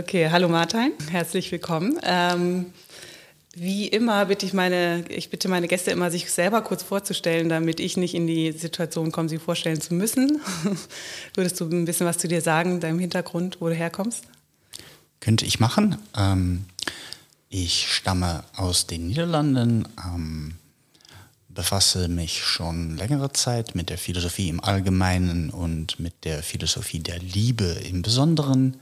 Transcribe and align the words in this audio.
Okay, 0.00 0.30
hallo 0.30 0.48
Martin, 0.48 0.94
herzlich 1.10 1.52
willkommen. 1.52 2.00
Ähm, 2.02 2.72
wie 3.54 3.86
immer 3.86 4.24
bitte 4.24 4.46
ich 4.46 4.54
meine, 4.54 5.04
ich 5.10 5.28
bitte 5.28 5.46
meine 5.46 5.68
Gäste 5.68 5.90
immer, 5.90 6.10
sich 6.10 6.30
selber 6.30 6.62
kurz 6.62 6.82
vorzustellen, 6.82 7.50
damit 7.50 7.80
ich 7.80 7.98
nicht 7.98 8.14
in 8.14 8.26
die 8.26 8.52
Situation 8.52 9.12
komme, 9.12 9.28
sie 9.28 9.36
vorstellen 9.36 9.78
zu 9.78 9.92
müssen. 9.92 10.40
Würdest 11.34 11.60
du 11.60 11.66
ein 11.66 11.84
bisschen 11.84 12.06
was 12.06 12.16
zu 12.16 12.28
dir 12.28 12.40
sagen, 12.40 12.80
deinem 12.80 12.98
Hintergrund, 12.98 13.58
wo 13.60 13.68
du 13.68 13.74
herkommst? 13.74 14.24
Könnte 15.20 15.44
ich 15.44 15.60
machen. 15.60 15.98
Ähm, 16.16 16.64
ich 17.50 17.92
stamme 17.92 18.44
aus 18.56 18.86
den 18.86 19.06
Niederlanden, 19.06 19.86
ähm, 20.02 20.54
befasse 21.50 22.08
mich 22.08 22.42
schon 22.42 22.96
längere 22.96 23.34
Zeit 23.34 23.74
mit 23.74 23.90
der 23.90 23.98
Philosophie 23.98 24.48
im 24.48 24.64
Allgemeinen 24.64 25.50
und 25.50 26.00
mit 26.00 26.24
der 26.24 26.42
Philosophie 26.42 27.00
der 27.00 27.18
Liebe 27.18 27.66
im 27.86 28.00
Besonderen. 28.00 28.78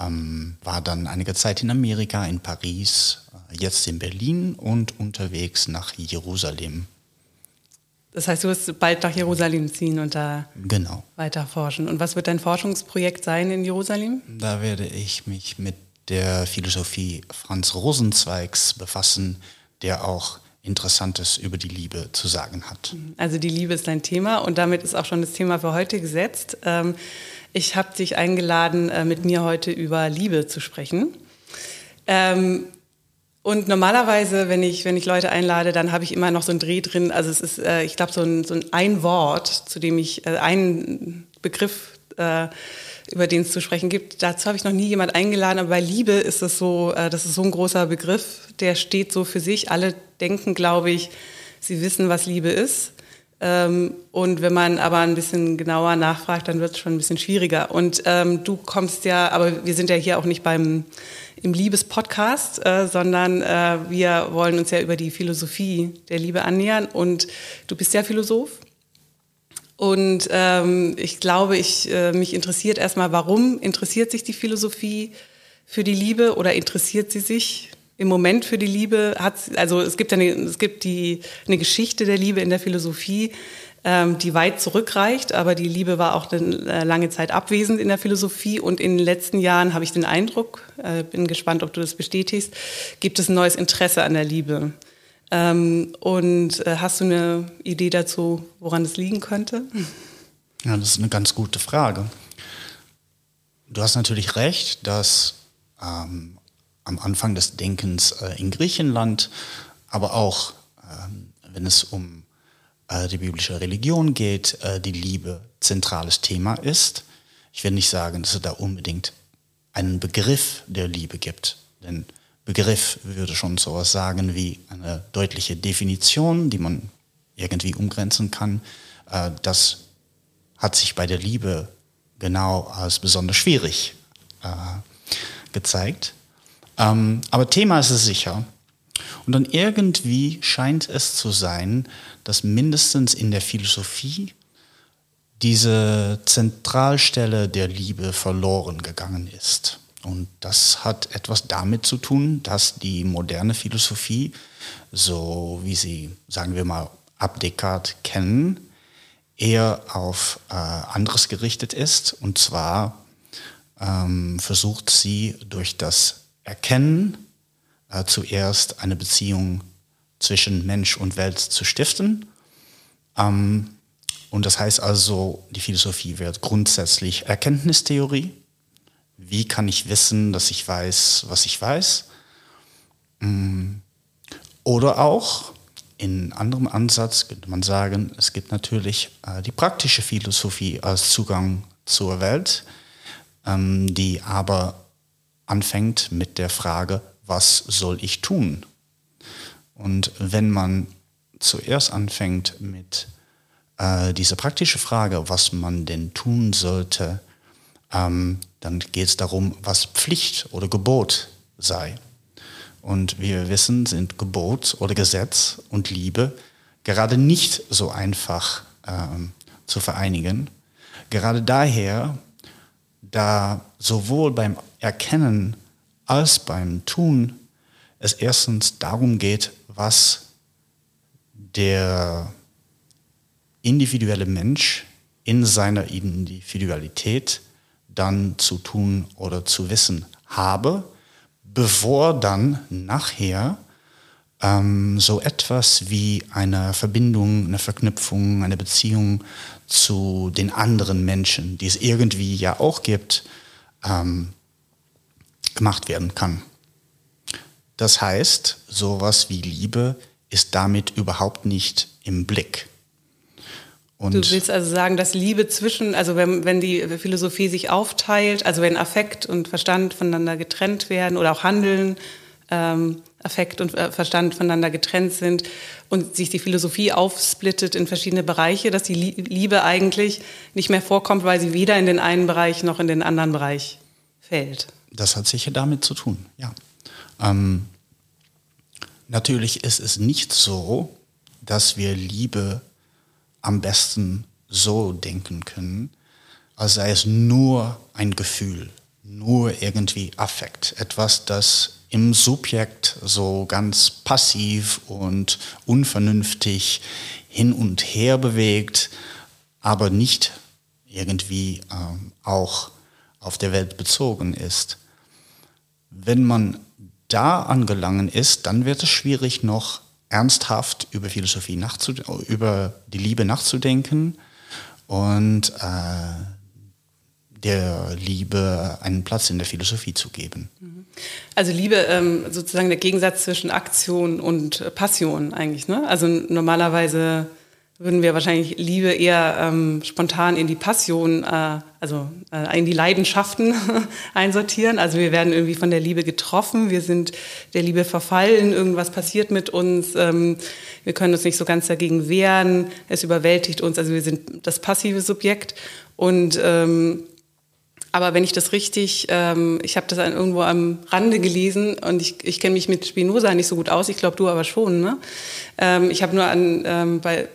Ähm, 0.00 0.56
war 0.62 0.80
dann 0.80 1.06
einige 1.06 1.34
Zeit 1.34 1.62
in 1.62 1.70
Amerika, 1.70 2.24
in 2.24 2.40
Paris, 2.40 3.26
äh, 3.50 3.56
jetzt 3.56 3.86
in 3.86 3.98
Berlin 3.98 4.54
und 4.54 4.98
unterwegs 4.98 5.68
nach 5.68 5.94
Jerusalem. 5.94 6.86
Das 8.12 8.26
heißt, 8.26 8.42
du 8.42 8.48
wirst 8.48 8.78
bald 8.80 9.02
nach 9.02 9.14
Jerusalem 9.14 9.72
ziehen 9.72 10.00
und 10.00 10.14
da 10.14 10.46
genau. 10.56 11.04
weiter 11.16 11.46
forschen. 11.46 11.88
Und 11.88 12.00
was 12.00 12.16
wird 12.16 12.26
dein 12.26 12.40
Forschungsprojekt 12.40 13.24
sein 13.24 13.50
in 13.50 13.64
Jerusalem? 13.64 14.22
Da 14.26 14.60
werde 14.62 14.86
ich 14.86 15.26
mich 15.26 15.58
mit 15.58 15.76
der 16.08 16.46
Philosophie 16.46 17.22
Franz 17.32 17.74
Rosenzweigs 17.74 18.74
befassen, 18.74 19.36
der 19.82 20.06
auch 20.06 20.40
Interessantes 20.62 21.38
über 21.38 21.56
die 21.56 21.68
Liebe 21.68 22.10
zu 22.12 22.28
sagen 22.28 22.64
hat. 22.68 22.94
Also 23.16 23.38
die 23.38 23.48
Liebe 23.48 23.72
ist 23.74 23.86
dein 23.86 24.02
Thema 24.02 24.38
und 24.38 24.58
damit 24.58 24.82
ist 24.82 24.94
auch 24.94 25.06
schon 25.06 25.22
das 25.22 25.32
Thema 25.32 25.58
für 25.58 25.72
heute 25.72 26.00
gesetzt. 26.00 26.58
Ähm, 26.64 26.96
ich 27.52 27.76
habe 27.76 27.94
dich 27.96 28.16
eingeladen, 28.16 28.88
äh, 28.88 29.04
mit 29.04 29.24
mir 29.24 29.42
heute 29.42 29.70
über 29.70 30.08
Liebe 30.08 30.46
zu 30.46 30.60
sprechen. 30.60 31.16
Ähm, 32.06 32.66
und 33.42 33.68
normalerweise, 33.68 34.48
wenn 34.48 34.62
ich, 34.62 34.84
wenn 34.84 34.96
ich 34.96 35.06
Leute 35.06 35.30
einlade, 35.30 35.72
dann 35.72 35.92
habe 35.92 36.04
ich 36.04 36.12
immer 36.12 36.30
noch 36.30 36.42
so 36.42 36.52
einen 36.52 36.58
Dreh 36.58 36.82
drin. 36.82 37.10
Also 37.10 37.30
es 37.30 37.40
ist, 37.40 37.58
äh, 37.58 37.84
ich 37.84 37.96
glaube, 37.96 38.12
so 38.12 38.20
ein, 38.22 38.44
so 38.44 38.54
ein, 38.54 38.64
ein 38.72 39.02
Wort, 39.02 39.48
zu 39.48 39.78
dem 39.78 39.96
ich, 39.96 40.26
äh, 40.26 40.36
einen 40.36 41.26
Begriff, 41.40 41.98
äh, 42.18 42.48
über 43.12 43.26
den 43.26 43.42
es 43.42 43.50
zu 43.50 43.60
sprechen 43.60 43.88
gibt. 43.88 44.22
Dazu 44.22 44.46
habe 44.46 44.56
ich 44.56 44.64
noch 44.64 44.72
nie 44.72 44.88
jemand 44.88 45.14
eingeladen, 45.14 45.58
aber 45.58 45.70
bei 45.70 45.80
Liebe 45.80 46.12
ist 46.12 46.42
es 46.42 46.58
so, 46.58 46.92
äh, 46.94 47.08
das 47.08 47.24
ist 47.24 47.34
so 47.34 47.42
ein 47.42 47.50
großer 47.50 47.86
Begriff, 47.86 48.48
der 48.60 48.74
steht 48.74 49.10
so 49.12 49.24
für 49.24 49.40
sich. 49.40 49.70
Alle 49.70 49.94
denken, 50.20 50.54
glaube 50.54 50.90
ich, 50.90 51.10
sie 51.60 51.80
wissen, 51.80 52.08
was 52.08 52.26
Liebe 52.26 52.50
ist. 52.50 52.92
Ähm, 53.40 53.94
und 54.12 54.42
wenn 54.42 54.52
man 54.52 54.78
aber 54.78 54.98
ein 54.98 55.14
bisschen 55.14 55.56
genauer 55.56 55.96
nachfragt, 55.96 56.48
dann 56.48 56.60
wird 56.60 56.72
es 56.72 56.78
schon 56.78 56.94
ein 56.94 56.98
bisschen 56.98 57.16
schwieriger. 57.16 57.70
Und 57.70 58.02
ähm, 58.04 58.44
du 58.44 58.56
kommst 58.56 59.04
ja, 59.04 59.30
aber 59.30 59.64
wir 59.64 59.74
sind 59.74 59.88
ja 59.88 59.96
hier 59.96 60.18
auch 60.18 60.24
nicht 60.24 60.42
beim 60.42 60.84
im 61.42 61.54
Liebespodcast, 61.54 62.66
äh, 62.66 62.86
sondern 62.86 63.40
äh, 63.40 63.78
wir 63.88 64.28
wollen 64.32 64.58
uns 64.58 64.70
ja 64.70 64.80
über 64.80 64.96
die 64.96 65.10
Philosophie 65.10 65.94
der 66.10 66.18
Liebe 66.18 66.44
annähern. 66.44 66.86
Und 66.86 67.28
du 67.66 67.76
bist 67.76 67.94
ja 67.94 68.02
Philosoph. 68.02 68.50
Und 69.76 70.28
ähm, 70.30 70.94
ich 70.98 71.20
glaube, 71.20 71.56
ich, 71.56 71.90
äh, 71.90 72.12
mich 72.12 72.34
interessiert 72.34 72.76
erstmal, 72.76 73.12
warum 73.12 73.58
interessiert 73.58 74.10
sich 74.10 74.22
die 74.22 74.34
Philosophie 74.34 75.12
für 75.64 75.84
die 75.84 75.94
Liebe 75.94 76.36
oder 76.36 76.52
interessiert 76.52 77.10
sie 77.10 77.20
sich 77.20 77.69
im 78.00 78.08
Moment 78.08 78.46
für 78.46 78.56
die 78.56 78.66
Liebe 78.66 79.14
hat, 79.18 79.34
also 79.56 79.78
es 79.82 79.98
gibt 79.98 80.10
eine, 80.14 80.30
es 80.30 80.58
gibt 80.58 80.84
die, 80.84 81.20
eine 81.46 81.58
Geschichte 81.58 82.06
der 82.06 82.16
Liebe 82.16 82.40
in 82.40 82.48
der 82.48 82.58
Philosophie, 82.58 83.32
ähm, 83.84 84.16
die 84.16 84.32
weit 84.32 84.58
zurückreicht, 84.58 85.34
aber 85.34 85.54
die 85.54 85.68
Liebe 85.68 85.98
war 85.98 86.14
auch 86.14 86.32
eine 86.32 86.56
äh, 86.66 86.84
lange 86.84 87.10
Zeit 87.10 87.30
abwesend 87.30 87.78
in 87.78 87.88
der 87.88 87.98
Philosophie 87.98 88.58
und 88.58 88.80
in 88.80 88.96
den 88.96 89.04
letzten 89.04 89.38
Jahren 89.38 89.74
habe 89.74 89.84
ich 89.84 89.92
den 89.92 90.06
Eindruck, 90.06 90.62
äh, 90.82 91.04
bin 91.04 91.26
gespannt, 91.26 91.62
ob 91.62 91.74
du 91.74 91.82
das 91.82 91.94
bestätigst, 91.94 92.54
gibt 93.00 93.18
es 93.18 93.28
ein 93.28 93.34
neues 93.34 93.54
Interesse 93.54 94.02
an 94.02 94.14
der 94.14 94.24
Liebe. 94.24 94.72
Ähm, 95.30 95.94
und 96.00 96.66
äh, 96.66 96.76
hast 96.76 97.00
du 97.02 97.04
eine 97.04 97.52
Idee 97.64 97.90
dazu, 97.90 98.46
woran 98.60 98.82
es 98.82 98.96
liegen 98.96 99.20
könnte? 99.20 99.64
Ja, 100.64 100.74
das 100.78 100.92
ist 100.92 100.98
eine 101.00 101.10
ganz 101.10 101.34
gute 101.34 101.58
Frage. 101.58 102.06
Du 103.68 103.82
hast 103.82 103.94
natürlich 103.94 104.36
recht, 104.36 104.86
dass 104.86 105.34
ähm, 105.82 106.38
am 106.90 106.98
Anfang 106.98 107.34
des 107.34 107.56
Denkens 107.56 108.12
äh, 108.12 108.38
in 108.38 108.50
Griechenland, 108.50 109.30
aber 109.88 110.12
auch 110.14 110.52
ähm, 110.82 111.32
wenn 111.52 111.64
es 111.64 111.84
um 111.84 112.24
äh, 112.88 113.06
die 113.08 113.18
biblische 113.18 113.60
Religion 113.60 114.12
geht, 114.12 114.58
äh, 114.62 114.80
die 114.80 114.92
Liebe 114.92 115.40
zentrales 115.60 116.20
Thema 116.20 116.54
ist. 116.54 117.04
Ich 117.52 117.62
will 117.64 117.70
nicht 117.70 117.88
sagen, 117.88 118.22
dass 118.22 118.34
es 118.34 118.42
da 118.42 118.50
unbedingt 118.50 119.12
einen 119.72 120.00
Begriff 120.00 120.62
der 120.66 120.88
Liebe 120.88 121.18
gibt, 121.18 121.58
denn 121.82 122.04
Begriff 122.44 122.98
würde 123.04 123.36
schon 123.36 123.56
sowas 123.58 123.92
sagen 123.92 124.34
wie 124.34 124.58
eine 124.68 125.04
deutliche 125.12 125.54
Definition, 125.54 126.50
die 126.50 126.58
man 126.58 126.90
irgendwie 127.36 127.74
umgrenzen 127.74 128.32
kann. 128.32 128.60
Das 129.42 129.84
hat 130.58 130.74
sich 130.74 130.96
bei 130.96 131.06
der 131.06 131.18
Liebe 131.18 131.68
genau 132.18 132.62
als 132.62 132.98
besonders 132.98 133.36
schwierig 133.36 133.94
gezeigt. 135.52 136.14
Ähm, 136.80 137.20
aber 137.30 137.48
Thema 137.48 137.78
ist 137.78 137.90
es 137.90 138.04
sicher. 138.04 138.44
Und 139.26 139.34
dann 139.34 139.44
irgendwie 139.44 140.38
scheint 140.40 140.88
es 140.88 141.14
zu 141.14 141.30
sein, 141.30 141.86
dass 142.24 142.42
mindestens 142.42 143.14
in 143.14 143.30
der 143.30 143.42
Philosophie 143.42 144.32
diese 145.42 146.18
Zentralstelle 146.24 147.48
der 147.48 147.68
Liebe 147.68 148.12
verloren 148.12 148.82
gegangen 148.82 149.28
ist. 149.28 149.78
Und 150.02 150.28
das 150.40 150.82
hat 150.84 151.14
etwas 151.14 151.46
damit 151.46 151.84
zu 151.84 151.98
tun, 151.98 152.42
dass 152.42 152.76
die 152.76 153.04
moderne 153.04 153.52
Philosophie, 153.52 154.32
so 154.90 155.60
wie 155.62 155.74
sie, 155.74 156.10
sagen 156.28 156.54
wir 156.54 156.64
mal, 156.64 156.90
ab 157.18 157.40
Descartes 157.40 157.96
kennen, 158.02 158.58
eher 159.36 159.82
auf 159.92 160.40
äh, 160.48 160.54
anderes 160.54 161.28
gerichtet 161.28 161.74
ist. 161.74 162.14
Und 162.14 162.38
zwar 162.38 163.04
ähm, 163.78 164.38
versucht 164.38 164.88
sie 164.88 165.36
durch 165.46 165.76
das 165.76 166.20
erkennen, 166.44 167.16
äh, 167.90 168.04
zuerst 168.04 168.80
eine 168.80 168.96
Beziehung 168.96 169.62
zwischen 170.18 170.66
Mensch 170.66 170.96
und 170.96 171.16
Welt 171.16 171.38
zu 171.38 171.64
stiften. 171.64 172.26
Ähm, 173.16 173.70
und 174.30 174.46
das 174.46 174.58
heißt 174.58 174.80
also, 174.80 175.46
die 175.50 175.60
Philosophie 175.60 176.18
wird 176.18 176.40
grundsätzlich 176.40 177.26
Erkenntnistheorie. 177.26 178.32
Wie 179.16 179.46
kann 179.46 179.68
ich 179.68 179.88
wissen, 179.88 180.32
dass 180.32 180.50
ich 180.50 180.66
weiß, 180.66 181.26
was 181.28 181.46
ich 181.46 181.60
weiß? 181.60 182.08
Mm. 183.20 183.76
Oder 184.62 184.98
auch, 184.98 185.52
in 185.96 186.32
anderem 186.32 186.68
Ansatz 186.68 187.28
könnte 187.28 187.50
man 187.50 187.62
sagen, 187.62 188.12
es 188.16 188.32
gibt 188.32 188.52
natürlich 188.52 189.10
äh, 189.26 189.42
die 189.42 189.52
praktische 189.52 190.02
Philosophie 190.02 190.80
als 190.80 191.10
Zugang 191.10 191.64
zur 191.84 192.20
Welt, 192.20 192.64
ähm, 193.46 193.92
die 193.94 194.22
aber 194.22 194.86
anfängt 195.50 196.12
mit 196.12 196.38
der 196.38 196.48
Frage, 196.48 197.02
was 197.26 197.58
soll 197.58 198.02
ich 198.02 198.20
tun? 198.20 198.64
Und 199.74 200.12
wenn 200.18 200.50
man 200.50 200.86
zuerst 201.38 201.92
anfängt 201.92 202.60
mit 202.60 203.08
äh, 203.78 204.12
dieser 204.12 204.36
praktischen 204.36 204.80
Frage, 204.80 205.28
was 205.28 205.52
man 205.52 205.86
denn 205.86 206.12
tun 206.12 206.52
sollte, 206.52 207.20
ähm, 207.92 208.38
dann 208.60 208.78
geht 208.78 209.08
es 209.08 209.16
darum, 209.16 209.56
was 209.62 209.86
Pflicht 209.86 210.48
oder 210.52 210.68
Gebot 210.68 211.28
sei. 211.58 211.94
Und 212.82 213.18
wie 213.18 213.28
wir 213.28 213.48
wissen, 213.48 213.86
sind 213.86 214.18
Gebot 214.18 214.76
oder 214.78 214.94
Gesetz 214.94 215.60
und 215.70 215.90
Liebe 215.90 216.36
gerade 216.84 217.18
nicht 217.18 217.62
so 217.70 217.90
einfach 217.90 218.62
ähm, 218.86 219.32
zu 219.66 219.80
vereinigen. 219.80 220.48
Gerade 221.10 221.42
daher, 221.42 222.16
da 223.02 223.64
sowohl 223.78 224.32
beim 224.32 224.56
Erkennen 224.80 225.56
als 226.06 226.40
beim 226.40 226.84
Tun 226.86 227.38
es 227.98 228.14
erstens 228.14 228.78
darum 228.78 229.18
geht, 229.18 229.52
was 229.68 230.30
der 231.32 232.32
individuelle 233.62 234.26
Mensch 234.26 234.86
in 235.24 235.44
seiner 235.44 235.88
Individualität 235.88 237.42
dann 237.88 238.34
zu 238.38 238.58
tun 238.58 239.06
oder 239.16 239.44
zu 239.44 239.68
wissen 239.68 240.06
habe, 240.26 240.84
bevor 241.44 242.18
dann 242.18 242.60
nachher 242.70 243.58
ähm, 244.40 244.98
so 244.98 245.20
etwas 245.20 245.90
wie 245.90 246.22
eine 246.30 246.72
Verbindung, 246.72 247.46
eine 247.46 247.58
Verknüpfung, 247.58 248.42
eine 248.42 248.56
Beziehung 248.56 249.24
zu 249.66 250.30
den 250.34 250.50
anderen 250.50 251.04
Menschen, 251.04 251.58
die 251.58 251.66
es 251.66 251.76
irgendwie 251.76 252.34
ja 252.34 252.58
auch 252.58 252.82
gibt, 252.82 253.24
ähm, 253.84 254.32
gemacht 255.54 255.88
werden 255.88 256.14
kann. 256.14 256.42
Das 257.76 258.00
heißt, 258.00 258.58
sowas 258.68 259.30
wie 259.30 259.40
Liebe 259.40 259.96
ist 260.28 260.54
damit 260.54 260.92
überhaupt 260.96 261.46
nicht 261.46 261.88
im 262.04 262.26
Blick. 262.26 262.68
Und 263.98 264.14
du 264.14 264.30
willst 264.30 264.50
also 264.50 264.70
sagen, 264.70 264.96
dass 264.96 265.12
Liebe 265.12 265.46
zwischen, 265.48 265.94
also 265.94 266.16
wenn, 266.16 266.44
wenn 266.46 266.60
die 266.60 266.80
Philosophie 266.98 267.48
sich 267.48 267.68
aufteilt, 267.68 268.46
also 268.46 268.62
wenn 268.62 268.78
Affekt 268.78 269.26
und 269.26 269.48
Verstand 269.48 269.92
voneinander 269.92 270.38
getrennt 270.38 270.88
werden 270.88 271.18
oder 271.18 271.32
auch 271.32 271.42
Handeln, 271.42 271.96
ähm, 272.50 273.02
Affekt 273.22 273.60
und 273.60 273.74
äh, 273.74 273.92
Verstand 273.92 274.34
voneinander 274.34 274.70
getrennt 274.70 275.12
sind 275.12 275.42
und 275.90 276.16
sich 276.16 276.30
die 276.30 276.38
Philosophie 276.38 276.92
aufsplittet 276.92 277.74
in 277.74 277.86
verschiedene 277.86 278.22
Bereiche, 278.22 278.70
dass 278.70 278.82
die 278.82 278.94
Liebe 278.94 279.62
eigentlich 279.62 280.22
nicht 280.54 280.70
mehr 280.70 280.82
vorkommt, 280.82 281.22
weil 281.22 281.40
sie 281.40 281.52
weder 281.52 281.78
in 281.78 281.86
den 281.86 281.98
einen 281.98 282.26
Bereich 282.26 282.62
noch 282.62 282.80
in 282.80 282.88
den 282.88 283.02
anderen 283.02 283.32
Bereich 283.32 283.78
fällt. 284.20 284.68
Das 284.92 285.16
hat 285.16 285.26
sicher 285.26 285.50
damit 285.50 285.84
zu 285.84 285.94
tun, 285.94 286.26
ja. 286.36 286.52
Ähm, 287.20 287.66
natürlich 289.08 289.64
ist 289.64 289.80
es 289.80 289.98
nicht 289.98 290.32
so, 290.32 290.96
dass 291.42 291.76
wir 291.76 291.94
Liebe 291.94 292.60
am 293.42 293.60
besten 293.60 294.24
so 294.48 294.92
denken 294.92 295.44
können, 295.44 295.90
als 296.56 296.74
sei 296.74 296.90
es 296.90 297.06
nur 297.06 297.80
ein 297.94 298.14
Gefühl, 298.16 298.70
nur 299.02 299.62
irgendwie 299.62 300.10
Affekt, 300.16 300.74
etwas, 300.78 301.24
das 301.24 301.80
im 301.88 302.14
Subjekt 302.14 302.96
so 303.02 303.46
ganz 303.46 303.90
passiv 303.90 304.80
und 304.86 305.38
unvernünftig 305.66 306.80
hin 307.28 307.52
und 307.52 307.82
her 307.82 308.18
bewegt, 308.18 308.90
aber 309.60 309.90
nicht 309.90 310.32
irgendwie 310.86 311.60
ähm, 311.70 312.12
auch 312.22 312.70
auf 313.20 313.38
der 313.38 313.52
Welt 313.52 313.76
bezogen 313.76 314.34
ist. 314.34 314.78
Wenn 315.90 316.24
man 316.24 316.58
da 317.08 317.42
angelangen 317.42 318.08
ist, 318.08 318.46
dann 318.46 318.64
wird 318.64 318.82
es 318.82 318.88
schwierig 318.88 319.42
noch 319.42 319.82
ernsthaft 320.08 320.88
über 320.90 321.08
Philosophie 321.08 321.62
über 322.26 322.74
die 322.88 322.98
Liebe 322.98 323.24
nachzudenken 323.24 324.18
und 324.86 325.50
äh, 325.60 326.24
der 327.42 327.96
Liebe 327.96 328.78
einen 328.82 329.04
Platz 329.04 329.30
in 329.30 329.38
der 329.38 329.46
Philosophie 329.46 329.94
zu 329.94 330.10
geben. 330.10 330.48
Also 331.34 331.52
Liebe, 331.52 331.76
ähm, 331.76 332.24
sozusagen 332.30 332.68
der 332.68 332.76
Gegensatz 332.76 333.24
zwischen 333.24 333.50
Aktion 333.50 334.20
und 334.20 334.74
Passion 334.74 335.32
eigentlich. 335.32 335.68
Ne? 335.68 335.86
Also 335.88 336.06
normalerweise 336.06 337.26
würden 337.80 338.02
wir 338.02 338.12
wahrscheinlich 338.12 338.58
Liebe 338.58 338.92
eher 338.92 339.38
ähm, 339.40 339.80
spontan 339.82 340.36
in 340.36 340.46
die 340.46 340.54
Passion, 340.54 341.24
äh, 341.24 341.60
also 341.80 342.08
äh, 342.30 342.58
in 342.58 342.66
die 342.66 342.74
Leidenschaften 342.74 343.54
einsortieren. 344.14 344.78
Also 344.78 344.98
wir 344.98 345.12
werden 345.12 345.32
irgendwie 345.32 345.54
von 345.54 345.70
der 345.70 345.80
Liebe 345.80 346.04
getroffen, 346.04 346.68
wir 346.68 346.82
sind 346.82 347.12
der 347.54 347.62
Liebe 347.62 347.84
verfallen, 347.84 348.52
irgendwas 348.52 348.90
passiert 348.90 349.30
mit 349.30 349.48
uns, 349.48 349.94
ähm, 349.96 350.36
wir 350.84 350.92
können 350.92 351.14
uns 351.14 351.24
nicht 351.24 351.38
so 351.38 351.46
ganz 351.46 351.68
dagegen 351.68 352.10
wehren, 352.10 352.66
es 352.90 353.02
überwältigt 353.02 353.62
uns, 353.62 353.78
also 353.78 353.94
wir 353.94 354.02
sind 354.02 354.46
das 354.46 354.58
passive 354.58 355.00
Subjekt. 355.00 355.54
Und 355.96 356.38
ähm, 356.42 357.04
aber 357.92 358.12
wenn 358.12 358.24
ich 358.24 358.32
das 358.32 358.52
richtig, 358.52 359.06
ähm, 359.08 359.58
ich 359.62 359.78
habe 359.78 359.86
das 359.88 359.98
irgendwo 359.98 360.42
am 360.42 360.80
Rande 360.90 361.18
gelesen 361.18 361.78
und 361.78 362.02
ich, 362.02 362.16
ich 362.24 362.40
kenne 362.40 362.52
mich 362.52 362.68
mit 362.68 362.86
Spinoza 362.86 363.34
nicht 363.34 363.46
so 363.46 363.56
gut 363.56 363.70
aus, 363.70 363.88
ich 363.88 363.96
glaube 363.96 364.16
du 364.16 364.28
aber 364.28 364.44
schon. 364.44 364.82
Ne? 364.82 364.98
Ähm, 365.56 365.90
ich 365.90 366.02
habe 366.02 366.14
nur 366.14 366.24
an 366.24 366.62
ähm, 366.66 367.00
bei 367.00 367.28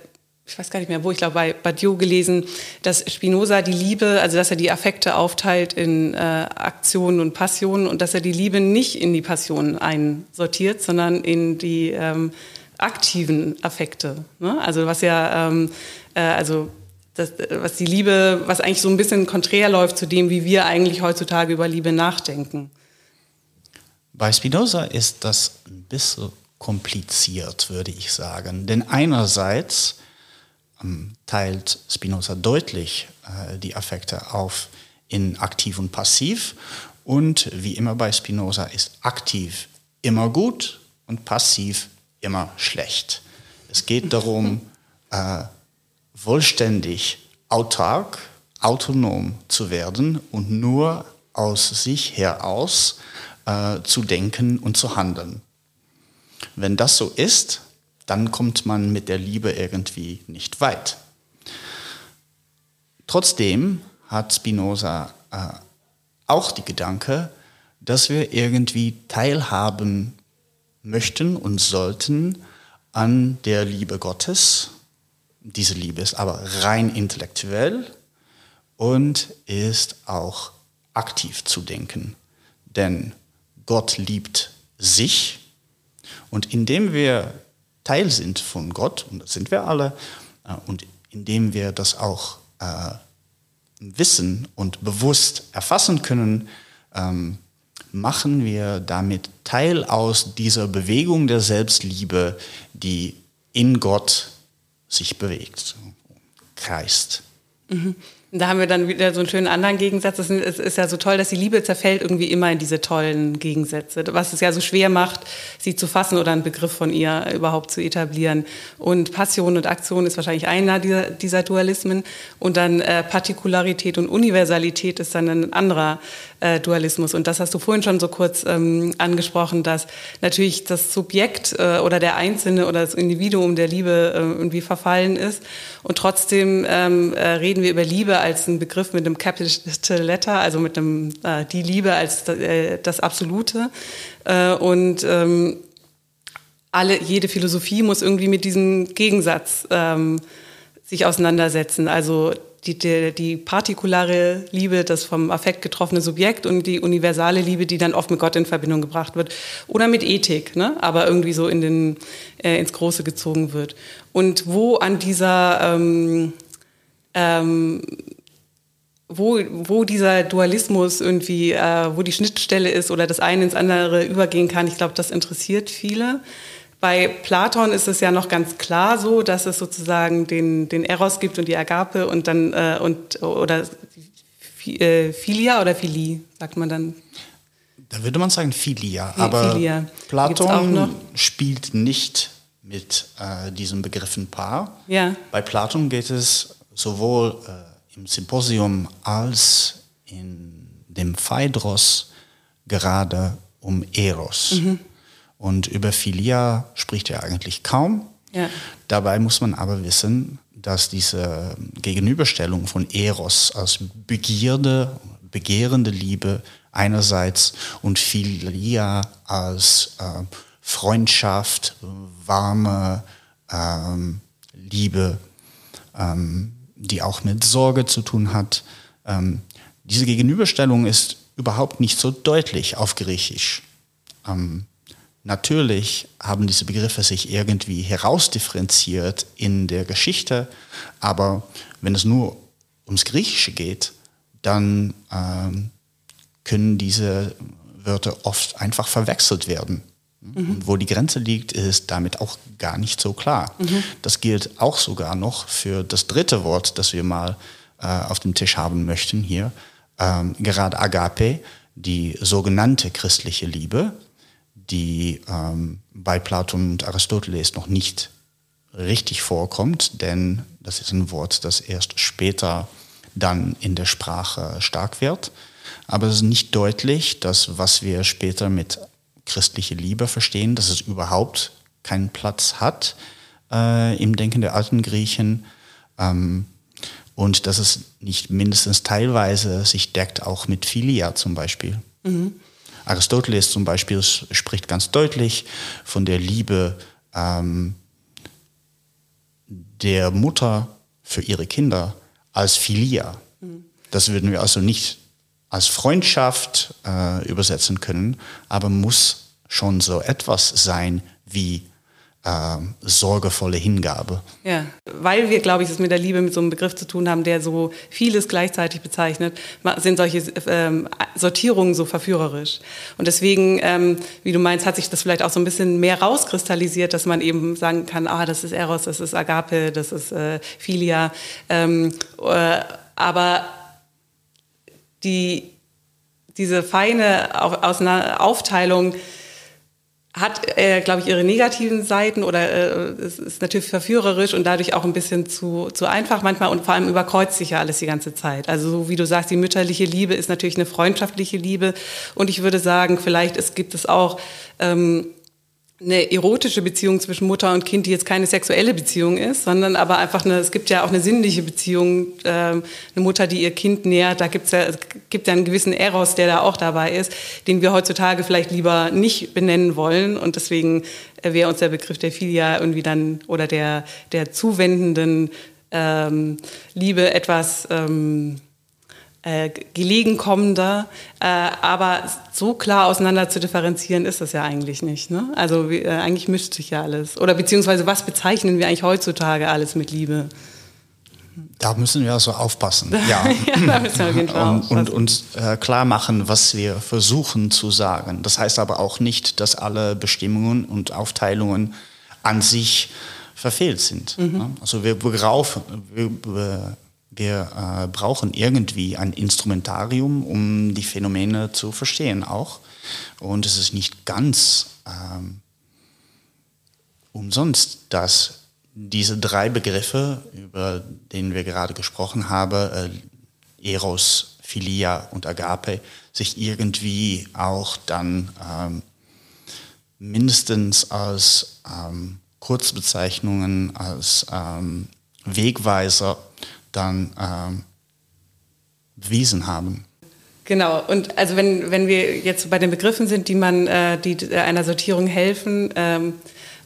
ich 0.48 0.60
weiß 0.60 0.70
gar 0.70 0.80
nicht 0.80 0.90
mehr 0.90 1.04
wo, 1.04 1.12
ich 1.12 1.18
glaube 1.18 1.34
bei 1.34 1.54
Badiou 1.54 1.98
gelesen, 1.98 2.46
dass 2.84 3.04
Spinoza 3.12 3.62
die 3.62 3.72
Liebe, 3.72 4.22
also 4.22 4.38
dass 4.38 4.52
er 4.52 4.58
die 4.58 4.72
Affekte 4.72 5.16
aufteilt 5.16 5.74
in 5.74 6.14
äh, 6.14 6.18
Aktionen 6.18 7.20
und 7.20 7.34
Passionen 7.34 7.88
und 7.88 8.02
dass 8.02 8.14
er 8.14 8.22
die 8.22 8.32
Liebe 8.32 8.60
nicht 8.60 9.02
in 9.02 9.14
die 9.14 9.24
Passionen 9.24 9.78
einsortiert, 9.78 10.84
sondern 10.84 11.24
in 11.24 11.58
die 11.58 11.92
ähm, 11.92 12.32
aktiven 12.78 13.56
Affekte. 13.64 14.24
Ne? 14.40 14.62
Also 14.62 14.86
was 14.86 15.02
ja, 15.02 15.48
ähm, 15.48 15.72
äh, 16.14 16.22
also 16.22 16.70
das, 17.16 17.34
was 17.50 17.78
die 17.78 17.86
Liebe, 17.86 18.44
was 18.46 18.62
eigentlich 18.62 18.82
so 18.82 18.90
ein 18.90 18.98
bisschen 18.98 19.26
konträr 19.26 19.70
läuft 19.70 19.98
zu 19.98 20.06
dem, 20.06 20.30
wie 20.30 20.44
wir 20.46 20.66
eigentlich 20.66 21.02
heutzutage 21.02 21.54
über 21.54 21.68
Liebe 21.68 21.92
nachdenken. 21.92 22.70
Bei 24.14 24.32
Spinoza 24.32 24.84
ist 24.84 25.24
das 25.24 25.60
ein 25.68 25.84
bisschen 25.84 26.32
kompliziert, 26.60 27.70
würde 27.70 27.92
ich 27.92 28.12
sagen. 28.12 28.66
Denn 28.66 28.88
einerseits 28.88 29.98
teilt 31.26 31.80
Spinoza 31.90 32.36
deutlich 32.36 33.08
äh, 33.26 33.58
die 33.58 33.76
Affekte 33.76 34.34
auf 34.34 34.70
in 35.08 35.38
aktiv 35.38 35.80
und 35.80 35.92
passiv. 35.92 36.56
Und 37.04 37.50
wie 37.54 37.74
immer 37.74 37.96
bei 37.96 38.12
Spinoza 38.12 38.66
ist 38.66 38.98
aktiv 39.02 39.68
immer 40.02 40.30
gut 40.30 40.80
und 41.08 41.26
passiv 41.26 41.90
immer 42.22 42.52
schlecht. 42.58 43.22
Es 43.70 43.86
geht 43.86 44.14
darum, 44.14 44.62
äh, 45.12 45.44
vollständig 46.16 47.20
autark, 47.50 48.18
autonom 48.60 49.36
zu 49.48 49.70
werden 49.70 50.20
und 50.32 50.50
nur 50.50 51.06
aus 51.34 51.84
sich 51.84 52.18
heraus 52.18 53.00
äh, 53.46 53.82
zu 53.84 54.04
denken 54.04 54.58
und 54.58 54.78
zu 54.78 54.96
handeln. 54.96 55.42
Wenn 56.56 56.78
das 56.78 56.98
so 56.98 57.10
ist, 57.16 57.62
dann 58.06 58.31
kommt 58.31 58.66
man 58.66 58.92
mit 58.92 59.10
der 59.10 59.18
Liebe 59.18 59.52
irgendwie 59.52 60.22
nicht 60.28 60.62
weit. 60.62 60.98
Trotzdem 63.07 63.81
hat 64.07 64.34
Spinoza 64.34 65.13
äh, 65.31 65.50
auch 66.28 66.52
die 66.52 66.63
Gedanke, 66.63 67.31
dass 67.81 68.10
wir 68.10 68.34
irgendwie 68.34 68.98
teilhaben 69.07 70.13
möchten 70.81 71.36
und 71.36 71.60
sollten 71.60 72.44
an 72.92 73.38
der 73.46 73.66
Liebe 73.66 74.00
Gottes. 74.00 74.72
Diese 75.42 75.74
Liebe 75.74 76.01
ist 76.01 76.16
aber 76.16 76.42
rein 76.62 76.96
intellektuell 76.96 77.86
und 78.78 79.30
ist 79.46 79.98
auch 80.06 80.51
aktiv 80.94 81.44
zu 81.44 81.62
denken. 81.62 82.16
Denn 82.66 83.13
Gott 83.66 83.98
liebt 83.98 84.51
sich 84.78 85.40
und 86.30 86.54
indem 86.54 86.94
wir 86.94 87.34
Teil 87.86 88.12
sind 88.12 88.40
von 88.40 88.74
Gott, 88.74 89.06
und 89.10 89.20
das 89.24 89.32
sind 89.32 89.52
wir 89.52 89.66
alle, 89.66 89.94
äh, 90.44 90.54
und 90.66 90.86
indem 91.12 91.54
wir 91.54 91.72
das 91.72 91.98
auch 91.98 92.40
äh, 92.60 92.92
wissen 93.80 94.50
und 94.56 94.84
bewusst 94.84 95.44
erfassen 95.54 96.02
können, 96.02 96.50
ähm, 96.94 97.38
machen 97.94 98.44
wir 98.44 98.82
damit 98.82 99.30
Teil 99.46 99.86
aus 99.86 100.36
dieser 100.36 100.68
Bewegung 100.68 101.28
der 101.28 101.40
Selbstliebe, 101.40 102.38
die 102.74 103.16
in 103.54 103.80
Gott 103.80 104.32
sich 104.89 105.18
bewegt, 105.18 105.75
kreist. 106.56 107.24
Mhm. 107.70 107.96
Da 108.38 108.48
haben 108.50 108.60
wir 108.60 108.68
dann 108.68 108.89
wieder 108.89 109.13
so 109.13 109.22
einen 109.22 109.30
schönen 109.30 109.48
anderen 109.48 109.77
Gegensatz. 109.77 110.20
Es 110.20 110.30
ist 110.30 110.77
ja 110.77 110.89
so 110.89 110.98
toll, 110.98 111.18
dass 111.18 111.30
die 111.30 111.38
Liebe 111.38 111.63
zerfällt 111.63 112.01
irgendwie 112.01 112.30
immer 112.32 112.51
in 112.51 112.58
diese 112.58 112.82
tollen 112.82 113.39
Gegensätze, 113.39 114.04
was 114.12 114.34
es 114.34 114.42
ja 114.42 114.51
so 114.51 114.60
schwer 114.60 114.89
macht, 114.89 115.22
sie 115.58 115.77
zu 115.77 115.88
fassen 115.88 116.18
oder 116.18 116.34
einen 116.34 116.44
Begriff 116.44 116.74
von 116.74 116.92
ihr 116.92 117.27
überhaupt 117.34 117.72
zu 117.72 117.82
etablieren. 117.82 118.46
Und 118.77 119.13
Passion 119.13 119.56
und 119.56 119.68
Aktion 119.68 120.06
ist 120.06 120.18
wahrscheinlich 120.18 120.50
einer 120.50 120.80
dieser, 120.80 121.04
dieser 121.04 121.44
Dualismen. 121.44 122.04
Und 122.38 122.58
dann 122.58 122.82
äh, 122.82 123.04
Partikularität 123.04 123.98
und 123.98 124.08
Universalität 124.10 125.00
ist 125.00 125.15
dann 125.15 125.30
ein 125.30 125.54
anderer 125.54 126.00
äh, 126.39 126.60
Dualismus. 126.60 127.13
Und 127.13 127.27
das 127.27 127.39
hast 127.39 127.54
du 127.54 127.60
vorhin 127.60 127.84
schon 127.84 128.00
so 128.00 128.08
kurz 128.08 128.46
ähm, 128.46 128.94
angesprochen, 128.98 129.63
dass 129.63 129.88
natürlich 130.22 130.63
das 130.63 130.94
Subjekt 130.94 131.56
äh, 131.58 131.80
oder 131.80 132.00
der 132.00 132.15
Einzelne 132.15 132.68
oder 132.68 132.82
das 132.82 132.94
Individuum 132.94 133.56
der 133.56 133.68
Liebe 133.68 134.13
äh, 134.13 134.20
irgendwie 134.20 134.62
verfallen 134.62 135.15
ist. 135.15 135.44
Und 135.84 135.98
trotzdem 135.98 136.65
ähm, 136.68 137.13
äh, 137.13 137.27
reden 137.27 137.63
wir 137.63 137.72
über 137.72 137.84
Liebe 137.84 138.20
als 138.20 138.48
einen 138.48 138.60
Begriff 138.60 138.94
mit 138.94 139.06
einem 139.06 139.18
Capital 139.18 140.01
Letter, 140.01 140.39
also 140.39 140.60
mit 140.60 140.77
einem 140.77 141.13
äh, 141.24 141.46
die 141.46 141.62
Liebe 141.62 141.94
als 141.94 142.27
äh, 142.27 142.80
das 142.82 143.00
Absolute. 143.00 143.70
Äh, 144.24 144.54
und 144.54 145.04
ähm, 145.04 145.58
alle, 146.72 147.01
jede 147.01 147.30
Philosophie 147.30 147.84
muss 147.84 148.01
irgendwie 148.01 148.27
mit 148.27 148.44
diesem 148.44 148.94
Gegensatz 148.94 149.65
ähm, 149.70 150.20
sich 150.84 151.06
auseinandersetzen. 151.06 151.88
Also 151.88 152.34
die, 152.65 152.77
die, 152.77 153.12
die 153.12 153.38
partikulare 153.38 154.45
Liebe, 154.51 154.84
das 154.84 155.03
vom 155.03 155.31
Affekt 155.31 155.62
getroffene 155.62 156.01
Subjekt 156.01 156.45
und 156.45 156.65
die 156.67 156.79
universale 156.79 157.41
Liebe, 157.41 157.65
die 157.65 157.77
dann 157.77 157.93
oft 157.93 158.10
mit 158.10 158.19
Gott 158.19 158.36
in 158.36 158.45
Verbindung 158.45 158.81
gebracht 158.81 159.15
wird. 159.15 159.34
Oder 159.67 159.88
mit 159.88 160.03
Ethik, 160.03 160.55
ne? 160.55 160.75
aber 160.81 161.07
irgendwie 161.07 161.34
so 161.34 161.48
in 161.48 161.62
den, 161.62 161.98
äh, 162.43 162.60
ins 162.60 162.74
Große 162.74 163.03
gezogen 163.03 163.53
wird. 163.53 163.75
Und 164.13 164.48
wo 164.48 164.75
an 164.75 165.00
dieser 165.00 165.75
ähm, 165.75 166.34
ähm, 167.13 167.81
wo, 169.07 169.39
wo 169.51 169.84
dieser 169.84 170.24
Dualismus 170.24 171.00
irgendwie, 171.00 171.51
äh, 171.51 171.95
wo 171.95 172.01
die 172.01 172.12
Schnittstelle 172.12 172.69
ist 172.72 172.89
oder 172.89 173.05
das 173.07 173.19
eine 173.19 173.43
ins 173.43 173.55
andere 173.55 174.03
übergehen 174.03 174.48
kann, 174.48 174.67
ich 174.67 174.77
glaube, 174.77 174.93
das 174.95 175.12
interessiert 175.12 175.69
viele. 175.69 176.22
Bei 176.79 177.08
Platon 177.08 177.72
ist 177.72 177.88
es 177.88 178.00
ja 178.00 178.12
noch 178.12 178.27
ganz 178.27 178.58
klar 178.58 178.98
so, 178.98 179.22
dass 179.22 179.46
es 179.46 179.58
sozusagen 179.58 180.27
den, 180.27 180.70
den 180.70 180.84
Eros 180.84 181.20
gibt 181.20 181.39
und 181.39 181.48
die 181.48 181.58
Agape 181.58 182.08
und 182.08 182.27
dann 182.27 182.53
äh, 182.53 182.77
und 182.79 183.22
oder 183.24 183.63
äh, 184.67 185.13
Philia 185.13 185.62
oder 185.62 185.75
Philie, 185.75 186.22
sagt 186.39 186.58
man 186.58 186.70
dann. 186.70 186.94
Da 187.89 188.03
würde 188.03 188.20
man 188.20 188.29
sagen 188.29 188.51
Philia, 188.51 189.13
aber 189.17 189.53
Philia. 189.53 189.86
Platon 190.08 190.89
spielt 191.13 191.74
nicht 191.74 192.32
mit 192.63 193.08
äh, 193.20 193.51
diesem 193.51 193.82
Begriffen 193.82 194.27
Paar. 194.27 194.79
Ja. 194.88 195.15
Bei 195.32 195.41
Platon 195.41 195.88
geht 195.88 196.10
es 196.10 196.55
sowohl 196.74 197.38
äh, 197.48 197.98
im 197.98 198.08
Symposium 198.08 198.88
als 199.03 199.84
in 200.05 200.67
dem 200.88 201.15
Phaedros 201.15 202.12
gerade 202.67 203.38
um 203.60 203.84
Eros. 203.94 204.60
Mhm. 204.62 204.79
Und 205.38 205.68
über 205.68 205.92
Philia 205.92 206.65
spricht 206.75 207.10
er 207.10 207.24
eigentlich 207.24 207.63
kaum. 207.63 208.08
Ja. 208.32 208.50
Dabei 208.88 209.20
muss 209.20 209.42
man 209.42 209.54
aber 209.54 209.84
wissen, 209.84 210.39
dass 210.54 210.89
diese 210.89 211.56
Gegenüberstellung 211.82 212.68
von 212.68 212.89
Eros 212.89 213.51
als 213.51 213.80
Begierde, 214.08 215.00
begehrende 215.30 215.92
Liebe 215.92 216.42
einerseits 216.72 217.54
und 217.82 218.00
Philia 218.00 219.01
als 219.25 219.96
äh, 220.00 220.24
Freundschaft, 220.62 221.75
warme 222.25 223.04
ähm, 223.51 224.22
Liebe, 224.54 225.18
ähm, 225.98 226.54
die 226.75 227.01
auch 227.01 227.24
mit 227.24 227.44
Sorge 227.44 227.86
zu 227.86 228.01
tun 228.01 228.34
hat. 228.34 228.63
Ähm, 229.06 229.42
diese 229.84 230.06
Gegenüberstellung 230.06 230.88
ist 230.88 231.18
überhaupt 231.36 231.80
nicht 231.80 232.00
so 232.00 232.12
deutlich 232.12 232.77
auf 232.77 232.96
Griechisch. 232.96 233.62
Ähm, 234.27 234.65
natürlich 235.25 236.08
haben 236.22 236.48
diese 236.48 236.65
Begriffe 236.65 237.03
sich 237.03 237.32
irgendwie 237.32 237.82
herausdifferenziert 237.82 239.25
in 239.36 239.67
der 239.67 239.84
Geschichte, 239.84 240.48
aber 241.01 241.44
wenn 241.82 241.96
es 241.96 242.05
nur 242.05 242.38
ums 242.86 243.03
Griechische 243.03 243.51
geht, 243.51 243.91
dann 244.41 244.94
ähm, 245.12 245.72
können 246.44 246.77
diese 246.77 247.36
Wörter 247.84 248.25
oft 248.25 248.62
einfach 248.62 248.88
verwechselt 248.88 249.48
werden. 249.48 249.82
Mhm. 250.22 250.51
Und 250.51 250.67
wo 250.67 250.77
die 250.77 250.86
Grenze 250.86 251.20
liegt, 251.20 251.51
ist 251.51 251.91
damit 251.91 252.22
auch 252.22 252.38
gar 252.58 252.77
nicht 252.77 253.01
so 253.01 253.13
klar. 253.13 253.53
Mhm. 253.58 253.84
Das 254.01 254.22
gilt 254.22 254.60
auch 254.62 254.77
sogar 254.77 255.15
noch 255.15 255.48
für 255.48 255.84
das 255.84 256.08
dritte 256.08 256.44
Wort, 256.44 256.77
das 256.77 256.94
wir 256.94 257.03
mal 257.03 257.36
äh, 257.79 257.88
auf 257.88 258.20
dem 258.20 258.34
Tisch 258.34 258.58
haben 258.58 258.86
möchten 258.86 259.22
hier, 259.22 259.51
ähm, 260.00 260.36
gerade 260.39 260.79
Agape, 260.79 261.39
die 261.75 262.17
sogenannte 262.22 262.89
christliche 262.89 263.46
Liebe, 263.46 263.94
die 264.69 265.22
ähm, 265.27 265.79
bei 265.93 266.19
Platon 266.19 266.72
und 266.72 266.88
Aristoteles 266.88 267.55
noch 267.55 267.67
nicht 267.67 268.10
richtig 268.74 269.22
vorkommt, 269.22 270.01
denn 270.01 270.43
das 270.60 270.81
ist 270.81 270.91
ein 270.91 271.12
Wort, 271.12 271.45
das 271.45 271.62
erst 271.62 272.00
später 272.00 272.67
dann 273.13 273.55
in 273.60 273.75
der 273.75 273.86
Sprache 273.86 274.57
stark 274.60 275.01
wird. 275.01 275.31
Aber 275.88 276.07
es 276.07 276.15
ist 276.15 276.22
nicht 276.24 276.55
deutlich, 276.55 277.19
dass 277.19 277.57
was 277.57 277.81
wir 277.81 278.03
später 278.03 278.50
mit 278.50 278.79
christliche 279.25 279.75
Liebe 279.75 280.07
verstehen, 280.07 280.55
dass 280.55 280.69
es 280.69 280.81
überhaupt 280.81 281.51
keinen 281.84 282.10
Platz 282.10 282.55
hat 282.55 282.95
äh, 283.51 283.95
im 284.01 284.15
Denken 284.15 284.41
der 284.41 284.55
alten 284.55 284.81
Griechen. 284.81 285.45
Ähm, 285.98 286.45
und 287.15 287.48
dass 287.48 287.60
es 287.60 287.79
nicht 288.01 288.29
mindestens 288.29 288.84
teilweise 288.84 289.65
sich 289.65 289.93
deckt 289.93 290.24
auch 290.24 290.50
mit 290.50 290.65
Philia 290.65 291.15
zum 291.15 291.34
Beispiel. 291.34 291.79
Mhm. 292.03 292.34
Aristoteles 292.86 293.51
zum 293.51 293.65
Beispiel 293.65 294.01
spricht 294.04 294.68
ganz 294.68 294.92
deutlich 294.92 295.46
von 295.84 296.06
der 296.06 296.20
Liebe 296.20 296.77
ähm, 297.13 297.75
der 299.48 300.12
Mutter 300.12 300.68
für 301.04 301.22
ihre 301.22 301.48
Kinder 301.48 301.96
als 302.32 302.56
Philia. 302.56 303.18
Mhm. 303.42 303.65
Das 303.92 304.10
würden 304.10 304.32
wir 304.32 304.42
also 304.42 304.60
nicht 304.60 305.00
als 305.50 305.68
Freundschaft 305.68 306.74
äh, 306.86 307.25
übersetzen 307.27 307.80
können, 307.80 308.18
aber 308.50 308.70
muss 308.70 309.36
schon 309.48 309.80
so 309.82 310.01
etwas 310.01 310.50
sein 310.50 311.01
wie 311.25 311.63
äh, 312.25 312.58
sorgevolle 312.82 313.58
Hingabe. 313.58 314.22
Ja, 314.44 314.65
weil 314.91 315.29
wir, 315.29 315.39
glaube 315.39 315.63
ich, 315.63 315.70
es 315.70 315.79
mit 315.79 315.91
der 315.91 316.00
Liebe 316.00 316.22
mit 316.22 316.34
so 316.34 316.39
einem 316.39 316.50
Begriff 316.50 316.75
zu 316.75 316.86
tun 316.88 317.08
haben, 317.08 317.24
der 317.24 317.39
so 317.39 317.72
vieles 317.89 318.27
gleichzeitig 318.27 318.82
bezeichnet, 318.82 319.38
sind 319.77 319.98
solche 319.98 320.24
ähm, 320.48 320.89
Sortierungen 321.15 321.75
so 321.75 321.86
verführerisch. 321.86 322.60
Und 322.98 323.08
deswegen, 323.08 323.60
ähm, 323.62 323.98
wie 324.24 324.32
du 324.32 324.39
meinst, 324.39 324.65
hat 324.65 324.75
sich 324.75 324.89
das 324.89 325.03
vielleicht 325.03 325.22
auch 325.22 325.29
so 325.29 325.39
ein 325.39 325.44
bisschen 325.44 325.79
mehr 325.79 326.01
rauskristallisiert, 326.01 326.94
dass 326.94 327.05
man 327.05 327.22
eben 327.22 327.55
sagen 327.55 327.86
kann, 327.86 328.08
ah, 328.08 328.25
das 328.25 328.44
ist 328.44 328.51
Eros, 328.51 328.84
das 328.84 329.00
ist 329.00 329.13
Agape, 329.13 329.72
das 329.72 329.91
ist 329.91 330.12
äh, 330.12 330.39
Philia. 330.58 331.12
Ähm, 331.50 331.94
äh, 332.22 332.60
aber 332.96 333.46
die, 335.03 335.51
diese 336.38 336.63
feine 336.63 337.39
Aufteilung 338.20 338.96
hat, 340.15 340.57
äh, 340.57 340.79
glaube 340.79 341.01
ich, 341.01 341.07
ihre 341.07 341.25
negativen 341.25 341.84
Seiten 341.84 342.24
oder 342.24 342.50
äh, 342.50 343.03
es 343.03 343.19
ist 343.19 343.41
natürlich 343.41 343.67
verführerisch 343.67 344.34
und 344.34 344.45
dadurch 344.45 344.74
auch 344.74 344.86
ein 344.86 344.93
bisschen 344.93 345.25
zu, 345.25 345.69
zu 345.74 345.88
einfach 345.88 346.22
manchmal 346.22 346.50
und 346.50 346.63
vor 346.63 346.74
allem 346.74 346.88
überkreuzt 346.88 347.38
sich 347.38 347.50
ja 347.50 347.60
alles 347.60 347.79
die 347.79 347.86
ganze 347.86 348.13
Zeit. 348.13 348.48
Also 348.48 348.69
so 348.69 348.89
wie 348.89 348.95
du 348.95 349.05
sagst, 349.05 349.29
die 349.29 349.36
mütterliche 349.36 349.84
Liebe 349.84 350.13
ist 350.13 350.29
natürlich 350.29 350.55
eine 350.55 350.65
freundschaftliche 350.65 351.36
Liebe 351.36 351.74
und 352.15 352.29
ich 352.29 352.43
würde 352.43 352.60
sagen, 352.60 352.98
vielleicht 352.98 353.36
es 353.36 353.55
gibt 353.55 353.74
es 353.74 353.86
auch 353.88 354.17
ähm, 354.60 355.07
eine 355.86 356.12
erotische 356.12 356.62
Beziehung 356.63 357.00
zwischen 357.00 357.27
Mutter 357.27 357.54
und 357.54 357.63
Kind, 357.63 357.86
die 357.86 357.92
jetzt 357.92 358.06
keine 358.06 358.25
sexuelle 358.25 358.74
Beziehung 358.74 359.18
ist, 359.18 359.44
sondern 359.44 359.75
aber 359.75 359.98
einfach 359.98 360.25
eine, 360.25 360.39
es 360.39 360.51
gibt 360.51 360.70
ja 360.70 360.84
auch 360.84 360.89
eine 360.89 361.00
sinnliche 361.00 361.44
Beziehung, 361.44 362.08
äh, 362.24 362.30
eine 362.30 362.63
Mutter, 362.96 363.27
die 363.27 363.44
ihr 363.44 363.51
Kind 363.51 363.86
nährt, 363.86 364.20
da 364.20 364.27
gibt's 364.27 364.51
ja, 364.51 364.63
es 364.63 364.77
gibt 365.10 365.27
ja 365.27 365.34
einen 365.34 365.46
gewissen 365.46 365.74
Eros, 365.74 366.15
der 366.15 366.27
da 366.27 366.39
auch 366.42 366.58
dabei 366.58 366.92
ist, 366.92 367.13
den 367.48 367.62
wir 367.62 367.72
heutzutage 367.72 368.24
vielleicht 368.24 368.51
lieber 368.51 368.89
nicht 368.92 369.34
benennen 369.34 369.75
wollen. 369.75 370.18
Und 370.18 370.36
deswegen 370.36 370.84
äh, 371.22 371.34
wäre 371.34 371.50
uns 371.50 371.60
der 371.60 371.70
Begriff 371.70 372.00
der 372.00 372.12
Filia 372.12 372.60
irgendwie 372.60 372.84
dann 372.84 373.20
oder 373.27 373.46
der, 373.46 373.86
der 374.12 374.32
zuwendenden 374.32 375.30
ähm, 375.72 376.38
Liebe 376.74 377.13
etwas 377.13 377.68
ähm, 377.70 378.42
äh, 379.25 379.50
gelegen 379.74 380.17
kommender, 380.17 380.86
äh, 381.20 381.25
aber 381.25 382.03
so 382.32 382.53
klar 382.53 382.86
auseinander 382.86 383.27
zu 383.27 383.39
differenzieren 383.39 384.05
ist 384.05 384.22
das 384.22 384.34
ja 384.34 384.44
eigentlich 384.44 384.84
nicht. 384.84 385.10
Ne? 385.10 385.34
Also 385.36 385.72
wie, 385.72 385.79
äh, 385.79 385.89
eigentlich 385.89 386.27
mischt 386.27 386.53
sich 386.53 386.70
ja 386.70 386.84
alles. 386.84 387.20
Oder 387.20 387.34
beziehungsweise 387.34 387.88
was 387.88 388.03
bezeichnen 388.03 388.60
wir 388.60 388.67
eigentlich 388.67 388.84
heutzutage 388.84 389.50
alles 389.50 389.74
mit 389.74 389.89
Liebe? 389.89 390.29
Da 391.58 391.74
müssen 391.74 392.03
wir 392.03 392.13
also 392.13 392.34
aufpassen. 392.34 392.96
Ja, 393.10 393.27
ja 393.27 393.65
da 393.65 393.79
müssen 393.79 393.98
wir 393.98 394.10
auf 394.10 394.15
jeden 394.15 394.29
Fall 394.29 394.41
und, 394.41 394.60
aufpassen. 394.60 394.77
und 394.77 394.89
uns 394.91 395.24
äh, 395.34 395.58
klar 395.58 395.86
machen, 395.86 396.27
was 396.27 396.55
wir 396.55 396.75
versuchen 396.75 397.50
zu 397.50 397.72
sagen. 397.72 398.22
Das 398.22 398.38
heißt 398.38 398.60
aber 398.60 398.79
auch 398.79 399.00
nicht, 399.00 399.39
dass 399.39 399.55
alle 399.55 399.96
Bestimmungen 399.96 400.65
und 400.65 400.91
Aufteilungen 400.91 401.74
an 402.22 402.44
sich 402.44 402.91
verfehlt 403.34 403.82
sind. 403.82 404.20
Mhm. 404.20 404.38
Ne? 404.38 404.50
Also 404.62 404.84
wir, 404.84 404.94
beraufen, 404.94 405.63
wir, 405.96 406.77
wir 407.15 407.50
äh, 407.55 407.88
brauchen 407.88 408.34
irgendwie 408.34 408.98
ein 408.98 409.13
Instrumentarium, 409.13 410.24
um 410.24 410.74
die 410.74 410.84
Phänomene 410.84 411.51
zu 411.51 411.72
verstehen 411.72 412.24
auch. 412.24 412.60
Und 413.19 413.45
es 413.45 413.57
ist 413.57 413.74
nicht 413.74 414.05
ganz 414.05 414.67
ähm, 414.86 415.41
umsonst, 417.12 417.86
dass 417.89 418.41
diese 418.74 419.17
drei 419.17 419.50
Begriffe, 419.50 420.22
über 420.34 420.84
denen 421.12 421.34
wir 421.34 421.43
gerade 421.43 421.74
gesprochen 421.74 422.29
haben, 422.29 422.91
äh, 423.62 423.74
Eros, 423.74 424.38
Philia 424.41 425.07
und 425.12 425.25
Agape, 425.25 425.79
sich 426.12 426.38
irgendwie 426.38 427.27
auch 427.34 427.77
dann 427.77 428.29
ähm, 428.48 428.81
mindestens 429.98 430.91
als 430.91 431.62
ähm, 431.67 432.19
Kurzbezeichnungen, 432.39 433.75
als 433.75 434.25
ähm, 434.31 434.88
Wegweiser 435.25 436.17
dann 436.75 437.12
ähm, 437.20 437.63
bewiesen 438.96 439.48
haben. 439.48 439.86
Genau, 440.46 440.84
und 440.88 441.17
also 441.17 441.36
wenn, 441.36 441.72
wenn 441.72 441.88
wir 441.88 442.17
jetzt 442.20 442.50
bei 442.50 442.60
den 442.60 442.70
Begriffen 442.70 443.08
sind, 443.08 443.27
die 443.27 443.36
man, 443.36 443.65
äh, 443.65 443.98
die 443.98 444.36
einer 444.36 444.63
Sortierung 444.63 445.08
helfen, 445.08 445.74
ähm, 445.75 446.13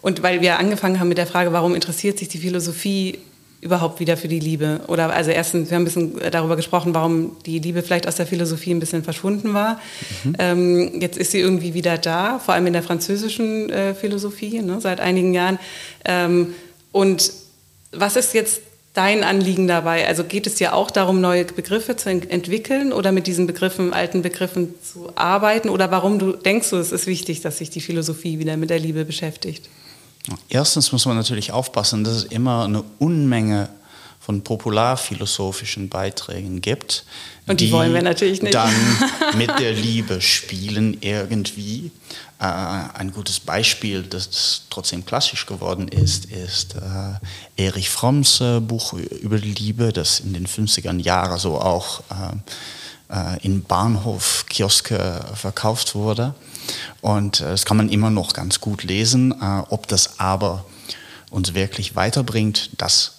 und 0.02 0.24
weil 0.24 0.42
wir 0.42 0.60
angefangen 0.60 1.00
haben 1.00 1.10
mit 1.10 1.18
der 1.18 1.28
Frage, 1.28 1.52
warum 1.52 1.76
interessiert 1.76 2.20
sich 2.20 2.30
die 2.30 2.38
Philosophie 2.38 3.20
überhaupt 3.62 4.00
wieder 4.00 4.16
für 4.16 4.30
die 4.30 4.40
Liebe? 4.40 4.82
Oder 4.88 5.14
also 5.14 5.32
erstens, 5.32 5.70
wir 5.70 5.76
haben 5.76 5.82
ein 5.82 5.86
bisschen 5.86 6.32
darüber 6.32 6.56
gesprochen, 6.56 6.94
warum 6.94 7.36
die 7.46 7.60
Liebe 7.60 7.84
vielleicht 7.84 8.08
aus 8.08 8.16
der 8.16 8.26
Philosophie 8.26 8.72
ein 8.72 8.80
bisschen 8.80 9.04
verschwunden 9.04 9.54
war. 9.54 9.80
Mhm. 10.24 10.36
Ähm, 10.40 11.02
jetzt 11.02 11.18
ist 11.18 11.32
sie 11.32 11.40
irgendwie 11.40 11.74
wieder 11.74 11.98
da, 11.98 12.40
vor 12.40 12.54
allem 12.54 12.68
in 12.68 12.74
der 12.74 12.84
französischen 12.84 13.70
äh, 13.70 13.94
Philosophie, 13.94 14.62
ne, 14.62 14.80
seit 14.80 15.02
einigen 15.02 15.34
Jahren. 15.34 15.60
Ähm, 16.06 16.54
und 16.94 17.34
was 17.92 18.16
ist 18.16 18.34
jetzt 18.34 18.62
dein 18.94 19.24
Anliegen 19.24 19.68
dabei? 19.68 20.08
Also 20.08 20.24
geht 20.24 20.48
es 20.48 20.56
dir 20.56 20.74
auch 20.74 20.92
darum, 20.92 21.22
neue 21.22 21.46
Begriffe 21.46 21.96
zu 21.96 22.10
ent 22.10 22.30
entwickeln 22.30 22.92
oder 22.92 23.12
mit 23.12 23.28
diesen 23.28 23.48
Begriffen, 23.48 23.94
alten 23.94 24.22
Begriffen 24.22 24.74
zu 24.84 25.12
arbeiten? 25.16 25.70
Oder 25.70 25.92
warum 25.92 26.20
du 26.20 26.34
denkst 26.34 26.70
du, 26.70 26.78
es 26.78 26.92
ist 26.92 27.08
wichtig, 27.08 27.42
dass 27.42 27.58
sich 27.58 27.70
die 27.70 27.82
Philosophie 27.82 28.40
wieder 28.40 28.58
mit 28.58 28.70
der 28.70 28.80
Liebe 28.80 29.06
beschäftigt? 29.06 29.70
Erstens 30.50 30.92
muss 30.92 31.06
man 31.06 31.16
natürlich 31.16 31.52
aufpassen, 31.52 32.04
dass 32.04 32.16
es 32.16 32.24
immer 32.26 32.66
eine 32.66 32.84
Unmenge 33.00 33.70
von 34.30 34.44
popularphilosophischen 34.44 35.90
Beiträgen 35.90 36.62
gibt. 36.62 37.04
Und 37.48 37.62
die, 37.62 37.66
die 37.66 37.72
wollen 37.72 37.96
wir 37.96 38.04
natürlich 38.04 38.44
nicht. 38.44 38.54
Dann 38.54 38.72
mit 39.40 39.50
der 39.58 39.74
Liebe 39.74 40.22
spielen 40.22 41.00
irgendwie. 41.02 41.90
Äh, 42.40 42.44
ein 42.44 43.12
gutes 43.12 43.40
Beispiel, 43.40 44.04
das 44.04 44.66
trotzdem 44.70 45.04
klassisch 45.04 45.48
geworden 45.48 45.88
ist, 45.88 46.26
ist 46.26 46.76
äh, 46.76 47.66
Erich 47.66 47.90
Fromms 47.90 48.40
äh, 48.40 48.60
Buch 48.60 48.94
über 48.94 49.40
die 49.40 49.52
Liebe, 49.52 49.92
das 49.92 50.20
in 50.20 50.34
den 50.34 50.46
50er 50.46 50.96
Jahren 51.02 51.40
so 51.40 51.60
auch 51.60 52.04
äh, 52.12 53.34
äh, 53.34 53.44
in 53.44 53.64
Bahnhof, 53.64 54.46
Kioske 54.48 55.26
verkauft 55.34 55.96
wurde. 55.96 56.36
Und 57.02 57.40
das 57.40 57.66
kann 57.66 57.78
man 57.78 57.90
immer 57.90 58.12
noch 58.12 58.34
ganz 58.34 58.62
gut 58.62 58.84
lesen. 58.84 59.34
ob 59.72 59.88
das 59.88 60.20
aber 60.20 60.66
uns 61.32 61.56
wirklich 61.56 61.96
weiterbringt, 61.96 62.70
das 62.78 63.19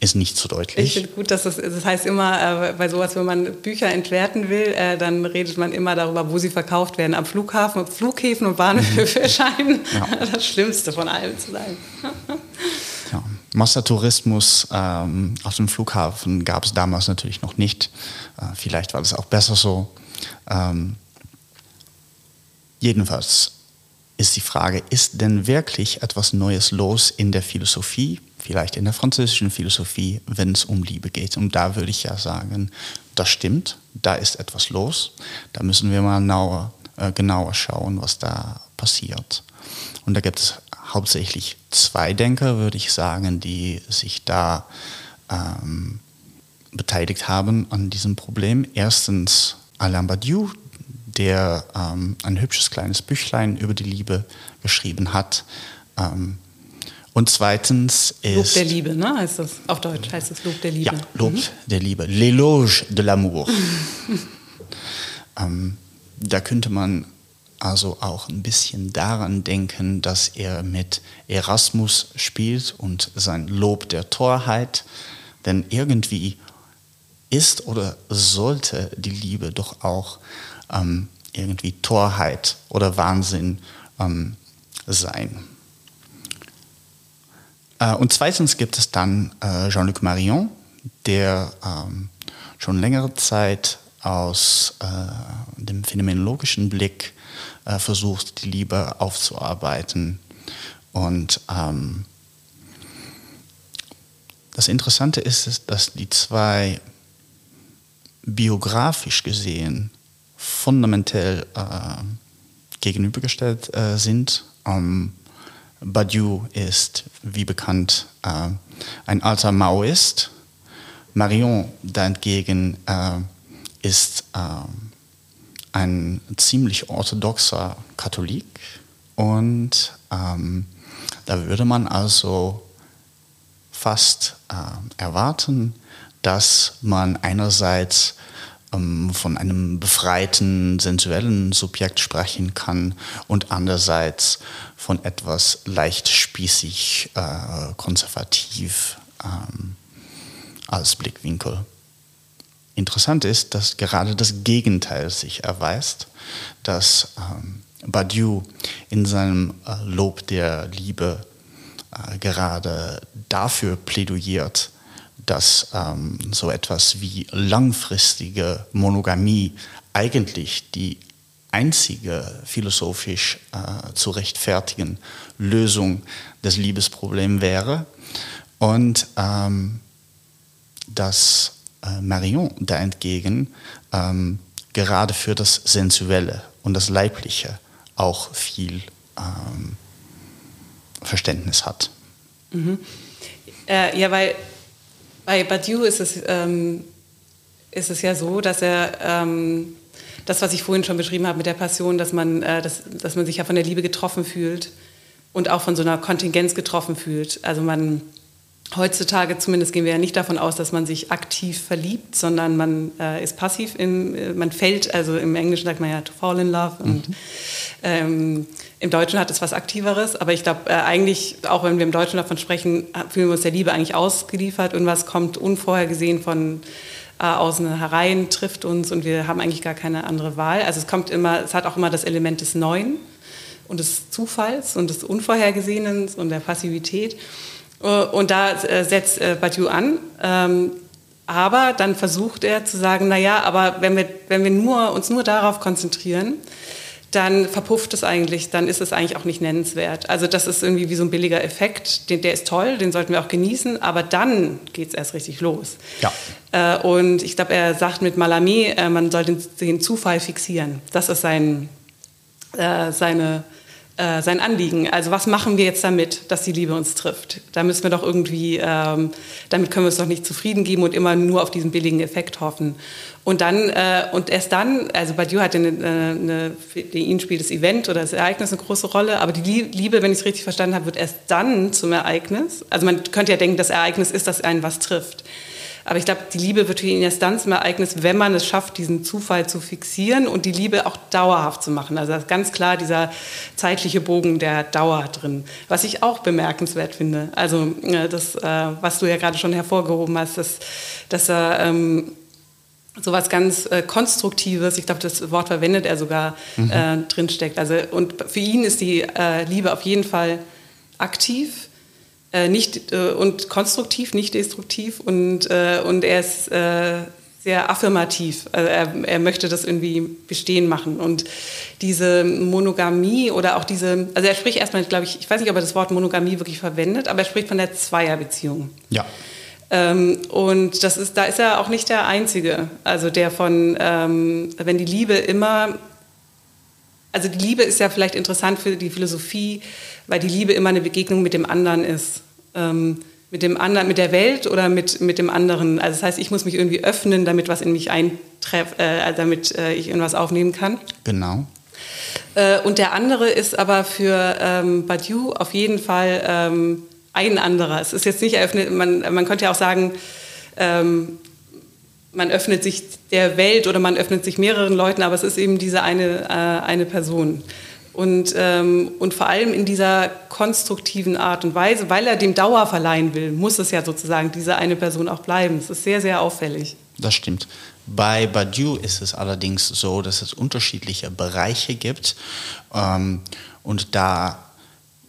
ist 0.00 0.14
nicht 0.14 0.36
so 0.36 0.48
deutlich. 0.48 0.86
Ich 0.86 0.92
finde 0.94 1.08
gut, 1.10 1.30
dass 1.30 1.44
das, 1.44 1.56
das 1.56 1.84
heißt 1.84 2.06
immer, 2.06 2.68
äh, 2.68 2.72
bei 2.72 2.88
sowas, 2.88 3.16
wenn 3.16 3.24
man 3.24 3.52
Bücher 3.54 3.90
entwerten 3.90 4.48
will, 4.48 4.74
äh, 4.76 4.98
dann 4.98 5.24
redet 5.24 5.56
man 5.56 5.72
immer 5.72 5.94
darüber, 5.94 6.30
wo 6.30 6.38
sie 6.38 6.50
verkauft 6.50 6.98
werden. 6.98 7.14
Am 7.14 7.24
Flughafen, 7.24 7.86
Flughäfen 7.86 8.46
und 8.46 8.56
Bahnhöfe 8.56 9.20
mhm. 9.20 9.28
scheinen 9.28 9.80
ja. 9.92 10.26
das 10.32 10.44
Schlimmste 10.44 10.92
von 10.92 11.08
allem 11.08 11.38
zu 11.38 11.52
sein. 11.52 11.76
ja. 13.12 13.22
Massentourismus 13.54 14.68
ähm, 14.72 15.36
auf 15.44 15.56
dem 15.56 15.68
Flughafen 15.68 16.44
gab 16.44 16.64
es 16.64 16.74
damals 16.74 17.08
natürlich 17.08 17.40
noch 17.40 17.56
nicht. 17.56 17.90
Äh, 18.36 18.46
vielleicht 18.54 18.94
war 18.94 19.00
das 19.00 19.14
auch 19.14 19.26
besser 19.26 19.54
so. 19.54 19.90
Ähm, 20.50 20.96
jedenfalls 22.80 23.52
ist 24.16 24.36
die 24.36 24.40
Frage, 24.40 24.82
ist 24.90 25.20
denn 25.20 25.46
wirklich 25.46 26.02
etwas 26.02 26.32
Neues 26.32 26.70
los 26.72 27.10
in 27.10 27.32
der 27.32 27.42
Philosophie, 27.42 28.20
vielleicht 28.44 28.76
in 28.76 28.84
der 28.84 28.92
französischen 28.92 29.50
Philosophie, 29.50 30.20
wenn 30.26 30.52
es 30.52 30.66
um 30.66 30.82
Liebe 30.82 31.08
geht? 31.08 31.38
Und 31.38 31.54
da 31.54 31.76
würde 31.76 31.90
ich 31.90 32.02
ja 32.02 32.18
sagen, 32.18 32.70
das 33.14 33.30
stimmt, 33.30 33.78
da 33.94 34.14
ist 34.14 34.36
etwas 34.36 34.68
los, 34.68 35.12
da 35.54 35.62
müssen 35.62 35.90
wir 35.90 36.02
mal 36.02 36.18
genauer, 36.18 36.74
äh, 36.96 37.10
genauer 37.12 37.54
schauen, 37.54 38.02
was 38.02 38.18
da 38.18 38.60
passiert. 38.76 39.44
Und 40.04 40.14
da 40.14 40.20
gibt 40.20 40.40
es 40.40 40.54
hauptsächlich 40.92 41.56
zwei 41.70 42.12
Denker, 42.12 42.58
würde 42.58 42.76
ich 42.76 42.92
sagen, 42.92 43.40
die 43.40 43.80
sich 43.88 44.24
da 44.24 44.66
ähm, 45.30 46.00
beteiligt 46.72 47.28
haben 47.28 47.66
an 47.70 47.88
diesem 47.88 48.14
Problem. 48.14 48.66
Erstens 48.74 49.56
Alain 49.78 50.06
Badiou, 50.06 50.50
der 51.06 51.64
ähm, 51.74 52.16
ein 52.24 52.40
hübsches 52.40 52.70
kleines 52.70 53.00
Büchlein 53.00 53.56
über 53.56 53.72
die 53.72 53.84
Liebe 53.84 54.26
geschrieben 54.62 55.14
hat. 55.14 55.44
Ähm, 55.96 56.38
und 57.14 57.30
zweitens 57.30 58.12
ist. 58.22 58.36
Lob 58.36 58.52
der 58.54 58.64
Liebe, 58.64 58.94
ne? 58.94 59.14
Heißt 59.16 59.38
das? 59.38 59.52
Auf 59.68 59.80
Deutsch 59.80 60.12
heißt 60.12 60.32
es 60.32 60.44
Lob 60.44 60.60
der 60.60 60.72
Liebe. 60.72 60.94
Ja, 60.94 61.00
Lob 61.14 61.32
mhm. 61.32 61.42
der 61.66 61.80
Liebe. 61.80 62.04
L'éloge 62.04 62.84
de 62.90 63.04
l'amour. 63.04 63.48
ähm, 65.38 65.78
da 66.18 66.40
könnte 66.40 66.70
man 66.70 67.06
also 67.60 67.98
auch 68.00 68.28
ein 68.28 68.42
bisschen 68.42 68.92
daran 68.92 69.44
denken, 69.44 70.02
dass 70.02 70.28
er 70.28 70.64
mit 70.64 71.00
Erasmus 71.28 72.08
spielt 72.16 72.74
und 72.76 73.10
sein 73.14 73.46
Lob 73.46 73.88
der 73.88 74.10
Torheit. 74.10 74.84
Denn 75.46 75.64
irgendwie 75.70 76.36
ist 77.30 77.66
oder 77.68 77.96
sollte 78.08 78.90
die 78.96 79.10
Liebe 79.10 79.52
doch 79.52 79.84
auch 79.84 80.18
ähm, 80.72 81.08
irgendwie 81.32 81.72
Torheit 81.80 82.56
oder 82.68 82.96
Wahnsinn 82.96 83.60
ähm, 84.00 84.36
sein. 84.86 85.44
Äh, 87.84 87.94
und 87.94 88.12
zweitens 88.12 88.56
gibt 88.56 88.78
es 88.78 88.90
dann 88.90 89.32
äh, 89.40 89.68
Jean-Luc 89.68 90.02
Marion, 90.02 90.48
der 91.06 91.52
ähm, 91.64 92.08
schon 92.58 92.80
längere 92.80 93.14
Zeit 93.14 93.78
aus 94.00 94.74
äh, 94.80 95.62
dem 95.62 95.84
phänomenologischen 95.84 96.68
Blick 96.68 97.12
versucht, 97.78 98.44
die 98.44 98.50
Liebe 98.50 99.00
aufzuarbeiten. 99.00 100.20
Und 100.92 101.40
ähm, 101.50 102.04
das 104.52 104.68
Interessante 104.68 105.22
ist, 105.22 105.62
dass 105.70 105.94
die 105.94 106.10
zwei 106.10 106.78
biografisch 108.22 109.22
gesehen 109.22 109.90
fundamentell 110.36 111.46
äh, 111.54 112.02
gegenübergestellt 112.82 113.74
äh, 113.74 113.96
sind. 113.96 114.44
Ähm, 114.66 115.14
Badiou 115.84 116.46
ist, 116.52 117.04
wie 117.22 117.44
bekannt, 117.44 118.06
äh, 118.22 118.48
ein 119.06 119.22
alter 119.22 119.52
Maoist. 119.52 120.30
Marion 121.12 121.68
dagegen 121.82 122.76
äh, 122.86 123.20
ist 123.82 124.24
äh, 124.32 124.38
ein 125.72 126.20
ziemlich 126.36 126.88
orthodoxer 126.88 127.76
Katholik. 127.96 128.46
Und 129.14 129.96
ähm, 130.10 130.66
da 131.26 131.44
würde 131.46 131.64
man 131.64 131.86
also 131.86 132.62
fast 133.70 134.36
äh, 134.48 134.54
erwarten, 134.96 135.74
dass 136.22 136.78
man 136.80 137.16
einerseits 137.18 138.14
ähm, 138.72 139.12
von 139.12 139.36
einem 139.36 139.78
befreiten, 139.78 140.78
sensuellen 140.78 141.52
Subjekt 141.52 142.00
sprechen 142.00 142.54
kann 142.54 142.94
und 143.28 143.52
andererseits 143.52 144.38
von 144.84 145.02
etwas 145.02 145.60
leicht 145.64 146.10
spießig, 146.10 147.08
äh, 147.14 147.72
konservativ 147.78 148.98
ähm, 149.24 149.76
als 150.66 150.94
Blickwinkel. 150.94 151.64
Interessant 152.74 153.24
ist, 153.24 153.54
dass 153.54 153.78
gerade 153.78 154.14
das 154.14 154.44
Gegenteil 154.44 155.08
sich 155.08 155.42
erweist, 155.42 156.08
dass 156.64 157.14
ähm, 157.16 157.62
Badiou 157.86 158.42
in 158.90 159.06
seinem 159.06 159.54
äh, 159.64 159.74
Lob 159.86 160.26
der 160.26 160.68
Liebe 160.68 161.24
äh, 161.90 162.18
gerade 162.18 163.00
dafür 163.30 163.76
plädiert, 163.76 164.70
dass 165.24 165.68
ähm, 165.72 166.18
so 166.30 166.50
etwas 166.50 167.00
wie 167.00 167.26
langfristige 167.30 168.66
Monogamie 168.72 169.54
eigentlich 169.94 170.70
die 170.72 170.98
einzige 171.54 172.42
philosophisch 172.44 173.38
äh, 173.52 173.92
zu 173.94 174.10
rechtfertigen 174.10 174.98
Lösung 175.38 176.02
des 176.42 176.56
Liebesproblems 176.56 177.40
wäre 177.40 177.86
und 178.58 179.06
ähm, 179.16 179.80
dass 180.88 181.52
äh, 181.84 182.00
Marion 182.00 182.50
da 182.58 182.76
entgegen 182.78 183.54
ähm, 183.92 184.40
gerade 184.72 185.14
für 185.14 185.36
das 185.36 185.54
Sensuelle 185.64 186.42
und 186.64 186.74
das 186.74 186.88
Leibliche 186.88 187.60
auch 187.94 188.34
viel 188.34 188.82
ähm, 189.16 189.76
Verständnis 191.02 191.64
hat. 191.64 191.90
Mhm. 192.50 192.80
Äh, 193.68 193.96
ja, 193.96 194.10
weil 194.10 194.34
bei 195.24 195.44
Badiou 195.44 195.84
ist 195.84 196.00
es, 196.00 196.20
ähm, 196.26 196.84
ist 197.70 197.90
es 197.90 198.02
ja 198.02 198.16
so, 198.16 198.40
dass 198.40 198.60
er 198.60 198.98
ähm, 199.00 199.76
das, 200.26 200.42
was 200.42 200.52
ich 200.52 200.62
vorhin 200.62 200.84
schon 200.84 200.96
beschrieben 200.96 201.26
habe 201.26 201.38
mit 201.38 201.46
der 201.46 201.54
Passion, 201.54 201.98
dass 201.98 202.12
man, 202.12 202.42
äh, 202.42 202.62
dass, 202.62 202.82
dass 202.90 203.16
man 203.16 203.26
sich 203.26 203.36
ja 203.36 203.44
von 203.44 203.54
der 203.54 203.64
Liebe 203.64 203.82
getroffen 203.82 204.24
fühlt 204.24 204.70
und 205.32 205.50
auch 205.50 205.60
von 205.60 205.76
so 205.76 205.82
einer 205.82 205.98
Kontingenz 205.98 206.54
getroffen 206.54 206.96
fühlt. 206.96 207.40
Also 207.42 207.60
man 207.60 208.00
heutzutage 208.76 209.38
zumindest 209.38 209.72
gehen 209.72 209.84
wir 209.84 209.92
ja 209.92 209.98
nicht 209.98 210.16
davon 210.16 210.38
aus, 210.38 210.56
dass 210.56 210.72
man 210.72 210.86
sich 210.86 211.12
aktiv 211.12 211.60
verliebt, 211.60 212.16
sondern 212.16 212.56
man 212.56 212.92
äh, 212.98 213.22
ist 213.22 213.36
passiv, 213.36 213.74
in, 213.76 214.14
äh, 214.14 214.32
man 214.32 214.52
fällt, 214.52 214.94
also 214.94 215.16
im 215.16 215.36
Englischen 215.36 215.66
sagt 215.66 215.80
man 215.80 215.90
ja 215.90 216.00
to 216.00 216.12
fall 216.18 216.38
in 216.38 216.50
love 216.50 216.76
mhm. 216.82 216.90
und 216.90 217.08
ähm, 217.82 218.46
im 218.80 218.90
Deutschen 218.90 219.18
hat 219.18 219.30
es 219.30 219.42
was 219.42 219.52
Aktiveres, 219.52 220.16
aber 220.16 220.32
ich 220.32 220.42
glaube 220.42 220.60
äh, 220.66 220.72
eigentlich, 220.72 221.36
auch 221.48 221.62
wenn 221.64 221.78
wir 221.78 221.84
im 221.84 221.92
Deutschen 221.92 222.16
davon 222.16 222.38
sprechen, 222.38 222.86
fühlen 223.10 223.28
wir 223.28 223.32
uns 223.32 223.42
der 223.42 223.52
Liebe 223.52 223.72
eigentlich 223.72 223.94
ausgeliefert. 223.94 224.74
und 224.74 224.86
was 224.86 225.06
kommt 225.06 225.36
unvorhergesehen 225.36 226.22
von 226.22 226.60
äh, 227.18 227.26
außen 227.26 227.78
herein, 227.78 228.30
trifft 228.30 228.64
uns 228.64 228.92
und 228.92 229.04
wir 229.04 229.26
haben 229.26 229.40
eigentlich 229.40 229.62
gar 229.62 229.74
keine 229.74 230.04
andere 230.04 230.36
Wahl. 230.36 230.62
Also 230.62 230.80
es 230.80 230.86
kommt 230.86 231.10
immer, 231.10 231.42
es 231.42 231.54
hat 231.54 231.66
auch 231.66 231.76
immer 231.76 231.90
das 231.90 232.04
Element 232.04 232.40
des 232.40 232.54
Neuen 232.54 232.96
und 233.68 233.80
des 233.80 234.10
Zufalls 234.10 234.76
und 234.76 234.90
des 234.90 235.04
Unvorhergesehenen 235.04 236.08
und 236.16 236.28
der 236.28 236.40
Passivität. 236.40 237.16
Äh, 237.82 238.04
und 238.06 238.30
da 238.30 238.52
äh, 238.52 238.84
setzt 238.84 239.20
äh, 239.20 239.36
Badiou 239.40 239.68
an. 239.68 239.98
Ähm, 240.22 240.72
aber 241.26 241.72
dann 241.74 241.94
versucht 241.94 242.44
er 242.44 242.64
zu 242.66 242.76
sagen, 242.76 243.08
na 243.08 243.16
ja, 243.16 243.42
aber 243.44 243.76
wenn 243.80 243.96
wir, 243.96 244.06
wenn 244.28 244.44
wir 244.44 244.50
nur, 244.50 244.92
uns 244.92 245.08
nur 245.08 245.22
darauf 245.22 245.58
konzentrieren, 245.58 246.34
dann 247.14 247.48
verpufft 247.48 247.94
es 247.94 248.04
eigentlich, 248.04 248.50
dann 248.50 248.68
ist 248.68 248.80
es 248.80 248.92
eigentlich 248.92 249.16
auch 249.16 249.24
nicht 249.24 249.40
nennenswert. 249.40 250.10
Also 250.10 250.26
das 250.26 250.46
ist 250.46 250.62
irgendwie 250.62 250.90
wie 250.90 250.94
so 250.94 251.04
ein 251.04 251.10
billiger 251.10 251.42
Effekt, 251.42 252.10
den, 252.10 252.22
der 252.22 252.32
ist 252.32 252.46
toll, 252.46 252.78
den 252.78 252.92
sollten 252.92 253.12
wir 253.12 253.20
auch 253.20 253.28
genießen, 253.28 253.82
aber 253.82 254.02
dann 254.02 254.60
geht 254.72 254.88
es 254.88 254.94
erst 254.94 255.14
richtig 255.14 255.40
los. 255.40 255.76
Ja. 256.00 256.12
Äh, 256.52 256.82
und 256.82 257.22
ich 257.22 257.36
glaube, 257.36 257.54
er 257.54 257.74
sagt 257.74 258.02
mit 258.02 258.16
Malami, 258.16 258.72
äh, 258.76 258.88
man 258.88 259.10
soll 259.10 259.24
den, 259.24 259.42
den, 259.60 259.80
Zufall 259.80 260.20
fixieren. 260.20 260.80
Das 260.92 261.08
ist 261.08 261.20
sein, 261.20 261.68
äh, 262.56 262.92
seine 262.92 263.44
äh, 263.96 264.22
sein 264.22 264.40
Anliegen. 264.40 264.90
Also 264.90 265.12
was 265.12 265.28
machen 265.28 265.56
wir 265.56 265.64
jetzt 265.64 265.84
damit, 265.84 266.30
dass 266.32 266.42
die 266.42 266.50
Liebe 266.50 266.74
uns 266.74 266.94
trifft? 266.94 267.40
Da 267.52 267.62
müssen 267.62 267.84
wir 267.84 267.90
doch 267.90 268.02
irgendwie, 268.02 268.58
ähm, 268.60 269.10
damit 269.50 269.70
können 269.70 269.84
wir 269.84 269.88
uns 269.88 269.98
doch 269.98 270.06
nicht 270.06 270.26
zufrieden 270.26 270.64
geben 270.64 270.82
und 270.82 270.94
immer 270.94 271.14
nur 271.14 271.42
auf 271.42 271.52
diesen 271.52 271.70
billigen 271.70 272.00
Effekt 272.00 272.40
hoffen. 272.40 272.74
Und 273.22 273.40
dann, 273.40 273.70
äh, 273.70 274.06
und 274.10 274.30
erst 274.30 274.50
dann, 274.50 274.90
also 274.92 275.14
Badiou 275.14 275.40
hat 275.40 275.54
eine, 275.54 275.68
eine, 275.68 276.56
für 276.68 276.80
ihn 276.80 277.20
spielt 277.20 277.40
das 277.40 277.52
Event 277.52 277.88
oder 277.88 278.00
das 278.00 278.12
Ereignis 278.12 278.52
eine 278.52 278.60
große 278.60 278.88
Rolle, 278.88 279.20
aber 279.20 279.30
die 279.30 279.62
Liebe, 279.62 280.02
wenn 280.02 280.10
ich 280.10 280.18
es 280.18 280.24
richtig 280.24 280.42
verstanden 280.42 280.74
habe, 280.74 280.86
wird 280.86 280.96
erst 280.96 281.16
dann 281.28 281.72
zum 281.72 281.92
Ereignis. 281.92 282.64
Also 282.70 282.86
man 282.86 283.00
könnte 283.12 283.30
ja 283.30 283.38
denken, 283.38 283.56
das 283.56 283.70
Ereignis 283.70 284.10
ist, 284.10 284.26
dass 284.26 284.40
einen 284.40 284.64
was 284.64 284.80
trifft. 284.80 285.24
Aber 285.84 285.98
ich 285.98 286.06
glaube, 286.06 286.22
die 286.32 286.38
Liebe 286.38 286.66
wird 286.66 286.80
für 286.80 286.86
ihn 286.86 287.02
erst 287.02 287.20
dann 287.20 287.38
zum 287.38 287.52
Ereignis, 287.52 288.02
wenn 288.02 288.16
man 288.16 288.34
es 288.34 288.46
schafft, 288.46 288.78
diesen 288.78 289.04
Zufall 289.04 289.46
zu 289.46 289.60
fixieren 289.60 290.26
und 290.26 290.46
die 290.46 290.52
Liebe 290.52 290.86
auch 290.86 290.96
dauerhaft 291.10 291.62
zu 291.62 291.70
machen. 291.70 291.98
Also 291.98 292.14
ganz 292.26 292.52
klar 292.52 292.76
dieser 292.76 293.12
zeitliche 293.56 294.00
Bogen 294.00 294.38
der 294.38 294.64
Dauer 294.64 295.04
drin, 295.04 295.44
was 295.68 295.84
ich 295.84 296.02
auch 296.02 296.20
bemerkenswert 296.20 296.94
finde. 296.94 297.28
Also 297.34 297.74
äh, 297.82 298.08
das, 298.08 298.34
äh, 298.36 298.66
was 298.80 298.98
du 298.98 299.06
ja 299.06 299.18
gerade 299.18 299.36
schon 299.36 299.52
hervorgehoben 299.52 300.16
hast, 300.16 300.38
dass, 300.38 300.58
dass 301.10 301.28
er 301.28 301.60
ähm, 301.60 302.12
sowas 303.02 303.28
ganz 303.28 303.66
äh, 303.66 303.82
Konstruktives, 303.82 304.78
ich 304.78 304.86
glaube, 304.86 305.00
das 305.00 305.30
Wort 305.30 305.48
verwendet 305.48 305.84
er 305.84 305.98
sogar, 305.98 306.36
mhm. 306.56 306.70
äh, 306.70 306.96
drinsteckt. 307.08 307.58
Also, 307.58 307.74
und 307.90 308.14
für 308.26 308.40
ihn 308.40 308.64
ist 308.64 308.80
die 308.80 309.02
äh, 309.02 309.44
Liebe 309.44 309.72
auf 309.72 309.82
jeden 309.82 310.04
Fall 310.04 310.38
aktiv 310.96 311.68
äh, 312.34 312.48
nicht 312.48 312.92
äh, 312.92 313.12
und 313.12 313.48
konstruktiv, 313.48 314.12
nicht 314.12 314.34
destruktiv 314.34 314.98
und, 314.98 315.48
äh, 315.50 315.80
und 315.86 316.02
er 316.02 316.18
ist 316.18 316.50
äh, 316.50 317.04
sehr 317.44 317.70
affirmativ. 317.70 318.46
Also 318.50 318.68
er, 318.68 318.92
er 319.04 319.18
möchte 319.20 319.48
das 319.48 319.64
irgendwie 319.64 320.00
bestehen 320.00 320.66
machen. 320.66 320.98
Und 320.98 321.24
diese 321.80 322.24
Monogamie 322.24 323.30
oder 323.30 323.56
auch 323.56 323.64
diese, 323.64 324.08
also 324.14 324.28
er 324.28 324.34
spricht 324.34 324.58
erstmal, 324.58 324.82
glaube 324.84 325.04
ich, 325.04 325.20
ich 325.20 325.30
weiß 325.30 325.40
nicht, 325.40 325.50
ob 325.50 325.56
er 325.56 325.60
das 325.60 325.76
Wort 325.76 325.92
Monogamie 325.92 326.40
wirklich 326.40 326.58
verwendet, 326.58 327.06
aber 327.06 327.20
er 327.20 327.24
spricht 327.24 327.46
von 327.48 327.58
der 327.58 327.72
Zweierbeziehung. 327.72 328.70
Ja. 328.90 329.04
Ähm, 329.70 330.18
und 330.28 330.82
das 330.82 330.96
ist, 330.96 331.16
da 331.16 331.24
ist 331.26 331.38
er 331.38 331.60
auch 331.60 331.68
nicht 331.68 331.88
der 331.88 332.08
Einzige. 332.08 332.68
Also 332.82 333.10
der 333.10 333.30
von, 333.30 333.76
ähm, 333.78 334.50
wenn 334.58 334.78
die 334.78 334.84
Liebe 334.84 335.14
immer 335.14 335.78
also 337.14 337.28
die 337.28 337.38
Liebe 337.38 337.62
ist 337.62 337.80
ja 337.80 337.88
vielleicht 337.88 338.14
interessant 338.14 338.58
für 338.58 338.76
die 338.76 338.90
Philosophie, 338.90 339.62
weil 340.06 340.20
die 340.20 340.28
Liebe 340.28 340.52
immer 340.52 340.68
eine 340.68 340.80
Begegnung 340.80 341.22
mit 341.22 341.32
dem 341.32 341.46
anderen 341.48 341.84
ist. 341.84 342.22
Ähm, 342.54 343.00
mit 343.30 343.42
dem 343.42 343.60
anderen, 343.60 343.88
mit 343.88 343.98
der 343.98 344.12
Welt 344.12 344.46
oder 344.46 344.68
mit, 344.68 345.00
mit 345.00 345.18
dem 345.18 345.28
anderen. 345.28 345.80
Also 345.80 345.96
das 345.96 346.02
heißt, 346.04 346.18
ich 346.20 346.30
muss 346.30 346.44
mich 346.44 346.54
irgendwie 346.54 346.84
öffnen, 346.84 347.24
damit 347.24 347.48
was 347.48 347.62
in 347.62 347.72
mich 347.72 347.90
eintrefft, 347.90 348.78
äh, 348.78 349.12
damit 349.12 349.56
äh, 349.56 349.72
ich 349.74 349.88
irgendwas 349.88 350.14
aufnehmen 350.14 350.52
kann. 350.52 350.78
Genau. 351.02 351.44
Äh, 352.36 352.60
und 352.60 352.78
der 352.78 352.92
andere 352.92 353.28
ist 353.28 353.58
aber 353.58 353.82
für 353.82 354.36
ähm, 354.40 354.86
Badiou 354.86 355.32
auf 355.32 355.52
jeden 355.52 355.80
Fall 355.80 356.22
ähm, 356.26 356.84
ein 357.12 357.38
anderer. 357.38 357.80
Es 357.80 357.92
ist 357.92 358.04
jetzt 358.04 358.22
nicht 358.22 358.34
eröffnet, 358.34 358.70
man, 358.72 359.00
man 359.12 359.24
könnte 359.24 359.46
ja 359.46 359.50
auch 359.50 359.56
sagen, 359.56 359.92
ähm, 360.56 361.18
man 362.14 362.30
öffnet 362.30 362.62
sich 362.62 362.82
der 363.10 363.36
Welt 363.36 363.66
oder 363.66 363.78
man 363.78 363.96
öffnet 363.96 364.24
sich 364.24 364.38
mehreren 364.38 364.74
Leuten, 364.74 365.02
aber 365.02 365.14
es 365.14 365.22
ist 365.22 365.38
eben 365.38 365.58
diese 365.58 365.82
eine, 365.82 366.22
äh, 366.28 366.64
eine 366.64 366.86
Person. 366.86 367.42
Und, 367.92 368.34
ähm, 368.36 368.90
und 368.98 369.14
vor 369.14 369.28
allem 369.28 369.54
in 369.54 369.64
dieser 369.64 370.08
konstruktiven 370.28 371.16
Art 371.16 371.44
und 371.44 371.54
Weise, 371.54 371.88
weil 371.90 372.08
er 372.08 372.16
dem 372.16 372.34
Dauer 372.34 372.66
verleihen 372.66 373.14
will, 373.14 373.30
muss 373.30 373.60
es 373.60 373.70
ja 373.70 373.84
sozusagen 373.84 374.32
diese 374.32 374.56
eine 374.56 374.74
Person 374.74 375.08
auch 375.08 375.20
bleiben. 375.20 375.58
Es 375.58 375.70
ist 375.70 375.84
sehr, 375.84 376.00
sehr 376.00 376.20
auffällig. 376.20 376.76
Das 376.98 377.14
stimmt. 377.14 377.46
Bei 377.86 378.26
Badiou 378.26 378.76
ist 378.76 379.00
es 379.00 379.14
allerdings 379.14 379.68
so, 379.68 380.02
dass 380.02 380.22
es 380.22 380.32
unterschiedliche 380.32 381.10
Bereiche 381.10 381.76
gibt. 381.76 382.16
Ähm, 382.74 383.20
und 383.62 383.94
da 383.94 384.44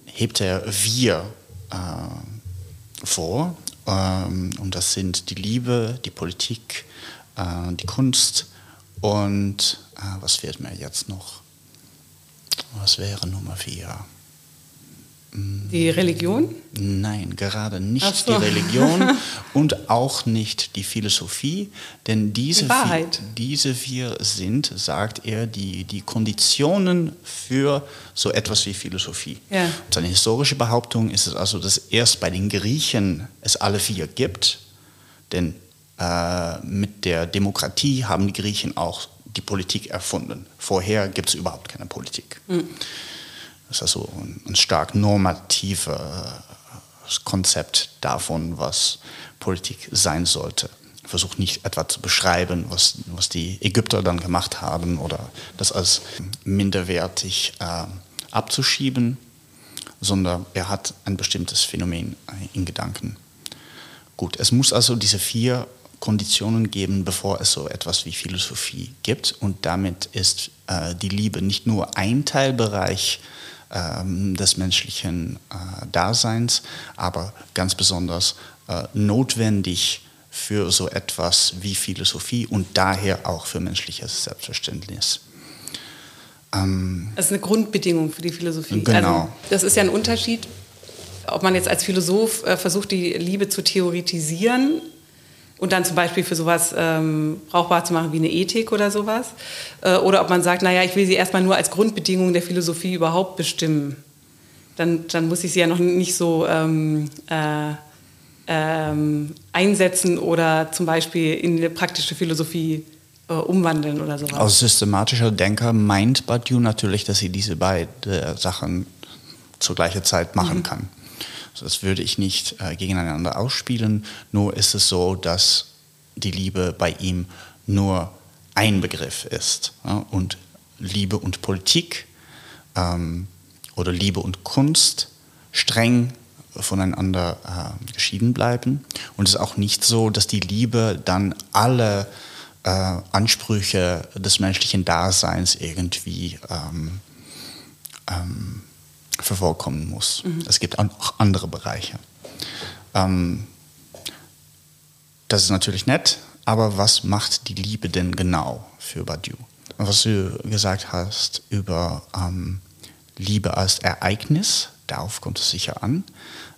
hebt 0.06 0.42
er 0.42 0.64
wir 0.66 1.26
äh, 1.72 3.06
vor. 3.06 3.58
Ähm, 3.88 4.52
und 4.60 4.76
das 4.76 4.94
sind 4.94 5.30
die 5.30 5.36
Liebe, 5.36 6.00
die 6.06 6.12
Politik, 6.12 6.86
äh, 7.36 7.74
die 7.74 7.86
Kunst 7.86 8.48
und 9.02 9.80
äh, 9.98 10.02
was 10.22 10.38
fehlt 10.38 10.60
mir 10.60 10.74
jetzt 10.74 11.10
noch? 11.10 11.42
Was 12.80 12.98
wäre 12.98 13.28
Nummer 13.28 13.56
vier? 13.56 14.06
Die 15.38 15.90
Religion? 15.90 16.56
Nein, 16.80 17.36
gerade 17.36 17.82
nicht 17.82 18.16
so. 18.16 18.32
die 18.32 18.46
Religion 18.46 19.18
und 19.54 19.90
auch 19.90 20.26
nicht 20.26 20.78
die 20.78 20.84
Philosophie, 20.84 21.70
denn 22.08 22.32
diese, 22.32 22.66
die. 22.66 22.70
Vier, 22.70 23.08
diese 23.38 23.76
vier 23.76 24.18
sind, 24.22 24.72
sagt 24.76 25.26
er, 25.26 25.46
die, 25.46 25.84
die 25.84 26.02
Konditionen 26.02 27.12
für 27.24 27.86
so 28.14 28.32
etwas 28.32 28.66
wie 28.66 28.74
Philosophie. 28.74 29.38
Ja. 29.50 29.70
seine 29.90 30.08
historische 30.08 30.56
Behauptung 30.56 31.10
ist 31.10 31.28
es 31.28 31.36
also, 31.36 31.60
dass 31.60 31.78
erst 31.78 32.22
bei 32.22 32.30
den 32.30 32.48
Griechen 32.48 33.28
es 33.42 33.58
alle 33.58 33.80
vier 33.80 34.08
gibt, 34.08 34.60
denn 35.34 35.56
äh, 36.00 36.60
mit 36.60 37.06
der 37.06 37.26
Demokratie 37.26 38.06
haben 38.06 38.28
die 38.28 38.34
Griechen 38.34 38.76
auch 38.78 39.08
die 39.26 39.42
Politik 39.42 39.88
erfunden. 39.88 40.46
Vorher 40.58 41.08
gibt 41.08 41.30
es 41.30 41.36
überhaupt 41.36 41.70
keine 41.70 41.86
Politik. 41.86 42.42
Mhm. 42.48 42.68
Das 43.68 43.78
ist 43.78 43.82
also 43.82 44.10
ein, 44.20 44.42
ein 44.48 44.56
stark 44.56 44.96
normatives 44.96 45.94
Konzept 47.24 47.90
davon, 48.02 48.58
was 48.58 49.00
Politik 49.40 49.90
sein 49.92 50.26
sollte. 50.26 50.70
Ich 51.04 51.10
versuche 51.10 51.40
nicht 51.40 51.66
etwa 51.66 51.88
zu 51.88 52.02
beschreiben, 52.02 52.66
was, 52.70 52.96
was 53.08 53.30
die 53.30 53.60
Ägypter 53.62 54.02
dann 54.02 54.20
gemacht 54.20 54.62
haben 54.62 54.98
oder 54.98 55.20
das 55.58 55.72
als 55.72 56.02
minderwertig 56.44 57.54
äh, 57.60 57.84
abzuschieben, 58.32 59.18
sondern 60.02 60.46
er 60.54 60.70
hat 60.70 60.94
ein 61.06 61.16
bestimmtes 61.16 61.64
Phänomen 61.64 62.16
äh, 62.28 62.48
in 62.54 62.66
Gedanken. 62.66 63.18
Gut, 64.18 64.38
es 64.40 64.52
muss 64.52 64.74
also 64.74 64.96
diese 64.96 65.20
vier 65.20 65.68
Konditionen 66.06 66.70
geben, 66.70 67.04
bevor 67.04 67.42
es 67.42 67.52
so 67.52 67.68
etwas 67.68 68.06
wie 68.06 68.12
Philosophie 68.12 68.92
gibt. 69.02 69.36
Und 69.40 69.66
damit 69.66 70.08
ist 70.12 70.52
äh, 70.68 70.94
die 70.94 71.10
Liebe 71.10 71.42
nicht 71.42 71.66
nur 71.66 71.98
ein 71.98 72.26
Teilbereich 72.26 73.22
ähm, 73.72 74.36
des 74.36 74.58
menschlichen 74.58 75.40
äh, 75.50 75.88
Daseins, 75.92 76.62
aber 76.96 77.34
ganz 77.56 77.74
besonders 77.74 78.36
äh, 78.68 78.84
notwendig 78.94 80.02
für 80.30 80.72
so 80.72 80.88
etwas 80.90 81.56
wie 81.62 81.74
Philosophie 81.74 82.46
und 82.46 82.68
daher 82.76 83.28
auch 83.28 83.48
für 83.48 83.60
menschliches 83.60 84.26
Selbstverständnis. 84.26 85.22
Ähm, 86.54 87.14
das 87.16 87.26
ist 87.26 87.32
eine 87.32 87.42
Grundbedingung 87.42 88.12
für 88.12 88.22
die 88.22 88.32
Philosophie. 88.32 88.84
Genau. 88.84 89.22
Also, 89.22 89.30
das 89.50 89.64
ist 89.64 89.76
ja 89.76 89.82
ein 89.82 89.90
Unterschied, 89.90 90.48
ob 91.26 91.42
man 91.42 91.56
jetzt 91.56 91.68
als 91.68 91.84
Philosoph 91.84 92.46
äh, 92.46 92.58
versucht, 92.58 92.92
die 92.92 93.14
Liebe 93.14 93.50
zu 93.50 93.64
theoretisieren 93.64 94.84
und 95.58 95.72
dann 95.72 95.86
zum 95.86 95.96
Beispiel 95.96 96.24
für 96.24 96.36
sowas 96.36 96.76
ähm, 96.78 97.40
brauchbar 97.50 97.86
zu 97.86 97.94
machen 97.94 98.12
wie 98.12 98.18
eine 98.18 98.30
Ethik 98.30 98.72
oder 98.72 98.92
sowas. 98.92 99.28
Äh, 99.82 99.98
oder 99.98 100.22
ob 100.22 100.30
man 100.30 100.44
sagt, 100.44 100.62
naja, 100.62 100.84
ich 100.84 100.96
will 100.96 101.06
sie 101.06 101.14
erstmal 101.14 101.42
nur 101.42 101.56
als 101.56 101.72
Grundbedingung 101.72 102.34
der 102.34 102.42
Philosophie 102.42 102.94
überhaupt 102.94 103.38
bestimmen. 103.38 103.96
Dann, 104.76 105.08
dann 105.08 105.30
muss 105.30 105.44
ich 105.46 105.54
sie 105.54 105.62
ja 105.62 105.68
noch 105.68 105.80
nicht 105.80 106.16
so 106.16 106.46
ähm, 106.48 107.10
äh, 107.30 107.72
ähm, 108.48 109.34
einsetzen 109.54 110.20
oder 110.20 110.72
zum 110.74 110.86
Beispiel 110.86 111.36
in 111.36 111.58
eine 111.58 111.70
praktische 111.70 112.16
Philosophie 112.16 112.84
äh, 113.30 113.34
umwandeln 113.34 114.02
oder 114.02 114.20
sowas. 114.20 114.34
Als 114.34 114.60
systematischer 114.60 115.32
Denker 115.32 115.72
meint 115.72 116.26
Badiou 116.26 116.60
natürlich, 116.60 117.06
dass 117.06 117.20
sie 117.20 117.30
diese 117.30 117.56
beiden 117.56 117.90
Sachen 118.38 118.86
zur 119.60 119.76
gleichen 119.76 120.04
Zeit 120.04 120.36
machen 120.36 120.58
mhm. 120.58 120.64
kann. 120.64 120.90
Das 121.60 121.84
würde 121.84 122.02
ich 122.02 122.18
nicht 122.18 122.56
äh, 122.60 122.76
gegeneinander 122.76 123.38
ausspielen. 123.38 124.06
Nur 124.32 124.56
ist 124.56 124.76
es 124.76 124.88
so, 124.88 125.16
dass 125.16 125.68
die 126.16 126.32
Liebe 126.32 126.74
bei 126.78 126.92
ihm 126.92 127.26
nur 127.68 128.12
ein 128.54 128.82
Begriff 128.82 129.26
ist. 129.26 129.74
Ja? 129.84 130.06
Und 130.12 130.38
Liebe 130.80 131.18
und 131.18 131.42
Politik 131.42 132.08
ähm, 132.76 133.28
oder 133.76 133.92
Liebe 133.92 134.20
und 134.20 134.44
Kunst 134.44 135.10
streng 135.52 136.14
voneinander 136.56 137.38
äh, 137.46 137.94
geschieden 137.94 138.34
bleiben. 138.34 138.86
Und 139.18 139.28
es 139.28 139.36
ist 139.36 139.40
auch 139.40 139.58
nicht 139.58 139.84
so, 139.84 140.10
dass 140.10 140.28
die 140.28 140.40
Liebe 140.40 141.02
dann 141.04 141.36
alle 141.52 142.08
äh, 142.64 142.98
Ansprüche 143.12 144.08
des 144.16 144.40
menschlichen 144.40 144.86
Daseins 144.86 145.56
irgendwie 145.56 146.40
ähm, 146.50 147.00
ähm, 148.10 148.62
vervollkommen 149.20 149.90
muss. 149.90 150.24
Mhm. 150.24 150.44
Es 150.48 150.60
gibt 150.60 150.80
auch 150.80 151.20
andere 151.20 151.48
Bereiche. 151.48 152.00
Ähm, 152.94 153.48
das 155.28 155.44
ist 155.44 155.50
natürlich 155.50 155.86
nett, 155.86 156.20
aber 156.46 156.78
was 156.78 157.04
macht 157.04 157.48
die 157.50 157.56
Liebe 157.56 157.90
denn 157.90 158.16
genau 158.16 158.66
für 158.78 159.04
Badiou? 159.04 159.38
Was 159.78 160.04
du 160.04 160.38
gesagt 160.44 160.94
hast 160.94 161.42
über 161.50 162.04
ähm, 162.16 162.62
Liebe 163.18 163.58
als 163.58 163.80
Ereignis, 163.80 164.70
darauf 164.88 165.22
kommt 165.22 165.40
es 165.40 165.50
sicher 165.50 165.84
an. 165.84 166.04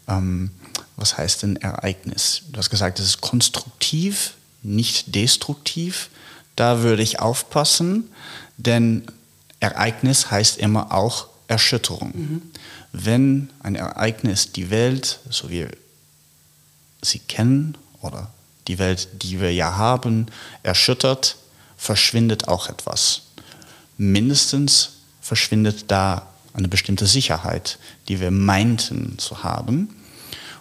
Ähm, 0.07 0.51
was 0.95 1.17
heißt 1.17 1.43
denn 1.43 1.55
Ereignis? 1.57 2.43
Du 2.51 2.57
hast 2.57 2.69
gesagt, 2.69 2.99
es 2.99 3.05
ist 3.05 3.21
konstruktiv, 3.21 4.33
nicht 4.63 5.15
destruktiv. 5.15 6.09
Da 6.55 6.81
würde 6.81 7.03
ich 7.03 7.19
aufpassen, 7.19 8.11
denn 8.57 9.05
Ereignis 9.59 10.31
heißt 10.31 10.57
immer 10.57 10.91
auch 10.91 11.27
Erschütterung. 11.47 12.11
Mhm. 12.13 12.41
Wenn 12.91 13.49
ein 13.61 13.75
Ereignis 13.75 14.51
die 14.51 14.69
Welt, 14.69 15.19
so 15.29 15.49
wie 15.49 15.61
wir 15.61 15.71
sie 17.01 17.19
kennen, 17.19 17.77
oder 18.01 18.31
die 18.67 18.79
Welt, 18.79 19.07
die 19.21 19.39
wir 19.39 19.53
ja 19.53 19.75
haben, 19.75 20.27
erschüttert, 20.63 21.37
verschwindet 21.77 22.47
auch 22.47 22.69
etwas. 22.69 23.23
Mindestens 23.97 24.93
verschwindet 25.21 25.85
da 25.91 26.27
eine 26.53 26.67
bestimmte 26.67 27.05
Sicherheit, 27.05 27.77
die 28.07 28.19
wir 28.19 28.31
meinten 28.31 29.17
zu 29.19 29.43
haben. 29.43 29.89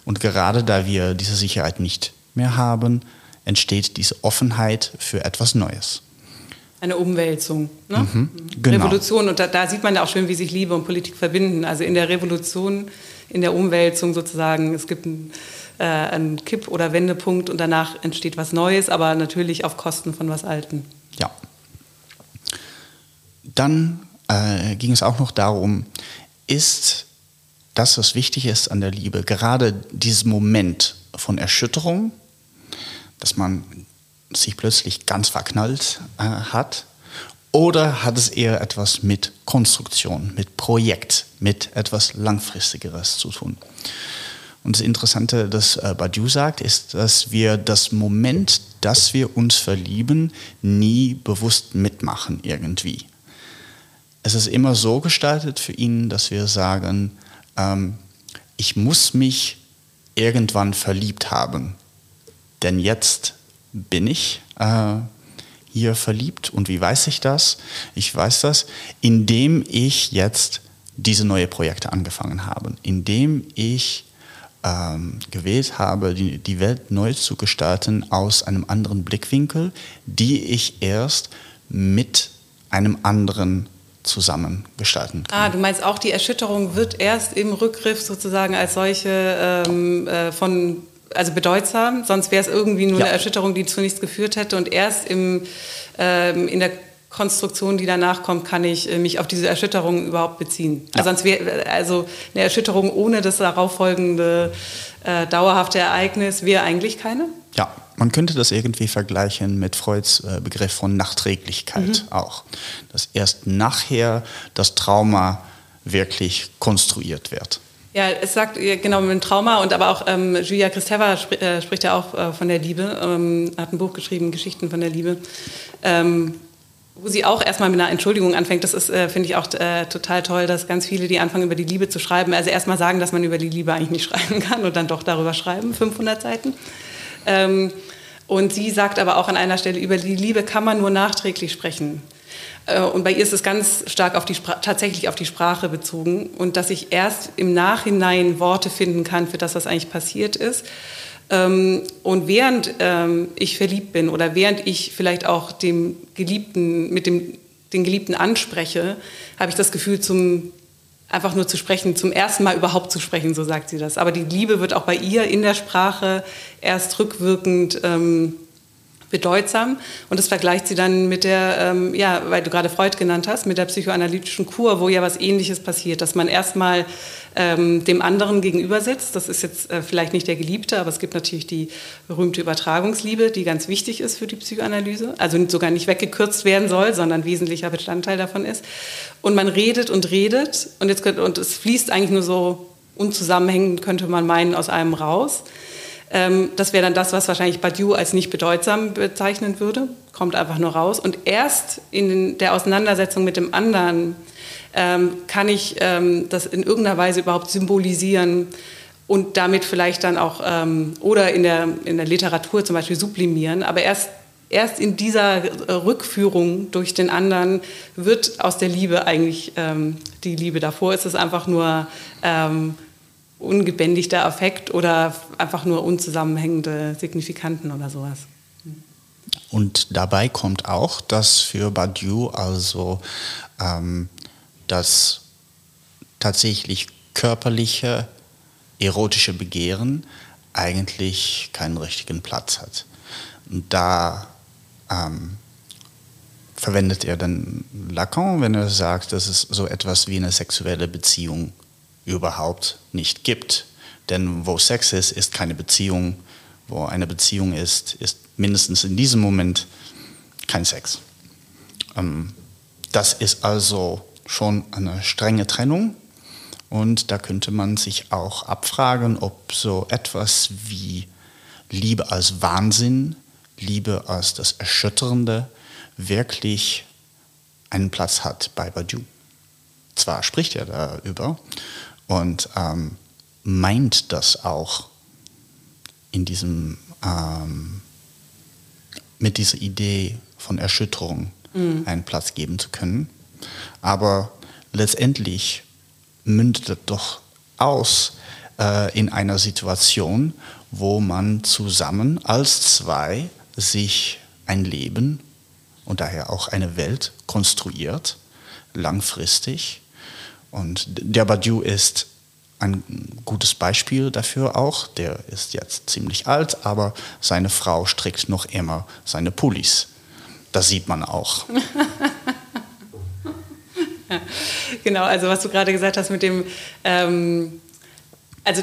Und 0.05 0.21
gerade 0.21 0.63
da 0.63 0.87
wir 0.87 1.15
diese 1.15 1.37
Sicherheit 1.37 1.81
nicht 1.81 2.13
mehr 2.35 2.57
haben, 2.57 3.03
entsteht 3.45 3.97
diese 3.97 4.23
Offenheit 4.23 4.93
für 4.99 5.25
etwas 5.25 5.55
Neues. 5.55 6.03
Eine 6.81 6.97
Umwälzung, 6.99 7.71
ne? 7.89 8.07
Mhm, 8.13 8.31
genau. 8.63 8.85
Revolution. 8.85 9.29
Und 9.29 9.39
da, 9.39 9.47
da, 9.47 9.67
sieht 9.67 9.83
man 9.83 9.95
ja 9.95 10.03
auch 10.03 10.09
schön, 10.09 10.29
wie 10.29 10.35
sich 10.35 10.51
Liebe 10.51 10.75
und 10.75 10.85
Politik 10.85 11.17
verbinden. 11.17 11.65
Also 11.65 11.85
in 11.85 11.95
der 11.95 12.09
Revolution, 12.09 12.89
in 13.31 13.41
der 13.41 13.55
Umwälzung 13.55 14.13
sozusagen, 14.13 14.75
es 14.75 14.87
gibt 14.87 15.07
einen, 15.07 15.33
äh, 15.79 15.85
einen 15.85 16.45
Kipp- 16.45 16.69
oder 16.69 16.93
Wendepunkt 16.93 17.49
und 17.49 17.59
danach 17.59 18.03
entsteht 18.05 18.37
was 18.37 18.53
Neues, 18.53 18.89
aber 18.91 19.15
natürlich 19.15 19.65
auf 19.65 19.77
Kosten 19.77 20.13
von 20.13 20.29
was 20.29 20.45
Alten. 20.45 20.85
Ja. 21.19 21.31
Dann 23.43 24.01
äh, 24.29 24.77
ging 24.77 24.93
es 24.93 25.03
auch 25.03 25.19
noch 25.19 25.31
darum, 25.31 25.87
ist 26.47 27.07
das, 27.75 27.99
was 27.99 28.15
wichtig 28.15 28.47
ist 28.47 28.69
an 28.69 28.81
der 28.81 28.91
Liebe, 28.91 29.23
gerade 29.23 29.75
dieses 29.93 30.25
Moment 30.25 30.97
von 31.15 31.39
Erschütterung, 31.39 32.13
dass 33.21 33.37
man 33.37 33.65
sich 34.33 34.57
plötzlich 34.57 35.07
ganz 35.07 35.29
verknallt 35.29 36.01
äh, 36.19 36.23
hat, 36.23 36.87
oder 37.53 38.05
hat 38.05 38.19
es 38.19 38.29
eher 38.29 38.61
etwas 38.61 39.03
mit 39.03 39.33
Konstruktion, 39.47 40.35
mit 40.37 40.59
Projekt, 40.59 41.27
mit 41.41 41.75
etwas 41.75 42.13
Langfristigeres 42.15 43.17
zu 43.17 43.31
tun? 43.31 43.57
Und 44.63 44.77
das 44.77 44.83
Interessante, 44.83 45.49
das 45.49 45.77
äh, 45.77 45.95
Badiou 45.97 46.29
sagt, 46.29 46.61
ist, 46.61 46.93
dass 46.95 47.31
wir 47.31 47.57
das 47.57 47.93
Moment, 47.93 48.61
dass 48.83 49.15
wir 49.15 49.37
uns 49.37 49.57
verlieben, 49.57 50.33
nie 50.61 51.15
bewusst 51.15 51.75
mitmachen 51.75 52.41
irgendwie 52.43 53.07
es 54.27 54.35
ist 54.35 54.49
immer 54.49 54.75
so 54.75 54.99
gestaltet 54.99 55.61
für 55.61 55.71
ihn, 55.71 56.09
dass 56.09 56.33
wir 56.33 56.49
sagen, 56.49 57.17
ähm, 57.57 57.97
ich 58.57 58.75
muss 58.75 59.15
mich 59.15 59.59
irgendwann 60.17 60.75
verliebt 60.75 61.31
haben. 61.31 61.77
Denn 62.63 62.81
jetzt 62.81 63.35
bin 63.77 64.07
ich 64.07 64.41
äh, 64.59 64.97
hier 65.71 65.95
verliebt. 65.95 66.51
Und 66.51 66.69
wie 66.69 66.81
weiß 66.81 67.07
ich 67.09 67.21
das? 67.21 67.59
Ich 67.95 68.15
weiß 68.15 68.41
das, 68.41 68.67
indem 69.01 69.65
ich 69.69 70.13
jetzt 70.13 70.63
diese 70.97 71.27
neue 71.27 71.47
Projekte 71.47 71.93
angefangen 71.93 72.47
habe, 72.47 72.73
indem 72.83 73.45
ich 73.55 74.05
ähm, 74.65 75.19
gewählt 75.31 75.79
habe, 75.79 76.15
die, 76.15 76.39
die 76.39 76.59
Welt 76.59 76.91
neu 76.91 77.13
zu 77.13 77.37
gestalten 77.37 78.11
aus 78.11 78.43
einem 78.43 78.65
anderen 78.69 79.05
Blickwinkel, 79.05 79.73
die 80.07 80.45
ich 80.45 80.83
erst 80.83 81.29
mit 81.69 82.31
einem 82.71 82.99
anderen 83.03 83.69
zusammen 84.03 84.65
gestalten 84.77 85.25
können. 85.25 85.41
Ah, 85.43 85.49
du 85.51 85.59
meinst 85.59 85.83
auch, 85.83 85.99
die 85.99 86.11
Erschütterung 86.11 86.75
wird 86.75 87.01
erst 87.01 87.35
im 87.35 87.53
Rückgriff 87.53 88.01
sozusagen 88.01 88.55
als 88.55 88.75
solche 88.75 89.65
ähm, 89.67 90.09
äh, 90.09 90.33
von 90.33 90.79
also 91.17 91.33
bedeutsam, 91.33 92.05
sonst 92.05 92.31
wäre 92.31 92.43
es 92.43 92.49
irgendwie 92.49 92.87
nur 92.87 93.01
ja. 93.01 93.07
eine 93.07 93.15
Erschütterung, 93.15 93.55
die 93.55 93.67
zu 93.67 93.81
nichts 93.81 94.01
geführt 94.01 94.37
hätte. 94.37 94.57
Und 94.57 94.73
erst 94.73 95.09
im, 95.09 95.43
ähm, 95.99 96.49
in 96.49 96.61
der 96.61 96.71
Konstruktion, 97.11 97.79
die 97.79 97.87
danach 97.87 98.23
kommt, 98.23 98.45
kann 98.45 98.63
ich 98.65 98.91
äh, 98.91 98.99
mich 98.99 99.19
auf 99.19 99.27
diese 99.27 99.49
Erschütterung 99.49 100.07
überhaupt 100.07 100.39
beziehen. 100.39 100.83
Ja. 100.89 100.99
Also 100.99 101.11
sonst 101.11 101.25
wäre 101.25 101.67
also 101.67 102.07
eine 102.35 102.45
Erschütterung 102.45 102.91
ohne 102.93 103.23
das 103.23 103.39
darauffolgende 103.39 104.53
äh, 105.05 105.27
dauerhafte 105.27 105.79
Ereignis 105.79 106.45
wäre 106.45 106.63
eigentlich 106.63 106.99
keine. 106.99 107.27
Ja, 107.57 107.73
man 107.97 108.13
könnte 108.13 108.35
das 108.35 108.51
irgendwie 108.51 108.89
vergleichen 108.89 109.59
mit 109.59 109.77
Freuds 109.77 110.21
äh, 110.21 110.41
Begriff 110.43 110.73
von 110.73 110.97
Nachträglichkeit 110.97 112.05
mhm. 112.05 112.13
auch. 112.13 112.45
Dass 112.93 113.09
erst 113.15 113.47
nachher 113.47 114.23
das 114.55 114.75
Trauma 114.75 115.43
wirklich 115.85 116.51
konstruiert 116.59 117.31
wird. 117.31 117.61
Ja, 117.97 118.11
es 118.11 118.35
sagt 118.35 118.57
genau 118.57 119.01
mit 119.01 119.11
dem 119.11 119.23
Trauma 119.23 119.63
und 119.63 119.73
aber 119.73 119.89
auch 119.89 120.03
ähm, 120.07 120.37
Julia 120.37 120.69
Kristeva 120.69 121.15
sp 121.17 121.41
äh, 121.41 121.63
spricht 121.63 121.83
ja 121.83 121.97
auch 121.97 122.13
äh, 122.13 122.31
von 122.35 122.47
der 122.47 122.59
Liebe, 122.59 123.01
ähm, 123.03 123.53
hat 123.57 123.73
ein 123.73 123.79
Buch 123.79 123.95
geschrieben, 123.95 124.33
Geschichten 124.33 124.69
von 124.69 124.83
der 124.83 124.91
Liebe, 124.91 125.17
ähm, 125.83 126.35
wo 126.95 127.09
sie 127.09 127.25
auch 127.25 127.43
erstmal 127.43 127.71
mit 127.71 127.81
einer 127.81 127.89
Entschuldigung 127.89 128.35
anfängt. 128.35 128.65
Das 128.65 128.75
ist, 128.75 128.91
äh, 128.91 129.09
finde 129.09 129.31
ich, 129.31 129.37
auch 129.37 129.51
äh, 129.55 129.87
total 129.87 130.23
toll, 130.23 130.47
dass 130.47 130.69
ganz 130.69 130.85
viele, 130.85 131.09
die 131.09 131.19
anfangen, 131.21 131.45
über 131.45 131.55
die 131.55 131.65
Liebe 131.65 131.89
zu 131.89 131.99
schreiben, 131.99 132.35
also 132.35 132.51
erstmal 132.51 132.77
sagen, 132.77 133.01
dass 133.01 133.13
man 133.13 133.25
über 133.25 133.39
die 133.39 133.49
Liebe 133.49 133.73
eigentlich 133.73 133.89
nicht 133.89 134.05
schreiben 134.11 134.41
kann 134.41 134.63
und 134.65 134.77
dann 134.77 134.89
doch 134.89 135.03
darüber 135.03 135.33
schreiben, 135.33 135.73
500 135.73 136.21
Seiten. 136.21 136.53
Ähm, 137.25 137.73
und 138.27 138.53
sie 138.53 138.73
sagt 138.73 138.99
aber 138.99 139.17
auch 139.17 139.29
an 139.29 139.39
einer 139.39 139.57
Stelle, 139.57 139.79
über 139.79 139.97
die 139.97 140.17
Liebe 140.17 140.43
kann 140.43 140.65
man 140.65 140.81
nur 140.83 140.91
nachträglich 140.91 141.51
sprechen. 141.51 142.03
Äh, 142.67 142.81
und 142.83 143.05
bei 143.05 143.13
ihr 143.13 143.23
ist 143.23 143.33
es 143.33 143.43
ganz 143.43 143.85
stark 143.87 144.15
auf 144.15 144.25
die 144.25 144.35
tatsächlich 144.35 145.09
auf 145.09 145.15
die 145.15 145.27
Sprache 145.27 145.69
bezogen 145.69 146.31
und 146.37 146.57
dass 146.57 146.71
ich 146.71 146.93
erst 146.93 147.31
im 147.37 147.55
Nachhinein 147.55 148.39
Worte 148.39 148.71
finden 148.71 149.05
kann 149.05 149.27
für 149.27 149.39
das, 149.39 149.55
was 149.55 149.67
eigentlich 149.67 149.91
passiert 149.91 150.37
ist. 150.37 150.67
Ähm, 151.31 151.83
und 152.03 152.29
während 152.29 152.75
ähm, 152.79 153.29
ich 153.37 153.57
verliebt 153.57 153.93
bin 153.93 154.09
oder 154.09 154.35
während 154.35 154.67
ich 154.67 154.93
vielleicht 154.95 155.27
auch 155.27 155.53
dem 155.53 155.97
Geliebten 156.15 156.91
mit 156.91 157.07
dem 157.07 157.35
den 157.73 157.85
Geliebten 157.85 158.15
anspreche, 158.15 158.97
habe 159.39 159.51
ich 159.51 159.57
das 159.57 159.73
Gefühl, 159.73 160.01
zum 160.01 160.53
einfach 161.09 161.35
nur 161.35 161.47
zu 161.47 161.57
sprechen, 161.57 161.95
zum 161.95 162.11
ersten 162.11 162.43
Mal 162.43 162.57
überhaupt 162.57 162.91
zu 162.91 162.99
sprechen, 162.99 163.35
so 163.35 163.45
sagt 163.45 163.71
sie 163.71 163.79
das. 163.79 163.97
Aber 163.97 164.11
die 164.11 164.25
Liebe 164.25 164.61
wird 164.61 164.75
auch 164.75 164.83
bei 164.83 164.97
ihr 164.97 165.25
in 165.25 165.43
der 165.43 165.55
Sprache 165.55 166.25
erst 166.61 166.99
rückwirkend 166.99 167.81
ähm, 167.85 168.35
bedeutsam. 169.11 169.79
Und 170.11 170.19
das 170.19 170.29
vergleicht 170.29 170.67
sie 170.69 170.75
dann 170.75 171.09
mit 171.09 171.25
der, 171.25 171.57
ähm, 171.61 171.95
ja, 171.95 172.23
weil 172.29 172.43
du 172.43 172.51
gerade 172.51 172.69
Freud 172.69 172.97
genannt 172.99 173.29
hast, 173.29 173.47
mit 173.47 173.59
der 173.59 173.67
psychoanalytischen 173.67 174.47
Kur, 174.47 174.81
wo 174.81 174.89
ja 174.89 175.03
was 175.03 175.21
Ähnliches 175.21 175.61
passiert, 175.61 176.01
dass 176.01 176.15
man 176.15 176.29
erstmal 176.29 176.85
ähm, 177.37 177.85
dem 177.85 178.03
anderen 178.03 178.41
gegenübersetzt. 178.41 179.15
Das 179.15 179.29
ist 179.29 179.43
jetzt 179.43 179.71
äh, 179.71 179.83
vielleicht 179.83 180.13
nicht 180.13 180.27
der 180.27 180.37
Geliebte, 180.37 180.79
aber 180.81 180.89
es 180.89 180.99
gibt 180.99 181.15
natürlich 181.15 181.47
die 181.47 181.69
berühmte 182.09 182.41
Übertragungsliebe, 182.41 183.31
die 183.31 183.45
ganz 183.45 183.69
wichtig 183.69 184.01
ist 184.01 184.19
für 184.19 184.27
die 184.27 184.37
Psychoanalyse, 184.37 185.15
also 185.19 185.39
sogar 185.49 185.71
nicht 185.71 185.87
weggekürzt 185.87 186.45
werden 186.45 186.69
soll, 186.69 186.95
sondern 186.95 187.25
wesentlicher 187.25 187.71
Bestandteil 187.71 188.17
davon 188.17 188.45
ist. 188.45 188.65
Und 189.23 189.35
man 189.35 189.49
redet 189.49 189.91
und 189.91 190.11
redet 190.11 190.69
und, 190.81 190.89
jetzt, 190.89 191.07
und 191.07 191.39
es 191.39 191.55
fließt 191.55 191.91
eigentlich 191.91 192.11
nur 192.11 192.23
so 192.23 192.67
unzusammenhängend, 192.97 193.83
könnte 193.83 194.07
man 194.07 194.27
meinen, 194.27 194.55
aus 194.55 194.69
einem 194.69 194.95
raus. 194.95 195.45
Ähm, 196.11 196.51
das 196.57 196.73
wäre 196.73 196.83
dann 196.83 196.95
das, 196.95 197.13
was 197.13 197.29
wahrscheinlich 197.29 197.61
Badiou 197.61 197.95
als 197.95 198.13
nicht 198.13 198.31
bedeutsam 198.31 198.95
bezeichnen 198.95 199.61
würde. 199.61 199.89
Kommt 200.13 200.35
einfach 200.35 200.59
nur 200.59 200.71
raus. 200.71 201.01
Und 201.01 201.19
erst 201.25 201.81
in 201.91 202.39
der 202.39 202.55
Auseinandersetzung 202.55 203.25
mit 203.25 203.37
dem 203.37 203.53
anderen 203.55 204.17
ähm, 204.75 205.13
kann 205.27 205.49
ich 205.49 205.77
ähm, 205.81 206.29
das 206.29 206.47
in 206.47 206.63
irgendeiner 206.63 206.97
Weise 206.97 207.21
überhaupt 207.21 207.51
symbolisieren 207.51 208.49
und 209.09 209.37
damit 209.37 209.65
vielleicht 209.65 210.03
dann 210.03 210.19
auch 210.19 210.43
oder 210.99 211.33
in 211.33 211.45
der, 211.45 211.69
in 211.85 211.97
der 211.97 212.07
Literatur 212.07 212.65
zum 212.65 212.75
Beispiel 212.75 212.97
sublimieren. 212.97 213.63
Aber 213.63 213.81
erst 213.81 214.09
erst 214.49 214.81
in 214.81 214.97
dieser 214.97 215.43
Rückführung 215.69 216.71
durch 216.71 216.95
den 216.95 217.11
anderen 217.11 217.61
wird 217.97 218.41
aus 218.41 218.59
der 218.59 218.69
Liebe 218.69 219.07
eigentlich 219.07 219.53
ähm, 219.57 219.97
die 220.25 220.37
Liebe. 220.37 220.61
Davor 220.61 220.95
ist 220.95 221.07
es 221.07 221.15
einfach 221.15 221.47
nur 221.47 221.87
ähm, 222.23 222.75
ungebändigter 223.39 224.25
Affekt 224.25 224.73
oder 224.73 225.15
einfach 225.39 225.65
nur 225.65 225.85
unzusammenhängende 225.85 226.97
Signifikanten 226.99 227.71
oder 227.71 227.91
sowas. 227.91 228.21
Und 229.51 229.97
dabei 229.97 230.29
kommt 230.29 230.67
auch, 230.67 231.01
dass 231.01 231.41
für 231.41 231.71
Badiou 231.71 232.29
also 232.29 233.01
ähm, 233.61 234.09
das 234.67 235.23
tatsächlich 236.19 236.89
körperliche, 237.15 238.09
erotische 238.79 239.33
Begehren 239.33 240.05
eigentlich 240.53 241.51
keinen 241.53 241.77
richtigen 241.77 242.23
Platz 242.23 242.59
hat. 242.59 242.87
Und 243.51 243.73
da 243.73 244.27
ähm, 244.91 245.37
verwendet 246.55 247.05
er 247.05 247.17
dann 247.17 247.65
Lacan, 247.91 248.41
wenn 248.41 248.55
er 248.55 248.69
sagt, 248.69 249.13
dass 249.13 249.29
es 249.29 249.43
so 249.43 249.67
etwas 249.67 250.09
wie 250.09 250.17
eine 250.17 250.33
sexuelle 250.33 250.89
Beziehung 250.89 251.53
überhaupt 252.07 252.79
nicht 252.93 253.25
gibt. 253.25 253.67
Denn 254.09 254.47
wo 254.47 254.57
Sex 254.57 254.95
ist, 254.95 255.13
ist 255.13 255.35
keine 255.35 255.55
Beziehung. 255.55 256.19
Wo 256.69 256.87
eine 256.87 257.07
Beziehung 257.07 257.53
ist, 257.53 257.95
ist 257.95 258.19
mindestens 258.39 258.85
in 258.85 258.97
diesem 258.97 259.21
Moment 259.21 259.67
kein 260.47 260.65
Sex. 260.65 261.01
Ähm, 261.97 262.33
das 262.93 263.13
ist 263.13 263.45
also 263.45 264.09
schon 264.27 264.65
eine 264.73 265.03
strenge 265.03 265.47
Trennung. 265.47 265.95
Und 266.69 267.11
da 267.11 267.19
könnte 267.19 267.51
man 267.51 267.77
sich 267.77 268.11
auch 268.11 268.45
abfragen, 268.45 269.19
ob 269.19 269.53
so 269.53 269.87
etwas 269.91 270.49
wie 270.67 271.07
Liebe 271.71 272.11
als 272.11 272.43
Wahnsinn, 272.43 273.17
Liebe 273.59 274.05
als 274.09 274.35
das 274.35 274.53
Erschütternde 274.53 275.49
wirklich 275.97 276.85
einen 277.71 277.91
Platz 277.91 278.25
hat 278.25 278.51
bei 278.55 278.71
Badiou. 278.71 279.03
zwar 279.95 280.23
spricht 280.23 280.57
er 280.57 280.67
darüber 280.67 281.39
und 282.07 282.49
ähm, 282.57 282.97
meint 283.43 284.13
das 284.13 284.45
auch 284.45 284.89
in 286.11 286.25
diesem, 286.25 286.79
ähm, 287.05 287.81
mit 289.19 289.39
dieser 289.39 289.59
Idee 289.59 290.19
von 290.39 290.59
Erschütterung 290.59 291.33
mhm. 291.55 291.83
einen 291.87 292.05
Platz 292.05 292.35
geben 292.35 292.59
zu 292.59 292.69
können. 292.69 293.09
Aber 293.81 294.33
letztendlich 294.73 295.63
mündet 296.25 296.69
es 296.69 296.79
doch 296.87 297.21
aus 297.57 298.17
äh, 298.59 298.97
in 298.99 299.09
einer 299.09 299.39
Situation, 299.39 300.35
wo 300.71 301.01
man 301.01 301.45
zusammen 301.45 302.25
als 302.25 302.77
zwei 302.77 303.31
sich 303.57 304.19
ein 304.47 304.65
Leben 304.65 305.21
und 305.85 306.01
daher 306.01 306.31
auch 306.31 306.49
eine 306.49 306.77
Welt 306.77 307.13
konstruiert, 307.27 308.19
langfristig. 308.75 309.81
Und 310.57 310.87
der 310.89 311.27
Badiou 311.27 311.61
ist 311.61 312.07
ein 312.61 312.83
gutes 313.27 313.55
Beispiel 313.55 314.11
dafür 314.11 314.57
auch. 314.57 314.87
Der 314.87 315.19
ist 315.29 315.53
jetzt 315.53 315.91
ziemlich 315.91 316.27
alt, 316.27 316.65
aber 316.65 316.95
seine 317.21 317.51
Frau 317.51 317.85
strickt 317.85 318.31
noch 318.31 318.47
immer 318.47 318.87
seine 319.05 319.31
Pullis. 319.31 319.89
Das 320.53 320.69
sieht 320.69 320.89
man 320.89 321.03
auch. 321.03 321.45
genau, 324.83 325.05
also 325.05 325.29
was 325.29 325.43
du 325.43 325.51
gerade 325.51 325.73
gesagt 325.73 325.99
hast 325.99 326.09
mit 326.09 326.23
dem, 326.23 326.45
ähm, 326.83 327.61
also 328.43 328.63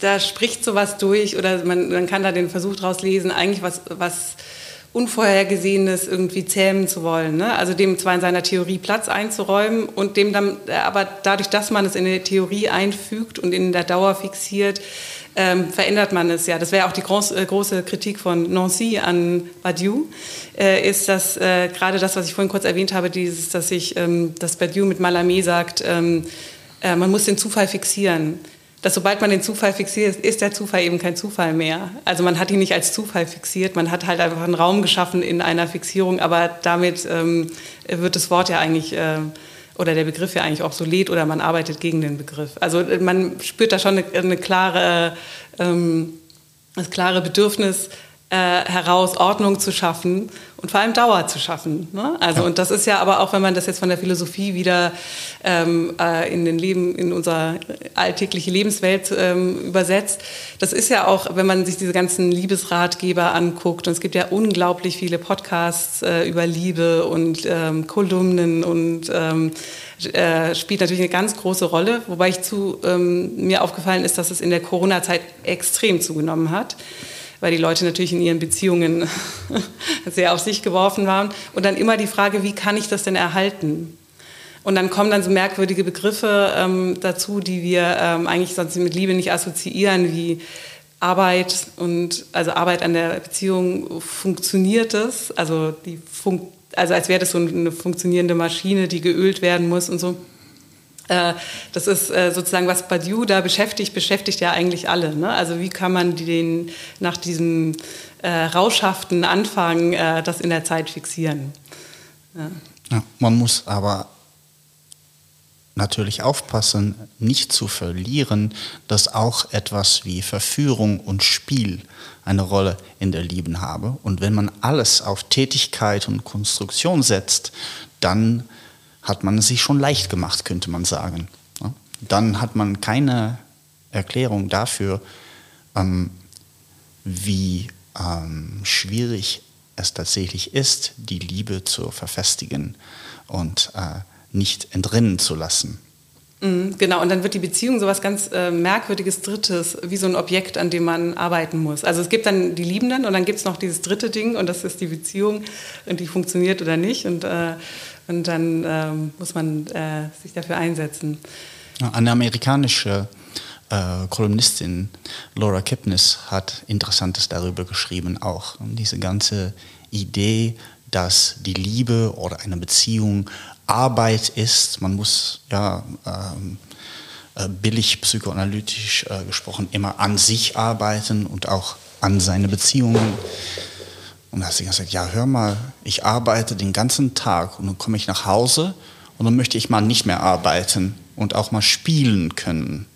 da 0.00 0.20
spricht 0.20 0.62
sowas 0.62 0.98
durch 0.98 1.36
oder 1.36 1.64
man, 1.64 1.90
man 1.90 2.06
kann 2.06 2.22
da 2.22 2.30
den 2.30 2.48
Versuch 2.48 2.76
draus 2.76 3.02
lesen, 3.02 3.32
eigentlich 3.32 3.62
was, 3.62 3.80
was 3.88 4.36
Unvorhergesehenes 4.92 6.08
irgendwie 6.08 6.46
zähmen 6.46 6.88
zu 6.88 7.02
wollen. 7.02 7.36
Ne? 7.36 7.54
Also 7.56 7.74
dem 7.74 7.98
zwar 7.98 8.14
in 8.14 8.20
seiner 8.20 8.42
Theorie 8.42 8.78
Platz 8.78 9.08
einzuräumen 9.08 9.86
und 9.86 10.16
dem 10.16 10.32
dann, 10.32 10.56
aber 10.84 11.06
dadurch, 11.22 11.48
dass 11.48 11.70
man 11.70 11.84
es 11.84 11.94
in 11.94 12.04
die 12.04 12.20
Theorie 12.20 12.68
einfügt 12.68 13.38
und 13.38 13.52
in 13.52 13.72
der 13.72 13.84
Dauer 13.84 14.14
fixiert, 14.14 14.80
ähm, 15.36 15.70
verändert 15.70 16.12
man 16.12 16.30
es 16.30 16.46
ja. 16.46 16.58
Das 16.58 16.72
wäre 16.72 16.86
auch 16.86 16.92
die 16.92 17.02
groß, 17.02 17.32
äh, 17.32 17.44
große 17.46 17.82
Kritik 17.82 18.18
von 18.18 18.50
Nancy 18.52 18.98
an 18.98 19.48
Badiou, 19.62 20.06
äh, 20.58 20.88
ist, 20.88 21.08
dass 21.08 21.36
äh, 21.36 21.68
gerade 21.68 21.98
das, 21.98 22.16
was 22.16 22.26
ich 22.26 22.34
vorhin 22.34 22.50
kurz 22.50 22.64
erwähnt 22.64 22.92
habe, 22.92 23.08
dieses, 23.08 23.50
dass 23.50 23.70
ich, 23.70 23.96
ähm, 23.96 24.34
dass 24.38 24.56
Badiou 24.56 24.86
mit 24.86 25.00
Malamé 25.00 25.42
sagt, 25.42 25.84
ähm, 25.86 26.24
äh, 26.80 26.96
man 26.96 27.10
muss 27.10 27.24
den 27.24 27.38
Zufall 27.38 27.68
fixieren 27.68 28.40
dass 28.82 28.94
sobald 28.94 29.20
man 29.20 29.30
den 29.30 29.42
Zufall 29.42 29.72
fixiert, 29.72 30.16
ist 30.16 30.40
der 30.40 30.52
Zufall 30.52 30.82
eben 30.82 30.98
kein 30.98 31.16
Zufall 31.16 31.52
mehr. 31.52 31.90
Also 32.04 32.22
man 32.22 32.38
hat 32.38 32.50
ihn 32.50 32.60
nicht 32.60 32.74
als 32.74 32.92
Zufall 32.92 33.26
fixiert, 33.26 33.74
man 33.74 33.90
hat 33.90 34.06
halt 34.06 34.20
einfach 34.20 34.42
einen 34.42 34.54
Raum 34.54 34.82
geschaffen 34.82 35.22
in 35.22 35.40
einer 35.40 35.66
Fixierung, 35.66 36.20
aber 36.20 36.50
damit 36.62 37.06
ähm, 37.10 37.50
wird 37.88 38.14
das 38.14 38.30
Wort 38.30 38.48
ja 38.48 38.58
eigentlich 38.60 38.92
äh, 38.92 39.18
oder 39.78 39.94
der 39.94 40.04
Begriff 40.04 40.34
ja 40.34 40.42
eigentlich 40.42 40.62
obsolet 40.62 41.08
oder 41.08 41.24
man 41.24 41.40
arbeitet 41.40 41.80
gegen 41.80 42.00
den 42.00 42.18
Begriff. 42.18 42.52
Also 42.60 42.80
äh, 42.80 42.98
man 42.98 43.40
spürt 43.40 43.72
da 43.72 43.78
schon 43.78 43.98
eine, 43.98 44.04
eine 44.14 44.36
klare, 44.36 45.16
ähm, 45.58 46.14
das 46.74 46.90
klare 46.90 47.20
Bedürfnis, 47.20 47.88
äh, 48.30 48.36
heraus 48.36 49.16
Ordnung 49.16 49.58
zu 49.58 49.72
schaffen 49.72 50.28
und 50.58 50.70
vor 50.70 50.80
allem 50.80 50.92
Dauer 50.92 51.28
zu 51.28 51.38
schaffen. 51.38 51.88
Ne? 51.92 52.16
Also 52.20 52.40
ja. 52.40 52.46
und 52.46 52.58
das 52.58 52.70
ist 52.70 52.84
ja 52.84 52.98
aber 52.98 53.20
auch, 53.20 53.32
wenn 53.32 53.40
man 53.40 53.54
das 53.54 53.64
jetzt 53.64 53.78
von 53.78 53.88
der 53.88 53.96
Philosophie 53.96 54.52
wieder 54.52 54.92
ähm, 55.44 55.94
äh, 55.98 56.30
in 56.30 56.44
den 56.44 56.58
Leben, 56.58 56.94
in 56.94 57.14
unsere 57.14 57.58
alltägliche 57.94 58.50
Lebenswelt 58.50 59.14
ähm, 59.16 59.58
übersetzt, 59.60 60.20
das 60.58 60.74
ist 60.74 60.90
ja 60.90 61.06
auch, 61.06 61.36
wenn 61.36 61.46
man 61.46 61.64
sich 61.64 61.78
diese 61.78 61.94
ganzen 61.94 62.30
Liebesratgeber 62.30 63.34
anguckt 63.34 63.86
und 63.86 63.94
es 63.94 64.00
gibt 64.00 64.14
ja 64.14 64.26
unglaublich 64.26 64.98
viele 64.98 65.16
Podcasts 65.16 66.02
äh, 66.02 66.28
über 66.28 66.46
Liebe 66.46 67.06
und 67.06 67.46
ähm, 67.46 67.86
Kolumnen 67.86 68.62
und 68.62 69.10
ähm, 69.10 69.52
äh, 70.12 70.54
spielt 70.54 70.80
natürlich 70.80 71.00
eine 71.00 71.08
ganz 71.08 71.34
große 71.34 71.64
Rolle, 71.64 72.02
wobei 72.08 72.28
ich 72.28 72.42
zu 72.42 72.78
ähm, 72.84 73.36
mir 73.36 73.62
aufgefallen 73.62 74.04
ist, 74.04 74.18
dass 74.18 74.30
es 74.30 74.42
in 74.42 74.50
der 74.50 74.60
Corona-Zeit 74.60 75.22
extrem 75.44 76.02
zugenommen 76.02 76.50
hat 76.50 76.76
weil 77.40 77.50
die 77.52 77.58
Leute 77.58 77.84
natürlich 77.84 78.12
in 78.12 78.20
ihren 78.20 78.38
Beziehungen 78.38 79.08
sehr 80.10 80.32
auf 80.32 80.40
sich 80.40 80.62
geworfen 80.62 81.06
waren. 81.06 81.30
Und 81.52 81.64
dann 81.64 81.76
immer 81.76 81.96
die 81.96 82.06
Frage, 82.06 82.42
wie 82.42 82.52
kann 82.52 82.76
ich 82.76 82.88
das 82.88 83.02
denn 83.02 83.16
erhalten? 83.16 83.96
Und 84.64 84.74
dann 84.74 84.90
kommen 84.90 85.10
dann 85.10 85.22
so 85.22 85.30
merkwürdige 85.30 85.84
Begriffe 85.84 86.52
ähm, 86.56 86.98
dazu, 87.00 87.40
die 87.40 87.62
wir 87.62 87.96
ähm, 88.00 88.26
eigentlich 88.26 88.54
sonst 88.54 88.76
mit 88.76 88.94
Liebe 88.94 89.14
nicht 89.14 89.32
assoziieren, 89.32 90.12
wie 90.14 90.40
Arbeit 91.00 91.68
und 91.76 92.26
also 92.32 92.50
Arbeit 92.52 92.82
an 92.82 92.92
der 92.92 93.20
Beziehung 93.20 94.00
funktioniert 94.00 94.94
es, 94.94 95.30
also 95.30 95.72
die 95.84 95.98
Fun 96.10 96.48
also 96.76 96.94
als 96.94 97.08
wäre 97.08 97.20
das 97.20 97.32
so 97.32 97.38
eine 97.38 97.72
funktionierende 97.72 98.34
Maschine, 98.34 98.88
die 98.88 99.00
geölt 99.00 99.42
werden 99.42 99.68
muss 99.68 99.88
und 99.88 99.98
so. 99.98 100.16
Äh, 101.08 101.34
das 101.72 101.86
ist 101.86 102.10
äh, 102.10 102.32
sozusagen, 102.32 102.66
was 102.66 102.86
Badiou 102.86 103.24
da 103.24 103.40
beschäftigt, 103.40 103.94
beschäftigt 103.94 104.40
ja 104.40 104.52
eigentlich 104.52 104.88
alle. 104.88 105.14
Ne? 105.14 105.30
Also 105.30 105.58
wie 105.58 105.70
kann 105.70 105.92
man 105.92 106.16
den 106.16 106.70
nach 107.00 107.16
diesem 107.16 107.76
äh, 108.22 108.28
rauschhaften 108.28 109.24
Anfang 109.24 109.92
äh, 109.92 110.22
das 110.22 110.40
in 110.40 110.50
der 110.50 110.64
Zeit 110.64 110.90
fixieren? 110.90 111.52
Ja. 112.34 112.50
Ja, 112.90 113.02
man 113.18 113.36
muss 113.36 113.64
aber 113.66 114.08
natürlich 115.74 116.22
aufpassen, 116.22 116.94
nicht 117.18 117.52
zu 117.52 117.68
verlieren, 117.68 118.54
dass 118.88 119.14
auch 119.14 119.52
etwas 119.52 120.04
wie 120.04 120.22
Verführung 120.22 121.00
und 121.00 121.22
Spiel 121.22 121.82
eine 122.24 122.42
Rolle 122.42 122.76
in 122.98 123.12
der 123.12 123.22
Liebe 123.22 123.60
habe. 123.60 123.96
Und 124.02 124.20
wenn 124.20 124.34
man 124.34 124.50
alles 124.60 125.02
auf 125.02 125.24
Tätigkeit 125.24 126.08
und 126.08 126.24
Konstruktion 126.24 127.02
setzt, 127.02 127.52
dann 128.00 128.48
hat 129.08 129.24
man 129.24 129.38
es 129.38 129.48
sich 129.48 129.60
schon 129.62 129.80
leicht 129.80 130.10
gemacht, 130.10 130.44
könnte 130.44 130.70
man 130.70 130.84
sagen. 130.84 131.28
Dann 132.00 132.40
hat 132.40 132.54
man 132.54 132.80
keine 132.80 133.38
Erklärung 133.90 134.48
dafür, 134.48 135.00
ähm, 135.74 136.10
wie 137.04 137.68
ähm, 137.98 138.60
schwierig 138.62 139.42
es 139.76 139.94
tatsächlich 139.94 140.54
ist, 140.54 140.92
die 140.96 141.18
Liebe 141.18 141.64
zu 141.64 141.90
verfestigen 141.90 142.76
und 143.26 143.72
äh, 143.74 144.00
nicht 144.32 144.74
entrinnen 144.74 145.18
zu 145.18 145.34
lassen. 145.34 145.78
Mhm, 146.40 146.76
genau, 146.78 147.02
und 147.02 147.08
dann 147.08 147.22
wird 147.22 147.34
die 147.34 147.40
Beziehung 147.40 147.80
so 147.80 147.86
was 147.86 148.00
ganz 148.00 148.30
äh, 148.32 148.50
Merkwürdiges 148.50 149.22
Drittes, 149.22 149.76
wie 149.82 149.96
so 149.96 150.06
ein 150.06 150.14
Objekt, 150.14 150.56
an 150.56 150.70
dem 150.70 150.84
man 150.84 151.14
arbeiten 151.14 151.58
muss. 151.58 151.84
Also 151.84 152.00
es 152.00 152.08
gibt 152.08 152.26
dann 152.26 152.54
die 152.54 152.64
Liebenden 152.64 153.04
und 153.04 153.12
dann 153.12 153.24
gibt 153.24 153.38
es 153.38 153.44
noch 153.44 153.56
dieses 153.56 153.82
dritte 153.82 154.10
Ding 154.10 154.36
und 154.36 154.46
das 154.46 154.62
ist 154.62 154.80
die 154.80 154.86
Beziehung 154.86 155.42
und 155.86 155.98
die 155.98 156.06
funktioniert 156.06 156.62
oder 156.62 156.76
nicht. 156.76 157.06
Und 157.06 157.24
äh, 157.24 157.54
und 158.08 158.26
dann 158.26 158.64
ähm, 158.66 159.12
muss 159.18 159.34
man 159.34 159.66
äh, 159.68 160.08
sich 160.22 160.32
dafür 160.32 160.56
einsetzen. 160.56 161.18
Eine 161.92 162.10
amerikanische 162.10 163.06
äh, 163.68 164.06
Kolumnistin, 164.08 164.88
Laura 165.34 165.60
Kipnis, 165.60 166.18
hat 166.28 166.64
Interessantes 166.66 167.28
darüber 167.28 167.64
geschrieben, 167.64 168.20
auch. 168.20 168.58
Und 168.60 168.76
diese 168.76 168.98
ganze 168.98 169.52
Idee, 169.90 170.56
dass 170.90 171.36
die 171.40 171.52
Liebe 171.52 172.14
oder 172.16 172.40
eine 172.40 172.56
Beziehung 172.56 173.28
Arbeit 173.68 174.30
ist. 174.30 174.80
Man 174.80 174.94
muss 174.94 175.40
ja 175.50 175.84
ähm, 176.06 176.58
äh, 177.34 177.48
billig 177.48 178.00
psychoanalytisch 178.00 179.06
äh, 179.08 179.24
gesprochen 179.24 179.68
immer 179.70 180.00
an 180.00 180.18
sich 180.18 180.56
arbeiten 180.56 181.26
und 181.26 181.48
auch 181.48 181.76
an 182.00 182.20
seine 182.20 182.48
Beziehungen. 182.48 183.14
Und 184.30 184.40
da 184.40 184.46
hat 184.46 184.54
sie 184.54 184.64
gesagt, 184.64 184.90
ja, 184.90 185.06
hör 185.06 185.26
mal, 185.26 185.56
ich 185.84 186.04
arbeite 186.04 186.56
den 186.56 186.72
ganzen 186.72 187.14
Tag 187.14 187.58
und 187.58 187.66
dann 187.66 187.78
komme 187.78 187.96
ich 187.96 188.06
nach 188.06 188.26
Hause 188.26 188.74
und 189.16 189.24
dann 189.24 189.36
möchte 189.36 189.56
ich 189.56 189.70
mal 189.70 189.80
nicht 189.80 190.06
mehr 190.06 190.20
arbeiten 190.20 190.94
und 191.16 191.34
auch 191.34 191.50
mal 191.50 191.62
spielen 191.62 192.34
können 192.34 192.86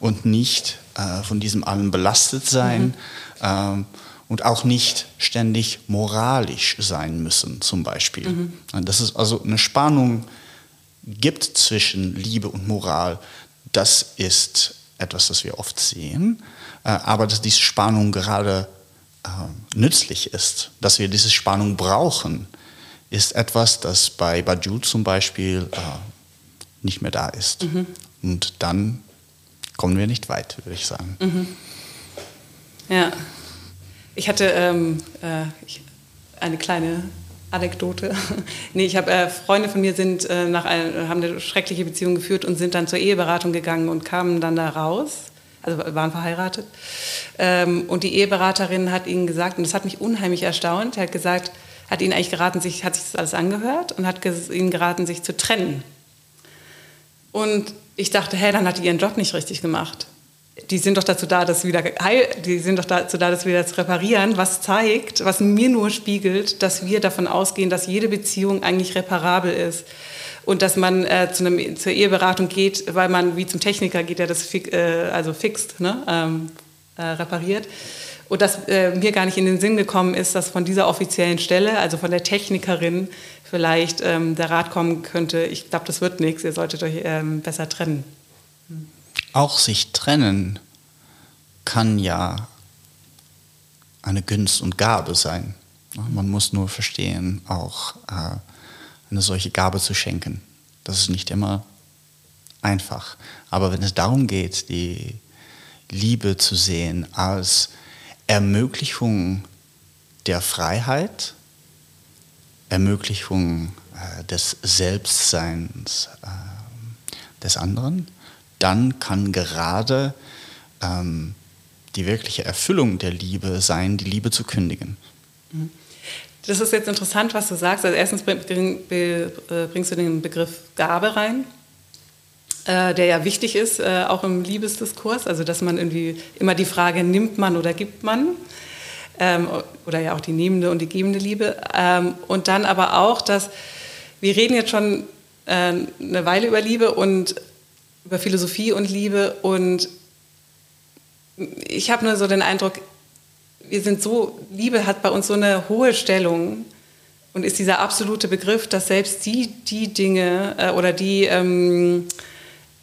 und 0.00 0.24
nicht 0.24 0.78
äh, 0.94 1.22
von 1.22 1.40
diesem 1.40 1.64
allem 1.64 1.90
belastet 1.90 2.48
sein 2.48 2.82
mhm. 2.82 2.94
ähm, 3.42 3.86
und 4.32 4.46
auch 4.46 4.64
nicht 4.64 5.08
ständig 5.18 5.80
moralisch 5.88 6.76
sein 6.78 7.22
müssen, 7.22 7.60
zum 7.60 7.82
Beispiel. 7.82 8.30
Mhm. 8.30 8.52
Das 8.80 9.02
ist 9.02 9.14
also 9.14 9.42
eine 9.42 9.58
Spannung 9.58 10.24
gibt 11.04 11.44
zwischen 11.44 12.16
Liebe 12.16 12.48
und 12.48 12.66
Moral. 12.66 13.18
Das 13.72 14.14
ist 14.16 14.76
etwas, 14.96 15.28
das 15.28 15.44
wir 15.44 15.58
oft 15.58 15.78
sehen, 15.78 16.42
äh, 16.82 16.88
aber 16.88 17.26
dass 17.26 17.42
diese 17.42 17.60
Spannung 17.60 18.10
gerade 18.10 18.68
äh, 19.22 19.28
nützlich 19.74 20.32
ist, 20.32 20.70
dass 20.80 20.98
wir 20.98 21.08
diese 21.08 21.28
Spannung 21.28 21.76
brauchen, 21.76 22.46
ist 23.10 23.32
etwas, 23.32 23.80
das 23.80 24.08
bei 24.08 24.40
Baju 24.40 24.78
zum 24.78 25.04
Beispiel 25.04 25.68
äh, 25.72 25.78
nicht 26.80 27.02
mehr 27.02 27.10
da 27.10 27.28
ist. 27.28 27.64
Mhm. 27.64 27.86
Und 28.22 28.54
dann 28.60 29.02
kommen 29.76 29.98
wir 29.98 30.06
nicht 30.06 30.30
weit, 30.30 30.56
würde 30.64 30.72
ich 30.72 30.86
sagen. 30.86 31.18
Mhm. 31.20 31.46
Ja, 32.88 33.12
ich 34.14 34.28
hatte 34.28 34.44
ähm, 34.46 34.98
äh, 35.22 35.44
ich, 35.66 35.82
eine 36.40 36.56
kleine 36.56 37.04
Anekdote. 37.50 38.14
nee, 38.74 38.86
ich 38.86 38.96
habe 38.96 39.10
äh, 39.10 39.28
Freunde 39.28 39.68
von 39.68 39.80
mir 39.80 39.94
sind 39.94 40.28
äh, 40.28 40.46
nach 40.46 40.64
ein, 40.64 41.08
haben 41.08 41.22
eine 41.22 41.40
schreckliche 41.40 41.84
Beziehung 41.84 42.14
geführt 42.14 42.44
und 42.44 42.56
sind 42.56 42.74
dann 42.74 42.86
zur 42.86 42.98
Eheberatung 42.98 43.52
gegangen 43.52 43.88
und 43.88 44.04
kamen 44.04 44.40
dann 44.40 44.56
da 44.56 44.68
raus 44.68 45.32
also 45.62 45.78
waren 45.94 46.10
verheiratet. 46.10 46.66
Ähm, 47.38 47.84
und 47.88 48.02
die 48.02 48.14
Eheberaterin 48.16 48.90
hat 48.90 49.06
ihnen 49.06 49.26
gesagt, 49.26 49.58
und 49.58 49.64
das 49.64 49.74
hat 49.74 49.84
mich 49.84 50.00
unheimlich 50.00 50.42
erstaunt, 50.42 50.96
hat 50.96 51.12
gesagt, 51.12 51.52
hat 51.88 52.02
ihnen 52.02 52.12
eigentlich 52.12 52.30
geraten, 52.30 52.60
sich, 52.60 52.84
hat 52.84 52.96
sich 52.96 53.04
das 53.04 53.16
alles 53.16 53.34
angehört 53.34 53.92
und 53.92 54.06
hat 54.06 54.24
ihnen 54.50 54.70
geraten, 54.70 55.06
sich 55.06 55.22
zu 55.22 55.36
trennen. 55.36 55.82
Und 57.30 57.74
ich 57.96 58.10
dachte, 58.10 58.36
hey, 58.36 58.52
dann 58.52 58.66
hat 58.66 58.78
die 58.78 58.86
ihren 58.86 58.98
Job 58.98 59.16
nicht 59.16 59.34
richtig 59.34 59.62
gemacht. 59.62 60.06
Die 60.70 60.76
sind 60.76 60.98
doch 60.98 61.04
dazu 61.04 61.24
da, 61.24 61.46
das 61.46 61.64
wieder 61.64 61.82
heil, 62.02 62.28
die 62.44 62.58
sind 62.58 62.78
doch 62.78 62.84
dazu 62.84 63.16
da, 63.16 63.30
das 63.30 63.46
wieder 63.46 63.66
zu 63.66 63.78
reparieren, 63.78 64.36
was 64.36 64.60
zeigt, 64.60 65.24
was 65.24 65.40
mir 65.40 65.70
nur 65.70 65.88
spiegelt, 65.88 66.62
dass 66.62 66.84
wir 66.84 67.00
davon 67.00 67.26
ausgehen, 67.26 67.70
dass 67.70 67.86
jede 67.86 68.08
Beziehung 68.08 68.62
eigentlich 68.62 68.94
reparabel 68.94 69.50
ist 69.50 69.86
und 70.44 70.60
dass 70.60 70.76
man 70.76 71.06
äh, 71.06 71.30
zu 71.32 71.46
einem, 71.46 71.76
zur 71.76 71.92
Eheberatung 71.92 72.48
geht, 72.48 72.94
weil 72.94 73.08
man 73.08 73.36
wie 73.36 73.46
zum 73.46 73.60
Techniker 73.60 74.02
geht, 74.02 74.18
der 74.18 74.26
das 74.26 74.42
fi 74.42 74.58
äh, 74.58 75.10
also 75.10 75.32
fixt, 75.32 75.80
ne? 75.80 76.02
ähm, 76.06 76.50
äh, 76.98 77.02
repariert. 77.02 77.66
Und 78.28 78.42
dass 78.42 78.66
äh, 78.68 78.94
mir 78.94 79.12
gar 79.12 79.26
nicht 79.26 79.36
in 79.36 79.46
den 79.46 79.60
Sinn 79.60 79.76
gekommen 79.76 80.14
ist, 80.14 80.34
dass 80.34 80.48
von 80.48 80.64
dieser 80.64 80.88
offiziellen 80.88 81.38
Stelle, 81.38 81.78
also 81.78 81.96
von 81.96 82.10
der 82.10 82.22
Technikerin, 82.22 83.08
vielleicht 83.44 84.00
ähm, 84.02 84.34
der 84.34 84.50
Rat 84.50 84.70
kommen 84.70 85.02
könnte, 85.02 85.44
ich 85.44 85.70
glaube, 85.70 85.84
das 85.86 86.00
wird 86.00 86.20
nichts, 86.20 86.42
ihr 86.44 86.52
solltet 86.52 86.82
euch 86.82 87.02
ähm, 87.04 87.40
besser 87.40 87.68
trennen. 87.68 88.04
Auch 89.32 89.58
sich 89.58 89.92
trennen 89.92 90.58
kann 91.64 91.98
ja 91.98 92.48
eine 94.02 94.22
Gunst 94.22 94.60
und 94.60 94.76
Gabe 94.78 95.14
sein. 95.14 95.54
Man 95.94 96.28
muss 96.28 96.52
nur 96.52 96.68
verstehen, 96.68 97.40
auch 97.46 97.96
äh, 98.08 98.36
eine 99.10 99.22
solche 99.22 99.50
Gabe 99.50 99.78
zu 99.78 99.94
schenken. 99.94 100.42
Das 100.84 100.98
ist 100.98 101.10
nicht 101.10 101.30
immer 101.30 101.64
einfach. 102.62 103.16
Aber 103.50 103.72
wenn 103.72 103.82
es 103.82 103.94
darum 103.94 104.26
geht, 104.26 104.68
die 104.68 105.18
Liebe 105.90 106.36
zu 106.36 106.56
sehen 106.56 107.06
als 107.14 107.70
Ermöglichung 108.26 109.44
der 110.26 110.40
Freiheit, 110.40 111.34
Ermöglichung 112.70 113.72
äh, 113.94 114.24
des 114.24 114.56
Selbstseins 114.62 116.08
äh, 116.22 117.42
des 117.42 117.56
anderen, 117.56 118.08
dann 118.62 118.98
kann 118.98 119.32
gerade 119.32 120.14
ähm, 120.82 121.34
die 121.96 122.06
wirkliche 122.06 122.44
Erfüllung 122.44 122.98
der 122.98 123.10
Liebe 123.10 123.60
sein, 123.60 123.96
die 123.96 124.04
Liebe 124.04 124.30
zu 124.30 124.44
kündigen. 124.44 124.96
Mhm. 125.52 125.70
Das 126.46 126.60
ist 126.60 126.72
jetzt 126.72 126.88
interessant, 126.88 127.34
was 127.34 127.48
du 127.48 127.54
sagst. 127.54 127.84
Also 127.84 127.96
erstens 127.96 128.22
äh, 128.22 129.28
bringst 129.72 129.92
du 129.92 129.96
den 129.96 130.22
Begriff 130.22 130.62
Gabe 130.74 131.14
rein, 131.14 131.44
äh, 132.64 132.94
der 132.94 133.06
ja 133.06 133.24
wichtig 133.24 133.54
ist, 133.54 133.78
äh, 133.78 134.04
auch 134.08 134.24
im 134.24 134.42
Liebesdiskurs. 134.42 135.26
Also 135.28 135.44
dass 135.44 135.60
man 135.62 135.78
irgendwie 135.78 136.20
immer 136.40 136.56
die 136.56 136.64
Frage, 136.64 137.04
nimmt 137.04 137.38
man 137.38 137.56
oder 137.56 137.72
gibt 137.74 138.02
man? 138.02 138.30
Ähm, 139.20 139.46
oder 139.86 140.00
ja 140.00 140.14
auch 140.14 140.20
die 140.20 140.32
nehmende 140.32 140.70
und 140.70 140.80
die 140.80 140.88
gebende 140.88 141.20
Liebe. 141.20 141.56
Ähm, 141.74 142.14
und 142.26 142.48
dann 142.48 142.64
aber 142.64 142.98
auch, 142.98 143.22
dass 143.22 143.50
wir 144.20 144.36
reden 144.36 144.54
jetzt 144.54 144.70
schon 144.70 145.04
eine 145.44 146.24
Weile 146.24 146.46
über 146.46 146.60
Liebe 146.60 146.92
und 146.92 147.34
über 148.04 148.18
Philosophie 148.18 148.72
und 148.72 148.90
Liebe 148.90 149.36
und 149.42 149.88
ich 151.66 151.90
habe 151.90 152.04
nur 152.04 152.16
so 152.16 152.26
den 152.26 152.42
Eindruck, 152.42 152.74
wir 153.68 153.80
sind 153.80 154.02
so, 154.02 154.38
Liebe 154.52 154.86
hat 154.86 155.02
bei 155.02 155.10
uns 155.10 155.28
so 155.28 155.34
eine 155.34 155.68
hohe 155.68 155.94
Stellung 155.94 156.64
und 157.32 157.44
ist 157.44 157.58
dieser 157.58 157.78
absolute 157.78 158.28
Begriff, 158.28 158.66
dass 158.66 158.88
selbst 158.88 159.24
die, 159.24 159.46
die 159.46 159.88
Dinge 159.88 160.54
äh, 160.58 160.70
oder 160.70 160.92
die 160.92 161.24
ähm, 161.24 162.06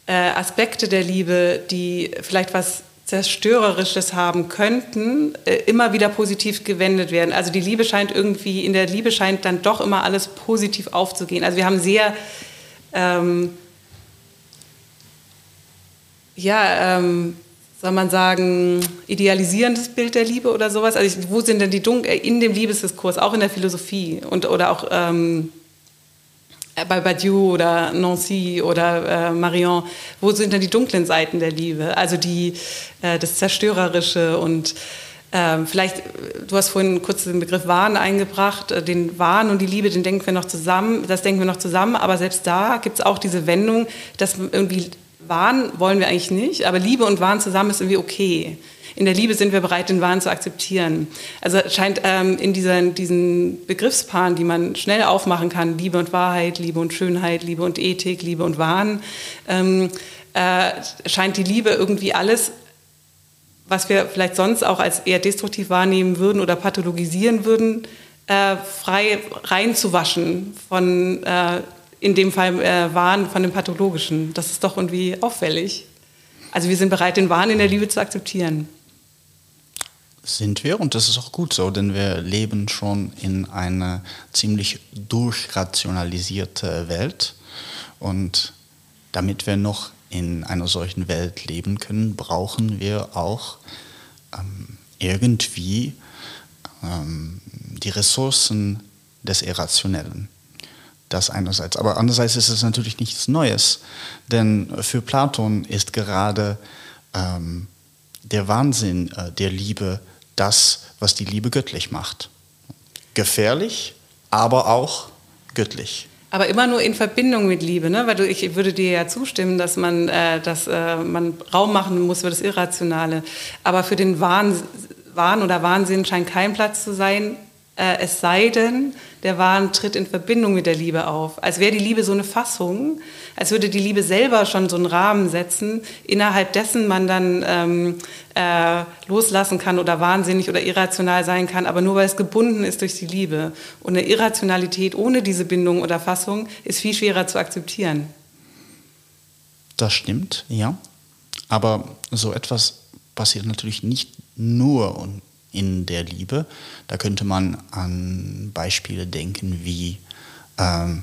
äh, 0.06 0.12
Aspekte 0.12 0.88
der 0.88 1.04
Liebe, 1.04 1.60
die 1.70 2.10
vielleicht 2.22 2.52
was 2.52 2.82
Zerstörerisches 3.04 4.12
haben 4.12 4.48
könnten, 4.48 5.34
äh, 5.44 5.56
immer 5.66 5.92
wieder 5.92 6.08
positiv 6.08 6.64
gewendet 6.64 7.10
werden. 7.12 7.32
Also 7.32 7.52
die 7.52 7.60
Liebe 7.60 7.84
scheint 7.84 8.12
irgendwie, 8.12 8.64
in 8.64 8.72
der 8.72 8.86
Liebe 8.86 9.12
scheint 9.12 9.44
dann 9.44 9.62
doch 9.62 9.80
immer 9.80 10.02
alles 10.02 10.28
positiv 10.28 10.88
aufzugehen. 10.92 11.44
Also 11.44 11.56
wir 11.56 11.64
haben 11.64 11.80
sehr, 11.80 12.14
ähm, 12.92 13.50
ja, 16.42 16.98
ähm, 16.98 17.36
soll 17.80 17.92
man 17.92 18.10
sagen, 18.10 18.80
idealisierendes 19.06 19.88
Bild 19.88 20.14
der 20.14 20.24
Liebe 20.24 20.52
oder 20.52 20.70
sowas? 20.70 20.96
Also 20.96 21.18
ich, 21.18 21.30
wo 21.30 21.40
sind 21.40 21.60
denn 21.60 21.70
die 21.70 21.80
Dunkel, 21.80 22.12
in 22.12 22.40
dem 22.40 22.52
Liebesdiskurs, 22.52 23.18
auch 23.18 23.32
in 23.32 23.40
der 23.40 23.50
Philosophie 23.50 24.20
und, 24.28 24.46
oder 24.46 24.70
auch 24.70 24.86
ähm, 24.90 25.50
bei 26.88 27.00
Badiou 27.00 27.54
oder 27.54 27.92
Nancy 27.92 28.62
oder 28.62 29.28
äh, 29.28 29.30
Marion, 29.32 29.84
wo 30.20 30.30
sind 30.32 30.52
denn 30.52 30.60
die 30.60 30.70
dunklen 30.70 31.06
Seiten 31.06 31.40
der 31.40 31.50
Liebe? 31.50 31.96
Also 31.96 32.16
die, 32.16 32.54
äh, 33.02 33.18
das 33.18 33.36
Zerstörerische 33.36 34.38
und 34.38 34.74
ähm, 35.32 35.66
vielleicht, 35.66 36.02
du 36.48 36.56
hast 36.56 36.70
vorhin 36.70 37.02
kurz 37.02 37.24
den 37.24 37.38
Begriff 37.38 37.66
Wahn 37.66 37.96
eingebracht, 37.96 38.72
äh, 38.72 38.82
den 38.82 39.18
Wahn 39.18 39.50
und 39.50 39.60
die 39.60 39.66
Liebe, 39.66 39.88
den 39.88 40.02
denken 40.02 40.26
wir 40.26 40.32
noch 40.32 40.44
zusammen, 40.44 41.06
das 41.06 41.22
denken 41.22 41.40
wir 41.40 41.46
noch 41.46 41.56
zusammen, 41.56 41.96
aber 41.96 42.18
selbst 42.18 42.46
da 42.46 42.78
gibt 42.78 42.98
es 42.98 43.06
auch 43.06 43.18
diese 43.18 43.46
Wendung, 43.46 43.86
dass 44.16 44.36
irgendwie 44.38 44.90
Wahn 45.30 45.70
wollen 45.78 46.00
wir 46.00 46.08
eigentlich 46.08 46.32
nicht, 46.32 46.66
aber 46.66 46.80
Liebe 46.80 47.04
und 47.04 47.20
Wahn 47.20 47.40
zusammen 47.40 47.70
ist 47.70 47.80
irgendwie 47.80 47.98
okay. 47.98 48.58
In 48.96 49.04
der 49.04 49.14
Liebe 49.14 49.34
sind 49.34 49.52
wir 49.52 49.60
bereit, 49.60 49.88
den 49.88 50.00
Wahn 50.00 50.20
zu 50.20 50.28
akzeptieren. 50.28 51.06
Also 51.40 51.60
scheint 51.68 52.00
ähm, 52.02 52.36
in 52.36 52.52
dieser, 52.52 52.82
diesen 52.82 53.64
Begriffspaaren, 53.66 54.34
die 54.34 54.42
man 54.42 54.74
schnell 54.74 55.04
aufmachen 55.04 55.48
kann, 55.48 55.78
Liebe 55.78 55.98
und 55.98 56.12
Wahrheit, 56.12 56.58
Liebe 56.58 56.80
und 56.80 56.92
Schönheit, 56.92 57.44
Liebe 57.44 57.62
und 57.62 57.78
Ethik, 57.78 58.22
Liebe 58.22 58.42
und 58.42 58.58
Wahn, 58.58 59.04
ähm, 59.46 59.90
äh, 60.34 60.72
scheint 61.06 61.36
die 61.36 61.44
Liebe 61.44 61.70
irgendwie 61.70 62.12
alles, 62.12 62.50
was 63.68 63.88
wir 63.88 64.06
vielleicht 64.06 64.34
sonst 64.34 64.64
auch 64.64 64.80
als 64.80 64.98
eher 64.98 65.20
destruktiv 65.20 65.70
wahrnehmen 65.70 66.18
würden 66.18 66.40
oder 66.40 66.56
pathologisieren 66.56 67.44
würden, 67.44 67.86
äh, 68.26 68.56
frei 68.56 69.20
reinzuwaschen 69.44 70.54
von 70.68 71.22
äh, 71.22 71.60
in 72.00 72.14
dem 72.14 72.32
Fall 72.32 72.60
äh, 72.62 72.94
Wahn 72.94 73.28
von 73.28 73.42
dem 73.42 73.52
Pathologischen. 73.52 74.34
Das 74.34 74.50
ist 74.50 74.64
doch 74.64 74.76
irgendwie 74.76 75.22
auffällig. 75.22 75.86
Also 76.52 76.68
wir 76.68 76.76
sind 76.76 76.88
bereit, 76.88 77.16
den 77.16 77.28
Wahn 77.28 77.50
in 77.50 77.58
der 77.58 77.68
Liebe 77.68 77.88
zu 77.88 78.00
akzeptieren. 78.00 78.68
Sind 80.22 80.64
wir 80.64 80.80
und 80.80 80.94
das 80.94 81.08
ist 81.08 81.18
auch 81.18 81.32
gut 81.32 81.52
so, 81.52 81.70
denn 81.70 81.94
wir 81.94 82.20
leben 82.20 82.68
schon 82.68 83.12
in 83.20 83.48
einer 83.48 84.02
ziemlich 84.32 84.80
durchrationalisierte 84.92 86.88
Welt 86.88 87.34
und 87.98 88.52
damit 89.12 89.46
wir 89.46 89.56
noch 89.56 89.90
in 90.10 90.44
einer 90.44 90.66
solchen 90.66 91.08
Welt 91.08 91.46
leben 91.46 91.78
können, 91.78 92.16
brauchen 92.16 92.80
wir 92.80 93.16
auch 93.16 93.58
ähm, 94.36 94.76
irgendwie 94.98 95.94
ähm, 96.82 97.40
die 97.82 97.90
Ressourcen 97.90 98.80
des 99.22 99.42
Irrationellen. 99.42 100.28
Das 101.10 101.28
einerseits. 101.28 101.76
Aber 101.76 101.96
andererseits 101.98 102.36
ist 102.36 102.48
es 102.48 102.62
natürlich 102.62 102.98
nichts 102.98 103.28
Neues, 103.28 103.80
denn 104.28 104.72
für 104.80 105.02
Platon 105.02 105.64
ist 105.64 105.92
gerade 105.92 106.56
ähm, 107.14 107.66
der 108.22 108.48
Wahnsinn 108.48 109.10
äh, 109.16 109.32
der 109.32 109.50
Liebe 109.50 110.00
das, 110.36 110.84
was 111.00 111.14
die 111.14 111.24
Liebe 111.24 111.50
göttlich 111.50 111.90
macht. 111.90 112.30
Gefährlich, 113.14 113.94
aber 114.30 114.68
auch 114.68 115.08
göttlich. 115.54 116.08
Aber 116.30 116.46
immer 116.46 116.68
nur 116.68 116.80
in 116.80 116.94
Verbindung 116.94 117.48
mit 117.48 117.62
Liebe, 117.62 117.90
ne? 117.90 118.06
Weil 118.06 118.14
du, 118.14 118.26
ich 118.26 118.54
würde 118.54 118.72
dir 118.72 118.90
ja 118.92 119.08
zustimmen, 119.08 119.58
dass 119.58 119.76
man, 119.76 120.08
äh, 120.08 120.40
dass, 120.40 120.68
äh, 120.68 120.96
man 120.96 121.34
Raum 121.52 121.72
machen 121.72 122.00
muss 122.00 122.20
für 122.20 122.30
das 122.30 122.40
Irrationale. 122.40 123.24
Aber 123.64 123.82
für 123.82 123.96
den 123.96 124.20
Wahn, 124.20 124.54
Wahn 125.14 125.42
oder 125.42 125.62
Wahnsinn 125.62 126.04
scheint 126.04 126.28
kein 126.28 126.52
Platz 126.52 126.84
zu 126.84 126.94
sein, 126.94 127.36
äh, 127.74 127.98
es 127.98 128.20
sei 128.20 128.48
denn, 128.50 128.94
der 129.22 129.38
Wahn 129.38 129.72
tritt 129.72 129.96
in 129.96 130.06
Verbindung 130.06 130.54
mit 130.54 130.66
der 130.66 130.74
Liebe 130.74 131.06
auf. 131.06 131.42
Als 131.42 131.58
wäre 131.58 131.72
die 131.72 131.78
Liebe 131.78 132.04
so 132.04 132.12
eine 132.12 132.24
Fassung, 132.24 133.00
als 133.36 133.50
würde 133.50 133.68
die 133.68 133.78
Liebe 133.78 134.02
selber 134.02 134.46
schon 134.46 134.68
so 134.68 134.76
einen 134.76 134.86
Rahmen 134.86 135.28
setzen, 135.28 135.82
innerhalb 136.04 136.52
dessen 136.52 136.88
man 136.88 137.06
dann 137.06 137.44
ähm, 137.46 137.98
äh, 138.34 138.84
loslassen 139.08 139.58
kann 139.58 139.78
oder 139.78 140.00
wahnsinnig 140.00 140.48
oder 140.48 140.62
irrational 140.62 141.24
sein 141.24 141.46
kann, 141.46 141.66
aber 141.66 141.80
nur 141.80 141.96
weil 141.96 142.06
es 142.06 142.16
gebunden 142.16 142.64
ist 142.64 142.80
durch 142.80 142.94
die 142.94 143.06
Liebe. 143.06 143.52
Und 143.80 143.96
eine 143.96 144.06
Irrationalität 144.06 144.94
ohne 144.94 145.22
diese 145.22 145.44
Bindung 145.44 145.82
oder 145.82 146.00
Fassung 146.00 146.48
ist 146.64 146.80
viel 146.80 146.94
schwerer 146.94 147.26
zu 147.26 147.38
akzeptieren. 147.38 148.08
Das 149.76 149.92
stimmt, 149.92 150.44
ja. 150.48 150.76
Aber 151.48 151.88
so 152.10 152.32
etwas 152.32 152.80
passiert 153.14 153.46
natürlich 153.46 153.82
nicht 153.82 154.10
nur 154.36 154.96
und 154.98 155.22
in 155.52 155.86
der 155.86 156.04
Liebe. 156.04 156.46
Da 156.86 156.96
könnte 156.96 157.24
man 157.24 157.62
an 157.70 158.50
Beispiele 158.52 159.06
denken, 159.06 159.60
wie, 159.64 159.98
ähm, 160.58 161.02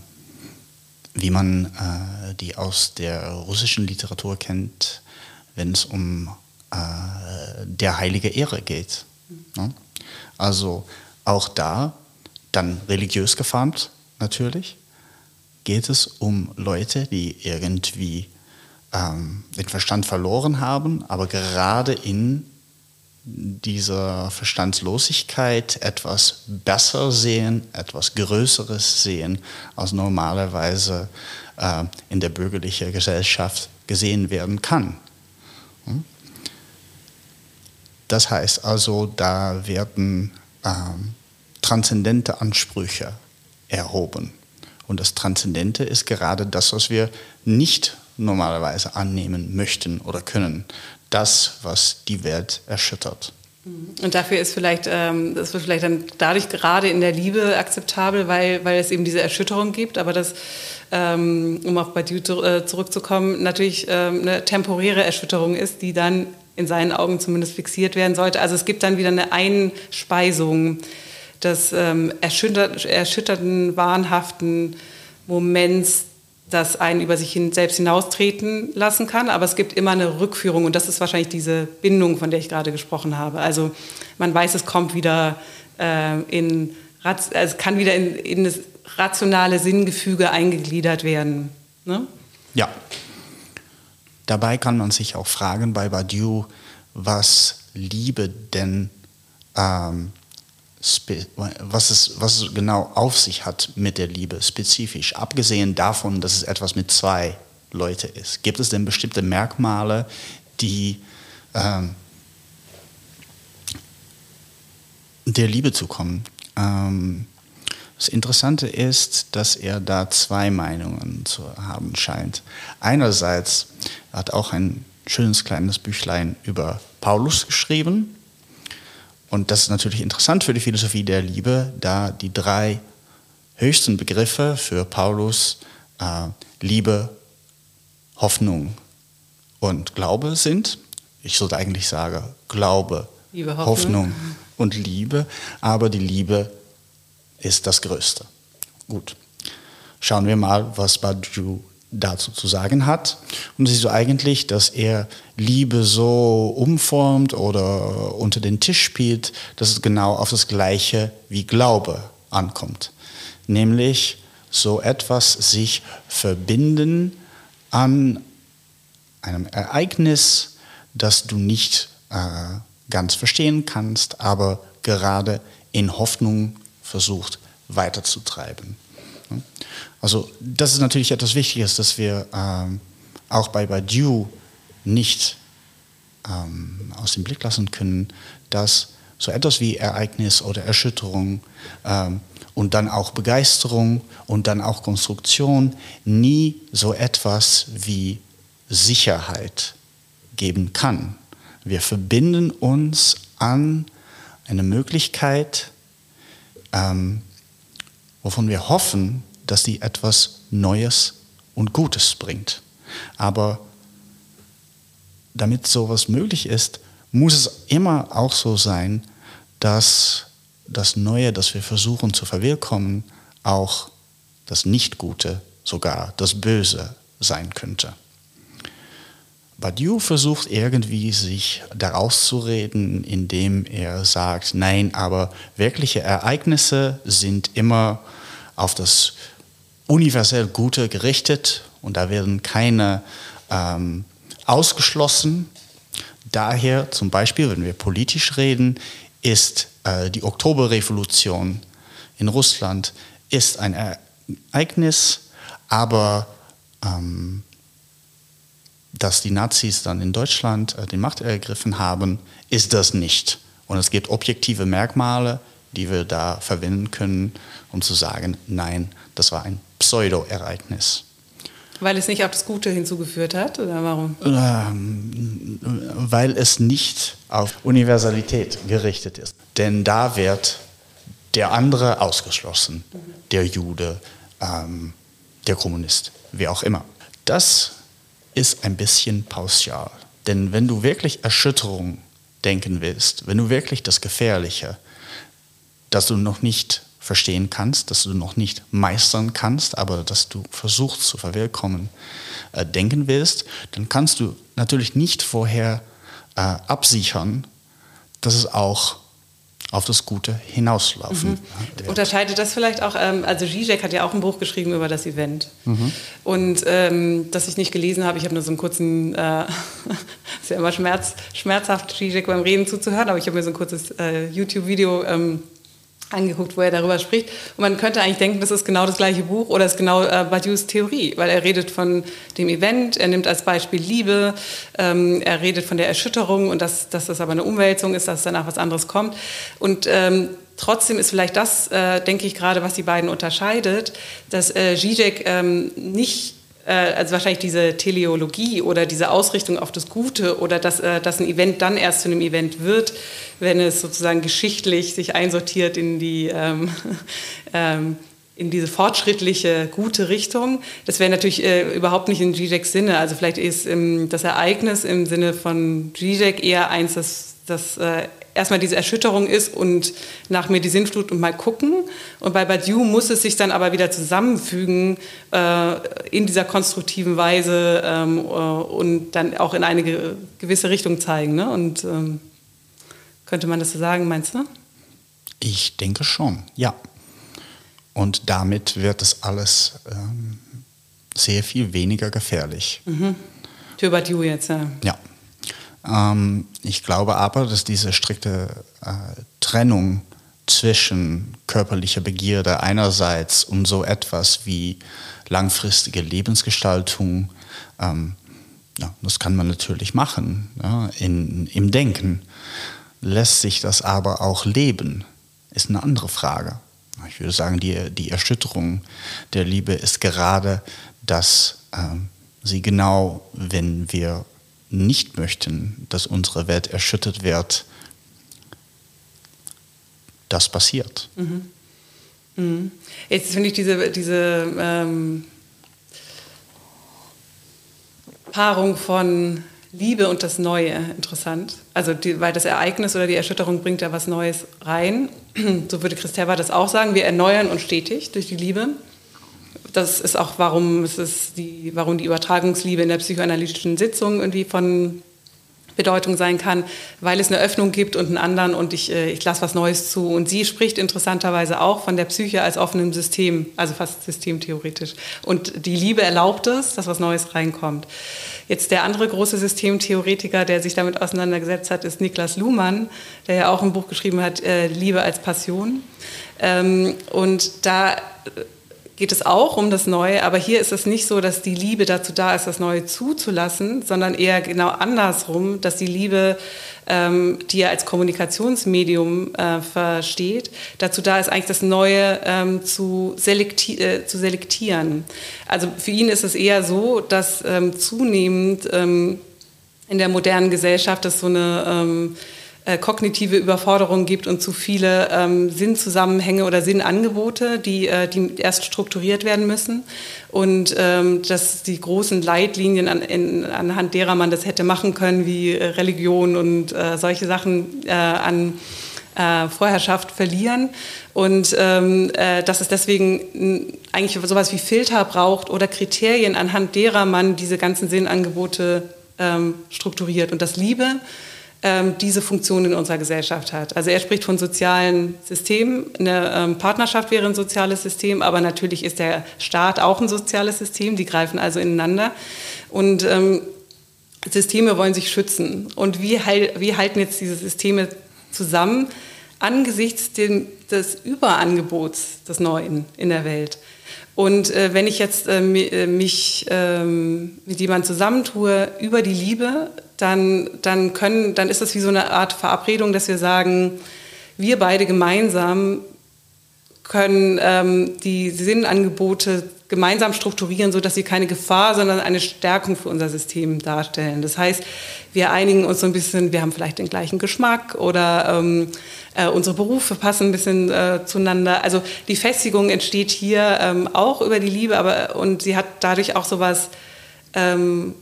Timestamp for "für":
130.44-130.54, 134.56-134.86, 393.78-393.90, 495.78-495.92, 572.76-572.90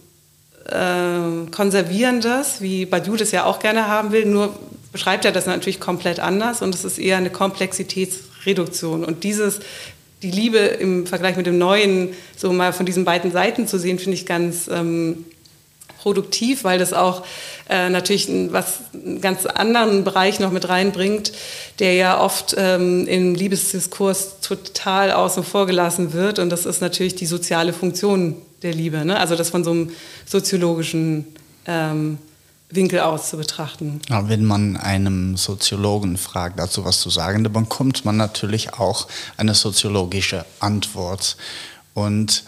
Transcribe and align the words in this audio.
äh, 0.70 1.50
Konservierendes, 1.52 2.62
wie 2.62 2.86
Badiou 2.86 3.16
das 3.16 3.32
ja 3.32 3.46
auch 3.46 3.60
gerne 3.60 3.88
haben 3.88 4.12
will, 4.12 4.26
nur 4.26 4.56
beschreibt 4.92 5.26
er 5.26 5.32
das 5.32 5.46
natürlich 5.46 5.80
komplett 5.80 6.20
anders 6.20 6.62
und 6.62 6.74
es 6.74 6.86
ist 6.86 7.00
eher 7.00 7.18
eine 7.18 7.30
Komplexitätsreduktion. 7.30 9.04
Und 9.04 9.24
dieses 9.24 9.60
die 10.26 10.32
Liebe 10.32 10.58
im 10.58 11.06
Vergleich 11.06 11.38
mit 11.38 11.46
dem 11.46 11.60
Neuen 11.60 12.10
so 12.36 12.52
mal 12.52 12.74
von 12.74 12.86
diesen 12.86 13.06
beiden 13.06 13.32
Seiten 13.32 13.68
zu 13.68 13.78
sehen, 13.78 14.00
finde 14.00 14.16
ich 14.16 14.26
ganz 14.26 14.68
ähm, 14.68 15.24
produktiv, 16.00 16.64
weil 16.64 16.80
das 16.80 16.94
auch 16.94 17.24
äh, 17.70 17.90
natürlich 17.90 18.28
ein, 18.28 18.52
was 18.52 18.80
einen 18.94 19.22
ganz 19.22 19.46
anderen 19.46 20.04
Bereich 20.04 20.40
noch 20.40 20.52
mit 20.52 20.68
reinbringt, 20.68 21.32
der 21.78 21.94
ja 21.94 22.20
oft 22.20 22.56
ähm, 22.58 23.08
im 23.08 23.36
Liebesdiskurs 23.36 24.40
total 24.42 25.12
außen 25.12 25.44
vor 25.44 25.68
gelassen 25.68 26.14
wird. 26.14 26.40
Und 26.40 26.50
das 26.50 26.66
ist 26.66 26.82
natürlich 26.82 27.16
die 27.16 27.28
soziale 27.28 27.72
Funktion 27.72 28.36
der 28.64 28.74
Liebe. 28.74 29.06
Ne? 29.06 29.20
Also 29.20 29.36
das 29.36 29.52
von 29.52 29.64
so 29.64 29.72
einem 29.72 29.92
soziologischen 30.26 31.26
ähm, 31.68 32.18
Winkel 32.70 33.00
aus 33.00 33.30
zu 33.30 33.38
betrachten. 33.38 34.02
Ja, 34.10 34.28
wenn 34.28 34.44
man 34.44 34.76
einem 34.76 35.38
Soziologen 35.38 36.18
fragt, 36.18 36.60
dazu 36.60 36.84
was 36.84 37.00
zu 37.00 37.10
sagen, 37.10 37.44
dann 37.44 37.54
bekommt 37.54 38.06
man 38.06 38.18
natürlich 38.18 38.74
auch 38.74 39.08
eine 39.38 39.54
soziologische 39.54 40.46
Antwort. 40.60 41.38
Und 41.94 42.44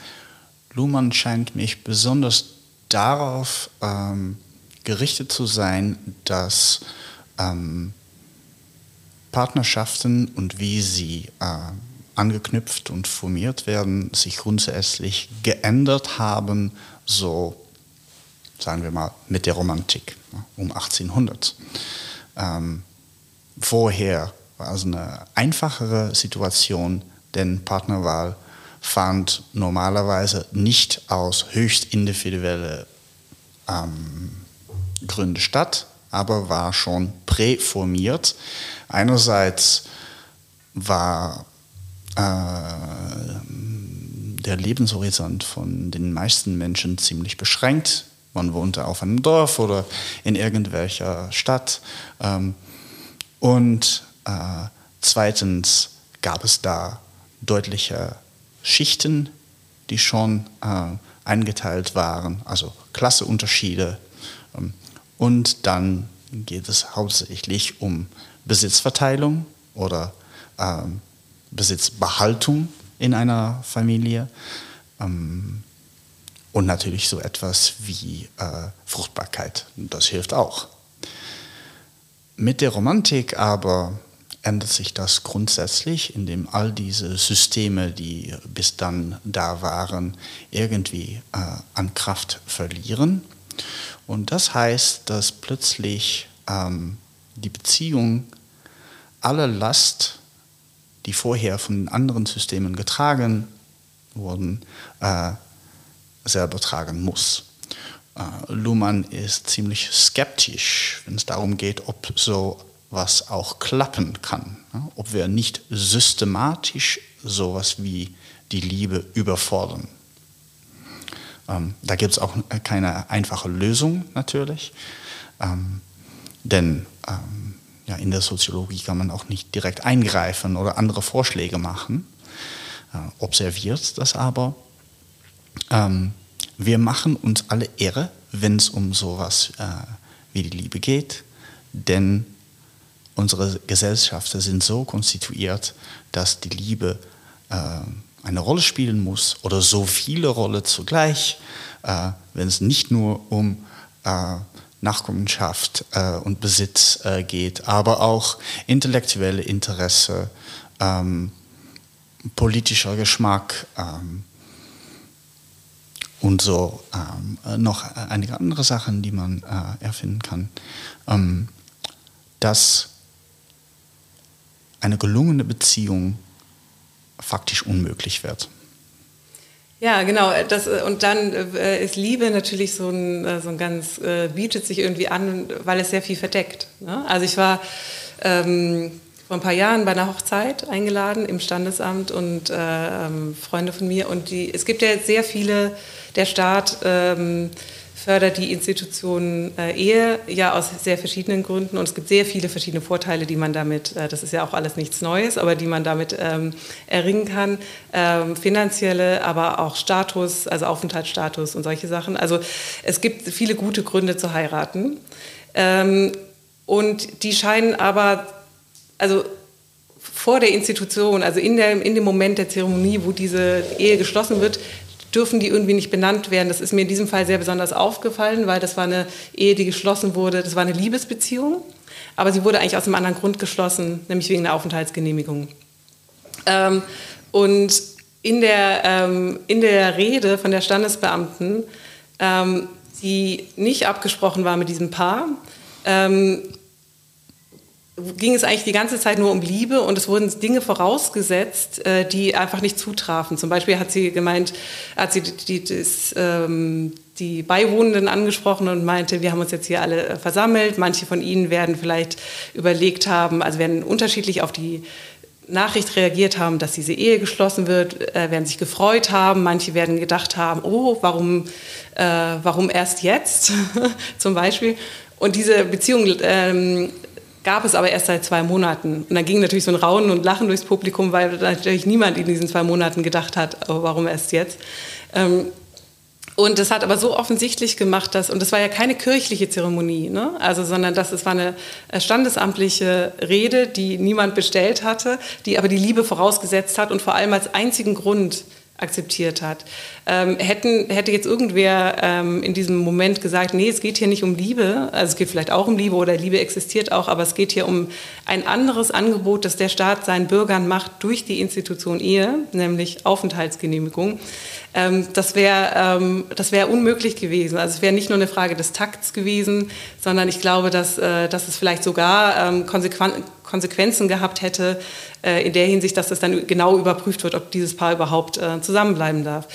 Luhmann 0.73 1.11
scheint 1.11 1.55
mich 1.55 1.83
besonders 1.83 2.45
darauf 2.89 3.69
ähm, 3.81 4.37
gerichtet 4.83 5.31
zu 5.31 5.45
sein, 5.45 5.97
dass 6.23 6.81
ähm, 7.37 7.93
Partnerschaften 9.31 10.29
und 10.35 10.59
wie 10.59 10.81
sie 10.81 11.25
äh, 11.39 11.71
angeknüpft 12.15 12.89
und 12.89 13.07
formiert 13.07 13.67
werden, 13.67 14.11
sich 14.13 14.37
grundsätzlich 14.37 15.29
geändert 15.43 16.17
haben, 16.17 16.71
so 17.05 17.55
sagen 18.59 18.83
wir 18.83 18.91
mal 18.91 19.11
mit 19.27 19.45
der 19.45 19.53
Romantik 19.53 20.17
um 20.55 20.71
1800. 20.71 21.55
Ähm, 22.35 22.83
vorher 23.59 24.33
war 24.57 24.73
es 24.73 24.83
eine 24.83 25.25
einfachere 25.35 26.13
Situation, 26.15 27.03
denn 27.35 27.63
Partnerwahl 27.63 28.35
fand 28.81 29.43
normalerweise 29.53 30.45
nicht 30.51 31.03
aus 31.09 31.47
höchst 31.51 31.93
individuellen 31.93 32.85
ähm, 33.67 34.31
Gründen 35.05 35.39
statt, 35.39 35.87
aber 36.09 36.49
war 36.49 36.73
schon 36.73 37.13
präformiert. 37.25 38.35
Einerseits 38.87 39.83
war 40.73 41.45
äh, 42.15 42.21
der 44.47 44.55
Lebenshorizont 44.55 45.43
von 45.43 45.91
den 45.91 46.13
meisten 46.13 46.57
Menschen 46.57 46.97
ziemlich 46.97 47.37
beschränkt. 47.37 48.05
Man 48.33 48.53
wohnte 48.53 48.85
auf 48.85 49.01
einem 49.01 49.21
Dorf 49.21 49.59
oder 49.59 49.85
in 50.23 50.35
irgendwelcher 50.35 51.31
Stadt. 51.31 51.81
Ähm, 52.19 52.55
und 53.39 54.03
äh, 54.25 54.31
zweitens 55.01 55.89
gab 56.21 56.43
es 56.43 56.61
da 56.61 56.99
deutliche 57.41 58.15
Schichten, 58.63 59.29
die 59.89 59.97
schon 59.97 60.45
äh, 60.61 60.97
eingeteilt 61.23 61.95
waren, 61.95 62.41
also 62.45 62.73
Klasseunterschiede. 62.93 63.97
Ähm, 64.55 64.73
und 65.17 65.65
dann 65.65 66.09
geht 66.31 66.69
es 66.69 66.95
hauptsächlich 66.95 67.81
um 67.81 68.07
Besitzverteilung 68.45 69.45
oder 69.73 70.13
ähm, 70.57 71.01
Besitzbehaltung 71.51 72.69
in 72.99 73.13
einer 73.13 73.61
Familie. 73.63 74.27
Ähm, 74.99 75.63
und 76.57 76.65
natürlich 76.65 77.07
so 77.07 77.19
etwas 77.19 77.73
wie 77.81 78.27
äh, 78.39 78.69
Fruchtbarkeit. 78.83 79.67
Das 79.75 80.07
hilft 80.07 80.33
auch. 80.33 80.67
Mit 82.35 82.61
der 82.61 82.71
Romantik 82.71 83.37
aber 83.37 83.99
ändert 84.41 84.71
sich 84.71 84.95
das 84.95 85.21
grundsätzlich, 85.21 86.15
indem 86.15 86.49
all 86.51 86.71
diese 86.71 87.15
Systeme, 87.15 87.91
die 87.91 88.33
bis 88.55 88.75
dann 88.75 89.19
da 89.23 89.61
waren, 89.61 90.17
irgendwie 90.49 91.21
äh, 91.31 91.37
an 91.75 91.93
Kraft 91.93 92.41
verlieren. 92.47 93.21
Und 94.07 94.31
das 94.31 94.55
heißt, 94.55 95.11
dass 95.11 95.31
plötzlich 95.31 96.27
ähm, 96.49 96.97
die 97.35 97.49
Beziehung 97.49 98.23
alle 99.21 99.45
Last, 99.45 100.17
die 101.05 101.13
vorher 101.13 101.59
von 101.59 101.87
anderen 101.87 102.25
Systemen 102.25 102.75
getragen 102.75 103.47
wurden, 104.15 104.61
äh, 105.01 105.33
selber 106.27 106.59
tragen 106.59 107.03
muss. 107.03 107.43
Äh, 108.15 108.51
Luhmann 108.51 109.03
ist 109.05 109.49
ziemlich 109.49 109.89
skeptisch, 109.91 111.01
wenn 111.05 111.15
es 111.15 111.25
darum 111.25 111.57
geht, 111.57 111.87
ob 111.87 112.13
so 112.15 112.59
was 112.89 113.29
auch 113.29 113.59
klappen 113.59 114.21
kann. 114.21 114.57
Ob 114.95 115.11
wir 115.11 115.27
nicht 115.27 115.61
systematisch 115.69 116.99
sowas 117.23 117.81
wie 117.83 118.15
die 118.51 118.61
Liebe 118.61 119.05
überfordern. 119.13 119.87
Ähm, 121.49 121.73
da 121.81 121.95
gibt 121.95 122.13
es 122.13 122.19
auch 122.19 122.33
keine 122.63 123.09
einfache 123.09 123.49
Lösung 123.49 124.05
natürlich, 124.13 124.73
ähm, 125.39 125.81
denn 126.43 126.85
ähm, 127.07 127.55
ja, 127.87 127.95
in 127.95 128.11
der 128.11 128.21
Soziologie 128.21 128.79
kann 128.79 128.97
man 128.97 129.11
auch 129.11 129.29
nicht 129.29 129.53
direkt 129.55 129.85
eingreifen 129.85 130.57
oder 130.57 130.77
andere 130.77 131.01
Vorschläge 131.01 131.57
machen. 131.57 132.05
Äh, 132.93 132.97
observiert 133.19 133.97
das 133.97 134.15
aber. 134.15 134.55
Ähm, 135.69 136.13
wir 136.57 136.77
machen 136.77 137.15
uns 137.15 137.45
alle 137.49 137.69
irre, 137.77 138.11
wenn 138.31 138.57
es 138.57 138.69
um 138.69 138.93
sowas 138.93 139.51
äh, 139.57 139.63
wie 140.33 140.43
die 140.43 140.57
Liebe 140.57 140.79
geht, 140.79 141.23
denn 141.73 142.25
unsere 143.15 143.59
Gesellschaften 143.67 144.41
sind 144.41 144.63
so 144.63 144.83
konstituiert, 144.83 145.73
dass 146.11 146.39
die 146.39 146.49
Liebe 146.49 146.99
äh, 147.49 147.55
eine 148.23 148.39
Rolle 148.39 148.61
spielen 148.61 149.03
muss 149.03 149.37
oder 149.43 149.61
so 149.61 149.85
viele 149.85 150.27
Rollen 150.27 150.63
zugleich, 150.63 151.39
äh, 151.83 152.11
wenn 152.33 152.47
es 152.47 152.61
nicht 152.61 152.91
nur 152.91 153.31
um 153.31 153.65
äh, 154.03 154.35
Nachkommenschaft 154.81 155.85
äh, 155.91 156.13
und 156.17 156.39
Besitz 156.39 156.99
äh, 157.03 157.23
geht, 157.23 157.67
aber 157.67 158.01
auch 158.01 158.37
intellektuelle 158.67 159.41
Interesse, 159.41 160.29
ähm, 160.79 161.31
politischer 162.35 162.95
Geschmack 162.95 163.65
ähm, 163.77 164.23
und 166.21 166.41
so 166.41 166.83
ähm, 166.93 167.37
noch 167.61 167.95
einige 167.95 168.39
andere 168.39 168.63
Sachen, 168.63 169.01
die 169.01 169.11
man 169.11 169.43
äh, 169.43 169.83
erfinden 169.83 170.21
kann. 170.21 170.49
Ähm, 171.07 171.47
dass 172.39 172.89
eine 174.79 174.97
gelungene 174.97 175.43
Beziehung 175.43 176.17
faktisch 177.19 177.63
unmöglich 177.63 178.23
wird. 178.23 178.49
Ja, 179.79 180.03
genau. 180.03 180.31
Das, 180.47 180.67
und 180.67 181.03
dann 181.03 181.33
äh, 181.33 181.83
ist 181.83 181.95
Liebe 181.95 182.31
natürlich 182.31 182.73
so 182.73 182.89
ein, 182.89 183.25
äh, 183.25 183.41
so 183.41 183.49
ein 183.49 183.57
ganz, 183.57 183.99
äh, 183.99 184.27
bietet 184.27 184.65
sich 184.65 184.79
irgendwie 184.79 185.07
an, 185.07 185.47
weil 185.63 185.79
es 185.79 185.91
sehr 185.91 186.01
viel 186.01 186.15
verdeckt. 186.15 186.67
Ne? 186.79 187.05
Also 187.07 187.25
ich 187.25 187.37
war 187.37 187.61
ähm, 188.21 188.91
vor 189.27 189.35
ein 189.35 189.41
paar 189.41 189.51
Jahren 189.51 189.83
bei 189.83 189.91
einer 189.91 190.07
Hochzeit 190.07 190.69
eingeladen 190.69 191.25
im 191.25 191.41
Standesamt 191.41 192.11
und 192.11 192.49
äh, 192.49 192.55
ähm, 192.55 193.35
Freunde 193.35 193.73
von 193.73 193.87
mir. 193.87 194.09
Und 194.09 194.29
die, 194.31 194.53
es 194.53 194.65
gibt 194.65 194.81
ja 194.81 194.97
sehr 194.97 195.21
viele, 195.21 195.75
der 196.15 196.25
Staat 196.25 196.77
ähm, 196.85 197.49
fördert 197.93 198.37
die 198.37 198.53
Institution 198.53 199.51
äh, 199.57 199.73
Ehe 199.73 200.19
ja 200.27 200.53
aus 200.53 200.69
sehr 200.81 200.97
verschiedenen 200.97 201.43
Gründen 201.43 201.77
und 201.77 201.89
es 201.89 201.93
gibt 201.93 202.07
sehr 202.07 202.23
viele 202.23 202.47
verschiedene 202.47 202.79
Vorteile, 202.79 203.25
die 203.25 203.35
man 203.35 203.51
damit, 203.51 203.97
äh, 203.97 204.07
das 204.07 204.23
ist 204.23 204.31
ja 204.31 204.45
auch 204.45 204.53
alles 204.53 204.77
nichts 204.77 205.01
Neues, 205.01 205.37
aber 205.37 205.55
die 205.55 205.67
man 205.67 205.83
damit 205.83 206.15
ähm, 206.17 206.53
erringen 206.85 207.25
kann. 207.25 207.57
Ähm, 207.91 208.37
finanzielle, 208.37 209.25
aber 209.25 209.59
auch 209.59 209.75
Status, 209.75 210.47
also 210.47 210.67
Aufenthaltsstatus 210.67 211.53
und 211.53 211.63
solche 211.63 211.89
Sachen. 211.89 212.15
Also 212.15 212.39
es 212.83 213.01
gibt 213.01 213.27
viele 213.27 213.55
gute 213.55 213.83
Gründe 213.83 214.15
zu 214.15 214.31
heiraten. 214.31 214.97
Ähm, 215.53 216.13
und 216.65 217.23
die 217.23 217.33
scheinen 217.33 217.75
aber, 217.75 218.27
also 218.97 219.23
vor 219.99 220.39
der 220.39 220.49
Institution, 220.49 221.23
also 221.23 221.39
in, 221.39 221.57
der, 221.57 221.81
in 221.81 221.95
dem 221.95 222.03
Moment 222.03 222.37
der 222.37 222.49
Zeremonie, 222.49 223.01
wo 223.03 223.11
diese 223.11 223.63
Ehe 223.77 223.97
geschlossen 223.97 224.41
wird, 224.41 224.59
dürfen 225.13 225.39
die 225.39 225.47
irgendwie 225.47 225.73
nicht 225.73 225.89
benannt 225.89 226.31
werden. 226.31 226.47
Das 226.47 226.61
ist 226.61 226.73
mir 226.73 226.81
in 226.81 226.87
diesem 226.87 227.07
Fall 227.07 227.25
sehr 227.25 227.37
besonders 227.37 227.73
aufgefallen, 227.73 228.47
weil 228.47 228.59
das 228.59 228.77
war 228.77 228.83
eine 228.83 229.07
Ehe, 229.35 229.55
die 229.55 229.65
geschlossen 229.65 230.15
wurde. 230.15 230.43
Das 230.43 230.55
war 230.55 230.63
eine 230.63 230.73
Liebesbeziehung, 230.73 231.61
aber 232.15 232.31
sie 232.31 232.43
wurde 232.43 232.59
eigentlich 232.59 232.77
aus 232.77 232.85
einem 232.85 232.95
anderen 232.95 233.15
Grund 233.15 233.39
geschlossen, 233.39 234.01
nämlich 234.07 234.29
wegen 234.29 234.43
der 234.43 234.53
Aufenthaltsgenehmigung. 234.53 235.47
Ähm, 236.45 236.81
und 237.31 237.81
in 238.21 238.41
der, 238.41 238.81
ähm, 238.83 239.39
in 239.47 239.61
der 239.61 239.97
Rede 239.97 240.37
von 240.37 240.51
der 240.51 240.61
Standesbeamten, 240.61 241.63
ähm, 242.19 242.67
die 243.01 243.47
nicht 243.55 243.87
abgesprochen 243.87 244.43
war 244.43 244.57
mit 244.57 244.69
diesem 244.69 244.91
Paar, 244.91 245.27
ähm, 245.85 246.41
ging 248.17 248.35
es 248.35 248.43
eigentlich 248.43 248.63
die 248.63 248.71
ganze 248.71 248.99
Zeit 248.99 249.17
nur 249.17 249.31
um 249.31 249.41
Liebe 249.41 249.81
und 249.81 249.97
es 249.97 250.07
wurden 250.07 250.39
Dinge 250.39 250.61
vorausgesetzt, 250.61 251.85
äh, 251.85 252.07
die 252.07 252.35
einfach 252.35 252.61
nicht 252.61 252.77
zutrafen. 252.77 253.37
Zum 253.37 253.49
Beispiel 253.49 253.79
hat 253.79 253.91
sie 253.91 254.11
gemeint, 254.11 254.53
hat 254.95 255.13
sie 255.13 255.21
die, 255.21 255.63
das, 255.63 256.13
ähm, 256.15 256.93
die 257.17 257.41
Beiwohnenden 257.41 258.07
angesprochen 258.07 258.67
und 258.67 258.85
meinte, 258.85 259.21
wir 259.21 259.31
haben 259.31 259.39
uns 259.39 259.51
jetzt 259.51 259.65
hier 259.65 259.81
alle 259.81 260.09
äh, 260.09 260.15
versammelt. 260.15 260.77
Manche 260.77 261.07
von 261.07 261.23
ihnen 261.23 261.49
werden 261.49 261.75
vielleicht 261.75 262.17
überlegt 262.53 263.07
haben, 263.07 263.41
also 263.41 263.57
werden 263.57 263.81
unterschiedlich 263.81 264.43
auf 264.43 264.51
die 264.51 264.83
Nachricht 265.47 265.95
reagiert 265.95 266.37
haben, 266.37 266.59
dass 266.59 266.73
diese 266.73 266.93
Ehe 266.93 267.17
geschlossen 267.17 267.65
wird, 267.65 268.15
äh, 268.15 268.29
werden 268.29 268.45
sich 268.45 268.59
gefreut 268.59 269.09
haben. 269.09 269.41
Manche 269.41 269.73
werden 269.73 269.99
gedacht 269.99 270.37
haben, 270.37 270.61
oh, 270.63 270.97
warum, 271.01 271.45
äh, 271.95 272.03
warum 272.43 272.69
erst 272.69 273.01
jetzt 273.01 273.53
zum 274.19 274.35
Beispiel. 274.35 274.75
Und 275.17 275.35
diese 275.35 275.65
Beziehung 275.65 276.05
ähm, 276.21 276.91
gab 277.47 277.63
es 277.63 277.75
aber 277.75 277.89
erst 277.89 278.07
seit 278.07 278.25
zwei 278.25 278.43
Monaten. 278.43 279.05
Und 279.09 279.15
dann 279.15 279.23
ging 279.23 279.39
natürlich 279.39 279.63
so 279.63 279.71
ein 279.71 279.75
Raunen 279.75 280.11
und 280.11 280.25
Lachen 280.25 280.47
durchs 280.47 280.65
Publikum, 280.65 281.13
weil 281.13 281.37
natürlich 281.37 281.85
niemand 281.85 282.17
in 282.17 282.25
diesen 282.25 282.45
zwei 282.49 282.61
Monaten 282.61 283.03
gedacht 283.03 283.37
hat, 283.37 283.69
oh, 283.69 283.83
warum 283.83 284.05
erst 284.05 284.33
jetzt. 284.33 284.59
Ähm, 285.15 285.45
und 286.35 286.59
das 286.59 286.71
hat 286.71 286.83
aber 286.83 286.97
so 286.97 287.17
offensichtlich 287.17 287.77
gemacht, 287.77 288.15
dass, 288.15 288.29
und 288.29 288.41
das 288.41 288.51
war 288.51 288.59
ja 288.59 288.67
keine 288.67 288.95
kirchliche 288.95 289.49
Zeremonie, 289.49 290.09
ne? 290.09 290.31
also, 290.39 290.65
sondern 290.65 290.93
das, 290.93 291.11
das 291.11 291.25
war 291.25 291.31
eine 291.31 291.53
äh, 291.87 292.01
standesamtliche 292.01 293.13
Rede, 293.21 293.65
die 293.67 293.97
niemand 293.97 294.35
bestellt 294.35 294.83
hatte, 294.83 295.17
die 295.45 295.57
aber 295.57 295.69
die 295.69 295.77
Liebe 295.77 296.03
vorausgesetzt 296.03 296.77
hat 296.77 296.91
und 296.91 297.01
vor 297.01 297.15
allem 297.15 297.31
als 297.31 297.53
einzigen 297.53 297.93
Grund 297.93 298.43
akzeptiert 298.75 299.41
hat. 299.41 299.63
Ähm, 300.09 300.37
hätten, 300.39 300.89
hätte 300.89 301.11
jetzt 301.11 301.25
irgendwer 301.25 301.97
ähm, 302.01 302.41
in 302.41 302.53
diesem 302.53 302.77
Moment 302.77 303.19
gesagt, 303.19 303.53
nee, 303.53 303.67
es 303.67 303.81
geht 303.81 303.97
hier 303.97 304.07
nicht 304.07 304.23
um 304.23 304.35
Liebe, 304.35 304.87
also 304.93 305.11
es 305.11 305.15
geht 305.17 305.29
vielleicht 305.29 305.51
auch 305.51 305.67
um 305.67 305.77
Liebe 305.77 305.97
oder 305.97 306.15
Liebe 306.15 306.39
existiert 306.39 306.93
auch, 306.93 307.09
aber 307.09 307.23
es 307.23 307.35
geht 307.35 307.51
hier 307.51 307.67
um 307.67 307.89
ein 308.25 308.47
anderes 308.47 308.89
Angebot, 308.89 309.43
das 309.43 309.57
der 309.57 309.67
Staat 309.67 310.05
seinen 310.05 310.27
Bürgern 310.27 310.67
macht 310.67 310.91
durch 310.99 311.25
die 311.25 311.41
Institution 311.41 311.99
Ehe, 311.99 312.35
nämlich 312.53 313.05
Aufenthaltsgenehmigung. 313.05 314.19
Ähm, 314.73 315.07
das 315.13 315.35
wäre 315.35 315.71
ähm, 315.75 316.25
das 316.35 316.51
wär 316.51 316.69
unmöglich 316.69 317.15
gewesen. 317.15 317.57
Also 317.57 317.75
es 317.75 317.81
wäre 317.81 317.93
nicht 317.93 318.09
nur 318.09 318.17
eine 318.17 318.27
Frage 318.27 318.55
des 318.55 318.71
Takts 318.71 319.11
gewesen, 319.11 319.71
sondern 319.99 320.29
ich 320.29 320.39
glaube, 320.39 320.69
dass, 320.69 320.97
äh, 320.97 321.27
dass 321.27 321.47
es 321.47 321.57
vielleicht 321.57 321.83
sogar 321.83 322.49
ähm, 322.49 322.65
Konsequenzen 322.65 324.07
gehabt 324.07 324.41
hätte, 324.41 324.79
äh, 325.23 325.45
in 325.45 325.53
der 325.53 325.65
Hinsicht, 325.65 325.97
dass 325.97 326.09
das 326.09 326.19
dann 326.19 326.45
genau 326.47 326.77
überprüft 326.77 327.23
wird, 327.23 327.33
ob 327.33 327.49
dieses 327.51 327.75
Paar 327.75 327.93
überhaupt 327.93 328.37
äh, 328.37 328.61
zusammenbleiben 328.61 329.23
darf. 329.23 329.47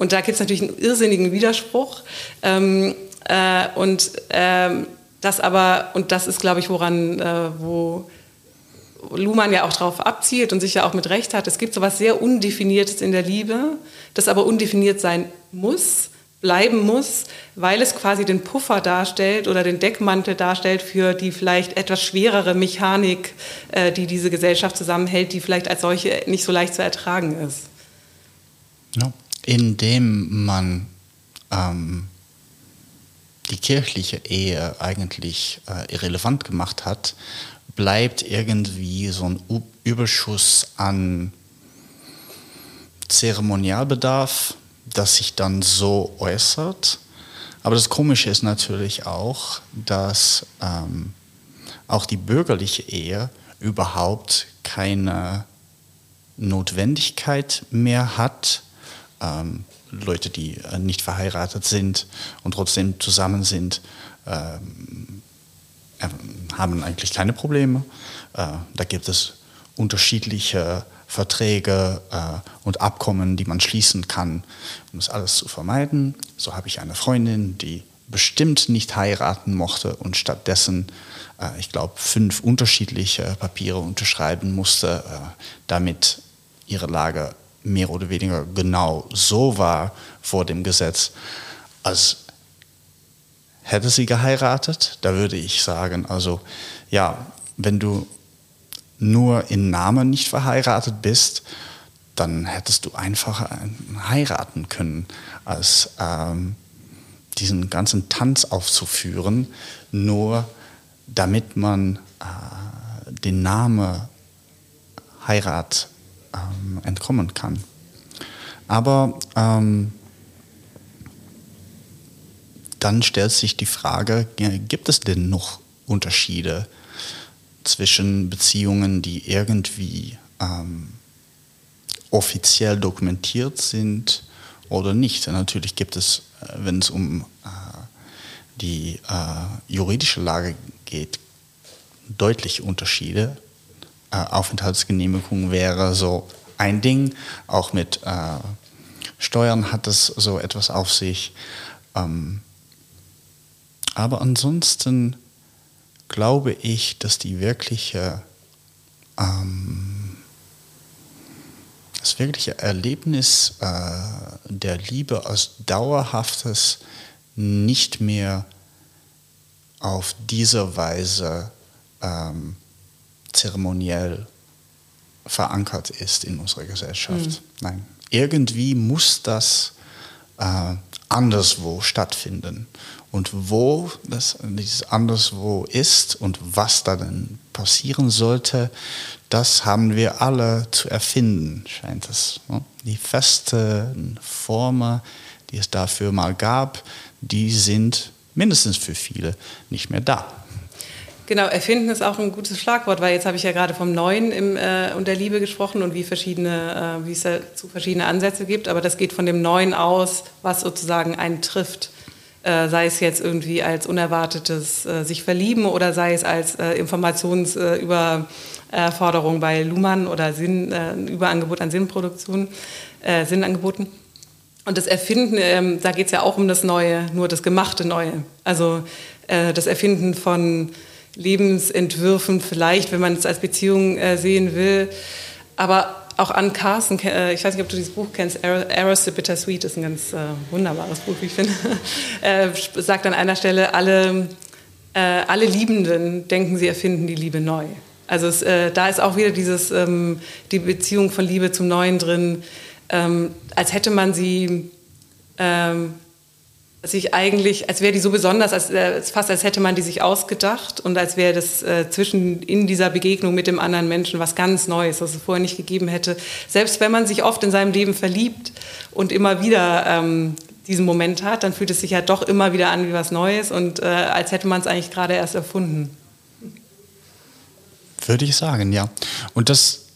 Und 0.00 0.12
da 0.12 0.22
gibt 0.22 0.36
es 0.36 0.40
natürlich 0.40 0.62
einen 0.62 0.78
irrsinnigen 0.78 1.30
Widerspruch. 1.30 2.00
Ähm, 2.42 2.94
äh, 3.28 3.68
und 3.74 4.12
ähm, 4.30 4.86
das 5.20 5.40
aber, 5.40 5.90
und 5.92 6.10
das 6.10 6.26
ist, 6.26 6.40
glaube 6.40 6.58
ich, 6.60 6.70
woran, 6.70 7.20
äh, 7.20 7.50
wo 7.58 8.10
Luhmann 9.10 9.52
ja 9.52 9.64
auch 9.64 9.74
darauf 9.74 10.00
abzielt 10.00 10.54
und 10.54 10.60
sich 10.60 10.72
ja 10.72 10.86
auch 10.86 10.94
mit 10.94 11.10
Recht 11.10 11.34
hat, 11.34 11.46
es 11.46 11.58
gibt 11.58 11.74
so 11.74 11.80
etwas 11.80 11.98
sehr 11.98 12.22
Undefiniertes 12.22 13.02
in 13.02 13.12
der 13.12 13.20
Liebe, 13.20 13.76
das 14.14 14.28
aber 14.28 14.46
undefiniert 14.46 15.02
sein 15.02 15.30
muss, 15.52 16.08
bleiben 16.40 16.78
muss, 16.78 17.24
weil 17.54 17.82
es 17.82 17.94
quasi 17.94 18.24
den 18.24 18.40
Puffer 18.40 18.80
darstellt 18.80 19.48
oder 19.48 19.62
den 19.62 19.80
Deckmantel 19.80 20.34
darstellt 20.34 20.80
für 20.80 21.12
die 21.12 21.30
vielleicht 21.30 21.76
etwas 21.76 22.02
schwerere 22.02 22.54
Mechanik, 22.54 23.34
äh, 23.72 23.92
die 23.92 24.06
diese 24.06 24.30
Gesellschaft 24.30 24.78
zusammenhält, 24.78 25.34
die 25.34 25.40
vielleicht 25.40 25.68
als 25.68 25.82
solche 25.82 26.22
nicht 26.24 26.44
so 26.44 26.52
leicht 26.52 26.72
zu 26.72 26.82
ertragen 26.82 27.38
ist. 27.46 27.64
Ja. 28.96 29.12
Indem 29.46 30.44
man 30.44 30.86
ähm, 31.50 32.08
die 33.50 33.56
kirchliche 33.56 34.18
Ehe 34.24 34.80
eigentlich 34.80 35.60
äh, 35.66 35.92
irrelevant 35.92 36.44
gemacht 36.44 36.84
hat, 36.84 37.14
bleibt 37.74 38.22
irgendwie 38.22 39.08
so 39.08 39.28
ein 39.28 39.42
Überschuss 39.84 40.72
an 40.76 41.32
Zeremonialbedarf, 43.08 44.54
das 44.86 45.16
sich 45.16 45.34
dann 45.34 45.62
so 45.62 46.14
äußert. 46.18 46.98
Aber 47.62 47.74
das 47.74 47.88
Komische 47.88 48.30
ist 48.30 48.42
natürlich 48.42 49.06
auch, 49.06 49.60
dass 49.72 50.46
ähm, 50.62 51.12
auch 51.88 52.06
die 52.06 52.16
bürgerliche 52.16 52.82
Ehe 52.82 53.30
überhaupt 53.58 54.46
keine 54.62 55.44
Notwendigkeit 56.36 57.66
mehr 57.70 58.16
hat. 58.16 58.62
Ähm, 59.20 59.64
Leute, 59.90 60.30
die 60.30 60.56
äh, 60.58 60.78
nicht 60.78 61.02
verheiratet 61.02 61.64
sind 61.64 62.06
und 62.42 62.52
trotzdem 62.52 62.98
zusammen 63.00 63.44
sind, 63.44 63.80
ähm, 64.26 65.22
haben 66.56 66.82
eigentlich 66.82 67.12
keine 67.12 67.32
Probleme. 67.32 67.84
Äh, 68.34 68.48
da 68.74 68.84
gibt 68.84 69.08
es 69.08 69.34
unterschiedliche 69.76 70.84
Verträge 71.06 72.00
äh, 72.10 72.48
und 72.64 72.80
Abkommen, 72.80 73.36
die 73.36 73.44
man 73.44 73.60
schließen 73.60 74.08
kann, 74.08 74.44
um 74.92 74.98
das 74.98 75.08
alles 75.08 75.34
zu 75.34 75.48
vermeiden. 75.48 76.14
So 76.36 76.54
habe 76.54 76.68
ich 76.68 76.80
eine 76.80 76.94
Freundin, 76.94 77.58
die 77.58 77.82
bestimmt 78.08 78.68
nicht 78.68 78.96
heiraten 78.96 79.54
mochte 79.54 79.96
und 79.96 80.16
stattdessen, 80.16 80.86
äh, 81.40 81.58
ich 81.58 81.70
glaube, 81.70 81.94
fünf 81.96 82.40
unterschiedliche 82.40 83.36
Papiere 83.38 83.78
unterschreiben 83.78 84.54
musste, 84.54 85.04
damit 85.66 86.22
ihre 86.66 86.86
Lage 86.86 87.34
mehr 87.62 87.90
oder 87.90 88.08
weniger 88.08 88.44
genau 88.54 89.08
so 89.12 89.58
war 89.58 89.92
vor 90.22 90.44
dem 90.44 90.62
Gesetz, 90.62 91.12
als 91.82 92.24
Hätte 93.70 93.88
sie 93.88 94.04
geheiratet, 94.04 94.98
da 95.02 95.14
würde 95.14 95.36
ich 95.36 95.62
sagen, 95.62 96.04
also 96.04 96.40
ja, 96.90 97.26
wenn 97.56 97.78
du 97.78 98.08
nur 98.98 99.48
in 99.48 99.70
Namen 99.70 100.10
nicht 100.10 100.28
verheiratet 100.28 101.02
bist, 101.02 101.44
dann 102.16 102.46
hättest 102.46 102.84
du 102.84 102.94
einfach 102.94 103.48
heiraten 104.08 104.68
können, 104.68 105.06
als 105.44 105.90
ähm, 106.00 106.56
diesen 107.38 107.70
ganzen 107.70 108.08
Tanz 108.08 108.44
aufzuführen, 108.44 109.46
nur 109.92 110.48
damit 111.06 111.56
man 111.56 112.00
äh, 112.18 113.12
den 113.12 113.42
Namen 113.42 114.00
Heirat 115.28 115.89
ähm, 116.34 116.80
entkommen 116.84 117.34
kann. 117.34 117.58
Aber 118.68 119.18
ähm, 119.36 119.92
dann 122.78 123.02
stellt 123.02 123.32
sich 123.32 123.56
die 123.56 123.66
Frage, 123.66 124.26
gibt 124.68 124.88
es 124.88 125.00
denn 125.00 125.28
noch 125.28 125.60
Unterschiede 125.86 126.66
zwischen 127.64 128.30
Beziehungen, 128.30 129.02
die 129.02 129.30
irgendwie 129.30 130.16
ähm, 130.40 130.88
offiziell 132.10 132.78
dokumentiert 132.78 133.60
sind 133.60 134.24
oder 134.68 134.94
nicht? 134.94 135.26
Natürlich 135.26 135.74
gibt 135.74 135.96
es, 135.96 136.22
äh, 136.40 136.54
wenn 136.58 136.78
es 136.78 136.90
um 136.90 137.22
äh, 137.44 137.48
die 138.60 139.00
äh, 139.08 139.72
juridische 139.72 140.20
Lage 140.20 140.54
geht, 140.84 141.18
deutliche 142.16 142.62
Unterschiede. 142.62 143.36
Äh, 144.12 144.16
Aufenthaltsgenehmigung 144.16 145.50
wäre 145.50 145.94
so 145.94 146.28
ein 146.58 146.80
Ding, 146.80 147.14
auch 147.46 147.72
mit 147.72 148.00
äh, 148.04 148.38
Steuern 149.18 149.70
hat 149.70 149.86
es 149.86 150.06
so 150.06 150.38
etwas 150.38 150.70
auf 150.70 150.92
sich. 150.92 151.32
Ähm, 151.94 152.40
aber 153.94 154.20
ansonsten 154.20 155.16
glaube 156.08 156.52
ich, 156.52 156.98
dass 156.98 157.18
die 157.18 157.38
wirkliche, 157.38 158.22
ähm, 159.18 160.16
das 162.00 162.18
wirkliche 162.18 162.58
Erlebnis 162.58 163.54
äh, 163.60 163.92
der 164.48 164.78
Liebe 164.78 165.26
als 165.26 165.50
dauerhaftes 165.66 166.78
nicht 167.36 168.00
mehr 168.00 168.44
auf 169.78 170.14
diese 170.28 170.76
Weise 170.76 171.52
ähm, 172.02 172.56
zeremoniell 173.32 174.26
verankert 175.26 175.90
ist 175.90 176.24
in 176.24 176.38
unserer 176.38 176.64
Gesellschaft. 176.64 177.26
Mhm. 177.26 177.36
Nein, 177.60 177.86
irgendwie 178.10 178.74
muss 178.74 179.22
das 179.22 179.72
äh, 180.38 180.74
anderswo 181.08 181.80
stattfinden. 181.80 182.66
Und 183.12 183.30
wo 183.32 183.90
das, 184.04 184.38
dieses 184.42 184.84
anderswo 184.84 185.64
ist 185.64 186.14
und 186.14 186.38
was 186.40 186.84
da 186.84 186.96
denn 186.96 187.38
passieren 187.52 188.08
sollte, 188.08 188.70
das 189.28 189.64
haben 189.64 189.96
wir 189.96 190.22
alle 190.22 190.68
zu 190.70 190.88
erfinden, 190.88 191.64
scheint 191.66 192.08
es. 192.08 192.40
Ne? 192.48 192.62
Die 192.84 192.96
festen 192.96 194.18
Formen, 194.22 195.00
die 195.50 195.58
es 195.58 195.70
dafür 195.70 196.12
mal 196.12 196.34
gab, 196.34 196.84
die 197.20 197.50
sind 197.50 198.12
mindestens 198.34 198.76
für 198.76 198.94
viele 198.94 199.36
nicht 199.70 199.90
mehr 199.90 200.00
da. 200.00 200.32
Genau, 201.30 201.46
erfinden 201.46 201.88
ist 201.90 202.02
auch 202.02 202.18
ein 202.18 202.32
gutes 202.32 202.58
Schlagwort, 202.58 203.00
weil 203.00 203.14
jetzt 203.14 203.24
habe 203.24 203.36
ich 203.36 203.44
ja 203.44 203.52
gerade 203.52 203.72
vom 203.72 203.92
Neuen 203.92 204.32
im, 204.32 204.56
äh, 204.56 204.90
und 204.96 205.06
der 205.06 205.14
Liebe 205.14 205.38
gesprochen 205.38 205.80
und 205.80 205.94
wie, 205.94 206.02
verschiedene, 206.02 206.98
äh, 207.00 207.06
wie 207.06 207.12
es 207.12 207.22
dazu 207.22 207.68
verschiedene 207.68 208.06
Ansätze 208.06 208.46
gibt. 208.46 208.66
Aber 208.66 208.80
das 208.80 208.96
geht 208.96 209.12
von 209.12 209.26
dem 209.26 209.40
Neuen 209.40 209.72
aus, 209.72 210.24
was 210.42 210.62
sozusagen 210.62 211.14
einen 211.14 211.40
trifft. 211.40 211.90
Äh, 212.42 212.68
sei 212.68 212.86
es 212.86 212.98
jetzt 212.98 213.20
irgendwie 213.20 213.62
als 213.62 213.86
unerwartetes 213.86 214.86
äh, 214.86 215.04
sich 215.04 215.22
verlieben 215.22 215.66
oder 215.66 215.92
sei 215.92 216.14
es 216.14 216.24
als 216.24 216.56
äh, 216.56 216.72
Informationsüberforderung 216.72 219.38
bei 219.38 219.62
Luhmann 219.62 220.08
oder 220.08 220.32
Sinn, 220.32 220.72
äh, 220.72 220.94
Überangebot 220.94 221.60
an 221.60 221.70
Sinnproduktion, 221.70 222.48
äh, 223.02 223.24
Sinnangeboten. 223.24 223.86
Und 224.64 224.76
das 224.76 224.88
Erfinden, 224.88 225.36
ähm, 225.38 225.80
da 225.80 225.92
geht 225.92 226.06
es 226.06 226.12
ja 226.12 226.22
auch 226.22 226.38
um 226.38 226.48
das 226.48 226.64
Neue, 226.64 227.06
nur 227.12 227.28
das 227.28 227.44
gemachte 227.44 227.86
Neue. 227.86 228.24
Also 228.42 228.82
äh, 229.28 229.52
das 229.52 229.68
Erfinden 229.68 230.14
von 230.14 230.72
Lebensentwürfen 231.16 232.40
vielleicht, 232.40 232.92
wenn 232.92 233.00
man 233.00 233.14
es 233.14 233.26
als 233.26 233.40
Beziehung 233.40 233.98
äh, 233.98 234.16
sehen 234.16 234.54
will. 234.54 234.88
aber 235.56 235.96
auch 236.20 236.30
an 236.30 236.52
Carson, 236.52 236.98
äh, 237.00 237.32
ich 237.32 237.42
weiß 237.44 237.54
nicht, 237.54 237.62
ob 237.62 237.68
du 237.70 237.76
dieses 237.76 237.94
Buch 237.94 238.08
kennst, 238.12 238.44
Eros 238.44 239.04
the 239.04 239.10
Bittersweet 239.10 239.64
ist 239.64 239.78
ein 239.78 239.82
ganz 239.82 240.12
äh, 240.12 240.18
wunderbares 240.50 241.00
Buch, 241.00 241.14
wie 241.20 241.26
ich 241.26 241.32
finde, 241.32 241.52
äh, 242.20 242.48
sagt 242.74 243.06
an 243.06 243.14
einer 243.14 243.36
Stelle, 243.36 243.72
alle, 243.72 244.28
äh, 244.92 245.00
alle 245.00 245.46
Liebenden 245.46 246.28
denken, 246.28 246.58
sie 246.58 246.68
erfinden 246.68 247.06
die 247.06 247.14
Liebe 247.14 247.40
neu. 247.40 247.64
Also 248.06 248.26
es, 248.26 248.42
äh, 248.42 248.70
da 248.70 248.88
ist 248.88 249.00
auch 249.00 249.16
wieder 249.16 249.30
dieses, 249.30 249.70
ähm, 249.70 250.20
die 250.50 250.58
Beziehung 250.58 251.10
von 251.10 251.24
Liebe 251.24 251.52
zum 251.52 251.68
Neuen 251.68 251.98
drin, 251.98 252.42
ähm, 252.90 253.30
als 253.56 253.72
hätte 253.72 253.90
man 253.90 254.12
sie 254.12 254.70
ähm, 255.38 255.94
sich 256.82 257.12
eigentlich, 257.12 257.68
als 257.68 257.82
wäre 257.82 257.92
die 257.92 257.98
so 257.98 258.10
besonders, 258.10 258.54
als, 258.54 258.70
äh, 258.70 259.02
fast 259.02 259.30
als 259.30 259.44
hätte 259.44 259.60
man 259.60 259.74
die 259.74 259.82
sich 259.82 260.00
ausgedacht 260.00 260.80
und 260.80 260.96
als 260.96 261.16
wäre 261.18 261.34
das 261.34 261.62
äh, 261.62 261.90
zwischen 261.90 262.42
in 262.42 262.66
dieser 262.66 262.88
Begegnung 262.88 263.34
mit 263.34 263.46
dem 263.46 263.58
anderen 263.58 263.86
Menschen 263.86 264.18
was 264.18 264.34
ganz 264.34 264.66
Neues, 264.66 265.02
was 265.02 265.14
es 265.14 265.20
vorher 265.22 265.42
nicht 265.42 265.58
gegeben 265.58 265.88
hätte. 265.88 266.16
Selbst 266.48 266.80
wenn 266.80 266.90
man 266.90 267.06
sich 267.06 267.22
oft 267.22 267.44
in 267.44 267.50
seinem 267.50 267.72
Leben 267.72 267.92
verliebt 267.92 268.52
und 268.92 269.12
immer 269.12 269.42
wieder 269.42 269.84
ähm, 269.86 270.36
diesen 270.66 270.86
Moment 270.86 271.22
hat, 271.22 271.42
dann 271.42 271.52
fühlt 271.52 271.70
es 271.70 271.82
sich 271.82 271.90
ja 271.90 272.00
doch 272.00 272.22
immer 272.22 272.54
wieder 272.54 272.70
an 272.70 272.88
wie 272.88 272.94
was 272.94 273.10
Neues 273.10 273.50
und 273.50 273.80
äh, 273.80 273.84
als 273.84 274.32
hätte 274.32 274.46
man 274.46 274.62
es 274.62 274.66
eigentlich 274.66 274.90
gerade 274.90 275.14
erst 275.14 275.34
erfunden. 275.34 275.94
Würde 278.06 278.24
ich 278.24 278.36
sagen, 278.36 278.72
ja. 278.72 278.88
Und 279.34 279.50
das, 279.50 279.86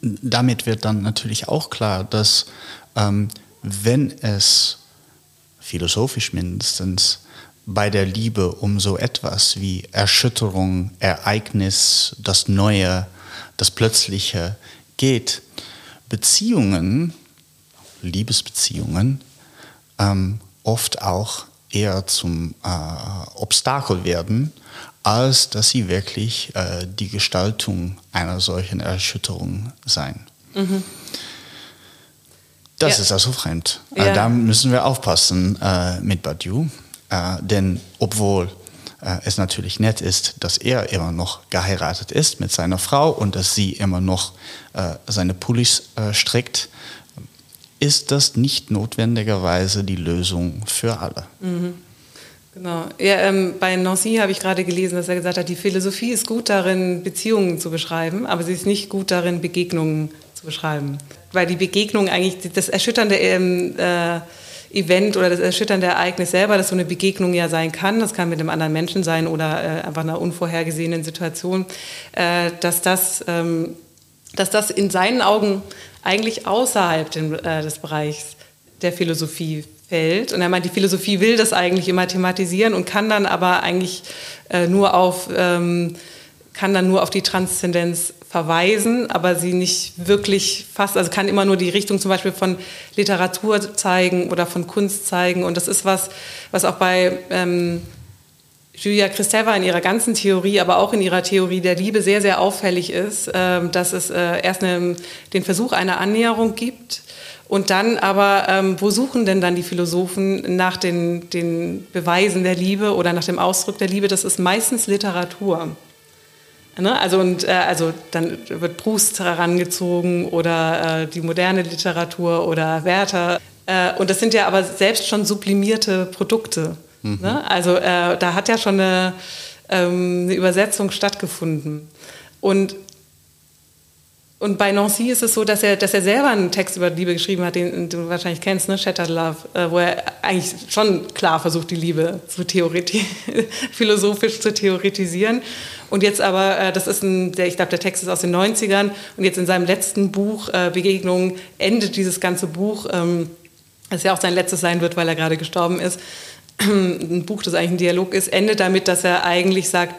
damit 0.00 0.66
wird 0.66 0.84
dann 0.84 1.02
natürlich 1.02 1.48
auch 1.48 1.70
klar, 1.70 2.04
dass 2.04 2.46
ähm, 2.94 3.28
wenn 3.62 4.12
es 4.22 4.78
philosophisch 5.66 6.32
mindestens, 6.32 7.18
bei 7.66 7.90
der 7.90 8.06
Liebe 8.06 8.52
um 8.52 8.78
so 8.78 8.96
etwas 8.96 9.60
wie 9.60 9.82
Erschütterung, 9.90 10.92
Ereignis, 11.00 12.14
das 12.20 12.46
Neue, 12.46 13.08
das 13.56 13.72
Plötzliche 13.72 14.56
geht. 14.96 15.42
Beziehungen, 16.08 17.12
Liebesbeziehungen, 18.02 19.20
ähm, 19.98 20.40
oft 20.62 21.02
auch 21.02 21.46
eher 21.70 22.06
zum 22.06 22.54
äh, 22.62 22.68
Obstakel 23.34 24.04
werden, 24.04 24.52
als 25.02 25.50
dass 25.50 25.70
sie 25.70 25.88
wirklich 25.88 26.54
äh, 26.54 26.86
die 26.86 27.08
Gestaltung 27.08 27.98
einer 28.12 28.38
solchen 28.38 28.78
Erschütterung 28.78 29.72
sein. 29.84 30.26
Mhm. 30.54 30.84
Das 32.78 32.98
ja. 32.98 33.02
ist 33.02 33.12
also 33.12 33.32
fremd. 33.32 33.80
Äh, 33.94 34.06
ja. 34.06 34.14
Da 34.14 34.28
müssen 34.28 34.72
wir 34.72 34.84
aufpassen 34.84 35.58
äh, 35.62 36.00
mit 36.00 36.22
Badiou. 36.22 36.68
Äh, 37.08 37.36
denn 37.40 37.80
obwohl 37.98 38.50
äh, 39.00 39.18
es 39.24 39.38
natürlich 39.38 39.80
nett 39.80 40.00
ist, 40.00 40.34
dass 40.40 40.58
er 40.58 40.92
immer 40.92 41.12
noch 41.12 41.48
geheiratet 41.50 42.12
ist 42.12 42.40
mit 42.40 42.52
seiner 42.52 42.78
Frau 42.78 43.10
und 43.10 43.36
dass 43.36 43.54
sie 43.54 43.72
immer 43.72 44.00
noch 44.00 44.32
äh, 44.72 44.94
seine 45.06 45.34
Pullis 45.34 45.90
äh, 45.96 46.12
strickt, 46.12 46.68
ist 47.78 48.10
das 48.10 48.36
nicht 48.36 48.70
notwendigerweise 48.70 49.84
die 49.84 49.96
Lösung 49.96 50.62
für 50.66 50.98
alle. 50.98 51.26
Mhm. 51.40 51.74
Genau. 52.54 52.86
Ja, 52.98 53.16
ähm, 53.16 53.54
bei 53.60 53.76
Nancy 53.76 54.16
habe 54.16 54.32
ich 54.32 54.40
gerade 54.40 54.64
gelesen, 54.64 54.96
dass 54.96 55.08
er 55.08 55.14
gesagt 55.14 55.36
hat, 55.36 55.48
die 55.50 55.56
Philosophie 55.56 56.10
ist 56.10 56.26
gut 56.26 56.48
darin, 56.48 57.02
Beziehungen 57.02 57.60
zu 57.60 57.70
beschreiben, 57.70 58.24
aber 58.24 58.44
sie 58.44 58.54
ist 58.54 58.64
nicht 58.64 58.88
gut 58.88 59.10
darin, 59.10 59.42
Begegnungen 59.42 60.10
zu 60.36 60.46
beschreiben 60.46 60.98
weil 61.36 61.46
die 61.46 61.54
Begegnung 61.54 62.08
eigentlich 62.08 62.52
das 62.52 62.68
erschütternde 62.68 63.16
äh, 63.16 64.20
Event 64.72 65.16
oder 65.16 65.30
das 65.30 65.38
erschütternde 65.38 65.86
Ereignis 65.86 66.32
selber, 66.32 66.56
das 66.56 66.68
so 66.70 66.74
eine 66.74 66.84
Begegnung 66.84 67.32
ja 67.34 67.48
sein 67.48 67.70
kann, 67.70 68.00
das 68.00 68.14
kann 68.14 68.28
mit 68.28 68.40
einem 68.40 68.50
anderen 68.50 68.72
Menschen 68.72 69.04
sein 69.04 69.28
oder 69.28 69.62
äh, 69.62 69.86
einfach 69.86 70.02
einer 70.02 70.20
unvorhergesehenen 70.20 71.04
Situation, 71.04 71.66
äh, 72.12 72.50
dass, 72.60 72.82
das, 72.82 73.24
ähm, 73.28 73.76
dass 74.34 74.50
das 74.50 74.70
in 74.70 74.90
seinen 74.90 75.22
Augen 75.22 75.62
eigentlich 76.02 76.46
außerhalb 76.46 77.10
den, 77.10 77.34
äh, 77.34 77.62
des 77.62 77.78
Bereichs 77.78 78.36
der 78.82 78.92
Philosophie 78.92 79.64
fällt. 79.88 80.32
Und 80.32 80.40
er 80.40 80.48
meint, 80.48 80.64
die 80.64 80.70
Philosophie 80.70 81.20
will 81.20 81.36
das 81.36 81.52
eigentlich 81.52 81.88
immer 81.88 82.08
thematisieren 82.08 82.74
und 82.74 82.86
kann 82.86 83.08
dann 83.08 83.26
aber 83.26 83.62
eigentlich 83.62 84.02
äh, 84.50 84.66
nur 84.66 84.94
auf 84.94 85.28
ähm, 85.34 85.94
kann 86.56 86.72
dann 86.72 86.88
nur 86.88 87.02
auf 87.02 87.10
die 87.10 87.20
Transzendenz 87.20 88.14
verweisen, 88.28 89.10
aber 89.10 89.36
sie 89.36 89.52
nicht 89.52 89.94
wirklich 90.08 90.66
fast, 90.72 90.96
also 90.96 91.10
kann 91.10 91.28
immer 91.28 91.44
nur 91.44 91.56
die 91.56 91.68
Richtung 91.68 91.98
zum 91.98 92.08
Beispiel 92.08 92.32
von 92.32 92.58
Literatur 92.96 93.76
zeigen 93.76 94.30
oder 94.30 94.46
von 94.46 94.66
Kunst 94.66 95.06
zeigen. 95.06 95.44
Und 95.44 95.56
das 95.56 95.68
ist 95.68 95.84
was, 95.84 96.10
was 96.50 96.64
auch 96.64 96.74
bei 96.74 97.18
ähm, 97.30 97.82
Julia 98.74 99.08
Kristeva 99.08 99.54
in 99.56 99.62
ihrer 99.62 99.80
ganzen 99.80 100.14
Theorie, 100.14 100.60
aber 100.60 100.78
auch 100.78 100.92
in 100.92 101.00
ihrer 101.00 101.22
Theorie 101.22 101.60
der 101.60 101.76
Liebe 101.76 102.02
sehr, 102.02 102.20
sehr 102.20 102.40
auffällig 102.40 102.90
ist, 102.90 103.28
äh, 103.28 103.66
dass 103.70 103.92
es 103.92 104.10
äh, 104.10 104.42
erst 104.42 104.62
eine, 104.62 104.96
den 105.32 105.44
Versuch 105.44 105.72
einer 105.72 105.98
Annäherung 105.98 106.54
gibt 106.54 107.02
und 107.48 107.70
dann 107.70 107.96
aber, 107.96 108.46
ähm, 108.48 108.76
wo 108.80 108.90
suchen 108.90 109.24
denn 109.24 109.40
dann 109.40 109.54
die 109.54 109.62
Philosophen 109.62 110.56
nach 110.56 110.76
den, 110.76 111.30
den 111.30 111.86
Beweisen 111.92 112.42
der 112.42 112.56
Liebe 112.56 112.94
oder 112.94 113.12
nach 113.12 113.24
dem 113.24 113.38
Ausdruck 113.38 113.78
der 113.78 113.88
Liebe? 113.88 114.08
Das 114.08 114.24
ist 114.24 114.38
meistens 114.38 114.88
Literatur. 114.88 115.76
Ne? 116.78 116.98
Also, 116.98 117.18
und, 117.18 117.44
äh, 117.44 117.52
also 117.52 117.92
dann 118.10 118.38
wird 118.48 118.76
Proust 118.76 119.20
herangezogen 119.20 120.26
oder 120.28 121.02
äh, 121.02 121.06
die 121.06 121.22
moderne 121.22 121.62
Literatur 121.62 122.46
oder 122.46 122.84
Werther. 122.84 123.40
Äh, 123.66 123.94
und 123.98 124.10
das 124.10 124.20
sind 124.20 124.34
ja 124.34 124.46
aber 124.46 124.62
selbst 124.62 125.06
schon 125.06 125.24
sublimierte 125.24 126.06
Produkte. 126.06 126.76
Mhm. 127.02 127.18
Ne? 127.22 127.50
Also 127.50 127.76
äh, 127.76 128.18
da 128.18 128.34
hat 128.34 128.48
ja 128.48 128.58
schon 128.58 128.80
eine, 128.80 129.14
ähm, 129.70 130.24
eine 130.24 130.34
Übersetzung 130.34 130.90
stattgefunden. 130.90 131.88
Und 132.40 132.76
und 134.38 134.58
bei 134.58 134.70
Nancy 134.70 135.08
ist 135.10 135.22
es 135.22 135.32
so, 135.32 135.44
dass 135.44 135.62
er, 135.62 135.76
dass 135.76 135.94
er 135.94 136.02
selber 136.02 136.28
einen 136.28 136.50
Text 136.50 136.76
über 136.76 136.90
Liebe 136.90 137.14
geschrieben 137.14 137.42
hat, 137.42 137.54
den 137.54 137.88
du 137.88 138.10
wahrscheinlich 138.10 138.42
kennst, 138.42 138.68
ne? 138.68 138.76
Shattered 138.76 139.08
Love, 139.08 139.36
äh, 139.54 139.70
wo 139.70 139.78
er 139.78 140.04
eigentlich 140.20 140.52
schon 140.68 141.12
klar 141.14 141.40
versucht, 141.40 141.70
die 141.70 141.76
Liebe 141.76 142.20
zu 142.28 142.44
philosophisch 143.72 144.40
zu 144.40 144.52
theoretisieren. 144.52 145.40
Und 145.90 146.02
jetzt 146.02 146.20
aber, 146.20 146.58
äh, 146.58 146.72
das 146.72 146.86
ist 146.86 147.02
ein, 147.02 147.32
der, 147.32 147.46
ich 147.46 147.56
glaube, 147.56 147.70
der 147.70 147.78
Text 147.78 148.02
ist 148.02 148.08
aus 148.08 148.20
den 148.20 148.34
90ern 148.34 148.90
und 149.16 149.24
jetzt 149.24 149.38
in 149.38 149.46
seinem 149.46 149.66
letzten 149.66 150.12
Buch, 150.12 150.48
äh, 150.48 150.70
Begegnung, 150.72 151.36
endet 151.58 151.96
dieses 151.96 152.20
ganze 152.20 152.46
Buch, 152.46 152.86
ähm, 152.92 153.30
das 153.90 154.02
ja 154.02 154.12
auch 154.12 154.20
sein 154.20 154.34
letztes 154.34 154.60
sein 154.60 154.80
wird, 154.80 154.96
weil 154.96 155.08
er 155.08 155.14
gerade 155.14 155.36
gestorben 155.36 155.78
ist, 155.80 156.00
ein 156.60 157.24
Buch, 157.24 157.42
das 157.42 157.54
eigentlich 157.54 157.72
ein 157.72 157.78
Dialog 157.78 158.14
ist, 158.14 158.28
endet 158.28 158.60
damit, 158.60 158.88
dass 158.88 159.04
er 159.04 159.24
eigentlich 159.24 159.68
sagt, 159.68 159.94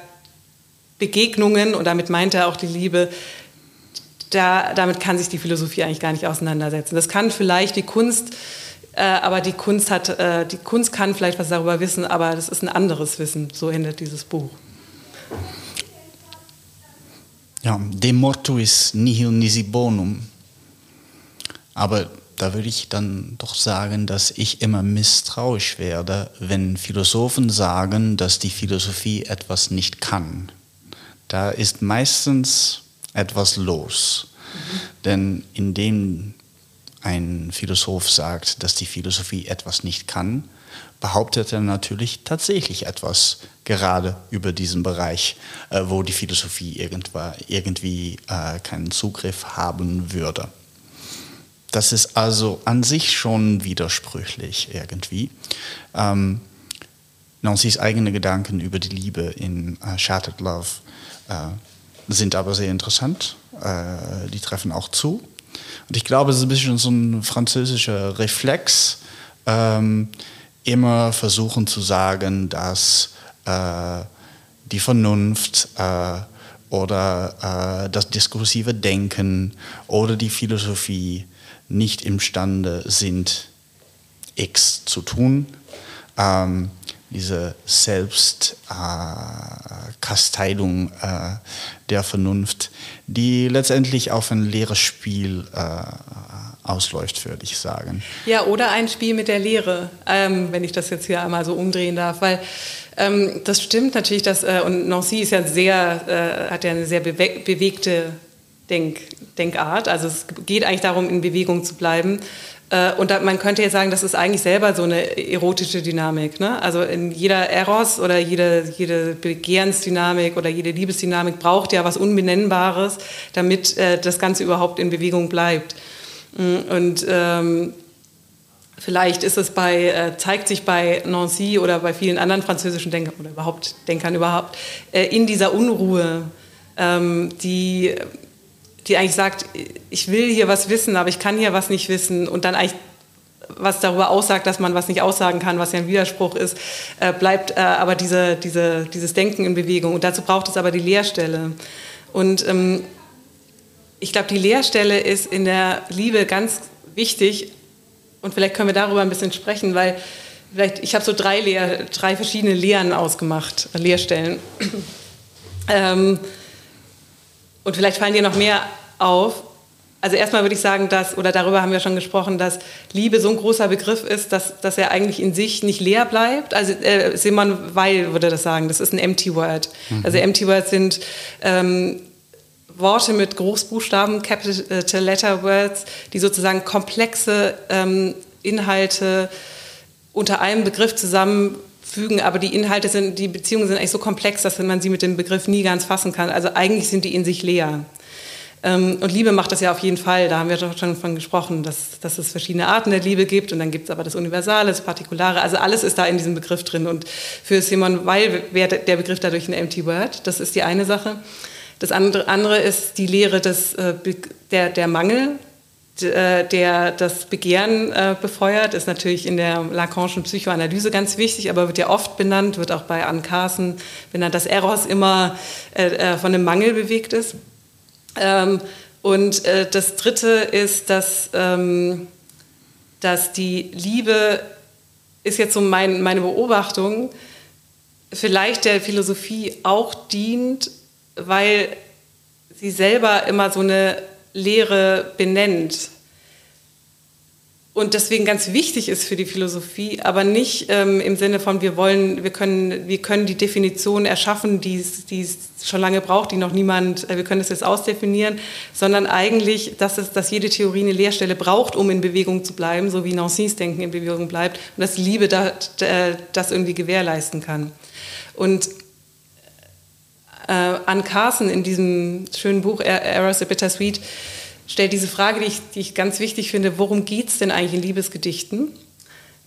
Begegnungen, 0.99 1.75
und 1.75 1.85
damit 1.85 2.09
meint 2.09 2.33
er 2.33 2.47
auch 2.47 2.55
die 2.55 2.65
Liebe, 2.65 3.09
da, 4.31 4.73
damit 4.73 4.99
kann 4.99 5.17
sich 5.17 5.29
die 5.29 5.37
Philosophie 5.37 5.83
eigentlich 5.83 5.99
gar 5.99 6.11
nicht 6.11 6.25
auseinandersetzen. 6.25 6.95
Das 6.95 7.07
kann 7.07 7.31
vielleicht 7.31 7.75
die 7.75 7.83
Kunst, 7.83 8.35
äh, 8.93 9.01
aber 9.01 9.41
die 9.41 9.53
Kunst 9.53 9.91
hat, 9.91 10.09
äh, 10.19 10.45
die 10.45 10.57
Kunst 10.57 10.91
kann 10.91 11.15
vielleicht 11.15 11.39
was 11.39 11.49
darüber 11.49 11.79
wissen, 11.79 12.03
aber 12.03 12.31
das 12.31 12.49
ist 12.49 12.63
ein 12.63 12.69
anderes 12.69 13.19
Wissen. 13.19 13.49
So 13.53 13.69
endet 13.69 13.99
dieses 13.99 14.23
Buch. 14.23 14.49
Ja, 17.67 17.81
de 17.91 18.13
mortuis 18.13 18.93
nihil 18.93 19.31
nisi 19.31 19.63
bonum. 19.63 20.21
Aber 21.73 22.09
da 22.37 22.53
würde 22.53 22.69
ich 22.69 22.87
dann 22.87 23.35
doch 23.39 23.55
sagen, 23.55 24.07
dass 24.07 24.31
ich 24.31 24.61
immer 24.61 24.83
misstrauisch 24.83 25.77
werde, 25.77 26.31
wenn 26.39 26.77
Philosophen 26.77 27.49
sagen, 27.49 28.15
dass 28.15 28.39
die 28.39 28.51
Philosophie 28.51 29.23
etwas 29.25 29.69
nicht 29.69 29.99
kann. 29.99 30.49
Da 31.27 31.49
ist 31.49 31.81
meistens 31.81 32.83
etwas 33.13 33.57
los. 33.57 34.27
Mhm. 34.53 34.79
Denn 35.03 35.43
indem 35.51 36.35
ein 37.01 37.49
Philosoph 37.51 38.09
sagt, 38.09 38.63
dass 38.63 38.75
die 38.75 38.85
Philosophie 38.85 39.47
etwas 39.47 39.83
nicht 39.83 40.07
kann, 40.07 40.45
behauptet 40.99 41.53
er 41.53 41.61
natürlich 41.61 42.21
tatsächlich 42.23 42.85
etwas 42.85 43.39
gerade 43.65 44.15
über 44.29 44.51
diesen 44.53 44.83
Bereich, 44.83 45.35
äh, 45.69 45.81
wo 45.85 46.03
die 46.03 46.13
Philosophie 46.13 46.77
irgendwann, 46.77 47.33
irgendwie 47.47 48.17
äh, 48.27 48.59
keinen 48.59 48.91
Zugriff 48.91 49.57
haben 49.57 50.13
würde. 50.13 50.47
Das 51.71 51.91
ist 51.91 52.17
also 52.17 52.61
an 52.65 52.83
sich 52.83 53.15
schon 53.17 53.63
widersprüchlich 53.63 54.73
irgendwie. 54.73 55.29
Ähm, 55.93 56.41
Nancys 57.41 57.77
eigene 57.77 58.11
Gedanken 58.11 58.59
über 58.59 58.79
die 58.79 58.89
Liebe 58.89 59.21
in 59.21 59.79
äh, 59.81 59.97
Shattered 59.99 60.41
Love 60.41 60.67
äh, 61.29 61.49
sind 62.07 62.35
aber 62.35 62.55
sehr 62.55 62.71
interessant. 62.71 63.35
Äh, 63.61 64.29
die 64.31 64.39
treffen 64.39 64.71
auch 64.71 64.89
zu. 64.89 65.21
Und 65.89 65.97
ich 65.97 66.03
glaube, 66.03 66.31
es 66.31 66.37
ist 66.37 66.43
ein 66.43 66.49
bisschen 66.49 66.77
so 66.77 66.89
ein 66.89 67.23
französischer 67.23 68.19
Reflex, 68.19 68.99
ähm, 69.45 70.09
immer 70.67 71.13
versuchen 71.13 71.65
zu 71.65 71.81
sagen, 71.81 72.49
dass 72.49 73.13
äh, 73.45 74.01
die 74.71 74.79
Vernunft 74.79 75.69
äh, 75.77 76.19
oder 76.69 77.85
äh, 77.85 77.89
das 77.89 78.09
diskursive 78.09 78.73
Denken 78.73 79.53
oder 79.87 80.17
die 80.17 80.29
Philosophie 80.29 81.25
nicht 81.69 82.03
imstande 82.03 82.83
sind, 82.85 83.47
X 84.35 84.83
zu 84.85 85.01
tun. 85.01 85.47
Ähm, 86.17 86.69
diese 87.09 87.55
Selbstkritik 87.65 88.57
Kasteidung 90.01 90.91
äh, 91.01 91.35
der 91.89 92.03
Vernunft, 92.03 92.71
die 93.07 93.47
letztendlich 93.47 94.11
auf 94.11 94.31
ein 94.31 94.43
leeres 94.43 94.79
Spiel 94.79 95.45
äh, 95.53 95.83
ausläuft, 96.69 97.25
würde 97.25 97.43
ich 97.43 97.57
sagen. 97.57 98.03
Ja, 98.25 98.45
oder 98.45 98.71
ein 98.71 98.87
Spiel 98.87 99.13
mit 99.13 99.27
der 99.27 99.39
Lehre, 99.39 99.89
ähm, 100.05 100.49
wenn 100.51 100.63
ich 100.63 100.71
das 100.71 100.89
jetzt 100.89 101.05
hier 101.05 101.21
einmal 101.21 101.45
so 101.45 101.53
umdrehen 101.53 101.95
darf, 101.95 102.21
weil 102.21 102.39
ähm, 102.97 103.41
das 103.43 103.61
stimmt 103.61 103.95
natürlich, 103.95 104.23
dass, 104.23 104.43
äh, 104.43 104.61
und 104.65 104.87
Nancy 104.87 105.19
ist 105.19 105.31
ja 105.31 105.43
sehr, 105.43 106.47
äh, 106.49 106.51
hat 106.51 106.63
ja 106.63 106.71
eine 106.71 106.85
sehr 106.85 106.99
bewe 106.99 107.41
bewegte 107.45 108.13
Denk 108.69 108.99
Denkart, 109.37 109.87
also 109.87 110.07
es 110.07 110.25
geht 110.45 110.65
eigentlich 110.65 110.81
darum, 110.81 111.09
in 111.09 111.21
Bewegung 111.21 111.63
zu 111.63 111.75
bleiben. 111.75 112.19
Äh, 112.69 112.93
und 112.93 113.11
da, 113.11 113.19
man 113.19 113.39
könnte 113.39 113.61
jetzt 113.61 113.71
sagen, 113.71 113.91
das 113.91 114.03
ist 114.03 114.15
eigentlich 114.15 114.41
selber 114.41 114.73
so 114.73 114.83
eine 114.83 115.17
erotische 115.17 115.81
Dynamik. 115.81 116.39
Ne? 116.39 116.61
Also 116.61 116.81
in 116.81 117.11
jeder 117.11 117.49
Eros 117.49 117.99
oder 117.99 118.17
jede, 118.17 118.73
jede 118.77 119.15
Begehrensdynamik 119.15 120.35
oder 120.35 120.49
jede 120.49 120.71
Liebesdynamik 120.71 121.39
braucht 121.39 121.71
ja 121.71 121.83
was 121.85 121.97
Unbenennbares, 121.97 122.97
damit 123.33 123.77
äh, 123.77 123.99
das 123.99 124.19
Ganze 124.19 124.43
überhaupt 124.43 124.79
in 124.79 124.89
Bewegung 124.89 125.29
bleibt. 125.29 125.75
Mm, 126.37 126.57
und 126.69 127.05
ähm, 127.09 127.73
vielleicht 128.77 129.23
ist 129.23 129.37
es 129.37 129.51
bei, 129.51 129.89
äh, 129.89 130.17
zeigt 130.17 130.47
sich 130.47 130.63
bei 130.63 131.03
Nancy 131.05 131.59
oder 131.59 131.79
bei 131.79 131.93
vielen 131.93 132.17
anderen 132.17 132.41
französischen 132.41 132.91
Denkern 132.91 133.15
oder 133.19 133.31
überhaupt 133.31 133.75
Denkern 133.87 134.15
überhaupt 134.15 134.57
äh, 134.91 135.05
in 135.05 135.27
dieser 135.27 135.53
Unruhe, 135.53 136.23
ähm, 136.77 137.29
die 137.41 137.95
die 138.87 138.97
eigentlich 138.97 139.15
sagt, 139.15 139.45
ich 139.89 140.09
will 140.11 140.33
hier 140.33 140.47
was 140.47 140.69
wissen, 140.69 140.95
aber 140.95 141.09
ich 141.09 141.19
kann 141.19 141.37
hier 141.37 141.53
was 141.53 141.69
nicht 141.69 141.89
wissen 141.89 142.27
und 142.27 142.45
dann 142.45 142.55
eigentlich 142.55 142.79
was 143.49 143.79
darüber 143.79 144.09
aussagt, 144.09 144.45
dass 144.47 144.59
man 144.59 144.73
was 144.73 144.87
nicht 144.87 145.01
aussagen 145.01 145.39
kann, 145.39 145.59
was 145.59 145.71
ja 145.71 145.79
ein 145.79 145.87
Widerspruch 145.87 146.35
ist, 146.35 146.57
äh, 146.99 147.13
bleibt 147.13 147.51
äh, 147.51 147.59
aber 147.59 147.95
diese, 147.95 148.35
diese, 148.35 148.85
dieses 148.85 149.13
Denken 149.13 149.45
in 149.45 149.55
Bewegung. 149.55 149.93
Und 149.93 150.03
dazu 150.03 150.21
braucht 150.21 150.47
es 150.47 150.57
aber 150.57 150.71
die 150.71 150.79
Leerstelle. 150.79 151.51
Und 152.13 152.47
ähm, 152.47 152.83
ich 153.99 154.11
glaube, 154.11 154.27
die 154.27 154.37
Leerstelle 154.37 154.99
ist 154.99 155.25
in 155.27 155.45
der 155.45 155.83
Liebe 155.89 156.25
ganz 156.25 156.61
wichtig. 156.95 157.51
Und 158.21 158.33
vielleicht 158.33 158.55
können 158.55 158.69
wir 158.69 158.73
darüber 158.73 159.01
ein 159.01 159.09
bisschen 159.09 159.31
sprechen, 159.31 159.73
weil 159.75 159.95
vielleicht, 160.53 160.79
ich 160.79 160.95
habe 160.95 161.03
so 161.03 161.13
drei, 161.13 161.39
Lehr, 161.39 161.85
drei 161.85 162.15
verschiedene 162.15 162.53
Lehren 162.53 162.93
ausgemacht, 162.93 163.69
Leerstellen. 163.73 164.39
ähm, 165.69 166.19
und 167.63 167.75
vielleicht 167.75 167.97
fallen 167.97 168.13
dir 168.13 168.21
noch 168.21 168.35
mehr 168.35 168.61
auf. 168.97 169.43
Also 169.99 170.15
erstmal 170.15 170.43
würde 170.43 170.53
ich 170.53 170.61
sagen, 170.61 170.89
dass, 170.89 171.17
oder 171.17 171.31
darüber 171.31 171.61
haben 171.61 171.71
wir 171.71 171.79
schon 171.79 171.95
gesprochen, 171.95 172.37
dass 172.37 172.59
Liebe 172.93 173.19
so 173.19 173.29
ein 173.29 173.37
großer 173.37 173.67
Begriff 173.67 174.03
ist, 174.03 174.31
dass, 174.31 174.61
dass 174.61 174.77
er 174.77 174.91
eigentlich 174.91 175.19
in 175.19 175.33
sich 175.33 175.63
nicht 175.63 175.81
leer 175.81 176.05
bleibt. 176.05 176.53
Also 176.53 176.73
äh, 176.73 177.17
Simon 177.17 177.57
Weil 177.73 178.13
würde 178.13 178.29
das 178.29 178.43
sagen, 178.43 178.67
das 178.67 178.79
ist 178.79 178.93
ein 178.93 178.99
Empty 178.99 179.33
Word. 179.33 179.69
Mhm. 179.89 180.01
Also 180.05 180.19
Empty 180.19 180.47
Words 180.47 180.69
sind 180.69 180.99
ähm, 181.41 181.99
Worte 182.77 183.13
mit 183.13 183.35
Großbuchstaben, 183.35 184.21
Capital 184.21 185.01
Letter 185.01 185.43
Words, 185.43 185.85
die 186.13 186.19
sozusagen 186.19 186.63
komplexe 186.63 187.55
ähm, 187.69 188.13
Inhalte 188.43 189.29
unter 190.13 190.41
einem 190.41 190.63
Begriff 190.63 190.95
zusammen 190.95 191.55
fügen, 191.81 192.21
aber 192.21 192.39
die 192.39 192.53
Inhalte 192.53 192.89
sind, 192.89 193.17
die 193.17 193.27
Beziehungen 193.27 193.67
sind 193.67 193.77
eigentlich 193.77 193.91
so 193.91 193.97
komplex, 193.97 194.41
dass 194.41 194.59
man 194.59 194.81
sie 194.81 194.89
mit 194.89 195.01
dem 195.01 195.15
Begriff 195.15 195.47
nie 195.47 195.63
ganz 195.63 195.85
fassen 195.85 196.11
kann. 196.11 196.29
Also 196.29 196.49
eigentlich 196.53 196.89
sind 196.89 197.05
die 197.05 197.15
in 197.15 197.23
sich 197.23 197.43
leer. 197.43 197.85
Ähm, 198.63 198.97
und 198.99 199.11
Liebe 199.11 199.31
macht 199.31 199.51
das 199.51 199.61
ja 199.61 199.71
auf 199.71 199.79
jeden 199.79 199.97
Fall, 199.97 200.29
da 200.29 200.39
haben 200.39 200.49
wir 200.49 200.57
doch 200.57 200.77
schon 200.77 200.95
von 200.95 201.15
gesprochen, 201.15 201.63
dass, 201.63 201.99
dass 202.01 202.17
es 202.17 202.31
verschiedene 202.31 202.67
Arten 202.67 202.89
der 202.89 202.99
Liebe 202.99 203.25
gibt 203.25 203.53
und 203.53 203.59
dann 203.59 203.71
gibt 203.71 203.85
es 203.85 203.91
aber 203.91 204.03
das 204.03 204.15
Universale, 204.15 204.69
das 204.69 204.81
Partikulare, 204.81 205.41
also 205.41 205.57
alles 205.57 205.83
ist 205.83 205.97
da 205.97 206.05
in 206.05 206.17
diesem 206.17 206.33
Begriff 206.33 206.63
drin. 206.63 206.87
Und 206.87 207.05
für 207.43 207.61
Simon 207.61 208.05
Weil 208.05 208.43
wäre 208.51 208.79
der 208.79 208.97
Begriff 208.97 209.19
dadurch 209.19 209.47
ein 209.47 209.53
empty 209.53 209.85
word, 209.85 210.25
das 210.25 210.39
ist 210.39 210.55
die 210.55 210.63
eine 210.63 210.85
Sache. 210.85 211.17
Das 211.79 211.91
andere, 211.91 212.27
andere 212.27 212.57
ist 212.57 212.97
die 212.97 213.07
Lehre 213.07 213.39
des, 213.39 213.73
äh, 213.75 213.93
der, 214.51 214.69
der 214.69 214.87
Mangel, 214.87 215.35
äh, 216.01 216.43
der 216.45 216.91
das 216.91 217.25
Begehren 217.25 217.91
äh, 217.91 218.15
befeuert, 218.19 218.73
ist 218.73 218.87
natürlich 218.87 219.25
in 219.25 219.37
der 219.37 219.63
Lacanischen 219.63 220.23
Psychoanalyse 220.23 220.89
ganz 220.89 221.17
wichtig, 221.17 221.49
aber 221.49 221.67
wird 221.67 221.77
ja 221.77 221.89
oft 221.89 222.17
benannt, 222.17 222.57
wird 222.57 222.71
auch 222.71 222.83
bei 222.83 223.05
Anne 223.05 223.21
Carson 223.21 223.77
benannt, 224.11 224.33
dass 224.33 224.45
Eros 224.45 224.85
immer 224.85 225.37
von 225.75 226.33
einem 226.33 226.43
Mangel 226.43 226.73
bewegt 226.73 227.13
ist. 227.13 227.35
Ähm, 228.19 228.59
und 229.03 229.43
das 229.71 229.95
Dritte 229.95 230.27
ist, 230.27 230.89
dass, 230.89 231.29
ähm, 231.33 232.07
dass 232.99 233.31
die 233.31 233.71
Liebe, 233.73 234.41
ist 235.23 235.37
jetzt 235.37 235.53
so 235.53 235.61
mein, 235.61 236.01
meine 236.01 236.21
Beobachtung, 236.21 237.11
vielleicht 238.11 238.65
der 238.65 238.81
Philosophie 238.81 239.55
auch 239.63 240.07
dient, 240.07 240.71
weil 241.17 241.69
sie 242.55 242.71
selber 242.71 243.27
immer 243.27 243.51
so 243.51 243.59
eine 243.59 244.01
Lehre 244.33 245.13
benennt 245.17 245.89
und 247.77 247.93
deswegen 247.93 248.25
ganz 248.25 248.53
wichtig 248.53 248.89
ist 248.89 249.03
für 249.03 249.15
die 249.15 249.25
Philosophie, 249.25 249.99
aber 250.01 250.23
nicht 250.23 250.65
ähm, 250.69 250.99
im 250.99 251.15
Sinne 251.15 251.39
von 251.39 251.61
wir 251.61 251.77
wollen, 251.77 252.23
wir 252.23 252.31
können, 252.31 252.87
wir 252.87 252.97
können 253.03 253.27
die 253.27 253.35
Definition 253.35 254.07
erschaffen, 254.07 254.61
die 254.61 254.79
es 254.79 255.37
schon 255.63 255.79
lange 255.79 256.01
braucht, 256.01 256.31
die 256.31 256.37
noch 256.37 256.51
niemand, 256.53 257.07
äh, 257.07 257.17
wir 257.17 257.23
können 257.23 257.39
es 257.39 257.49
jetzt 257.49 257.63
ausdefinieren, 257.63 258.39
sondern 258.73 259.05
eigentlich, 259.05 259.75
dass 259.77 259.99
es, 259.99 260.11
dass 260.11 260.31
jede 260.31 260.49
Theorie 260.49 260.79
eine 260.79 260.91
Leerstelle 260.91 261.35
braucht, 261.35 261.75
um 261.75 261.91
in 261.91 262.01
Bewegung 262.01 262.43
zu 262.43 262.53
bleiben, 262.53 262.89
so 262.89 263.05
wie 263.05 263.13
Nancys 263.13 263.55
Denken 263.55 263.83
in 263.83 263.91
Bewegung 263.91 264.27
bleibt 264.27 264.57
und 264.75 264.81
dass 264.81 264.97
Liebe 264.97 265.27
da, 265.27 265.53
das 266.33 266.49
irgendwie 266.49 266.73
gewährleisten 266.73 267.41
kann. 267.41 267.71
Und 268.33 268.69
äh, 270.47 270.51
Anne 270.85 271.03
Carson 271.03 271.49
in 271.49 271.63
diesem 271.63 272.25
schönen 272.35 272.61
Buch 272.61 272.81
Errors 272.81 273.41
a 273.41 273.45
Bittersweet 273.45 273.99
stellt 274.67 274.93
diese 274.93 275.07
Frage, 275.07 275.39
die 275.39 275.47
ich, 275.47 275.61
die 275.73 275.79
ich 275.79 275.95
ganz 275.95 276.19
wichtig 276.19 276.51
finde, 276.51 276.77
worum 276.77 277.05
geht 277.05 277.29
es 277.29 277.39
denn 277.39 277.51
eigentlich 277.51 277.73
in 277.73 277.81
Liebesgedichten? 277.81 278.69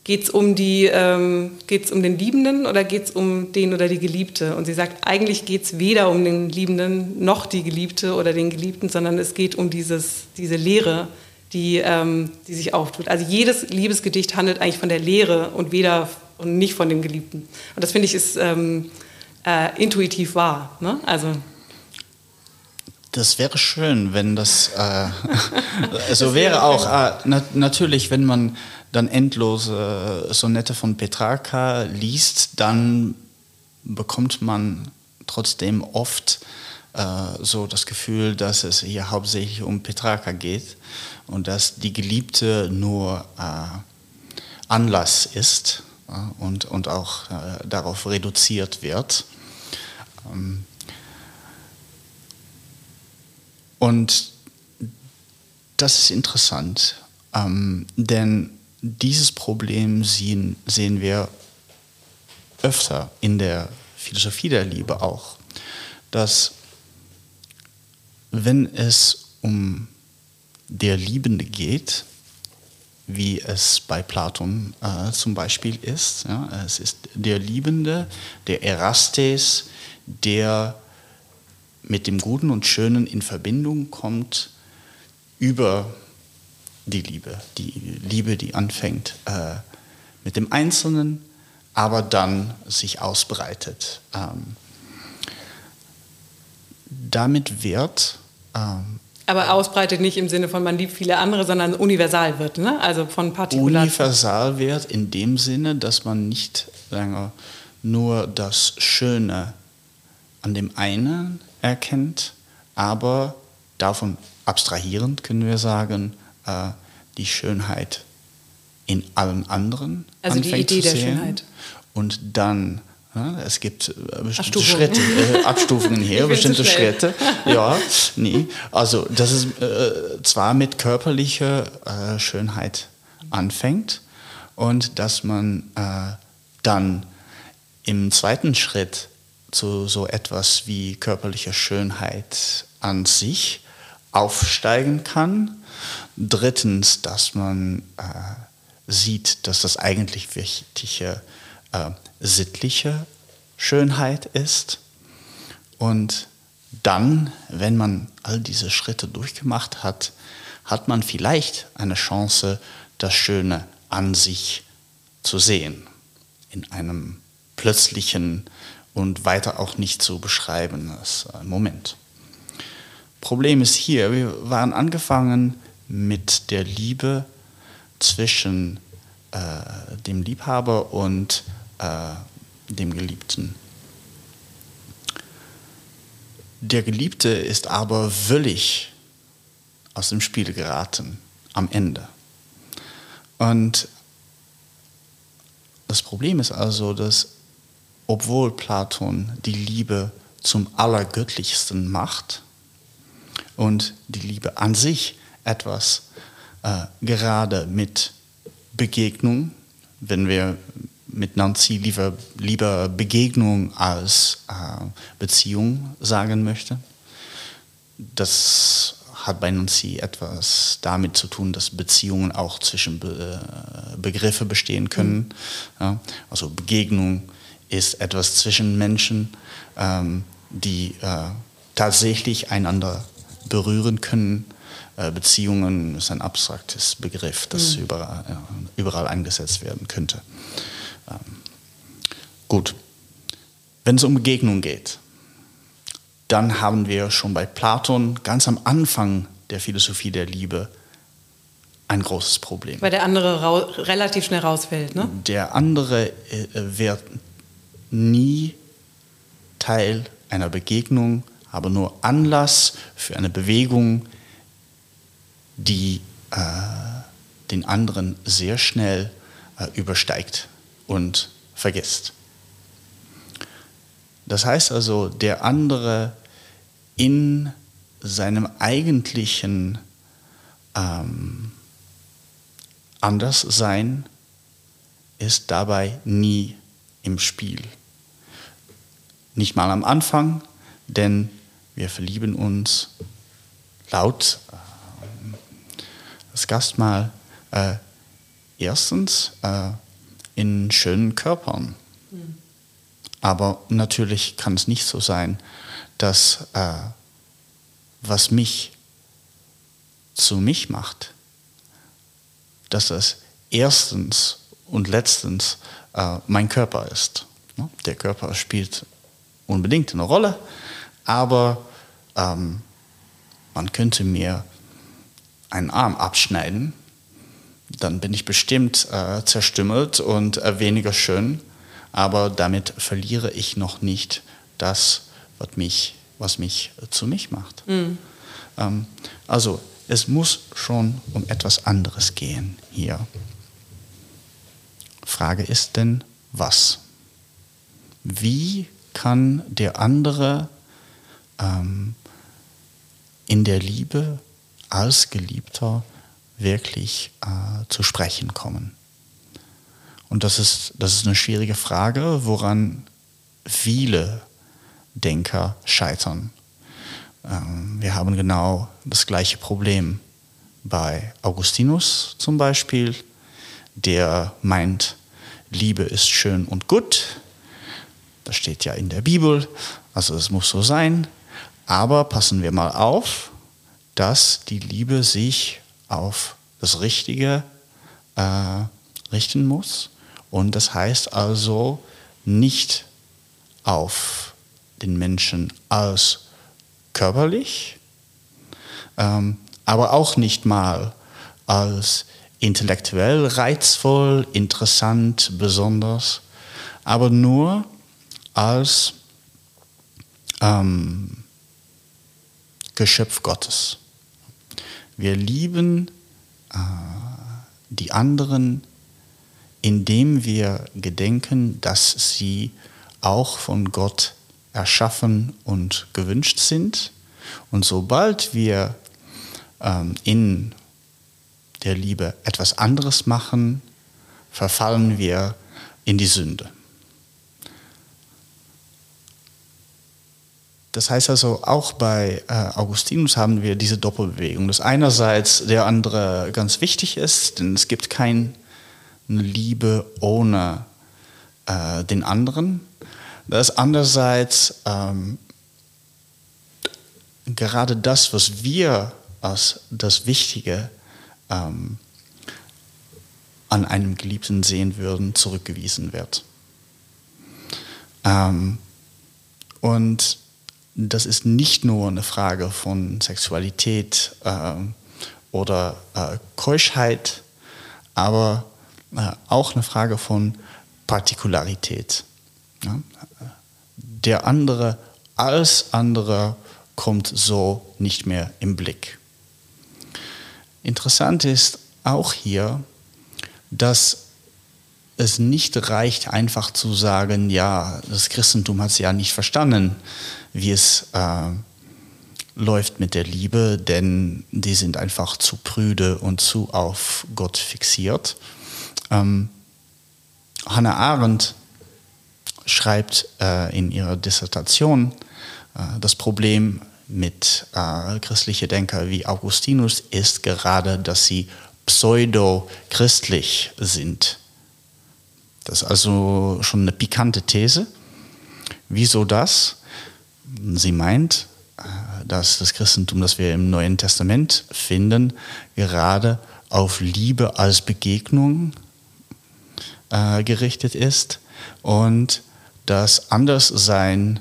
Geht 0.03 0.24
es 0.24 0.30
um, 0.30 0.55
ähm, 0.59 1.53
um 1.92 2.03
den 2.03 2.18
Liebenden 2.18 2.66
oder 2.66 2.84
geht 2.84 3.05
es 3.05 3.11
um 3.11 3.53
den 3.53 3.74
oder 3.74 3.86
die 3.86 3.98
Geliebte? 3.98 4.57
Und 4.57 4.64
sie 4.64 4.72
sagt, 4.72 5.07
eigentlich 5.07 5.44
geht 5.44 5.64
es 5.64 5.78
weder 5.78 6.09
um 6.11 6.24
den 6.24 6.48
Liebenden 6.48 7.22
noch 7.22 7.44
die 7.44 7.62
Geliebte 7.62 8.14
oder 8.14 8.32
den 8.32 8.48
Geliebten, 8.48 8.88
sondern 8.88 9.18
es 9.18 9.34
geht 9.34 9.57
um 9.57 9.68
dieses, 9.68 10.24
diese 10.38 10.57
Lehre, 10.57 11.09
die, 11.53 11.82
ähm, 11.84 12.30
die 12.48 12.55
sich 12.55 12.72
auftut. 12.72 13.09
Also 13.09 13.26
jedes 13.28 13.68
Liebesgedicht 13.68 14.36
handelt 14.36 14.62
eigentlich 14.62 14.78
von 14.78 14.88
der 14.88 15.01
Lehre 15.01 15.51
und 15.51 15.70
weder 15.70 16.09
und 16.38 16.57
nicht 16.57 16.72
von 16.72 16.88
dem 16.88 17.03
Geliebten. 17.03 17.46
Und 17.76 17.84
das 17.84 17.92
finde 17.92 18.07
ich 18.07 18.14
ist 18.14 18.36
ähm, 18.36 18.90
äh, 19.45 19.82
intuitiv 19.82 20.34
wahr. 20.34 20.76
Ne? 20.80 21.01
Also 21.07 21.32
das 23.12 23.38
wäre 23.38 23.59
schön, 23.59 24.12
wenn 24.12 24.36
das 24.36 24.70
äh, 24.76 25.09
so 26.14 26.26
das 26.26 26.34
wäre 26.34 26.62
auch 26.62 26.86
äh, 26.86 27.12
na, 27.24 27.43
natürlich, 27.55 28.11
wenn 28.11 28.24
man 28.24 28.57
dann 28.93 29.09
endlose 29.09 30.28
Sonette 30.30 30.74
von 30.74 30.97
Petrarca 30.97 31.82
liest, 31.82 32.61
dann 32.61 33.14
bekommt 33.84 34.43
man 34.43 34.91
trotzdem 35.26 35.82
oft 35.82 36.41
äh, 36.93 37.05
so 37.41 37.66
das 37.66 37.86
Gefühl, 37.86 38.34
dass 38.34 38.64
es 38.64 38.80
hier 38.80 39.11
hauptsächlich 39.11 39.62
um 39.62 39.82
Petrarca 39.82 40.32
geht 40.32 40.76
und 41.26 41.47
dass 41.47 41.76
die 41.76 41.93
Geliebte 41.93 42.68
nur 42.72 43.24
äh, 43.38 43.78
Anlass 44.68 45.26
ist 45.26 45.82
äh, 45.86 45.89
und, 46.38 46.64
und 46.64 46.88
auch 46.88 47.30
äh, 47.30 47.66
darauf 47.66 48.06
reduziert 48.06 48.82
wird. 48.82 49.24
Ähm, 50.32 50.64
und 53.78 54.32
das 55.76 55.98
ist 55.98 56.11
interessant, 56.11 56.96
ähm, 57.34 57.86
denn 57.96 58.50
dieses 58.82 59.32
Problem 59.32 60.04
sehen, 60.04 60.56
sehen 60.66 61.00
wir 61.00 61.28
öfter 62.62 63.11
in 63.20 63.38
der 63.38 63.68
Philosophie 63.96 64.48
der 64.48 64.64
Liebe 64.64 65.00
auch, 65.00 65.38
dass 66.10 66.52
wenn 68.30 68.72
es 68.74 69.26
um 69.40 69.89
der 70.68 70.97
Liebende 70.97 71.44
geht, 71.44 72.05
wie 73.16 73.41
es 73.41 73.81
bei 73.81 74.03
Platon 74.03 74.74
äh, 74.81 75.12
zum 75.12 75.35
Beispiel 75.35 75.78
ist. 75.82 76.24
Ja, 76.28 76.49
es 76.65 76.78
ist 76.78 76.97
der 77.15 77.39
Liebende, 77.39 78.07
der 78.47 78.62
Erastes, 78.62 79.66
der 80.07 80.77
mit 81.82 82.07
dem 82.07 82.19
Guten 82.19 82.51
und 82.51 82.66
Schönen 82.66 83.07
in 83.07 83.23
Verbindung 83.23 83.91
kommt 83.91 84.51
über 85.39 85.95
die 86.87 87.03
Liebe. 87.03 87.41
Die 87.59 87.99
Liebe, 88.03 88.37
die 88.37 88.55
anfängt 88.55 89.15
äh, 89.24 89.57
mit 90.24 90.37
dem 90.37 90.53
Einzelnen, 90.53 91.24
aber 91.74 92.03
dann 92.03 92.55
sich 92.66 93.01
ausbreitet. 93.01 94.01
Ähm, 94.15 94.57
damit 96.87 97.62
wird. 97.62 98.19
Ähm, 98.55 99.01
aber 99.26 99.52
ausbreitet 99.52 100.01
nicht 100.01 100.16
im 100.16 100.28
Sinne 100.28 100.48
von 100.48 100.62
man 100.62 100.78
liebt 100.78 100.92
viele 100.92 101.18
andere, 101.18 101.44
sondern 101.47 101.74
universal 101.74 102.38
wird, 102.38 102.59
ne? 102.59 102.80
Also 102.80 103.06
von 103.06 103.32
Partikular. 103.32 103.82
Universal 103.82 104.59
wird 104.59 104.86
in 104.86 105.10
dem 105.10 105.38
Sinne, 105.38 105.76
dass 105.76 106.05
man 106.05 106.28
nicht 106.28 106.68
länger 106.90 107.32
nur 107.82 108.26
das 108.26 108.74
Schöne 108.78 109.55
an 110.42 110.55
dem 110.55 110.76
einen 110.76 111.40
erkennt, 111.62 112.34
aber 112.74 113.34
davon 113.78 114.16
abstrahierend 114.44 115.22
können 115.22 115.47
wir 115.47 115.59
sagen, 115.59 116.14
äh, 116.47 116.70
die 117.16 117.26
Schönheit 117.26 118.05
in 118.86 119.05
allen 119.14 119.48
anderen 119.48 120.05
also 120.22 120.38
anfängt 120.38 120.70
die 120.70 120.78
Idee 120.78 120.88
zu 120.88 120.97
sehen. 120.97 121.06
der 121.06 121.12
Schönheit. 121.12 121.44
Und 121.94 122.20
dann, 122.32 122.80
ja, 123.15 123.41
es 123.45 123.59
gibt 123.59 123.89
äh, 123.89 124.23
bestimmte. 124.23 124.62
Schritte, 124.62 125.01
äh, 125.01 125.43
Abstufungen 125.45 126.01
hier, 126.01 126.27
bestimmte. 126.28 126.65
Schritte. 126.65 127.15
Ja, 127.45 127.77
nee. 128.16 128.47
Also, 128.70 129.05
dass 129.11 129.32
es 129.32 129.47
äh, 129.61 130.23
zwar 130.23 130.55
mit 130.55 130.78
körperlicher 130.78 131.65
äh, 131.87 132.19
Schönheit 132.19 132.89
anfängt 133.31 134.03
und 134.55 134.99
dass 134.99 135.24
man 135.24 135.70
äh, 135.74 136.12
dann 136.62 137.05
im 137.85 138.12
zweiten 138.12 138.55
Schritt 138.55 139.09
zu 139.51 139.89
so 139.89 140.07
etwas 140.07 140.66
wie 140.66 140.95
körperliche 140.95 141.53
Schönheit 141.53 142.66
an 142.78 143.07
sich 143.07 143.65
aufsteigen 144.12 145.03
kann. 145.03 145.62
Drittens, 146.16 147.03
dass 147.03 147.35
man 147.35 147.82
äh, 147.97 148.03
sieht, 148.87 149.47
dass 149.49 149.62
das 149.62 149.77
eigentlich 149.77 150.37
wichtige 150.37 151.20
äh, 151.72 151.90
sittliche 152.20 153.06
Schönheit 153.56 154.26
ist. 154.26 154.80
Und 155.78 156.28
dann, 156.82 157.32
wenn 157.48 157.76
man 157.76 158.09
all 158.22 158.40
diese 158.40 158.70
Schritte 158.70 159.09
durchgemacht 159.09 159.82
hat, 159.82 160.12
hat 160.64 160.88
man 160.88 161.02
vielleicht 161.02 161.66
eine 161.74 161.94
Chance, 161.94 162.60
das 162.98 163.14
Schöne 163.14 163.66
an 163.88 164.14
sich 164.14 164.64
zu 165.22 165.38
sehen. 165.38 165.86
In 166.51 166.70
einem 166.70 167.20
plötzlichen 167.56 168.44
und 168.94 169.24
weiter 169.24 169.60
auch 169.60 169.78
nicht 169.78 170.02
zu 170.02 170.18
beschreibenden 170.18 170.97
äh, 170.97 171.44
Moment. 171.44 171.97
Problem 173.20 173.60
ist 173.60 173.74
hier, 173.74 174.12
wir 174.12 174.51
waren 174.51 174.72
angefangen 174.72 175.60
mit 175.88 176.51
der 176.51 176.64
Liebe 176.64 177.24
zwischen 177.98 178.80
äh, 179.32 179.97
dem 180.06 180.22
Liebhaber 180.22 180.92
und 180.92 181.44
äh, 181.81 182.15
dem 182.69 182.94
Geliebten. 182.94 183.55
Der 186.61 186.82
Geliebte 186.82 187.31
ist 187.31 187.66
aber 187.66 188.11
völlig 188.11 188.93
aus 189.94 190.11
dem 190.11 190.20
Spiel 190.20 190.52
geraten 190.52 191.19
am 191.55 191.69
Ende. 191.73 192.07
Und 193.39 193.89
das 195.89 196.02
Problem 196.02 196.39
ist 196.39 196.52
also, 196.52 196.93
dass 196.93 197.28
obwohl 198.07 198.55
Platon 198.55 199.32
die 199.44 199.52
Liebe 199.52 200.12
zum 200.43 200.69
Allergöttlichsten 200.77 201.90
macht 201.90 202.43
und 203.57 203.94
die 204.09 204.20
Liebe 204.20 204.59
an 204.59 204.74
sich 204.74 205.16
etwas 205.44 206.02
äh, 206.62 206.86
gerade 207.01 207.66
mit 207.66 208.12
Begegnung, 208.74 209.52
wenn 210.01 210.28
wir 210.28 210.59
mit 211.20 211.36
Nancy 211.36 211.76
lieber, 211.76 212.14
lieber 212.38 212.88
Begegnung 212.88 213.74
als 213.76 214.38
äh, 214.48 214.84
Beziehung 215.18 215.94
sagen 216.01 216.42
möchte. 216.42 216.78
Das 218.16 218.94
hat 219.12 219.38
bei 219.38 219.51
Nancy 219.51 219.98
etwas 219.98 220.78
damit 220.80 221.18
zu 221.18 221.26
tun, 221.26 221.52
dass 221.52 221.68
Beziehungen 221.68 222.32
auch 222.32 222.59
zwischen 222.59 222.98
Be 222.98 223.38
äh, 223.38 223.97
Begriffe 223.98 224.47
bestehen 224.47 224.88
können. 224.88 225.34
Ja, 225.78 226.01
also 226.30 226.48
Begegnung 226.48 227.28
ist 227.68 228.01
etwas 228.01 228.36
zwischen 228.36 228.78
Menschen, 228.78 229.28
ähm, 229.76 230.24
die 230.48 230.94
äh, 231.02 231.26
tatsächlich 231.74 232.51
einander 232.51 233.05
berühren 233.51 234.01
können. 234.01 234.47
Äh, 234.97 235.10
Beziehungen 235.10 235.97
ist 235.97 236.10
ein 236.10 236.22
abstraktes 236.22 236.94
Begriff, 236.94 237.47
das 237.47 237.76
Mhm. 237.76 237.82
überall, 237.82 238.24
ja, 238.26 238.42
überall 238.76 239.06
eingesetzt 239.06 239.62
werden 239.62 239.86
könnte. 239.86 240.22
Gut, 242.49 242.74
wenn 243.85 243.97
es 243.97 244.05
um 244.05 244.15
Begegnung 244.15 244.61
geht, 244.61 244.99
dann 246.28 246.61
haben 246.61 246.87
wir 246.87 247.11
schon 247.11 247.35
bei 247.35 247.47
Platon 247.47 248.20
ganz 248.23 248.47
am 248.47 248.61
Anfang 248.65 249.27
der 249.51 249.61
Philosophie 249.61 250.11
der 250.11 250.27
Liebe 250.27 250.69
ein 251.89 252.03
großes 252.03 252.39
Problem. 252.39 252.81
Weil 252.81 252.93
der 252.93 253.03
andere 253.03 253.87
relativ 253.89 254.24
schnell 254.24 254.41
rausfällt, 254.41 254.95
ne? 254.95 255.09
Der 255.27 255.55
andere 255.57 256.11
äh, 256.31 256.47
wird 256.53 257.03
nie 257.91 258.55
Teil 259.59 260.05
einer 260.28 260.49
Begegnung, 260.49 261.24
aber 261.51 261.69
nur 261.69 261.95
Anlass 262.03 262.74
für 262.95 263.16
eine 263.16 263.28
Bewegung, 263.28 264.07
die 265.57 266.01
äh, 266.31 266.39
den 267.51 267.65
anderen 267.65 268.16
sehr 268.24 268.57
schnell 268.57 269.11
äh, 269.59 269.66
übersteigt 269.74 270.49
und 270.90 271.30
vergisst. 271.54 272.12
Das 274.26 274.44
heißt 274.44 274.72
also, 274.72 275.08
der 275.08 275.44
andere 275.44 276.12
in 276.96 277.52
seinem 278.00 278.48
eigentlichen 278.58 279.78
ähm, 280.74 281.52
Anderssein 283.00 284.04
ist 285.18 285.52
dabei 285.52 286.00
nie 286.04 286.56
im 287.02 287.20
Spiel. 287.20 287.62
Nicht 289.36 289.54
mal 289.54 289.70
am 289.70 289.84
Anfang, 289.84 290.42
denn 290.88 291.30
wir 291.76 291.88
verlieben 291.88 292.34
uns 292.34 292.90
laut 293.92 294.40
äh, 294.50 295.36
das 296.32 296.48
Gastmahl 296.48 297.12
äh, 297.52 297.74
erstens 298.58 299.32
äh, 299.42 299.70
in 300.40 300.70
schönen 300.70 301.16
Körpern. 301.16 301.74
Aber 303.20 303.60
natürlich 303.68 304.38
kann 304.38 304.54
es 304.54 304.68
nicht 304.68 304.86
so 304.86 304.98
sein, 304.98 305.38
dass 305.98 306.48
äh, 306.54 306.72
was 308.00 308.30
mich 308.30 308.72
zu 310.14 310.38
mich 310.38 310.70
macht, 310.70 311.12
dass 312.70 312.88
das 312.88 313.18
erstens 313.50 314.38
und 314.66 314.88
letztens 314.88 315.58
äh, 315.92 316.16
mein 316.26 316.48
Körper 316.48 316.90
ist. 316.90 317.26
Ne? 317.58 317.68
Der 317.84 317.94
Körper 317.94 318.34
spielt 318.34 318.86
unbedingt 319.46 319.92
eine 319.92 320.04
Rolle, 320.04 320.38
aber 321.04 321.58
ähm, 322.16 322.62
man 323.52 323.72
könnte 323.72 324.04
mir 324.04 324.46
einen 325.50 325.70
Arm 325.70 325.96
abschneiden, 325.96 326.72
dann 327.78 328.01
bin 328.01 328.12
ich 328.12 328.24
bestimmt 328.24 328.88
äh, 328.90 329.24
zerstümmelt 329.24 330.01
und 330.01 330.38
äh, 330.38 330.59
weniger 330.59 330.92
schön, 330.92 331.40
aber 331.92 332.30
damit 332.30 332.74
verliere 332.76 333.30
ich 333.30 333.56
noch 333.56 333.82
nicht 333.82 334.22
das, 334.59 335.02
was 335.38 335.56
mich, 335.56 335.94
was 336.18 336.38
mich 336.38 336.72
äh, 336.82 336.86
zu 336.90 337.06
mich 337.06 337.30
macht. 337.30 337.62
Ähm, 338.59 338.86
also 339.26 339.60
es 339.88 340.09
muss 340.09 340.40
schon 340.55 341.01
um 341.14 341.24
etwas 341.28 341.66
anderes 341.66 342.14
gehen 342.14 342.59
hier. 342.70 343.06
Frage 345.05 345.42
ist 345.42 345.76
denn, 345.76 346.05
was? 346.32 346.78
Wie 348.05 348.66
kann 348.94 349.42
der 349.48 349.78
andere 349.78 350.48
ähm, 351.38 351.94
in 353.26 353.44
der 353.44 353.59
Liebe 353.59 354.18
als 354.68 355.10
Geliebter 355.10 355.82
wirklich 356.40 357.10
äh, 357.22 357.64
zu 357.68 357.82
sprechen 357.82 358.34
kommen? 358.34 358.74
Und 360.08 360.24
das 360.24 360.38
ist, 360.38 360.74
das 360.78 360.94
ist 360.94 361.06
eine 361.06 361.14
schwierige 361.14 361.54
Frage, 361.54 362.24
woran 362.24 362.82
viele 363.46 364.22
Denker 364.94 365.56
scheitern. 365.64 366.30
Ähm, 367.24 367.76
wir 367.80 367.94
haben 367.94 368.16
genau 368.16 368.68
das 368.84 369.06
gleiche 369.06 369.36
Problem 369.36 370.00
bei 370.64 371.14
Augustinus 371.22 372.16
zum 372.18 372.36
Beispiel, 372.38 372.94
der 373.74 374.34
meint, 374.42 374.96
Liebe 375.50 375.82
ist 375.82 376.08
schön 376.08 376.44
und 376.44 376.68
gut. 376.68 377.20
Das 378.24 378.36
steht 378.36 378.64
ja 378.64 378.74
in 378.74 378.88
der 378.88 379.00
Bibel, 379.00 379.48
also 379.94 380.14
es 380.14 380.30
muss 380.30 380.48
so 380.48 380.62
sein. 380.62 381.06
Aber 381.66 382.04
passen 382.04 382.42
wir 382.42 382.52
mal 382.52 382.70
auf, 382.70 383.30
dass 383.94 384.44
die 384.44 384.58
Liebe 384.58 385.02
sich 385.02 385.60
auf 385.90 386.36
das 386.60 386.80
Richtige 386.80 387.42
äh, 388.16 388.64
richten 389.12 389.46
muss. 389.46 389.90
Und 390.30 390.54
das 390.54 390.72
heißt 390.72 391.12
also 391.12 391.82
nicht 392.24 392.86
auf 393.64 394.34
den 394.80 394.96
Menschen 394.96 395.52
als 395.68 396.20
körperlich, 396.92 397.76
ähm, 398.96 399.36
aber 399.64 399.92
auch 399.92 400.16
nicht 400.16 400.46
mal 400.46 400.92
als 401.46 402.06
intellektuell 402.38 403.26
reizvoll, 403.26 404.26
interessant, 404.32 405.32
besonders, 405.38 406.22
aber 406.84 407.10
nur 407.10 407.64
als 408.32 408.94
ähm, 410.40 411.24
Geschöpf 412.74 413.22
Gottes. 413.22 413.80
Wir 415.01 415.16
lieben 415.16 415.90
äh, 416.52 416.59
die 417.70 417.90
anderen, 417.90 418.62
indem 419.62 420.27
wir 420.27 420.66
gedenken, 420.74 421.59
dass 421.62 422.16
sie 422.18 422.51
auch 423.01 423.39
von 423.39 423.72
Gott 423.72 424.12
erschaffen 424.52 425.32
und 425.44 425.86
gewünscht 425.94 426.39
sind. 426.39 426.93
Und 427.51 427.64
sobald 427.64 428.35
wir 428.35 428.74
ähm, 429.62 429.94
in 430.05 430.55
der 431.64 431.77
Liebe 431.77 432.14
etwas 432.24 432.59
anderes 432.59 433.06
machen, 433.06 433.62
verfallen 434.31 434.98
wir 434.98 435.35
in 435.86 435.97
die 435.97 436.09
Sünde. 436.09 436.51
Das 440.72 440.88
heißt 440.88 441.10
also, 441.10 441.42
auch 441.42 441.72
bei 441.72 442.22
äh, 442.28 442.32
Augustinus 442.32 443.16
haben 443.16 443.42
wir 443.42 443.56
diese 443.56 443.76
Doppelbewegung, 443.76 444.47
dass 444.47 444.60
einerseits 444.60 445.47
der 445.47 445.66
andere 445.66 446.30
ganz 446.32 446.60
wichtig 446.60 446.97
ist, 446.97 447.40
denn 447.40 447.55
es 447.55 447.66
gibt 447.66 447.90
keine 447.90 448.30
Liebe 449.09 449.84
ohne 449.98 450.64
äh, 451.47 451.82
den 451.84 452.05
anderen. 452.05 452.60
Das 453.26 453.56
andererseits 453.56 454.62
ähm, 454.64 455.18
gerade 457.26 457.76
das, 457.76 458.12
was 458.12 458.44
wir 458.44 458.92
als 459.20 459.60
das 459.70 460.06
Wichtige 460.06 460.70
ähm, 461.28 461.78
an 463.48 463.64
einem 463.64 463.97
Geliebten 463.97 464.42
sehen 464.42 464.76
würden, 464.76 465.14
zurückgewiesen 465.14 465.92
wird. 465.92 466.24
Ähm, 468.05 468.59
und 469.60 470.18
das 470.74 471.06
ist 471.06 471.26
nicht 471.26 471.64
nur 471.64 471.88
eine 471.88 472.02
Frage 472.02 472.51
von 472.51 473.01
Sexualität 473.01 474.16
äh, 474.24 474.55
oder 475.32 475.76
äh, 475.94 476.18
Keuschheit, 476.36 477.22
aber 477.94 478.44
äh, 478.97 479.10
auch 479.28 479.55
eine 479.55 479.62
Frage 479.62 479.98
von 479.98 480.34
Partikularität. 480.86 482.05
Ja? 482.64 482.80
Der 483.76 484.26
andere 484.26 484.78
als 485.16 485.72
andere 485.72 486.36
kommt 486.76 487.12
so 487.14 487.74
nicht 487.78 488.06
mehr 488.06 488.32
im 488.40 488.56
Blick. 488.56 488.98
Interessant 490.62 491.24
ist 491.24 491.59
auch 491.84 492.12
hier, 492.12 492.62
dass 493.51 494.06
es 495.01 495.18
nicht 495.18 495.70
reicht, 495.70 496.09
einfach 496.09 496.51
zu 496.51 496.74
sagen, 496.74 497.31
ja, 497.31 497.81
das 497.89 498.09
Christentum 498.09 498.60
hat 498.60 498.70
es 498.70 498.78
ja 498.78 498.93
nicht 498.93 499.12
verstanden, 499.12 499.77
wie 500.32 500.52
es 500.52 500.89
äh, 500.93 501.31
läuft 502.36 502.81
mit 502.81 502.94
der 502.94 503.05
Liebe, 503.05 503.59
denn 503.59 504.24
die 504.31 504.55
sind 504.55 504.77
einfach 504.77 505.16
zu 505.16 505.36
prüde 505.36 505.98
und 505.98 506.20
zu 506.20 506.51
auf 506.52 507.06
Gott 507.16 507.39
fixiert. 507.39 508.16
Ähm, 508.90 509.31
Hannah 510.47 510.77
Arendt 510.77 511.35
schreibt 512.47 513.09
äh, 513.20 513.56
in 513.56 513.70
ihrer 513.70 513.97
Dissertation, 513.97 514.93
äh, 515.55 515.78
das 515.81 515.94
Problem 515.94 516.60
mit 516.89 517.47
äh, 517.55 517.98
christlichen 518.01 518.48
Denker 518.48 518.89
wie 518.89 519.06
Augustinus 519.06 519.81
ist 519.90 520.22
gerade, 520.22 520.78
dass 520.78 521.06
sie 521.06 521.28
pseudo-christlich 521.66 523.52
sind. 523.59 524.19
Das 525.51 525.62
ist 525.62 525.68
also 525.68 526.39
schon 526.43 526.60
eine 526.60 526.70
pikante 526.70 527.22
These. 527.22 527.66
Wieso 528.68 529.05
das? 529.05 529.56
Sie 530.55 530.70
meint, 530.70 531.27
äh, 531.56 531.62
dass 532.06 532.39
das 532.39 532.55
Christentum, 532.55 533.01
das 533.01 533.18
wir 533.18 533.35
im 533.35 533.51
Neuen 533.51 533.77
Testament 533.77 534.44
finden, 534.52 535.12
gerade 535.56 536.20
auf 536.51 536.81
Liebe 536.81 537.36
als 537.40 537.62
Begegnung 537.62 538.52
äh, 539.89 540.22
gerichtet 540.22 540.77
ist 540.77 541.18
und 541.62 542.22
das 542.64 543.10
Anderssein 543.10 544.20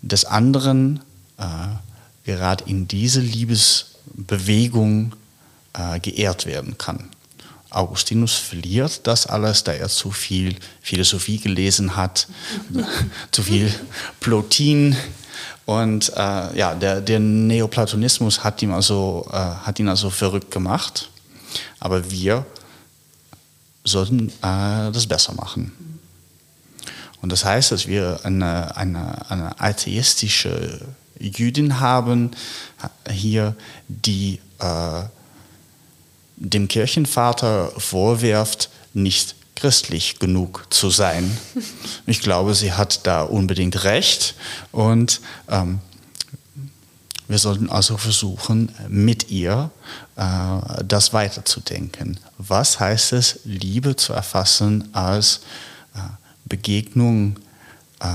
des 0.00 0.24
anderen 0.24 1.00
äh, 1.36 1.44
gerade 2.24 2.64
in 2.64 2.88
diese 2.88 3.20
Liebesbewegung 3.20 5.14
äh, 5.74 6.00
geehrt 6.00 6.46
werden 6.46 6.78
kann. 6.78 7.10
Augustinus 7.74 8.34
verliert 8.34 9.06
das 9.06 9.26
alles, 9.26 9.64
da 9.64 9.72
er 9.72 9.88
zu 9.88 10.10
viel 10.10 10.56
Philosophie 10.80 11.38
gelesen 11.38 11.96
hat, 11.96 12.28
zu 13.30 13.42
viel 13.42 13.72
Plotin. 14.20 14.96
Und 15.66 16.12
äh, 16.16 16.58
ja, 16.58 16.74
der, 16.74 17.00
der, 17.00 17.20
Neoplatonismus 17.20 18.44
hat, 18.44 18.60
ihm 18.62 18.72
also, 18.72 19.26
äh, 19.32 19.36
hat 19.36 19.78
ihn 19.78 19.88
also 19.88 20.10
verrückt 20.10 20.50
gemacht. 20.50 21.10
Aber 21.80 22.10
wir 22.10 22.44
sollten 23.84 24.28
äh, 24.28 24.92
das 24.92 25.06
besser 25.06 25.32
machen. 25.34 25.72
Und 27.22 27.32
das 27.32 27.44
heißt, 27.44 27.72
dass 27.72 27.86
wir 27.86 28.20
eine, 28.24 28.76
eine, 28.76 29.30
eine 29.30 29.58
atheistische 29.58 30.80
Jüdin 31.18 31.80
haben 31.80 32.32
hier, 33.10 33.56
die 33.88 34.40
äh, 34.58 35.02
dem 36.36 36.68
Kirchenvater 36.68 37.72
vorwirft, 37.78 38.70
nicht 38.92 39.34
christlich 39.54 40.18
genug 40.18 40.66
zu 40.70 40.90
sein. 40.90 41.36
Ich 42.06 42.20
glaube, 42.20 42.54
sie 42.54 42.74
hat 42.74 43.06
da 43.06 43.22
unbedingt 43.22 43.84
recht 43.84 44.34
und 44.72 45.22
ähm, 45.48 45.80
wir 47.28 47.38
sollten 47.38 47.70
also 47.70 47.96
versuchen, 47.96 48.70
mit 48.88 49.30
ihr 49.30 49.70
äh, 50.16 50.84
das 50.84 51.14
weiterzudenken. 51.14 52.20
Was 52.36 52.78
heißt 52.78 53.14
es, 53.14 53.40
Liebe 53.44 53.96
zu 53.96 54.12
erfassen 54.12 54.90
als 54.92 55.40
äh, 55.94 56.00
Begegnung 56.44 57.36
äh, 58.00 58.06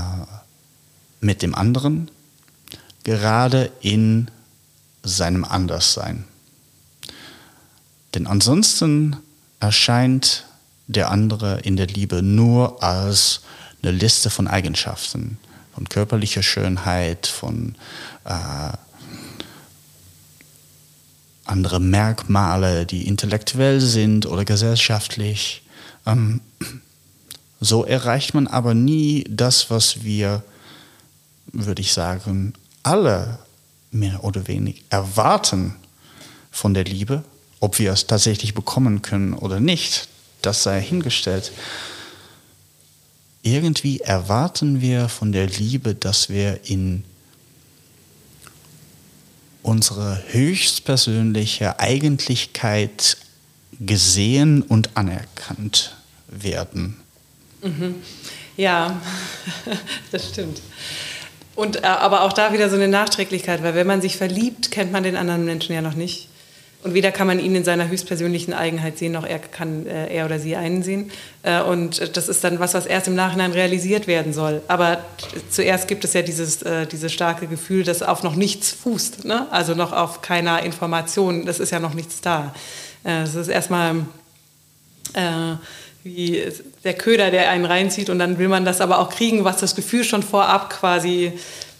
mit 1.20 1.42
dem 1.42 1.56
anderen, 1.56 2.10
gerade 3.02 3.72
in 3.80 4.30
seinem 5.02 5.44
Anderssein. 5.44 6.24
Denn 8.14 8.26
ansonsten 8.26 9.16
erscheint 9.60 10.46
der 10.86 11.10
andere 11.10 11.60
in 11.60 11.76
der 11.76 11.86
Liebe 11.86 12.22
nur 12.22 12.82
als 12.82 13.42
eine 13.82 13.92
Liste 13.92 14.30
von 14.30 14.48
Eigenschaften, 14.48 15.38
von 15.74 15.88
körperlicher 15.88 16.42
Schönheit, 16.42 17.26
von 17.26 17.76
äh, 18.24 18.72
andere 21.44 21.80
Merkmale, 21.80 22.86
die 22.86 23.06
intellektuell 23.06 23.80
sind 23.80 24.26
oder 24.26 24.44
gesellschaftlich. 24.44 25.62
Ähm, 26.06 26.40
so 27.60 27.84
erreicht 27.84 28.34
man 28.34 28.46
aber 28.46 28.74
nie 28.74 29.24
das, 29.28 29.70
was 29.70 30.02
wir, 30.02 30.42
würde 31.52 31.82
ich 31.82 31.92
sagen, 31.92 32.54
alle 32.82 33.38
mehr 33.90 34.24
oder 34.24 34.48
weniger 34.48 34.80
erwarten 34.90 35.76
von 36.50 36.74
der 36.74 36.84
Liebe, 36.84 37.24
ob 37.60 37.78
wir 37.78 37.92
es 37.92 38.06
tatsächlich 38.06 38.54
bekommen 38.54 39.02
können 39.02 39.34
oder 39.34 39.60
nicht, 39.60 40.08
das 40.42 40.62
sei 40.62 40.80
hingestellt. 40.80 41.52
Irgendwie 43.42 44.00
erwarten 44.00 44.80
wir 44.80 45.08
von 45.08 45.32
der 45.32 45.46
Liebe, 45.46 45.94
dass 45.94 46.28
wir 46.28 46.60
in 46.64 47.04
unsere 49.62 50.22
höchstpersönliche 50.28 51.78
Eigentlichkeit 51.78 53.18
gesehen 53.78 54.62
und 54.62 54.96
anerkannt 54.96 55.96
werden. 56.28 56.96
Mhm. 57.62 57.96
Ja, 58.56 59.00
das 60.12 60.28
stimmt. 60.30 60.60
Und 61.54 61.76
äh, 61.76 61.86
aber 61.86 62.22
auch 62.22 62.32
da 62.32 62.52
wieder 62.52 62.70
so 62.70 62.76
eine 62.76 62.88
Nachträglichkeit, 62.88 63.62
weil 63.62 63.74
wenn 63.74 63.86
man 63.86 64.00
sich 64.00 64.16
verliebt, 64.16 64.70
kennt 64.70 64.92
man 64.92 65.02
den 65.02 65.16
anderen 65.16 65.44
Menschen 65.44 65.74
ja 65.74 65.82
noch 65.82 65.94
nicht. 65.94 66.28
Und 66.82 66.94
weder 66.94 67.12
kann 67.12 67.26
man 67.26 67.38
ihn 67.38 67.54
in 67.54 67.64
seiner 67.64 67.88
höchstpersönlichen 67.88 68.54
Eigenheit 68.54 68.96
sehen, 68.96 69.12
noch 69.12 69.26
er 69.26 69.38
kann 69.38 69.86
äh, 69.86 70.06
er 70.14 70.24
oder 70.24 70.38
sie 70.38 70.56
einen 70.56 70.82
sehen. 70.82 71.10
Äh, 71.42 71.60
und 71.60 72.16
das 72.16 72.28
ist 72.28 72.42
dann 72.42 72.58
was, 72.58 72.72
was 72.72 72.86
erst 72.86 73.06
im 73.06 73.14
Nachhinein 73.14 73.52
realisiert 73.52 74.06
werden 74.06 74.32
soll. 74.32 74.62
Aber 74.66 75.04
zuerst 75.50 75.88
gibt 75.88 76.04
es 76.04 76.14
ja 76.14 76.22
dieses, 76.22 76.62
äh, 76.62 76.86
dieses 76.86 77.12
starke 77.12 77.46
Gefühl, 77.46 77.84
das 77.84 78.02
auf 78.02 78.22
noch 78.22 78.34
nichts 78.34 78.70
fußt. 78.70 79.26
Ne? 79.26 79.46
Also 79.50 79.74
noch 79.74 79.92
auf 79.92 80.22
keiner 80.22 80.62
Information. 80.62 81.44
Das 81.44 81.60
ist 81.60 81.70
ja 81.70 81.80
noch 81.80 81.92
nichts 81.92 82.22
da. 82.22 82.54
Äh, 83.04 83.22
es 83.22 83.34
ist 83.34 83.48
erstmal 83.48 84.06
äh, 85.12 85.56
wie 86.02 86.42
der 86.84 86.94
Köder, 86.94 87.30
der 87.30 87.50
einen 87.50 87.66
reinzieht 87.66 88.08
und 88.08 88.18
dann 88.18 88.38
will 88.38 88.48
man 88.48 88.64
das 88.64 88.80
aber 88.80 89.00
auch 89.00 89.10
kriegen, 89.10 89.44
was 89.44 89.58
das 89.58 89.74
Gefühl 89.74 90.04
schon 90.04 90.22
vorab 90.22 90.70
quasi 90.70 91.32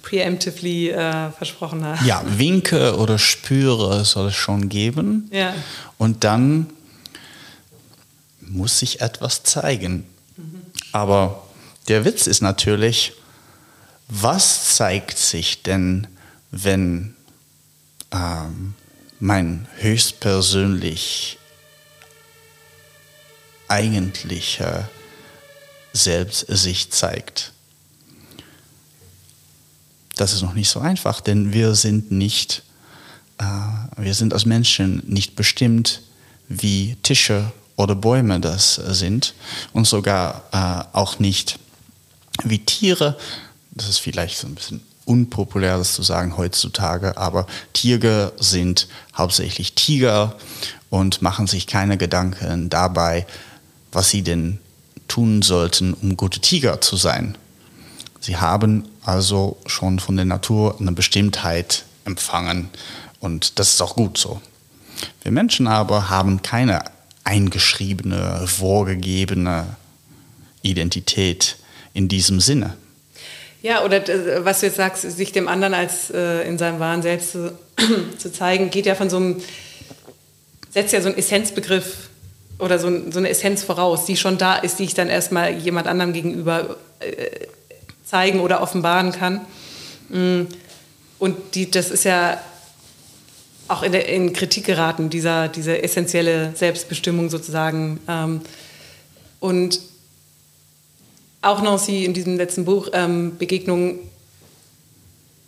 preemptively 0.02 0.90
äh, 0.90 1.30
versprochen 1.30 1.84
hat. 1.84 2.02
Ja, 2.02 2.22
Winke 2.26 2.96
oder 2.96 3.18
Spüre 3.18 4.04
soll 4.04 4.28
es 4.28 4.34
schon 4.34 4.68
geben. 4.68 5.28
Ja. 5.32 5.54
Und 5.98 6.24
dann 6.24 6.70
muss 8.40 8.78
sich 8.78 9.00
etwas 9.00 9.42
zeigen. 9.42 10.06
Mhm. 10.36 10.62
Aber 10.92 11.46
der 11.88 12.04
Witz 12.04 12.26
ist 12.26 12.40
natürlich, 12.40 13.12
was 14.08 14.74
zeigt 14.76 15.18
sich 15.18 15.62
denn, 15.62 16.06
wenn 16.50 17.14
ähm, 18.12 18.74
mein 19.20 19.68
höchstpersönlich 19.78 21.38
eigentlicher 23.68 24.88
Selbst 25.92 26.46
sich 26.48 26.90
zeigt? 26.90 27.52
Das 30.20 30.34
ist 30.34 30.42
noch 30.42 30.52
nicht 30.52 30.68
so 30.68 30.80
einfach, 30.80 31.22
denn 31.22 31.54
wir 31.54 31.74
sind 31.74 32.12
nicht, 32.12 32.62
äh, 33.38 33.44
wir 33.96 34.12
sind 34.12 34.34
als 34.34 34.44
Menschen 34.44 35.02
nicht 35.06 35.34
bestimmt, 35.34 36.02
wie 36.46 36.98
Tische 37.02 37.50
oder 37.76 37.94
Bäume 37.94 38.38
das 38.38 38.74
sind 38.74 39.32
und 39.72 39.86
sogar 39.86 40.42
äh, 40.52 40.94
auch 40.94 41.20
nicht 41.20 41.58
wie 42.44 42.58
Tiere. 42.58 43.16
Das 43.70 43.88
ist 43.88 43.96
vielleicht 43.96 44.36
so 44.36 44.46
ein 44.46 44.56
bisschen 44.56 44.82
unpopulär, 45.06 45.78
das 45.78 45.94
zu 45.94 46.02
sagen 46.02 46.36
heutzutage, 46.36 47.16
aber 47.16 47.46
Tiger 47.72 48.32
sind 48.38 48.88
hauptsächlich 49.16 49.72
Tiger 49.72 50.36
und 50.90 51.22
machen 51.22 51.46
sich 51.46 51.66
keine 51.66 51.96
Gedanken 51.96 52.68
dabei, 52.68 53.26
was 53.90 54.10
sie 54.10 54.20
denn 54.20 54.58
tun 55.08 55.40
sollten, 55.40 55.94
um 55.94 56.18
gute 56.18 56.40
Tiger 56.40 56.82
zu 56.82 56.96
sein. 56.96 57.38
Sie 58.20 58.36
haben 58.36 58.84
also 59.04 59.56
schon 59.66 59.98
von 59.98 60.16
der 60.16 60.24
Natur 60.24 60.76
eine 60.78 60.92
Bestimmtheit 60.92 61.84
empfangen 62.04 62.68
und 63.20 63.58
das 63.58 63.70
ist 63.70 63.82
auch 63.82 63.96
gut 63.96 64.18
so. 64.18 64.40
Wir 65.22 65.32
Menschen 65.32 65.66
aber 65.66 66.10
haben 66.10 66.42
keine 66.42 66.82
eingeschriebene, 67.24 68.46
vorgegebene 68.46 69.76
Identität 70.62 71.56
in 71.92 72.08
diesem 72.08 72.40
Sinne. 72.40 72.76
Ja, 73.62 73.84
oder 73.84 74.02
was 74.44 74.60
du 74.60 74.66
jetzt 74.66 74.76
sagst, 74.76 75.02
sich 75.02 75.32
dem 75.32 75.46
anderen 75.46 75.74
als 75.74 76.10
äh, 76.10 76.48
in 76.48 76.56
seinem 76.56 76.80
wahren 76.80 77.02
Selbst 77.02 77.32
zu, 77.32 77.58
zu, 78.18 78.32
zeigen, 78.32 78.70
geht 78.70 78.86
ja 78.86 78.94
von 78.94 79.10
so 79.10 79.18
einem, 79.18 79.42
setzt 80.70 80.94
ja 80.94 81.02
so 81.02 81.08
einen 81.08 81.18
Essenzbegriff 81.18 82.08
oder 82.58 82.78
so, 82.78 82.88
so, 83.10 83.18
eine 83.18 83.28
Essenz 83.28 83.62
voraus, 83.62 84.06
die 84.06 84.16
schon 84.16 84.38
da 84.38 84.56
ist, 84.56 84.78
die 84.78 84.84
ich 84.84 84.94
dann 84.94 85.08
erstmal 85.08 85.52
jemand 85.52 85.88
anderem 85.88 86.14
gegenüber 86.14 86.76
äh, 87.00 87.46
zeigen 88.10 88.40
oder 88.40 88.62
offenbaren 88.62 89.12
kann. 89.12 89.40
Mm. 90.08 90.46
Und 91.18 91.36
die, 91.54 91.70
das 91.70 91.90
ist 91.90 92.04
ja 92.04 92.40
auch 93.68 93.82
in, 93.82 93.92
der, 93.92 94.08
in 94.08 94.32
Kritik 94.32 94.64
geraten, 94.64 95.10
dieser, 95.10 95.48
diese 95.48 95.82
essentielle 95.82 96.52
Selbstbestimmung 96.54 97.30
sozusagen. 97.30 98.00
Ähm, 98.08 98.40
und 99.38 99.80
auch 101.42 101.62
Nancy 101.62 102.04
in 102.04 102.14
diesem 102.14 102.36
letzten 102.36 102.64
Buch 102.64 102.88
ähm, 102.92 103.36
Begegnung 103.38 103.98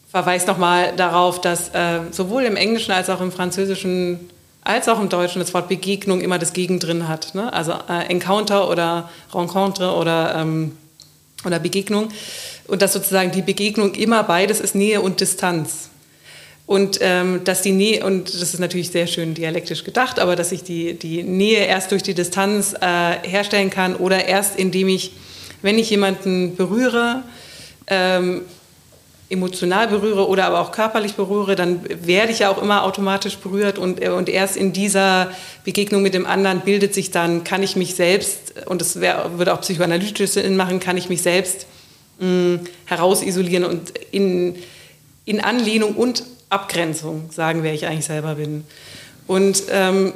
verweist 0.09 0.47
nochmal 0.47 0.95
darauf, 0.97 1.41
dass 1.41 1.71
äh, 1.71 2.01
sowohl 2.11 2.45
im 2.45 2.57
Englischen 2.57 2.93
als 2.93 3.11
auch 3.11 3.21
im 3.21 3.33
Französischen 3.33 4.21
als 4.65 4.89
auch 4.89 5.01
im 5.01 5.09
Deutschen 5.09 5.41
das 5.41 5.53
Wort 5.55 5.69
Begegnung 5.69 6.21
immer 6.21 6.39
das 6.39 6.53
Gegen 6.53 6.79
drin 6.79 7.09
hat. 7.09 7.35
Ne? 7.35 7.53
Also 7.53 7.73
äh, 7.89 8.07
Encounter 8.09 8.71
oder 8.71 9.11
Rencontre 9.35 9.95
oder, 9.97 10.37
ähm, 10.37 10.77
oder 11.45 11.59
Begegnung. 11.59 12.09
Und 12.67 12.83
dass 12.83 12.93
sozusagen 12.93 13.33
die 13.33 13.43
Begegnung 13.43 13.95
immer 13.95 14.23
beides 14.23 14.61
ist 14.61 14.75
Nähe 14.75 15.01
und 15.01 15.21
Distanz. 15.21 15.91
Und 16.67 16.99
ähm, 17.01 17.43
dass 17.45 17.63
die 17.63 17.73
Nähe, 17.73 18.05
und 18.05 18.33
das 18.33 18.55
ist 18.55 18.61
natürlich 18.61 18.91
sehr 18.91 19.07
schön 19.07 19.35
dialektisch 19.35 19.85
gedacht, 19.85 20.19
aber 20.19 20.37
dass 20.37 20.53
ich 20.53 20.63
die, 20.63 20.95
die 20.95 21.23
Nähe 21.23 21.67
erst 21.67 21.91
durch 21.91 22.03
die 22.03 22.15
Distanz 22.15 22.75
äh, 22.81 23.29
herstellen 23.29 23.69
kann 23.69 23.97
oder 23.97 24.27
erst 24.27 24.59
indem 24.59 24.89
ich, 24.89 25.13
wenn 25.61 25.79
ich 25.79 25.91
jemanden 25.91 26.57
berühre, 26.57 27.25
ähm, 27.89 28.43
emotional 29.29 29.89
berühre 29.89 30.29
oder 30.29 30.45
aber 30.45 30.61
auch 30.61 30.73
körperlich 30.73 31.15
berühre, 31.15 31.57
dann 31.57 31.81
werde 32.07 32.33
ich 32.33 32.41
ja 32.41 32.51
auch 32.51 32.63
immer 32.63 32.85
automatisch 32.85 33.39
berührt 33.39 33.79
und, 33.79 34.01
äh, 34.01 34.11
und 34.11 34.29
erst 34.29 34.57
in 34.57 34.73
dieser 34.73 35.33
Begegnung 35.65 36.03
mit 36.03 36.15
dem 36.15 36.27
anderen 36.27 36.61
bildet 36.61 36.95
sich 36.95 37.11
dann, 37.11 37.43
kann 37.43 37.63
ich 37.63 37.75
mich 37.75 37.95
selbst, 37.97 38.55
und 38.67 38.81
das 38.81 39.01
wär, 39.01 39.33
würde 39.37 39.55
auch 39.55 39.63
psychoanalytisch 39.63 40.31
Sinn 40.31 40.57
machen, 40.57 40.81
kann 40.81 40.97
ich 40.97 41.09
mich 41.09 41.23
selbst 41.23 41.67
mh, 42.19 42.61
herausisolieren 42.87 43.65
und 43.65 43.93
in, 44.11 44.57
in 45.25 45.41
Anlehnung 45.41 45.95
und 45.95 46.25
Abgrenzung 46.49 47.31
sagen, 47.31 47.63
wer 47.63 47.73
ich 47.73 47.87
eigentlich 47.87 48.05
selber 48.05 48.35
bin. 48.35 48.65
Und 49.27 49.63
ähm, 49.71 50.13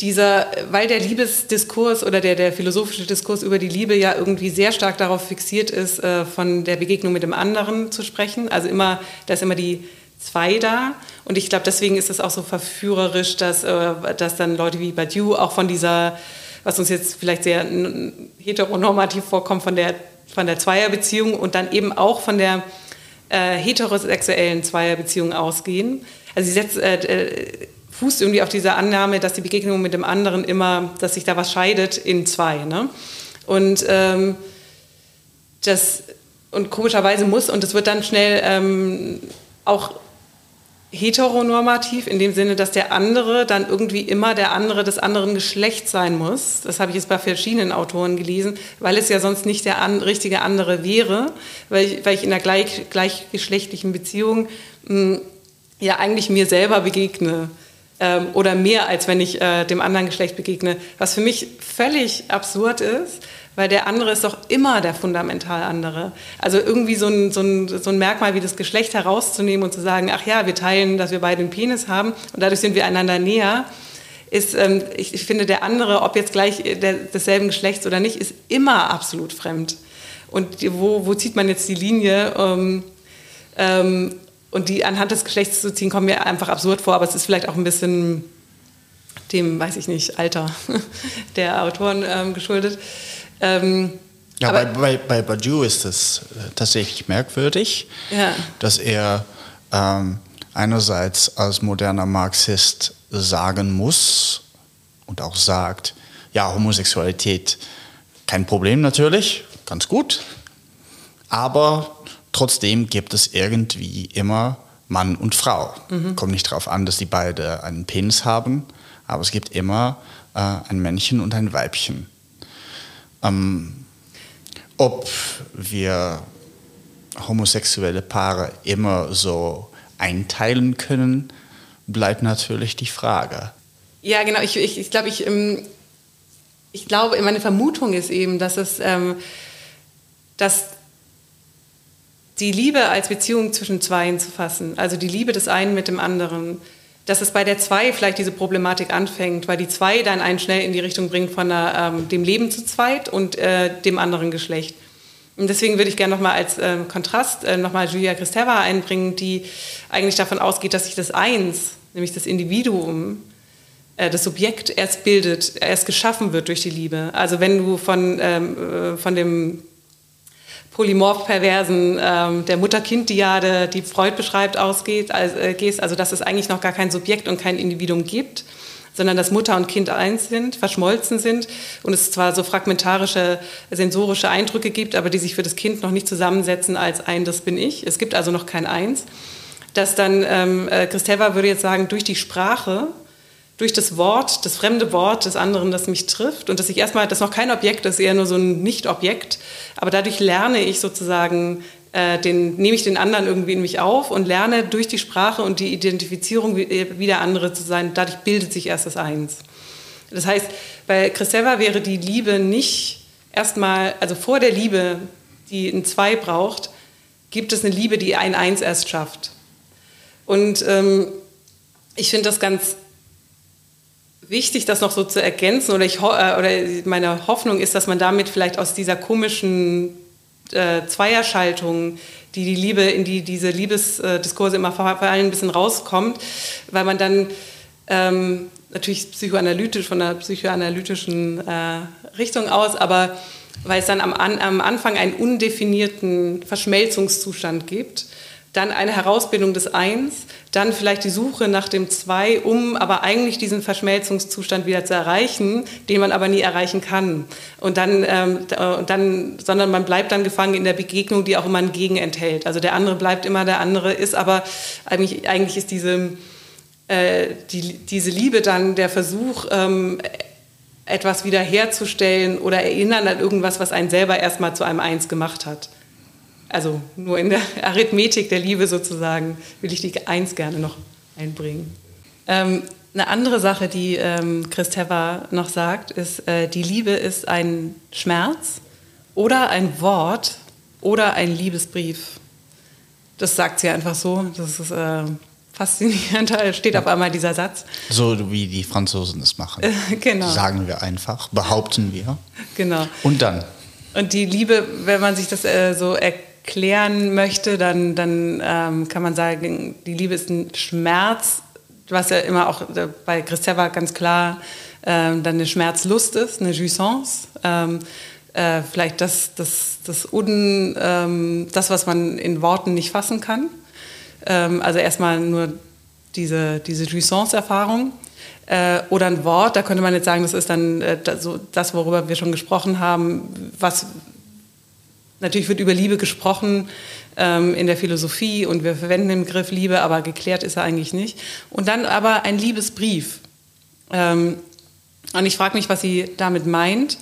dieser, 0.00 0.46
weil 0.70 0.88
der 0.88 1.00
Liebesdiskurs 1.00 2.04
oder 2.04 2.20
der, 2.20 2.34
der 2.34 2.52
philosophische 2.52 3.06
Diskurs 3.06 3.42
über 3.42 3.58
die 3.58 3.68
Liebe 3.68 3.94
ja 3.94 4.14
irgendwie 4.14 4.50
sehr 4.50 4.72
stark 4.72 4.98
darauf 4.98 5.26
fixiert 5.26 5.70
ist, 5.70 6.02
äh, 6.02 6.24
von 6.24 6.64
der 6.64 6.76
Begegnung 6.76 7.12
mit 7.12 7.22
dem 7.22 7.32
anderen 7.32 7.90
zu 7.90 8.02
sprechen. 8.02 8.48
Also 8.50 8.68
immer, 8.68 9.00
da 9.26 9.34
ist 9.34 9.42
immer 9.42 9.54
die 9.54 9.84
zwei 10.18 10.58
da. 10.58 10.94
Und 11.24 11.38
ich 11.38 11.48
glaube, 11.48 11.64
deswegen 11.64 11.96
ist 11.96 12.10
es 12.10 12.20
auch 12.20 12.30
so 12.30 12.42
verführerisch, 12.42 13.36
dass, 13.36 13.64
äh, 13.64 14.14
dass 14.16 14.36
dann 14.36 14.56
Leute 14.56 14.80
wie 14.80 14.92
Badiou 14.92 15.34
auch 15.34 15.52
von 15.52 15.66
dieser, 15.66 16.18
was 16.66 16.80
uns 16.80 16.88
jetzt 16.88 17.14
vielleicht 17.14 17.44
sehr 17.44 17.64
heteronormativ 18.40 19.22
vorkommt, 19.22 19.62
von 19.62 19.76
der, 19.76 19.94
von 20.26 20.48
der 20.48 20.58
Zweierbeziehung 20.58 21.34
und 21.34 21.54
dann 21.54 21.70
eben 21.70 21.92
auch 21.92 22.20
von 22.20 22.38
der 22.38 22.64
äh, 23.28 23.54
heterosexuellen 23.54 24.64
Zweierbeziehung 24.64 25.32
ausgehen. 25.32 26.04
Also 26.34 26.48
sie 26.48 26.54
setzt, 26.54 26.76
äh, 26.76 26.96
äh, 26.96 27.68
fußt 27.92 28.20
irgendwie 28.20 28.42
auf 28.42 28.48
dieser 28.48 28.76
Annahme, 28.76 29.20
dass 29.20 29.34
die 29.34 29.42
Begegnung 29.42 29.80
mit 29.80 29.94
dem 29.94 30.02
anderen 30.02 30.42
immer, 30.42 30.92
dass 30.98 31.14
sich 31.14 31.22
da 31.22 31.36
was 31.36 31.52
scheidet 31.52 31.98
in 31.98 32.26
zwei. 32.26 32.56
Ne? 32.64 32.88
Und 33.46 33.84
ähm, 33.88 34.34
das 35.64 36.02
und 36.50 36.70
komischerweise 36.70 37.26
muss 37.26 37.48
und 37.48 37.62
es 37.62 37.74
wird 37.74 37.86
dann 37.86 38.02
schnell 38.02 38.40
ähm, 38.42 39.20
auch 39.64 40.00
heteronormativ 40.96 42.06
in 42.06 42.18
dem 42.18 42.34
Sinne, 42.34 42.56
dass 42.56 42.70
der 42.70 42.92
andere 42.92 43.46
dann 43.46 43.68
irgendwie 43.68 44.00
immer 44.00 44.34
der 44.34 44.52
andere 44.52 44.82
des 44.84 44.98
anderen 44.98 45.34
Geschlechts 45.34 45.90
sein 45.90 46.16
muss. 46.16 46.62
Das 46.62 46.80
habe 46.80 46.90
ich 46.90 46.96
jetzt 46.96 47.08
bei 47.08 47.18
verschiedenen 47.18 47.72
Autoren 47.72 48.16
gelesen, 48.16 48.58
weil 48.80 48.96
es 48.96 49.08
ja 49.08 49.20
sonst 49.20 49.46
nicht 49.46 49.64
der 49.64 49.80
an, 49.80 50.00
richtige 50.00 50.42
andere 50.42 50.82
wäre, 50.82 51.32
weil 51.68 51.86
ich, 51.86 52.04
weil 52.04 52.14
ich 52.14 52.24
in 52.24 52.30
der 52.30 52.40
gleich, 52.40 52.90
gleichgeschlechtlichen 52.90 53.92
Beziehung 53.92 54.48
mh, 54.84 55.16
hm, 55.16 55.20
ja 55.78 55.98
eigentlich 55.98 56.30
mir 56.30 56.46
selber 56.46 56.80
begegne 56.80 57.50
ähm, 58.00 58.28
oder 58.32 58.54
mehr 58.54 58.88
als 58.88 59.08
wenn 59.08 59.20
ich 59.20 59.40
äh, 59.40 59.64
dem 59.64 59.80
anderen 59.80 60.06
Geschlecht 60.06 60.36
begegne, 60.36 60.76
was 60.98 61.14
für 61.14 61.20
mich 61.20 61.48
völlig 61.60 62.24
absurd 62.28 62.80
ist 62.80 63.22
weil 63.56 63.68
der 63.68 63.86
andere 63.86 64.12
ist 64.12 64.22
doch 64.22 64.36
immer 64.48 64.80
der 64.80 64.94
fundamental 64.94 65.62
andere. 65.62 66.12
Also 66.38 66.58
irgendwie 66.58 66.94
so 66.94 67.08
ein, 67.08 67.32
so 67.32 67.40
ein, 67.40 67.68
so 67.68 67.90
ein 67.90 67.98
Merkmal 67.98 68.34
wie 68.34 68.40
das 68.40 68.54
Geschlecht 68.54 68.94
herauszunehmen 68.94 69.64
und 69.64 69.72
zu 69.72 69.80
sagen, 69.80 70.10
ach 70.12 70.24
ja, 70.26 70.46
wir 70.46 70.54
teilen, 70.54 70.98
dass 70.98 71.10
wir 71.10 71.20
beide 71.20 71.40
einen 71.40 71.50
Penis 71.50 71.88
haben 71.88 72.12
und 72.12 72.42
dadurch 72.42 72.60
sind 72.60 72.74
wir 72.74 72.84
einander 72.84 73.18
näher, 73.18 73.64
ist, 74.30 74.54
ähm, 74.54 74.82
ich, 74.96 75.14
ich, 75.14 75.24
finde, 75.24 75.46
der 75.46 75.62
andere, 75.62 76.02
ob 76.02 76.16
jetzt 76.16 76.32
gleich 76.32 76.62
der, 76.62 76.94
desselben 76.94 77.48
Geschlechts 77.48 77.86
oder 77.86 78.00
nicht, 78.00 78.16
ist 78.16 78.34
immer 78.48 78.90
absolut 78.90 79.32
fremd. 79.32 79.76
Und 80.30 80.58
wo, 80.74 81.06
wo 81.06 81.14
zieht 81.14 81.36
man 81.36 81.48
jetzt 81.48 81.68
die 81.68 81.74
Linie? 81.74 82.34
Ähm, 82.36 82.82
ähm, 83.56 84.14
und 84.50 84.68
die 84.68 84.84
anhand 84.84 85.10
des 85.10 85.24
Geschlechts 85.24 85.60
zu 85.60 85.72
ziehen, 85.72 85.90
kommt 85.90 86.06
mir 86.06 86.26
einfach 86.26 86.48
absurd 86.48 86.80
vor, 86.80 86.94
aber 86.94 87.04
es 87.04 87.14
ist 87.14 87.26
vielleicht 87.26 87.48
auch 87.48 87.56
ein 87.56 87.64
bisschen 87.64 88.24
dem, 89.32 89.58
weiß 89.58 89.76
ich 89.76 89.88
nicht, 89.88 90.18
Alter 90.18 90.46
der 91.36 91.62
Autoren 91.62 92.04
ähm, 92.06 92.34
geschuldet. 92.34 92.78
Ähm, 93.40 93.98
ja, 94.38 94.52
bei, 94.52 94.64
bei, 94.66 94.96
bei 94.96 95.22
Badiou 95.22 95.62
ist 95.62 95.84
es 95.84 96.18
äh, 96.18 96.50
tatsächlich 96.54 97.08
merkwürdig, 97.08 97.88
ja. 98.10 98.34
dass 98.58 98.78
er 98.78 99.24
ähm, 99.72 100.18
einerseits 100.52 101.36
als 101.36 101.62
moderner 101.62 102.06
Marxist 102.06 102.94
sagen 103.10 103.72
muss 103.72 104.42
und 105.06 105.20
auch 105.20 105.36
sagt, 105.36 105.94
ja, 106.32 106.52
Homosexualität 106.52 107.58
kein 108.26 108.46
Problem 108.46 108.80
natürlich, 108.80 109.44
ganz 109.64 109.88
gut, 109.88 110.20
aber 111.28 111.96
trotzdem 112.32 112.88
gibt 112.88 113.14
es 113.14 113.28
irgendwie 113.28 114.06
immer 114.06 114.58
Mann 114.88 115.16
und 115.16 115.34
Frau. 115.34 115.74
Mhm. 115.88 116.14
Kommt 116.16 116.32
nicht 116.32 116.46
darauf 116.46 116.68
an, 116.68 116.86
dass 116.86 116.98
die 116.98 117.06
beide 117.06 117.64
einen 117.64 117.86
Penis 117.86 118.24
haben, 118.24 118.66
aber 119.06 119.22
es 119.22 119.30
gibt 119.30 119.50
immer 119.50 119.98
äh, 120.34 120.40
ein 120.68 120.80
Männchen 120.80 121.20
und 121.20 121.34
ein 121.34 121.52
Weibchen. 121.52 122.06
Ähm, 123.26 123.84
ob 124.76 125.08
wir 125.54 126.22
homosexuelle 127.26 128.02
Paare 128.02 128.52
immer 128.64 129.14
so 129.14 129.70
einteilen 129.98 130.76
können, 130.76 131.32
bleibt 131.86 132.22
natürlich 132.22 132.76
die 132.76 132.86
Frage. 132.86 133.52
Ja, 134.02 134.22
genau. 134.22 134.40
Ich, 134.40 134.56
ich, 134.56 134.78
ich 134.78 134.90
glaube, 134.90 135.08
ich, 135.08 135.26
ähm, 135.26 135.62
ich 136.72 136.86
glaube, 136.86 137.20
meine 137.22 137.40
Vermutung 137.40 137.94
ist 137.94 138.10
eben, 138.10 138.38
dass 138.38 138.56
es, 138.56 138.78
ähm, 138.80 139.16
dass 140.36 140.66
die 142.38 142.52
Liebe 142.52 142.88
als 142.88 143.08
Beziehung 143.08 143.52
zwischen 143.54 143.80
Zweien 143.80 144.20
zu 144.20 144.30
fassen, 144.30 144.78
also 144.78 144.96
die 144.96 145.08
Liebe 145.08 145.32
des 145.32 145.48
einen 145.48 145.72
mit 145.72 145.88
dem 145.88 145.98
anderen, 145.98 146.60
dass 147.06 147.20
es 147.20 147.30
bei 147.30 147.44
der 147.44 147.56
2 147.56 147.92
vielleicht 147.92 148.18
diese 148.18 148.32
Problematik 148.32 148.92
anfängt, 148.92 149.48
weil 149.48 149.56
die 149.56 149.68
2 149.68 150.02
dann 150.02 150.20
einen 150.20 150.38
schnell 150.38 150.62
in 150.62 150.72
die 150.72 150.80
Richtung 150.80 151.08
bringt 151.08 151.30
von 151.30 151.48
der, 151.48 151.92
ähm, 151.94 152.08
dem 152.08 152.24
Leben 152.24 152.50
zu 152.50 152.64
zweit 152.66 153.08
und 153.08 153.38
äh, 153.38 153.70
dem 153.82 153.98
anderen 153.98 154.30
Geschlecht. 154.30 154.74
Und 155.36 155.48
deswegen 155.48 155.78
würde 155.78 155.88
ich 155.88 155.96
gerne 155.96 156.14
nochmal 156.14 156.32
als 156.32 156.58
äh, 156.58 156.78
Kontrast 156.88 157.44
äh, 157.44 157.56
nochmal 157.56 157.88
Julia 157.88 158.14
Kristeva 158.14 158.60
einbringen, 158.60 159.16
die 159.16 159.44
eigentlich 159.88 160.16
davon 160.16 160.38
ausgeht, 160.38 160.74
dass 160.74 160.86
sich 160.86 160.94
das 160.94 161.10
Eins, 161.12 161.72
nämlich 161.94 162.12
das 162.12 162.26
Individuum, 162.26 163.22
äh, 163.96 164.10
das 164.10 164.24
Subjekt 164.24 164.70
erst 164.76 165.04
bildet, 165.04 165.52
erst 165.60 165.86
geschaffen 165.86 166.32
wird 166.32 166.48
durch 166.48 166.62
die 166.62 166.70
Liebe. 166.70 167.10
Also 167.12 167.38
wenn 167.38 167.58
du 167.58 167.76
von, 167.76 168.18
ähm, 168.20 168.56
äh, 168.56 168.96
von 168.96 169.14
dem 169.14 169.62
polymorph-perversen 170.76 171.98
ähm, 171.98 172.44
der 172.44 172.58
Mutter-Kind-Diade, 172.58 173.66
die 173.66 173.80
Freud 173.80 174.14
beschreibt, 174.14 174.58
ausgeht, 174.58 175.10
also, 175.10 175.38
äh, 175.38 175.54
gehst, 175.54 175.82
also 175.82 175.96
dass 175.96 176.12
es 176.12 176.20
eigentlich 176.20 176.50
noch 176.50 176.60
gar 176.60 176.72
kein 176.72 176.90
Subjekt 176.90 177.28
und 177.28 177.40
kein 177.40 177.58
Individuum 177.58 178.04
gibt, 178.04 178.44
sondern 178.92 179.16
dass 179.16 179.30
Mutter 179.30 179.56
und 179.56 179.68
Kind 179.68 179.88
eins 179.88 180.28
sind, 180.28 180.54
verschmolzen 180.54 181.18
sind 181.18 181.48
und 181.82 181.94
es 181.94 182.10
zwar 182.10 182.34
so 182.34 182.42
fragmentarische 182.42 183.38
sensorische 183.70 184.28
Eindrücke 184.28 184.68
gibt, 184.68 184.96
aber 184.96 185.08
die 185.08 185.16
sich 185.16 185.34
für 185.34 185.42
das 185.42 185.56
Kind 185.56 185.82
noch 185.82 185.92
nicht 185.92 186.06
zusammensetzen 186.06 186.76
als 186.76 187.00
ein, 187.06 187.24
das 187.24 187.40
bin 187.40 187.56
ich. 187.56 187.86
Es 187.86 187.96
gibt 187.96 188.14
also 188.14 188.30
noch 188.30 188.44
kein 188.44 188.66
Eins. 188.66 189.06
Dass 189.72 189.94
dann, 189.94 190.26
ähm, 190.28 190.68
äh, 190.68 190.86
Christeva 190.86 191.34
würde 191.34 191.48
jetzt 191.48 191.62
sagen, 191.62 191.88
durch 191.88 192.04
die 192.04 192.16
Sprache, 192.16 192.88
durch 193.56 193.72
das 193.72 193.96
Wort, 193.96 194.44
das 194.44 194.56
fremde 194.56 194.92
Wort 194.92 195.24
des 195.24 195.36
anderen, 195.36 195.70
das 195.70 195.86
mich 195.86 196.06
trifft 196.06 196.50
und 196.50 196.60
dass 196.60 196.68
ich 196.68 196.76
erstmal, 196.76 197.08
das 197.08 197.18
ist 197.18 197.22
noch 197.22 197.30
kein 197.30 197.50
Objekt, 197.50 197.84
das 197.84 197.94
ist 197.94 198.00
eher 198.00 198.14
nur 198.14 198.26
so 198.26 198.34
ein 198.34 198.62
Nicht-Objekt, 198.62 199.38
aber 199.76 199.90
dadurch 199.90 200.20
lerne 200.20 200.62
ich 200.62 200.80
sozusagen 200.80 201.64
äh, 201.92 202.18
den, 202.18 202.56
nehme 202.56 202.74
ich 202.74 202.82
den 202.82 202.98
anderen 202.98 203.26
irgendwie 203.26 203.54
in 203.54 203.62
mich 203.62 203.80
auf 203.80 204.10
und 204.10 204.28
lerne 204.28 204.64
durch 204.64 204.88
die 204.88 204.98
Sprache 204.98 205.42
und 205.42 205.60
die 205.60 205.72
Identifizierung, 205.72 206.58
äh, 206.58 206.98
wie 206.98 207.06
der 207.06 207.22
andere 207.22 207.54
zu 207.54 207.62
sein. 207.62 207.92
Dadurch 207.94 208.18
bildet 208.18 208.52
sich 208.52 208.66
erst 208.66 208.84
das 208.84 208.98
Eins. 208.98 209.38
Das 210.10 210.26
heißt, 210.26 210.46
bei 210.86 211.08
Christeva 211.08 211.58
wäre 211.58 211.80
die 211.80 211.96
Liebe 211.96 212.38
nicht 212.38 213.06
erstmal, 213.32 213.94
also 214.00 214.14
vor 214.14 214.40
der 214.40 214.52
Liebe, 214.52 214.98
die 215.50 215.70
ein 215.70 215.86
Zwei 215.86 216.16
braucht, 216.16 216.70
gibt 217.30 217.52
es 217.52 217.64
eine 217.64 217.74
Liebe, 217.74 217.96
die 217.96 218.14
ein 218.14 218.34
Eins 218.34 218.60
erst 218.60 218.90
schafft. 218.90 219.30
Und 220.26 220.64
ähm, 220.68 221.08
ich 221.94 222.10
finde 222.10 222.28
das 222.28 222.40
ganz 222.40 222.76
wichtig, 224.28 224.64
das 224.64 224.80
noch 224.80 224.90
so 224.90 225.04
zu 225.04 225.22
ergänzen. 225.22 225.72
Oder, 225.72 225.84
ich, 225.84 225.96
äh, 225.96 226.00
oder 226.00 226.48
meine 226.84 227.26
Hoffnung 227.26 227.60
ist, 227.60 227.74
dass 227.74 227.86
man 227.86 227.98
damit 227.98 228.28
vielleicht 228.28 228.58
aus 228.58 228.74
dieser 228.74 228.96
komischen 228.96 229.96
äh, 230.52 230.86
Zweierschaltung, 230.86 231.98
die 232.34 232.44
die 232.44 232.54
Liebe 232.54 232.82
in 232.82 233.04
die 233.04 233.22
diese 233.22 233.50
Liebesdiskurse 233.50 234.56
immer 234.56 234.72
fallen, 234.72 235.26
ein 235.26 235.30
bisschen 235.30 235.50
rauskommt, 235.50 236.18
weil 236.70 236.84
man 236.84 236.98
dann 236.98 237.28
ähm, 237.88 238.48
natürlich 238.70 239.10
psychoanalytisch 239.10 239.86
von 239.86 239.98
der 239.98 240.14
psychoanalytischen 240.14 241.46
äh, 241.46 241.80
Richtung 242.18 242.48
aus, 242.48 242.76
aber 242.76 243.16
weil 243.64 243.80
es 243.80 243.86
dann 243.86 244.00
am, 244.00 244.12
am 244.12 244.60
Anfang 244.60 244.98
einen 244.98 245.14
undefinierten 245.14 246.42
Verschmelzungszustand 246.42 247.66
gibt 247.66 248.06
dann 248.56 248.72
eine 248.72 248.92
Herausbildung 248.92 249.52
des 249.52 249.72
Eins, 249.74 250.26
dann 250.56 250.72
vielleicht 250.72 251.04
die 251.04 251.10
Suche 251.10 251.48
nach 251.48 251.68
dem 251.68 251.90
Zwei, 251.90 252.40
um 252.40 252.76
aber 252.76 253.02
eigentlich 253.02 253.36
diesen 253.36 253.60
Verschmelzungszustand 253.60 254.64
wieder 254.64 254.84
zu 254.86 254.94
erreichen, 254.94 255.64
den 255.90 256.00
man 256.00 256.12
aber 256.12 256.28
nie 256.28 256.40
erreichen 256.40 256.80
kann. 256.80 257.26
Und 257.60 257.76
dann, 257.76 258.04
ähm, 258.08 258.46
dann, 258.86 259.38
sondern 259.44 259.70
man 259.70 259.84
bleibt 259.84 260.12
dann 260.12 260.24
gefangen 260.24 260.54
in 260.54 260.64
der 260.64 260.72
Begegnung, 260.72 261.24
die 261.24 261.36
auch 261.36 261.44
immer 261.44 261.58
ein 261.58 261.72
Gegen 261.72 261.98
enthält. 261.98 262.46
Also 262.46 262.58
der 262.58 262.72
andere 262.72 262.96
bleibt 262.96 263.26
immer 263.26 263.44
der 263.44 263.60
andere, 263.60 263.92
ist 263.92 264.14
aber 264.14 264.44
eigentlich, 264.86 265.28
eigentlich 265.28 265.58
ist 265.58 265.70
diese, 265.70 266.12
äh, 266.88 267.26
die, 267.50 267.74
diese 267.74 268.10
Liebe 268.10 268.40
dann 268.40 268.74
der 268.76 268.88
Versuch, 268.88 269.44
ähm, 269.50 270.00
etwas 270.86 271.24
wiederherzustellen 271.24 272.38
oder 272.38 272.62
erinnern 272.62 273.08
an 273.08 273.20
irgendwas, 273.20 273.60
was 273.60 273.72
einen 273.72 273.90
selber 273.90 274.18
erstmal 274.18 274.56
zu 274.56 274.64
einem 274.64 274.80
Eins 274.80 275.08
gemacht 275.08 275.44
hat 275.44 275.68
also 276.48 276.80
nur 276.96 277.18
in 277.18 277.30
der 277.30 277.40
Arithmetik 277.62 278.28
der 278.28 278.40
Liebe 278.40 278.66
sozusagen, 278.66 279.36
will 279.60 279.72
ich 279.72 279.80
die 279.80 280.06
Eins 280.06 280.34
gerne 280.34 280.58
noch 280.58 280.76
einbringen. 281.16 281.74
Ähm, 282.26 282.62
eine 282.94 283.08
andere 283.08 283.40
Sache, 283.40 283.68
die 283.68 283.96
ähm, 283.96 284.48
Christeva 284.48 285.26
noch 285.30 285.48
sagt, 285.48 285.90
ist, 285.90 286.26
äh, 286.26 286.48
die 286.48 286.62
Liebe 286.62 286.92
ist 286.92 287.28
ein 287.28 287.74
Schmerz 287.92 288.60
oder 289.14 289.50
ein 289.50 289.80
Wort 289.80 290.38
oder 290.80 291.12
ein 291.14 291.34
Liebesbrief. 291.36 292.20
Das 293.18 293.36
sagt 293.36 293.60
sie 293.60 293.68
einfach 293.68 293.94
so. 293.94 294.24
Das 294.36 294.60
ist 294.60 294.70
äh, 294.70 295.04
faszinierend. 295.52 296.30
Da 296.36 296.52
steht 296.52 296.74
ja. 296.74 296.80
auf 296.80 296.86
einmal 296.86 297.10
dieser 297.10 297.34
Satz. 297.34 297.64
So 297.90 298.30
wie 298.30 298.46
die 298.46 298.64
Franzosen 298.64 299.20
es 299.22 299.36
machen. 299.36 299.62
genau. 300.00 300.30
Sagen 300.30 300.66
wir 300.66 300.82
einfach, 300.82 301.28
behaupten 301.28 301.92
wir. 301.92 302.16
Genau. 302.56 302.86
Und 303.02 303.20
dann? 303.20 303.44
Und 303.92 304.12
die 304.12 304.26
Liebe, 304.26 304.66
wenn 304.84 305.00
man 305.00 305.16
sich 305.16 305.28
das 305.28 305.44
äh, 305.44 305.74
so 305.74 305.94
erklärt, 305.94 306.24
klären 306.46 307.14
möchte, 307.14 307.58
dann, 307.58 307.94
dann 307.94 308.42
ähm, 308.44 308.88
kann 308.88 309.02
man 309.02 309.14
sagen, 309.14 309.74
die 309.84 309.94
Liebe 309.94 310.14
ist 310.14 310.30
ein 310.30 310.50
Schmerz, 310.54 311.42
was 311.88 312.10
ja 312.10 312.18
immer 312.18 312.48
auch 312.48 312.62
äh, 312.74 312.88
bei 313.04 313.22
Christeva 313.22 313.68
ganz 313.68 313.94
klar 313.94 314.40
ähm, 314.84 315.22
dann 315.22 315.34
eine 315.34 315.46
Schmerzlust 315.46 316.16
ist, 316.16 316.40
eine 316.40 316.52
Jouissance. 316.52 317.28
Ähm, 317.42 317.80
äh, 318.32 318.62
vielleicht 318.62 319.00
das, 319.00 319.34
das, 319.34 319.78
das, 319.84 320.12
Un, 320.12 320.76
ähm, 320.78 321.48
das, 321.52 321.70
was 321.70 321.86
man 321.86 322.18
in 322.18 322.42
Worten 322.42 322.74
nicht 322.74 322.92
fassen 322.92 323.20
kann. 323.20 323.48
Ähm, 324.26 324.62
also 324.62 324.78
erstmal 324.78 325.18
nur 325.18 325.52
diese, 326.14 326.60
diese 326.60 326.84
Jouissance-Erfahrung. 326.84 327.92
Äh, 328.46 328.82
oder 328.90 329.06
ein 329.06 329.24
Wort, 329.24 329.56
da 329.56 329.62
könnte 329.62 329.82
man 329.82 329.92
jetzt 329.92 330.04
sagen, 330.04 330.22
das 330.22 330.32
ist 330.32 330.48
dann 330.48 330.80
äh, 330.80 330.98
das, 331.52 331.74
worüber 331.74 332.08
wir 332.08 332.14
schon 332.14 332.30
gesprochen 332.30 332.78
haben, 332.78 333.52
was 333.58 333.86
Natürlich 335.20 335.48
wird 335.48 335.60
über 335.60 335.72
Liebe 335.72 335.96
gesprochen 335.96 336.68
ähm, 337.16 337.54
in 337.54 337.66
der 337.66 337.76
Philosophie 337.76 338.44
und 338.44 338.64
wir 338.64 338.74
verwenden 338.74 339.08
den 339.08 339.24
Begriff 339.24 339.50
Liebe, 339.50 339.80
aber 339.80 340.02
geklärt 340.02 340.42
ist 340.42 340.56
er 340.56 340.62
eigentlich 340.62 340.92
nicht. 340.92 341.18
Und 341.50 341.68
dann 341.68 341.86
aber 341.86 342.24
ein 342.24 342.38
Liebesbrief. 342.38 343.20
Ähm, 343.92 344.36
und 345.14 345.26
ich 345.26 345.36
frage 345.36 345.56
mich, 345.56 345.68
was 345.68 345.80
sie 345.80 346.10
damit 346.16 346.46
meint. 346.46 346.98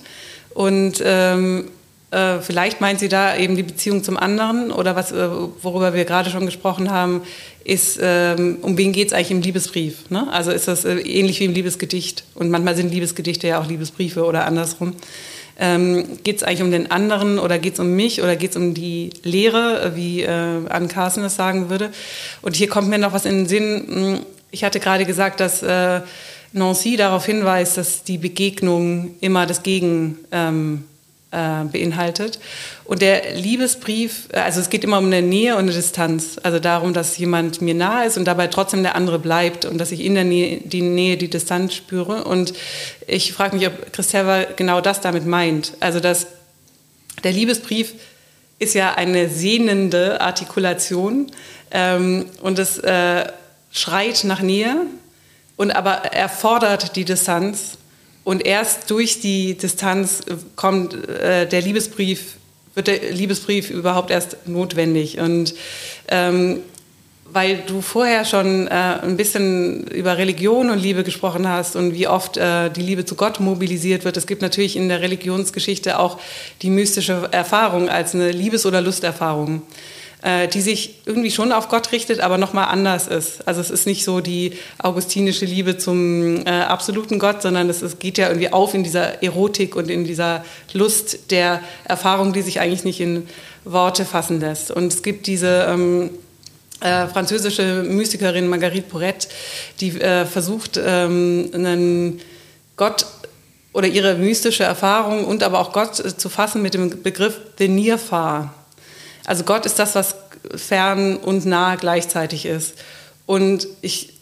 Und 0.53 1.01
ähm, 1.03 1.69
äh, 2.11 2.39
vielleicht 2.39 2.79
meint 2.79 2.99
sie 2.99 3.09
da 3.09 3.35
eben 3.35 3.57
die 3.57 3.63
Beziehung 3.63 4.03
zum 4.03 4.15
anderen 4.15 4.71
oder 4.71 4.95
was, 4.95 5.11
äh, 5.11 5.27
worüber 5.61 5.93
wir 5.93 6.05
gerade 6.05 6.29
schon 6.29 6.45
gesprochen 6.45 6.91
haben, 6.91 7.23
ist, 7.65 7.99
ähm, 8.01 8.59
um 8.61 8.77
wen 8.77 8.93
geht 8.93 9.07
es 9.07 9.13
eigentlich 9.13 9.31
im 9.31 9.41
Liebesbrief? 9.41 10.09
Ne? 10.09 10.31
Also 10.31 10.51
ist 10.51 10.69
das 10.69 10.85
äh, 10.85 10.95
ähnlich 10.99 11.41
wie 11.41 11.45
im 11.45 11.53
Liebesgedicht. 11.53 12.23
Und 12.35 12.49
manchmal 12.49 12.75
sind 12.77 12.93
Liebesgedichte 12.93 13.47
ja 13.47 13.59
auch 13.59 13.67
Liebesbriefe 13.67 14.23
oder 14.23 14.45
andersrum. 14.45 14.93
Ähm, 15.57 16.19
geht 16.23 16.37
es 16.37 16.43
eigentlich 16.43 16.63
um 16.63 16.71
den 16.71 16.91
anderen 16.91 17.39
oder 17.39 17.59
geht 17.59 17.75
es 17.75 17.79
um 17.79 17.95
mich 17.95 18.21
oder 18.21 18.35
geht 18.35 18.51
es 18.51 18.57
um 18.57 18.73
die 18.73 19.11
Lehre, 19.23 19.93
wie 19.95 20.23
äh, 20.23 20.29
Anne 20.29 20.87
Carson 20.87 21.23
das 21.23 21.35
sagen 21.35 21.69
würde? 21.69 21.91
Und 22.41 22.55
hier 22.55 22.67
kommt 22.67 22.89
mir 22.89 22.97
noch 22.97 23.13
was 23.13 23.25
in 23.25 23.37
den 23.37 23.47
Sinn. 23.47 23.85
Hm, 23.87 24.19
ich 24.51 24.63
hatte 24.63 24.79
gerade 24.79 25.05
gesagt, 25.05 25.39
dass 25.39 25.63
äh, 25.63 26.01
Nancy 26.51 26.97
darauf 26.97 27.25
hinweist, 27.25 27.77
dass 27.77 28.03
die 28.03 28.17
Begegnung 28.17 29.15
immer 29.21 29.45
das 29.45 29.63
Gegen 29.63 30.17
ähm, 30.31 30.83
äh, 31.35 31.65
beinhaltet. 31.65 32.39
Und 32.85 33.01
der 33.01 33.35
Liebesbrief, 33.35 34.29
äh, 34.31 34.39
also 34.39 34.61
es 34.61 34.69
geht 34.69 34.83
immer 34.83 34.99
um 34.99 35.07
eine 35.07 35.21
Nähe 35.21 35.55
und 35.55 35.63
eine 35.63 35.73
Distanz. 35.73 36.39
Also 36.41 36.59
darum, 36.59 36.93
dass 36.93 37.17
jemand 37.17 37.61
mir 37.61 37.73
nahe 37.73 38.07
ist 38.07 38.17
und 38.17 38.25
dabei 38.25 38.47
trotzdem 38.47 38.83
der 38.83 38.95
andere 38.95 39.19
bleibt 39.19 39.65
und 39.65 39.77
dass 39.77 39.91
ich 39.91 39.99
in 39.99 40.15
der 40.15 40.23
Nähe 40.23 40.61
die 40.63 40.81
Nähe, 40.81 41.17
die 41.17 41.29
Distanz 41.29 41.73
spüre. 41.73 42.23
Und 42.23 42.53
ich 43.05 43.33
frage 43.33 43.57
mich, 43.57 43.67
ob 43.67 43.91
Christella 43.91 44.45
genau 44.55 44.81
das 44.81 45.01
damit 45.01 45.25
meint. 45.25 45.73
Also 45.79 45.99
dass 45.99 46.27
der 47.23 47.31
Liebesbrief 47.31 47.93
ist 48.59 48.73
ja 48.73 48.93
eine 48.93 49.29
sehnende 49.29 50.21
Artikulation 50.21 51.31
ähm, 51.71 52.25
und 52.41 52.59
es 52.59 52.77
äh, 52.77 53.25
schreit 53.71 54.23
nach 54.23 54.41
Nähe 54.41 54.77
und 55.57 55.75
aber 55.75 55.91
erfordert 56.13 56.95
die 56.95 57.05
Distanz 57.05 57.77
und 58.25 58.45
erst 58.45 58.89
durch 58.89 59.21
die 59.21 59.53
Distanz 59.55 60.23
kommt 60.55 60.95
äh, 61.07 61.47
der 61.47 61.61
Liebesbrief, 61.61 62.35
wird 62.73 62.87
der 62.87 63.11
Liebesbrief 63.11 63.69
überhaupt 63.69 64.09
erst 64.09 64.47
notwendig. 64.47 65.19
Und 65.19 65.53
ähm, 66.09 66.59
weil 67.31 67.57
du 67.67 67.81
vorher 67.81 68.25
schon 68.25 68.67
äh, 68.67 68.71
ein 68.71 69.15
bisschen 69.15 69.85
über 69.87 70.17
Religion 70.17 70.71
und 70.71 70.79
Liebe 70.79 71.03
gesprochen 71.03 71.47
hast 71.47 71.75
und 71.75 71.93
wie 71.93 72.07
oft 72.07 72.37
äh, 72.37 72.69
die 72.71 72.81
Liebe 72.81 73.05
zu 73.05 73.15
Gott 73.15 73.39
mobilisiert 73.39 74.05
wird. 74.05 74.17
Es 74.17 74.25
gibt 74.25 74.41
natürlich 74.41 74.75
in 74.75 74.89
der 74.89 75.01
Religionsgeschichte 75.01 75.99
auch 75.99 76.19
die 76.63 76.71
mystische 76.71 77.29
Erfahrung 77.31 77.89
als 77.89 78.15
eine 78.15 78.31
Liebes- 78.31 78.65
oder 78.65 78.81
Lusterfahrung. 78.81 79.61
Äh, 80.25 80.47
die 80.47 80.61
sich 80.61 80.95
irgendwie 81.05 81.29
schon 81.29 81.51
auf 81.51 81.69
Gott 81.69 81.91
richtet, 81.91 82.19
aber 82.19 82.39
nochmal 82.39 82.69
anders 82.69 83.05
ist. 83.05 83.47
Also 83.47 83.61
es 83.61 83.69
ist 83.69 83.85
nicht 83.85 84.03
so 84.03 84.21
die 84.21 84.53
augustinische 84.79 85.45
Liebe 85.45 85.77
zum 85.77 86.47
äh, 86.47 86.49
absoluten 86.49 87.19
Gott, 87.19 87.43
sondern 87.43 87.69
es, 87.69 87.83
es 87.83 87.99
geht 87.99 88.17
ja 88.17 88.29
irgendwie 88.29 88.51
auf 88.51 88.73
in 88.73 88.83
dieser 88.83 89.21
Erotik 89.21 89.75
und 89.75 89.87
in 89.87 90.03
dieser 90.03 90.43
Lust 90.73 91.29
der 91.29 91.61
Erfahrung, 91.83 92.33
die 92.33 92.41
sich 92.41 92.59
eigentlich 92.59 92.83
nicht 92.83 93.01
in 93.01 93.27
Worte 93.65 94.03
fassen 94.03 94.39
lässt. 94.39 94.71
Und 94.71 94.91
es 94.91 95.03
gibt 95.03 95.27
diese 95.27 95.67
ähm, 95.69 96.09
äh, 96.79 97.05
französische 97.05 97.83
Mystikerin 97.83 98.47
Marguerite 98.47 98.89
Porret, 98.89 99.27
die 99.79 99.89
äh, 100.01 100.25
versucht, 100.25 100.79
ähm, 100.83 101.51
einen 101.53 102.19
Gott 102.77 103.05
oder 103.73 103.87
ihre 103.87 104.15
mystische 104.15 104.63
Erfahrung 104.63 105.25
und 105.25 105.43
aber 105.43 105.59
auch 105.59 105.71
Gott 105.71 105.99
äh, 105.99 106.17
zu 106.17 106.29
fassen 106.29 106.63
mit 106.63 106.73
dem 106.73 107.03
Begriff 107.03 107.39
the 107.59 107.67
near 107.67 107.99
far. 107.99 108.64
Also 109.25 109.43
Gott 109.43 109.65
ist 109.65 109.79
das, 109.79 109.95
was 109.95 110.15
fern 110.55 111.17
und 111.17 111.45
nah 111.45 111.75
gleichzeitig 111.75 112.45
ist. 112.45 112.75
Und 113.25 113.67
ich 113.81 114.13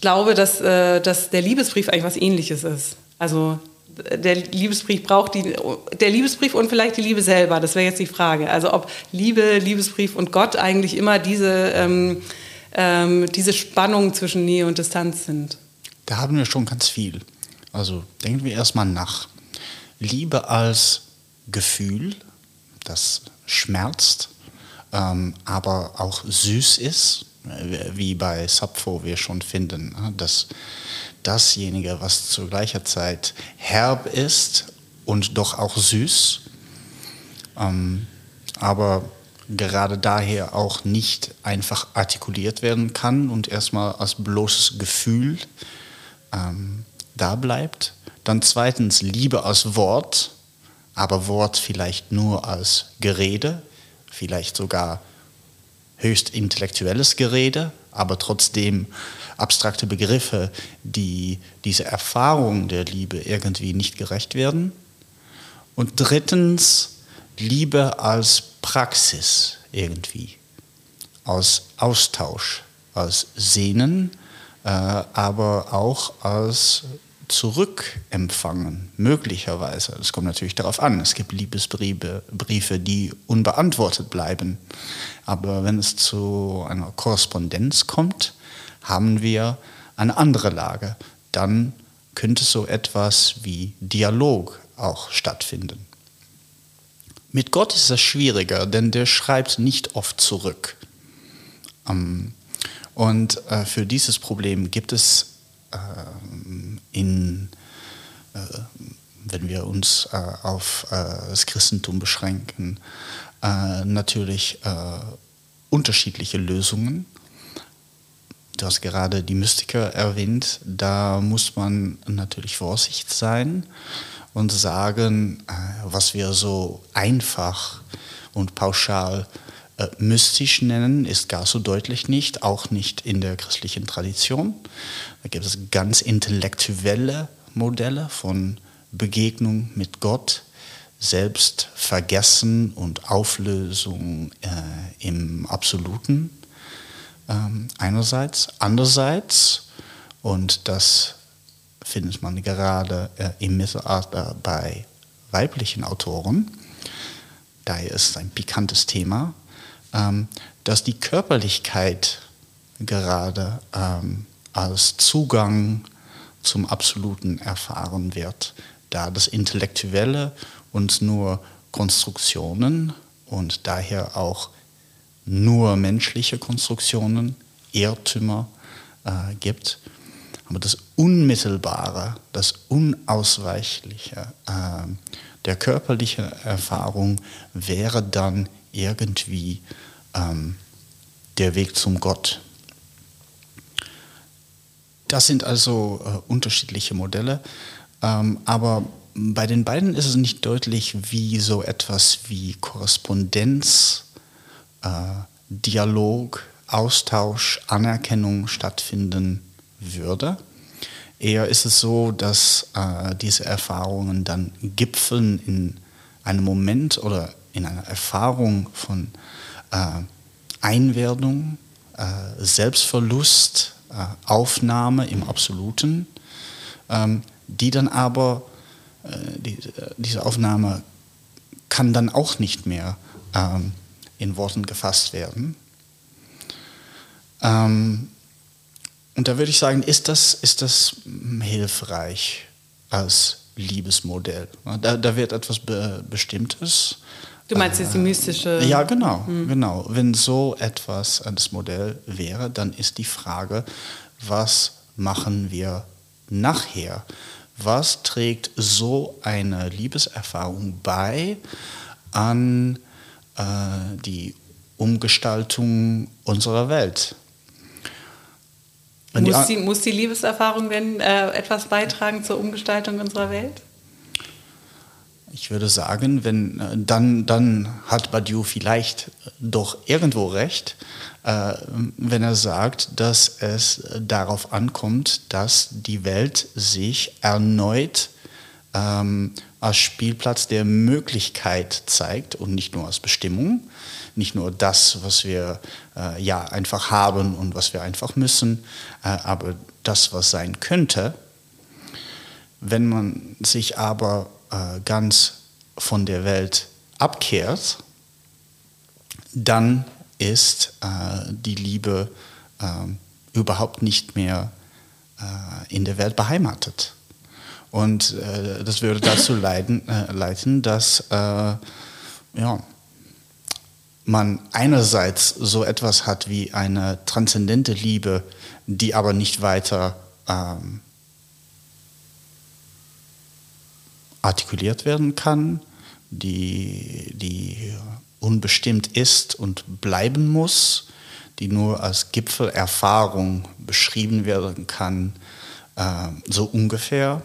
glaube, 0.00 0.34
dass, 0.34 0.60
äh, 0.60 1.00
dass 1.00 1.30
der 1.30 1.42
Liebesbrief 1.42 1.88
eigentlich 1.88 2.04
was 2.04 2.16
ähnliches 2.16 2.64
ist. 2.64 2.96
Also 3.18 3.58
der 3.98 4.36
Liebesbrief 4.36 5.02
braucht 5.02 5.34
die, 5.34 5.54
der 6.00 6.10
Liebesbrief 6.10 6.54
und 6.54 6.68
vielleicht 6.68 6.96
die 6.96 7.02
Liebe 7.02 7.22
selber, 7.22 7.60
das 7.60 7.74
wäre 7.74 7.86
jetzt 7.86 7.98
die 7.98 8.06
Frage. 8.06 8.48
Also 8.50 8.72
ob 8.72 8.90
Liebe, 9.12 9.58
Liebesbrief 9.58 10.14
und 10.14 10.30
Gott 10.30 10.56
eigentlich 10.56 10.96
immer 10.96 11.18
diese, 11.18 11.72
ähm, 11.74 12.22
ähm, 12.72 13.26
diese 13.32 13.52
Spannung 13.52 14.14
zwischen 14.14 14.44
Nähe 14.44 14.66
und 14.66 14.78
Distanz 14.78 15.26
sind. 15.26 15.58
Da 16.06 16.18
haben 16.18 16.36
wir 16.36 16.46
schon 16.46 16.64
ganz 16.64 16.88
viel. 16.88 17.20
Also 17.72 18.04
denken 18.24 18.44
wir 18.44 18.52
erstmal 18.52 18.86
nach. 18.86 19.28
Liebe 19.98 20.48
als 20.48 21.02
Gefühl, 21.50 22.14
das 22.84 23.22
schmerzt, 23.46 24.28
ähm, 24.92 25.34
aber 25.44 25.92
auch 26.00 26.24
süß 26.24 26.78
ist, 26.78 27.26
wie 27.92 28.14
bei 28.14 28.46
Sappho 28.46 29.02
wir 29.04 29.16
schon 29.16 29.42
finden, 29.42 29.90
ne? 29.90 30.12
dass 30.16 30.48
dasjenige, 31.22 32.00
was 32.00 32.28
zu 32.28 32.46
gleicher 32.46 32.84
Zeit 32.84 33.34
herb 33.56 34.06
ist 34.06 34.72
und 35.04 35.36
doch 35.36 35.58
auch 35.58 35.76
süß, 35.76 36.40
ähm, 37.58 38.06
aber 38.60 39.04
gerade 39.48 39.98
daher 39.98 40.54
auch 40.54 40.84
nicht 40.84 41.34
einfach 41.42 41.88
artikuliert 41.94 42.62
werden 42.62 42.92
kann 42.92 43.30
und 43.30 43.48
erstmal 43.48 43.92
als 43.94 44.14
bloßes 44.16 44.78
Gefühl 44.78 45.38
ähm, 46.32 46.84
da 47.16 47.34
bleibt. 47.34 47.94
Dann 48.24 48.42
zweitens 48.42 49.00
Liebe 49.00 49.44
als 49.44 49.74
Wort, 49.74 50.32
aber 50.94 51.26
Wort 51.28 51.56
vielleicht 51.56 52.12
nur 52.12 52.46
als 52.46 52.86
Gerede, 53.00 53.62
vielleicht 54.18 54.56
sogar 54.56 55.00
höchst 55.96 56.30
intellektuelles 56.30 57.14
Gerede, 57.14 57.72
aber 57.92 58.18
trotzdem 58.18 58.86
abstrakte 59.36 59.86
Begriffe, 59.86 60.50
die 60.82 61.38
diese 61.64 61.84
Erfahrung 61.84 62.66
der 62.66 62.84
Liebe 62.84 63.18
irgendwie 63.18 63.72
nicht 63.72 63.96
gerecht 63.96 64.34
werden. 64.34 64.72
Und 65.76 65.92
drittens 65.96 66.96
Liebe 67.38 68.00
als 68.00 68.42
Praxis 68.60 69.58
irgendwie, 69.70 70.36
als 71.24 71.62
Austausch, 71.76 72.64
als 72.94 73.28
Sehnen, 73.36 74.10
äh, 74.64 74.68
aber 74.70 75.72
auch 75.72 76.24
als 76.24 76.82
zurückempfangen, 77.28 78.90
möglicherweise. 78.96 79.96
Es 80.00 80.12
kommt 80.12 80.26
natürlich 80.26 80.54
darauf 80.54 80.80
an. 80.80 81.00
Es 81.00 81.14
gibt 81.14 81.32
Liebesbriefe, 81.32 82.22
Briefe, 82.30 82.78
die 82.78 83.12
unbeantwortet 83.26 84.10
bleiben. 84.10 84.58
Aber 85.26 85.64
wenn 85.64 85.78
es 85.78 85.96
zu 85.96 86.64
einer 86.68 86.92
Korrespondenz 86.96 87.86
kommt, 87.86 88.34
haben 88.82 89.22
wir 89.22 89.58
eine 89.96 90.16
andere 90.16 90.50
Lage. 90.50 90.96
Dann 91.32 91.72
könnte 92.14 92.44
so 92.44 92.66
etwas 92.66 93.36
wie 93.42 93.74
Dialog 93.80 94.60
auch 94.76 95.10
stattfinden. 95.10 95.86
Mit 97.30 97.50
Gott 97.52 97.74
ist 97.74 97.90
es 97.90 98.00
schwieriger, 98.00 98.66
denn 98.66 98.90
der 98.90 99.06
schreibt 99.06 99.58
nicht 99.58 99.94
oft 99.96 100.20
zurück. 100.20 100.76
Ähm, 101.88 102.32
und 102.94 103.46
äh, 103.48 103.64
für 103.64 103.86
dieses 103.86 104.18
Problem 104.18 104.70
gibt 104.70 104.92
es 104.92 105.34
ähm, 105.72 106.47
in, 106.92 107.48
äh, 108.34 108.38
wenn 109.24 109.48
wir 109.48 109.66
uns 109.66 110.08
äh, 110.12 110.16
auf 110.16 110.86
das 110.90 111.46
Christentum 111.46 111.98
beschränken, 111.98 112.80
natürlich 113.40 114.58
unterschiedliche 115.70 116.38
Lösungen. 116.38 117.06
Du 118.56 118.66
hast 118.66 118.80
gerade 118.80 119.22
die 119.22 119.36
Mystiker 119.36 119.94
erwähnt, 119.94 120.58
da 120.64 121.20
muss 121.20 121.54
man 121.54 121.98
natürlich 122.08 122.56
vorsichtig 122.56 123.14
sein 123.14 123.64
und 124.34 124.50
sagen, 124.50 125.44
was 125.84 126.14
wir 126.14 126.32
so 126.32 126.82
einfach 126.94 127.80
und 128.32 128.56
pauschal 128.56 129.20
äh, 129.20 129.47
mystisch 129.98 130.62
nennen, 130.62 131.04
ist 131.04 131.28
gar 131.28 131.46
so 131.46 131.58
deutlich 131.58 132.08
nicht, 132.08 132.42
auch 132.42 132.70
nicht 132.70 133.02
in 133.02 133.20
der 133.20 133.36
christlichen 133.36 133.86
Tradition. 133.86 134.54
Da 135.22 135.28
gibt 135.28 135.44
es 135.44 135.58
ganz 135.70 136.00
intellektuelle 136.00 137.28
Modelle 137.54 138.08
von 138.08 138.58
Begegnung 138.92 139.70
mit 139.74 140.00
Gott, 140.00 140.42
Selbstvergessen 141.00 142.72
und 142.72 143.08
Auflösung 143.10 144.32
äh, 144.40 145.06
im 145.06 145.46
Absoluten 145.46 146.30
ähm, 147.28 147.68
einerseits. 147.78 148.48
Andererseits, 148.58 149.68
und 150.22 150.66
das 150.66 151.14
findet 151.84 152.20
man 152.20 152.42
gerade 152.42 153.10
äh, 153.16 153.30
im 153.38 153.56
Mittelalter 153.56 154.34
bei 154.42 154.84
weiblichen 155.30 155.84
Autoren, 155.84 156.50
daher 157.64 157.92
ist 157.92 158.10
es 158.10 158.16
ein 158.16 158.30
pikantes 158.30 158.86
Thema, 158.86 159.34
ähm, 159.92 160.28
dass 160.64 160.84
die 160.84 160.98
Körperlichkeit 160.98 162.20
gerade 162.80 163.60
ähm, 163.74 164.26
als 164.52 164.96
Zugang 164.96 165.84
zum 166.42 166.66
Absoluten 166.66 167.38
erfahren 167.38 168.14
wird, 168.14 168.54
da 168.90 169.10
das 169.10 169.26
Intellektuelle 169.26 170.32
uns 170.72 171.00
nur 171.00 171.40
Konstruktionen 171.72 172.92
und 173.26 173.66
daher 173.66 174.16
auch 174.16 174.50
nur 175.24 175.76
menschliche 175.76 176.38
Konstruktionen, 176.38 177.36
Irrtümer 177.72 178.48
äh, 179.04 179.34
gibt. 179.40 179.78
Aber 180.48 180.58
das 180.58 180.78
Unmittelbare, 180.96 182.14
das 182.32 182.54
Unausweichliche 182.68 184.32
äh, 184.46 184.86
der 185.44 185.56
körperlichen 185.56 186.32
Erfahrung 186.44 187.20
wäre 187.52 188.02
dann 188.02 188.48
irgendwie 188.78 189.60
ähm, 190.14 190.56
der 191.36 191.54
Weg 191.54 191.76
zum 191.76 192.00
Gott. 192.00 192.40
Das 195.08 195.26
sind 195.26 195.44
also 195.44 196.00
äh, 196.04 196.30
unterschiedliche 196.30 196.94
Modelle, 196.94 197.40
ähm, 198.02 198.40
aber 198.44 198.84
bei 199.14 199.46
den 199.46 199.64
beiden 199.64 199.94
ist 199.94 200.06
es 200.06 200.16
nicht 200.16 200.46
deutlich, 200.46 200.96
wie 201.10 201.40
so 201.40 201.62
etwas 201.62 202.20
wie 202.28 202.54
Korrespondenz, 202.60 204.04
äh, 204.82 204.88
Dialog, 205.48 206.44
Austausch, 206.68 207.60
Anerkennung 207.66 208.46
stattfinden 208.46 209.42
würde. 209.80 210.36
Eher 211.18 211.48
ist 211.48 211.64
es 211.64 211.80
so, 211.80 212.12
dass 212.12 212.68
äh, 212.74 213.14
diese 213.16 213.44
Erfahrungen 213.44 214.22
dann 214.22 214.52
gipfeln 214.62 215.40
in 215.46 215.80
einem 216.22 216.44
Moment 216.44 216.98
oder 216.98 217.34
in 217.58 217.66
einer 217.66 217.86
Erfahrung 217.86 218.68
von 218.72 219.08
äh, 219.70 220.00
Einwerdung, 220.60 221.58
äh, 221.96 222.04
Selbstverlust, 222.38 223.74
äh, 223.90 224.06
Aufnahme 224.26 225.06
im 225.08 225.24
Absoluten, 225.24 226.06
ähm, 226.88 227.22
die 227.48 227.70
dann 227.70 227.88
aber, 227.88 228.42
äh, 229.02 229.08
die, 229.38 229.54
äh, 229.54 229.90
diese 229.96 230.24
Aufnahme 230.24 230.82
kann 231.68 231.92
dann 231.92 232.08
auch 232.08 232.38
nicht 232.38 232.66
mehr 232.66 232.96
ähm, 233.34 233.72
in 234.18 234.36
Worten 234.36 234.64
gefasst 234.64 235.12
werden. 235.12 235.56
Ähm, 237.42 238.08
und 239.16 239.26
da 239.26 239.36
würde 239.36 239.50
ich 239.50 239.58
sagen, 239.58 239.82
ist 239.82 240.06
das, 240.06 240.34
ist 240.34 240.62
das 240.62 240.96
hilfreich 241.42 242.46
als 242.88 243.40
Liebesmodell? 243.56 244.46
Da, 244.80 244.96
da 244.96 245.16
wird 245.16 245.32
etwas 245.32 245.58
Be 245.58 246.04
Bestimmtes 246.08 246.98
Du 247.48 247.56
meinst 247.56 247.80
jetzt 247.80 247.94
die 247.94 247.98
mystische. 247.98 248.60
Ja, 248.62 248.82
genau, 248.82 249.26
hm. 249.26 249.48
genau. 249.48 249.86
Wenn 249.88 250.12
so 250.12 250.54
etwas 250.58 251.22
das 251.34 251.50
Modell 251.50 251.98
wäre, 252.06 252.50
dann 252.50 252.74
ist 252.74 252.98
die 252.98 253.04
Frage, 253.04 253.64
was 254.26 254.72
machen 254.96 255.50
wir 255.50 255.84
nachher? 256.28 257.04
Was 257.56 258.02
trägt 258.02 258.50
so 258.56 259.18
eine 259.22 259.70
Liebeserfahrung 259.70 260.80
bei 260.82 261.38
an 262.12 262.78
äh, 263.36 263.42
die 264.04 264.34
Umgestaltung 264.76 266.08
unserer 266.24 266.68
Welt? 266.68 267.16
Muss 269.14 269.46
die, 269.46 269.56
muss 269.56 269.80
die, 269.80 269.90
Liebeserfahrung 269.90 270.68
denn 270.68 271.00
äh, 271.00 271.30
etwas 271.30 271.64
beitragen 271.64 272.22
zur 272.22 272.38
Umgestaltung 272.38 273.00
unserer 273.00 273.30
Welt? 273.30 273.62
Ich 275.30 275.50
würde 275.50 275.68
sagen, 275.68 276.24
wenn, 276.24 276.58
äh, 276.60 276.76
dann, 276.76 277.26
dann 277.26 277.68
hat 277.86 278.10
Badiou 278.10 278.42
vielleicht 278.42 279.08
äh, 279.08 279.30
doch 279.40 279.78
irgendwo 279.86 280.26
recht, 280.26 280.76
äh, 281.24 281.54
wenn 281.96 282.22
er 282.22 282.34
sagt, 282.34 282.98
dass 282.98 283.28
es 283.40 283.82
darauf 284.00 284.52
ankommt, 284.52 285.32
dass 285.32 285.68
die 285.70 286.04
Welt 286.04 286.48
sich 286.54 287.16
erneut 287.20 288.10
ähm, 288.74 289.34
als 289.60 289.76
Spielplatz 289.76 290.46
der 290.46 290.64
Möglichkeit 290.64 291.82
zeigt 291.86 292.34
und 292.34 292.54
nicht 292.54 292.74
nur 292.74 292.86
als 292.86 293.00
Bestimmung, 293.00 293.60
nicht 294.14 294.34
nur 294.34 294.50
das, 294.50 295.02
was 295.02 295.24
wir 295.24 295.60
äh, 295.96 296.22
ja 296.22 296.44
einfach 296.44 296.90
haben 296.90 297.34
und 297.34 297.54
was 297.54 297.72
wir 297.72 297.82
einfach 297.82 298.16
müssen, 298.16 298.64
äh, 299.04 299.08
aber 299.08 299.54
das, 299.82 300.12
was 300.12 300.30
sein 300.30 300.60
könnte. 300.60 301.14
Wenn 302.60 302.88
man 302.88 303.36
sich 303.40 303.78
aber 303.78 304.30
äh, 304.50 304.80
ganz 304.84 305.34
von 305.76 306.06
der 306.06 306.24
Welt 306.24 306.68
abkehrt, 306.98 307.78
dann 309.32 309.84
ist 310.18 310.74
äh, 310.80 311.30
die 311.30 311.54
Liebe 311.54 312.10
äh, 312.60 312.66
überhaupt 313.32 313.82
nicht 313.82 314.16
mehr 314.16 314.50
äh, 315.20 315.74
in 315.74 315.84
der 315.84 315.98
Welt 315.98 316.16
beheimatet. 316.16 316.94
Und 317.70 318.14
äh, 318.14 318.64
das 318.64 318.82
würde 318.82 319.00
dazu 319.00 319.34
leiden, 319.40 319.86
äh, 319.88 320.12
leiten, 320.12 320.62
dass 320.62 321.04
ja, 322.34 322.60
man 324.04 324.40
einerseits 324.52 325.30
so 325.30 325.64
etwas 325.64 326.06
hat 326.06 326.28
wie 326.28 326.52
eine 326.52 326.98
transzendente 327.04 327.72
Liebe, 327.72 328.22
die 328.66 328.94
aber 328.94 329.12
nicht 329.12 329.42
weiter 329.42 329.96
ähm, 330.28 330.80
artikuliert 334.22 334.84
werden 334.84 335.14
kann, 335.14 335.60
die, 336.10 337.12
die 337.14 337.74
unbestimmt 338.20 338.96
ist 338.96 339.34
und 339.34 339.80
bleiben 339.80 340.28
muss, 340.28 340.88
die 341.38 341.48
nur 341.48 341.82
als 341.82 342.10
Gipfelerfahrung 342.10 343.46
beschrieben 343.58 344.24
werden 344.24 344.66
kann, 344.66 345.12
äh, 345.76 346.08
so 346.28 346.44
ungefähr. 346.44 347.22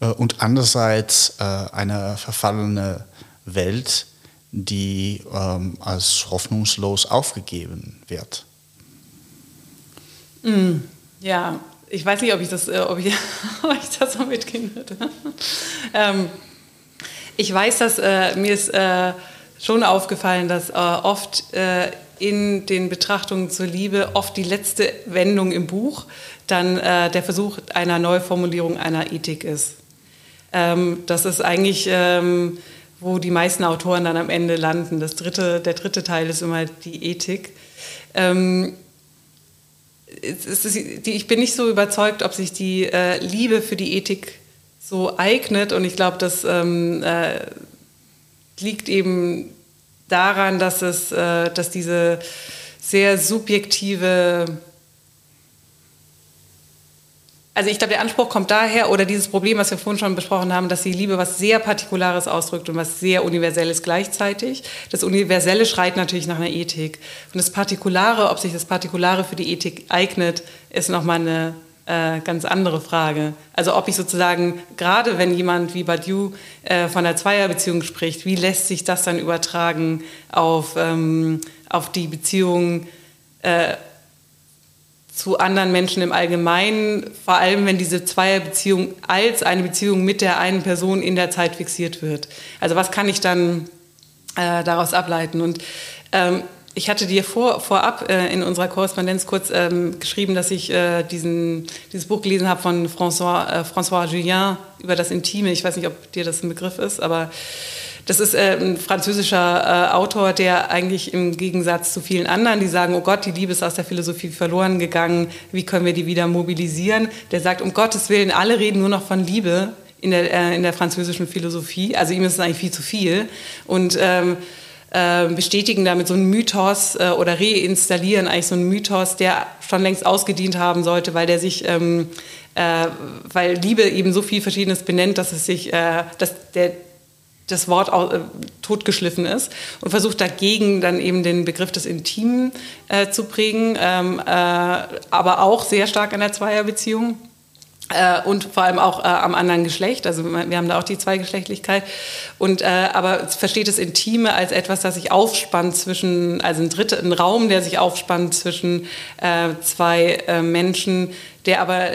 Äh, 0.00 0.06
und 0.06 0.40
andererseits 0.40 1.34
äh, 1.38 1.44
eine 1.44 2.16
verfallene 2.16 3.04
Welt, 3.44 4.06
die 4.52 5.22
ähm, 5.32 5.76
als 5.80 6.30
hoffnungslos 6.30 7.06
aufgegeben 7.06 8.00
wird. 8.08 8.46
Mm, 10.42 10.76
ja, 11.20 11.58
ich 11.88 12.04
weiß 12.04 12.20
nicht, 12.20 12.34
ob 12.34 12.40
ich 12.40 12.48
das, 12.48 12.68
äh, 12.68 12.78
ob 12.80 12.98
ich, 12.98 13.12
ob 13.62 13.72
ich 13.72 13.98
das 13.98 14.14
so 14.14 14.24
mitgehen 14.24 14.74
würde. 14.74 14.96
ähm, 15.94 16.28
ich 17.36 17.52
weiß, 17.52 17.78
dass 17.78 17.98
äh, 17.98 18.34
mir 18.36 18.52
ist 18.52 18.68
äh, 18.70 19.12
schon 19.60 19.82
aufgefallen, 19.82 20.48
dass 20.48 20.70
äh, 20.70 20.74
oft 20.74 21.52
äh, 21.54 21.90
in 22.18 22.66
den 22.66 22.88
Betrachtungen 22.88 23.50
zur 23.50 23.66
Liebe 23.66 24.10
oft 24.14 24.36
die 24.36 24.42
letzte 24.42 24.92
Wendung 25.04 25.52
im 25.52 25.66
Buch 25.66 26.06
dann 26.46 26.78
äh, 26.78 27.10
der 27.10 27.22
Versuch 27.22 27.58
einer 27.74 27.98
Neuformulierung 27.98 28.78
einer 28.78 29.12
Ethik 29.12 29.44
ist. 29.44 29.74
Ähm, 30.52 31.02
das 31.06 31.24
ist 31.26 31.42
eigentlich, 31.42 31.88
ähm, 31.90 32.58
wo 33.00 33.18
die 33.18 33.30
meisten 33.30 33.64
Autoren 33.64 34.04
dann 34.04 34.16
am 34.16 34.30
Ende 34.30 34.56
landen. 34.56 35.00
Das 35.00 35.16
dritte, 35.16 35.60
der 35.60 35.74
dritte 35.74 36.02
Teil 36.02 36.30
ist 36.30 36.40
immer 36.40 36.64
die 36.64 37.04
Ethik. 37.04 37.50
Ähm, 38.14 38.74
ich 40.06 41.26
bin 41.26 41.40
nicht 41.40 41.54
so 41.54 41.68
überzeugt, 41.68 42.22
ob 42.22 42.32
sich 42.32 42.52
die 42.52 42.84
äh, 42.84 43.18
Liebe 43.18 43.60
für 43.60 43.76
die 43.76 43.96
Ethik 43.96 44.38
so 44.80 45.18
eignet. 45.18 45.72
Und 45.72 45.84
ich 45.84 45.96
glaube, 45.96 46.18
das 46.18 46.44
ähm, 46.44 47.02
äh, 47.02 47.40
liegt 48.60 48.88
eben 48.88 49.50
daran, 50.08 50.58
dass, 50.58 50.82
es, 50.82 51.10
äh, 51.12 51.50
dass 51.50 51.70
diese 51.70 52.20
sehr 52.80 53.18
subjektive 53.18 54.46
also 57.56 57.70
ich 57.70 57.78
glaube, 57.78 57.94
der 57.94 58.02
Anspruch 58.02 58.28
kommt 58.28 58.50
daher, 58.50 58.90
oder 58.90 59.06
dieses 59.06 59.28
Problem, 59.28 59.56
was 59.56 59.70
wir 59.70 59.78
vorhin 59.78 59.98
schon 59.98 60.14
besprochen 60.14 60.52
haben, 60.52 60.68
dass 60.68 60.82
die 60.82 60.92
Liebe 60.92 61.16
was 61.16 61.38
sehr 61.38 61.58
Partikulares 61.58 62.28
ausdrückt 62.28 62.68
und 62.68 62.76
was 62.76 63.00
sehr 63.00 63.24
Universelles 63.24 63.82
gleichzeitig. 63.82 64.62
Das 64.90 65.02
Universelle 65.02 65.64
schreit 65.64 65.96
natürlich 65.96 66.26
nach 66.26 66.36
einer 66.36 66.50
Ethik. 66.50 66.98
Und 67.32 67.38
das 67.38 67.48
Partikulare, 67.48 68.28
ob 68.28 68.40
sich 68.40 68.52
das 68.52 68.66
Partikulare 68.66 69.24
für 69.24 69.36
die 69.36 69.50
Ethik 69.50 69.86
eignet, 69.88 70.42
ist 70.68 70.90
nochmal 70.90 71.20
eine 71.20 71.54
äh, 71.86 72.20
ganz 72.20 72.44
andere 72.44 72.82
Frage. 72.82 73.32
Also 73.54 73.74
ob 73.74 73.88
ich 73.88 73.96
sozusagen, 73.96 74.60
gerade 74.76 75.16
wenn 75.16 75.34
jemand 75.34 75.72
wie 75.72 75.84
Badiou 75.84 76.34
äh, 76.62 76.88
von 76.88 77.04
der 77.04 77.16
Zweierbeziehung 77.16 77.80
spricht, 77.80 78.26
wie 78.26 78.36
lässt 78.36 78.68
sich 78.68 78.84
das 78.84 79.04
dann 79.04 79.18
übertragen 79.18 80.04
auf, 80.30 80.74
ähm, 80.76 81.40
auf 81.70 81.90
die 81.90 82.06
Beziehung 82.06 82.86
äh, 83.40 83.76
zu 85.16 85.38
anderen 85.38 85.72
Menschen 85.72 86.02
im 86.02 86.12
Allgemeinen, 86.12 87.10
vor 87.24 87.36
allem 87.36 87.64
wenn 87.64 87.78
diese 87.78 88.04
Zweierbeziehung 88.04 88.94
als 89.08 89.42
eine 89.42 89.62
Beziehung 89.62 90.04
mit 90.04 90.20
der 90.20 90.38
einen 90.38 90.62
Person 90.62 91.02
in 91.02 91.16
der 91.16 91.30
Zeit 91.30 91.56
fixiert 91.56 92.02
wird. 92.02 92.28
Also 92.60 92.76
was 92.76 92.90
kann 92.90 93.08
ich 93.08 93.20
dann 93.20 93.66
äh, 94.36 94.62
daraus 94.62 94.92
ableiten? 94.92 95.40
Und 95.40 95.58
ähm, 96.12 96.42
ich 96.74 96.90
hatte 96.90 97.06
dir 97.06 97.24
vor, 97.24 97.60
vorab 97.60 98.10
äh, 98.10 98.26
in 98.30 98.42
unserer 98.42 98.68
Korrespondenz 98.68 99.24
kurz 99.24 99.50
ähm, 99.50 99.98
geschrieben, 99.98 100.34
dass 100.34 100.50
ich 100.50 100.70
äh, 100.70 101.02
diesen, 101.02 101.66
dieses 101.94 102.06
Buch 102.06 102.20
gelesen 102.20 102.46
habe 102.46 102.60
von 102.60 102.86
François, 102.86 103.48
äh, 103.50 103.64
François 103.64 104.04
Julien 104.04 104.58
über 104.80 104.96
das 104.96 105.10
Intime. 105.10 105.50
Ich 105.50 105.64
weiß 105.64 105.76
nicht, 105.76 105.86
ob 105.86 106.12
dir 106.12 106.24
das 106.24 106.42
ein 106.42 106.50
Begriff 106.50 106.78
ist, 106.78 107.00
aber 107.00 107.30
das 108.06 108.20
ist 108.20 108.34
äh, 108.34 108.56
ein 108.58 108.76
französischer 108.76 109.90
äh, 109.90 109.94
Autor, 109.94 110.32
der 110.32 110.70
eigentlich 110.70 111.12
im 111.12 111.36
Gegensatz 111.36 111.92
zu 111.92 112.00
vielen 112.00 112.28
anderen, 112.28 112.60
die 112.60 112.68
sagen, 112.68 112.94
oh 112.94 113.00
Gott, 113.00 113.26
die 113.26 113.32
Liebe 113.32 113.50
ist 113.52 113.64
aus 113.64 113.74
der 113.74 113.84
Philosophie 113.84 114.28
verloren 114.28 114.78
gegangen, 114.78 115.28
wie 115.50 115.66
können 115.66 115.84
wir 115.84 115.92
die 115.92 116.06
wieder 116.06 116.28
mobilisieren? 116.28 117.08
Der 117.32 117.40
sagt, 117.40 117.60
um 117.60 117.74
Gottes 117.74 118.08
Willen, 118.08 118.30
alle 118.30 118.60
reden 118.60 118.78
nur 118.78 118.88
noch 118.88 119.04
von 119.04 119.26
Liebe 119.26 119.72
in 120.00 120.12
der, 120.12 120.32
äh, 120.32 120.54
in 120.54 120.62
der 120.62 120.72
französischen 120.72 121.26
Philosophie. 121.26 121.96
Also 121.96 122.14
ihm 122.14 122.22
ist 122.22 122.34
es 122.34 122.40
eigentlich 122.40 122.58
viel 122.58 122.70
zu 122.70 122.82
viel. 122.82 123.28
Und 123.66 123.98
ähm, 124.00 124.36
äh, 124.90 125.26
bestätigen 125.26 125.84
damit 125.84 126.06
so 126.06 126.14
einen 126.14 126.30
Mythos 126.30 126.96
oder 126.96 127.40
reinstallieren 127.40 128.28
eigentlich 128.28 128.46
so 128.46 128.54
einen 128.54 128.68
Mythos, 128.68 129.16
der 129.16 129.48
schon 129.68 129.82
längst 129.82 130.06
ausgedient 130.06 130.56
haben 130.56 130.84
sollte, 130.84 131.12
weil 131.12 131.26
der 131.26 131.40
sich 131.40 131.68
ähm, 131.68 132.08
äh, 132.56 132.86
weil 133.30 133.56
Liebe 133.56 133.82
eben 133.82 134.12
so 134.14 134.22
viel 134.22 134.40
Verschiedenes 134.40 134.82
benennt, 134.82 135.18
dass 135.18 135.32
es 135.32 135.44
sich, 135.44 135.72
äh, 135.72 136.04
dass 136.16 136.52
der, 136.52 136.72
das 137.46 137.68
Wort 137.68 137.88
äh, 138.12 138.20
totgeschliffen 138.62 139.26
ist 139.26 139.52
und 139.80 139.90
versucht 139.90 140.20
dagegen 140.20 140.80
dann 140.80 141.00
eben 141.00 141.22
den 141.22 141.44
Begriff 141.44 141.70
des 141.70 141.86
Intimen 141.86 142.52
äh, 142.88 143.10
zu 143.10 143.24
prägen, 143.24 143.78
ähm, 143.80 144.18
äh, 144.18 144.22
aber 144.26 145.42
auch 145.42 145.64
sehr 145.64 145.86
stark 145.86 146.12
in 146.12 146.20
der 146.20 146.32
Zweierbeziehung. 146.32 147.16
Äh, 147.88 148.20
und 148.22 148.48
vor 148.52 148.64
allem 148.64 148.80
auch 148.80 149.04
äh, 149.04 149.06
am 149.06 149.36
anderen 149.36 149.62
Geschlecht. 149.62 150.08
Also 150.08 150.24
wir 150.24 150.56
haben 150.56 150.68
da 150.68 150.76
auch 150.76 150.82
die 150.82 150.98
Zweigeschlechtlichkeit. 150.98 151.84
Und 152.36 152.60
äh, 152.60 152.88
aber 152.92 153.28
versteht 153.28 153.68
das 153.68 153.78
Intime 153.78 154.34
als 154.34 154.50
etwas, 154.50 154.80
das 154.80 154.96
sich 154.96 155.12
aufspannt 155.12 155.76
zwischen, 155.76 156.40
also 156.40 156.62
ein 156.62 156.68
dritter, 156.68 156.98
ein 156.98 157.12
Raum, 157.12 157.48
der 157.48 157.62
sich 157.62 157.78
aufspannt 157.78 158.34
zwischen 158.34 158.86
äh, 159.18 159.50
zwei 159.62 160.24
äh, 160.26 160.42
Menschen, 160.42 161.12
der 161.46 161.60
aber 161.60 161.90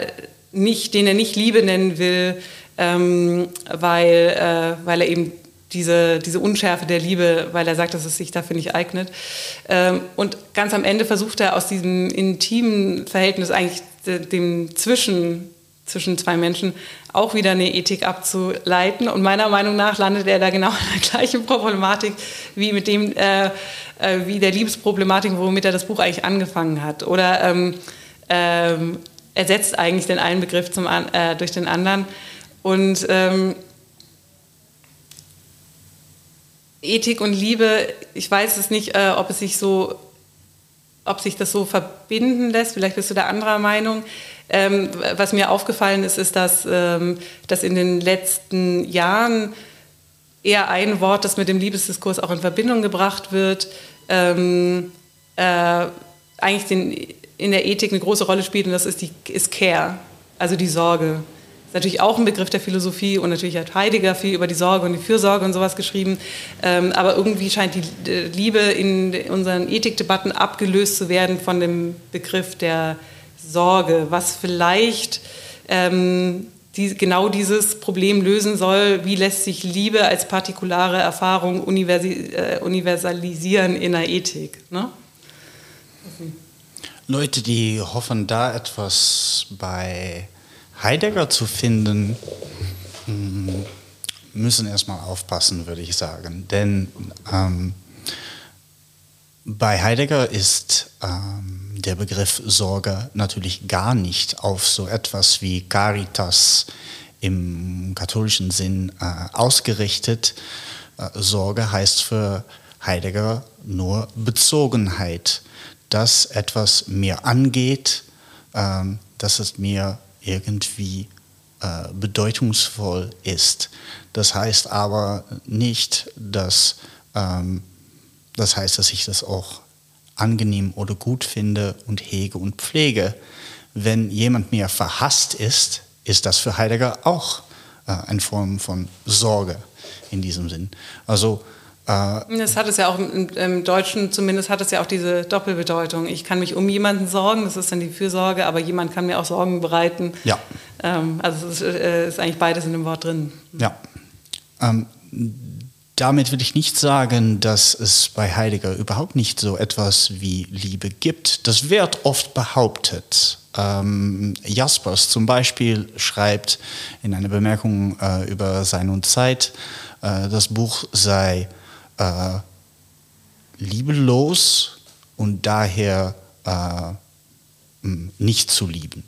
nicht, 0.50 0.94
den 0.94 1.06
er 1.06 1.14
nicht 1.14 1.36
Liebe 1.36 1.62
nennen 1.62 1.98
will, 1.98 2.40
ähm, 2.78 3.48
weil, 3.70 4.76
äh, 4.82 4.86
weil 4.86 5.02
er 5.02 5.08
eben 5.08 5.32
diese, 5.72 6.18
diese 6.18 6.40
Unschärfe 6.40 6.86
der 6.86 6.98
Liebe, 6.98 7.48
weil 7.52 7.66
er 7.66 7.74
sagt, 7.74 7.94
dass 7.94 8.04
es 8.04 8.16
sich 8.16 8.30
dafür 8.30 8.56
nicht 8.56 8.74
eignet. 8.74 9.10
Ähm, 9.68 10.00
und 10.16 10.36
ganz 10.54 10.74
am 10.74 10.84
Ende 10.84 11.04
versucht 11.04 11.40
er 11.40 11.56
aus 11.56 11.66
diesem 11.66 12.10
intimen 12.10 13.06
Verhältnis 13.06 13.50
eigentlich 13.50 13.82
dem 14.06 14.74
Zwischen, 14.76 15.50
zwischen 15.86 16.18
zwei 16.18 16.36
Menschen 16.36 16.74
auch 17.12 17.34
wieder 17.34 17.52
eine 17.52 17.72
Ethik 17.74 18.06
abzuleiten. 18.06 19.08
Und 19.08 19.22
meiner 19.22 19.48
Meinung 19.48 19.76
nach 19.76 19.98
landet 19.98 20.26
er 20.26 20.38
da 20.38 20.50
genau 20.50 20.68
in 20.94 21.00
der 21.00 21.10
gleichen 21.10 21.46
Problematik 21.46 22.14
wie 22.54 22.72
mit 22.72 22.86
dem, 22.86 23.14
äh, 23.16 23.46
äh, 23.46 23.50
wie 24.26 24.38
der 24.38 24.50
Liebesproblematik, 24.50 25.32
womit 25.36 25.64
er 25.64 25.72
das 25.72 25.86
Buch 25.86 25.98
eigentlich 25.98 26.24
angefangen 26.24 26.82
hat. 26.82 27.06
Oder 27.06 27.42
ähm, 27.44 27.74
ähm, 28.28 28.98
ersetzt 29.34 29.78
eigentlich 29.78 30.06
den 30.06 30.18
einen 30.18 30.40
Begriff 30.40 30.70
zum, 30.70 30.86
äh, 30.86 31.36
durch 31.36 31.52
den 31.52 31.66
anderen. 31.66 32.06
Und 32.62 33.06
ähm, 33.08 33.54
Ethik 36.82 37.20
und 37.20 37.32
Liebe, 37.32 37.88
ich 38.12 38.28
weiß 38.28 38.56
es 38.56 38.70
nicht, 38.70 38.96
äh, 38.96 39.12
ob 39.16 39.30
es 39.30 39.38
sich 39.38 39.56
so, 39.56 39.98
ob 41.04 41.20
sich 41.20 41.36
das 41.36 41.52
so 41.52 41.64
verbinden 41.64 42.50
lässt. 42.50 42.74
Vielleicht 42.74 42.96
bist 42.96 43.08
du 43.10 43.14
da 43.14 43.26
anderer 43.26 43.58
Meinung. 43.58 44.02
Ähm, 44.48 44.90
was 45.16 45.32
mir 45.32 45.50
aufgefallen 45.50 46.04
ist, 46.04 46.18
ist, 46.18 46.36
dass, 46.36 46.66
ähm, 46.68 47.18
dass 47.46 47.62
in 47.62 47.76
den 47.76 48.00
letzten 48.00 48.84
Jahren 48.84 49.54
eher 50.42 50.68
ein 50.68 51.00
Wort, 51.00 51.24
das 51.24 51.36
mit 51.36 51.48
dem 51.48 51.58
Liebesdiskurs 51.58 52.18
auch 52.18 52.30
in 52.30 52.40
Verbindung 52.40 52.82
gebracht 52.82 53.32
wird, 53.32 53.68
ähm, 54.08 54.92
äh, 55.36 55.86
eigentlich 56.38 56.64
den, 56.66 57.14
in 57.38 57.52
der 57.52 57.64
Ethik 57.64 57.92
eine 57.92 58.00
große 58.00 58.24
Rolle 58.24 58.42
spielt 58.42 58.66
und 58.66 58.72
das 58.72 58.86
ist, 58.86 59.02
die, 59.02 59.10
ist 59.28 59.52
Care, 59.52 59.98
also 60.38 60.56
die 60.56 60.66
Sorge 60.66 61.20
ist 61.72 61.74
natürlich 61.74 62.02
auch 62.02 62.18
ein 62.18 62.26
Begriff 62.26 62.50
der 62.50 62.60
Philosophie 62.60 63.16
und 63.16 63.30
natürlich 63.30 63.56
hat 63.56 63.74
Heidegger 63.74 64.14
viel 64.14 64.34
über 64.34 64.46
die 64.46 64.54
Sorge 64.54 64.84
und 64.84 64.92
die 64.92 64.98
Fürsorge 64.98 65.42
und 65.42 65.54
sowas 65.54 65.74
geschrieben. 65.74 66.18
Ähm, 66.62 66.92
aber 66.92 67.16
irgendwie 67.16 67.48
scheint 67.48 67.74
die 67.74 68.10
Liebe 68.36 68.58
in 68.58 69.14
unseren 69.30 69.72
Ethikdebatten 69.72 70.32
abgelöst 70.32 70.98
zu 70.98 71.08
werden 71.08 71.40
von 71.40 71.60
dem 71.60 71.96
Begriff 72.12 72.56
der 72.56 72.96
Sorge, 73.42 74.08
was 74.10 74.36
vielleicht 74.36 75.22
ähm, 75.66 76.48
die, 76.76 76.94
genau 76.94 77.30
dieses 77.30 77.80
Problem 77.80 78.20
lösen 78.20 78.58
soll, 78.58 79.06
wie 79.06 79.16
lässt 79.16 79.44
sich 79.44 79.62
Liebe 79.62 80.04
als 80.04 80.28
partikulare 80.28 80.98
Erfahrung 80.98 81.62
universi 81.62 82.34
äh, 82.34 82.58
universalisieren 82.60 83.76
in 83.76 83.92
der 83.92 84.10
Ethik. 84.10 84.58
Ne? 84.70 84.90
Leute, 87.06 87.40
die 87.40 87.80
hoffen, 87.80 88.26
da 88.26 88.54
etwas 88.54 89.46
bei 89.48 90.28
Heidegger 90.82 91.30
zu 91.30 91.46
finden, 91.46 92.16
hm, 93.06 93.64
müssen 94.34 94.66
erstmal 94.66 95.00
aufpassen, 95.00 95.66
würde 95.66 95.80
ich 95.80 95.96
sagen. 95.96 96.48
Denn 96.48 96.88
ähm, 97.30 97.74
bei 99.44 99.82
Heidegger 99.82 100.30
ist 100.30 100.90
ähm, 101.02 101.74
der 101.76 101.96
Begriff 101.96 102.42
Sorge 102.44 103.10
natürlich 103.14 103.68
gar 103.68 103.94
nicht 103.94 104.40
auf 104.40 104.66
so 104.66 104.86
etwas 104.86 105.42
wie 105.42 105.62
Caritas 105.62 106.66
im 107.20 107.94
katholischen 107.94 108.50
Sinn 108.50 108.92
äh, 109.00 109.04
ausgerichtet. 109.32 110.34
Äh, 110.96 111.10
Sorge 111.14 111.70
heißt 111.70 112.02
für 112.02 112.44
Heidegger 112.84 113.44
nur 113.64 114.08
Bezogenheit, 114.14 115.42
dass 115.88 116.26
etwas 116.26 116.88
mir 116.88 117.24
angeht, 117.24 118.04
äh, 118.52 118.84
dass 119.18 119.38
es 119.38 119.58
mir 119.58 119.98
irgendwie 120.24 121.08
äh, 121.60 121.88
bedeutungsvoll 121.92 123.10
ist. 123.22 123.70
Das 124.12 124.34
heißt 124.34 124.70
aber 124.70 125.24
nicht, 125.46 126.10
dass 126.16 126.76
ähm, 127.14 127.62
das 128.36 128.56
heißt, 128.56 128.78
dass 128.78 128.92
ich 128.92 129.04
das 129.04 129.24
auch 129.24 129.60
angenehm 130.16 130.72
oder 130.74 130.94
gut 130.94 131.24
finde 131.24 131.74
und 131.86 132.00
hege 132.00 132.38
und 132.38 132.56
pflege. 132.56 133.14
Wenn 133.74 134.10
jemand 134.10 134.52
mir 134.52 134.68
verhasst 134.68 135.34
ist, 135.34 135.82
ist 136.04 136.26
das 136.26 136.38
für 136.38 136.56
Heidegger 136.58 136.98
auch 137.04 137.42
äh, 137.86 137.92
eine 137.92 138.20
Form 138.20 138.58
von 138.58 138.88
Sorge 139.06 139.56
in 140.10 140.22
diesem 140.22 140.48
Sinn. 140.48 140.70
Also 141.06 141.44
das 141.84 142.56
hat 142.56 142.68
es 142.68 142.76
ja 142.76 142.88
auch 142.88 142.98
im, 142.98 143.28
im, 143.30 143.64
Deutschen, 143.64 144.12
zumindest 144.12 144.50
hat 144.50 144.60
es 144.60 144.70
ja 144.70 144.80
auch 144.80 144.86
diese 144.86 145.24
Doppelbedeutung. 145.24 146.06
Ich 146.06 146.22
kann 146.22 146.38
mich 146.38 146.54
um 146.54 146.68
jemanden 146.68 147.08
sorgen, 147.08 147.44
das 147.44 147.56
ist 147.56 147.72
dann 147.72 147.80
die 147.80 147.88
Fürsorge, 147.88 148.46
aber 148.46 148.60
jemand 148.60 148.94
kann 148.94 149.06
mir 149.06 149.18
auch 149.18 149.24
Sorgen 149.24 149.60
bereiten. 149.60 150.12
Ja. 150.22 150.38
Ähm, 150.82 151.18
also 151.22 151.48
es 151.48 151.60
ist, 151.60 151.62
äh, 151.62 152.08
ist, 152.08 152.20
eigentlich 152.20 152.38
beides 152.38 152.66
in 152.66 152.72
dem 152.72 152.84
Wort 152.84 153.04
drin. 153.04 153.32
Ja. 153.58 153.74
Ähm, 154.60 154.86
damit 155.96 156.32
will 156.32 156.40
ich 156.40 156.54
nicht 156.54 156.78
sagen, 156.78 157.40
dass 157.40 157.74
es 157.74 158.08
bei 158.08 158.32
Heidegger 158.34 158.74
überhaupt 158.76 159.16
nicht 159.16 159.40
so 159.40 159.56
etwas 159.56 160.20
wie 160.20 160.46
Liebe 160.50 160.88
gibt. 160.88 161.46
Das 161.46 161.68
wird 161.68 162.04
oft 162.04 162.32
behauptet. 162.32 163.38
Ähm, 163.56 164.34
Jaspers 164.44 165.10
zum 165.10 165.26
Beispiel 165.26 165.88
schreibt 165.96 166.58
in 167.02 167.12
einer 167.12 167.28
Bemerkung 167.28 167.98
äh, 168.00 168.30
über 168.30 168.64
Sein 168.64 168.88
und 168.88 169.04
Zeit, 169.04 169.52
äh, 170.00 170.28
das 170.28 170.48
Buch 170.48 170.84
sei 170.92 171.48
äh, 171.98 172.38
liebelos 173.58 174.78
und 175.16 175.46
daher 175.46 176.14
äh, 176.44 176.92
nicht 178.18 178.50
zu 178.50 178.66
lieben. 178.66 179.04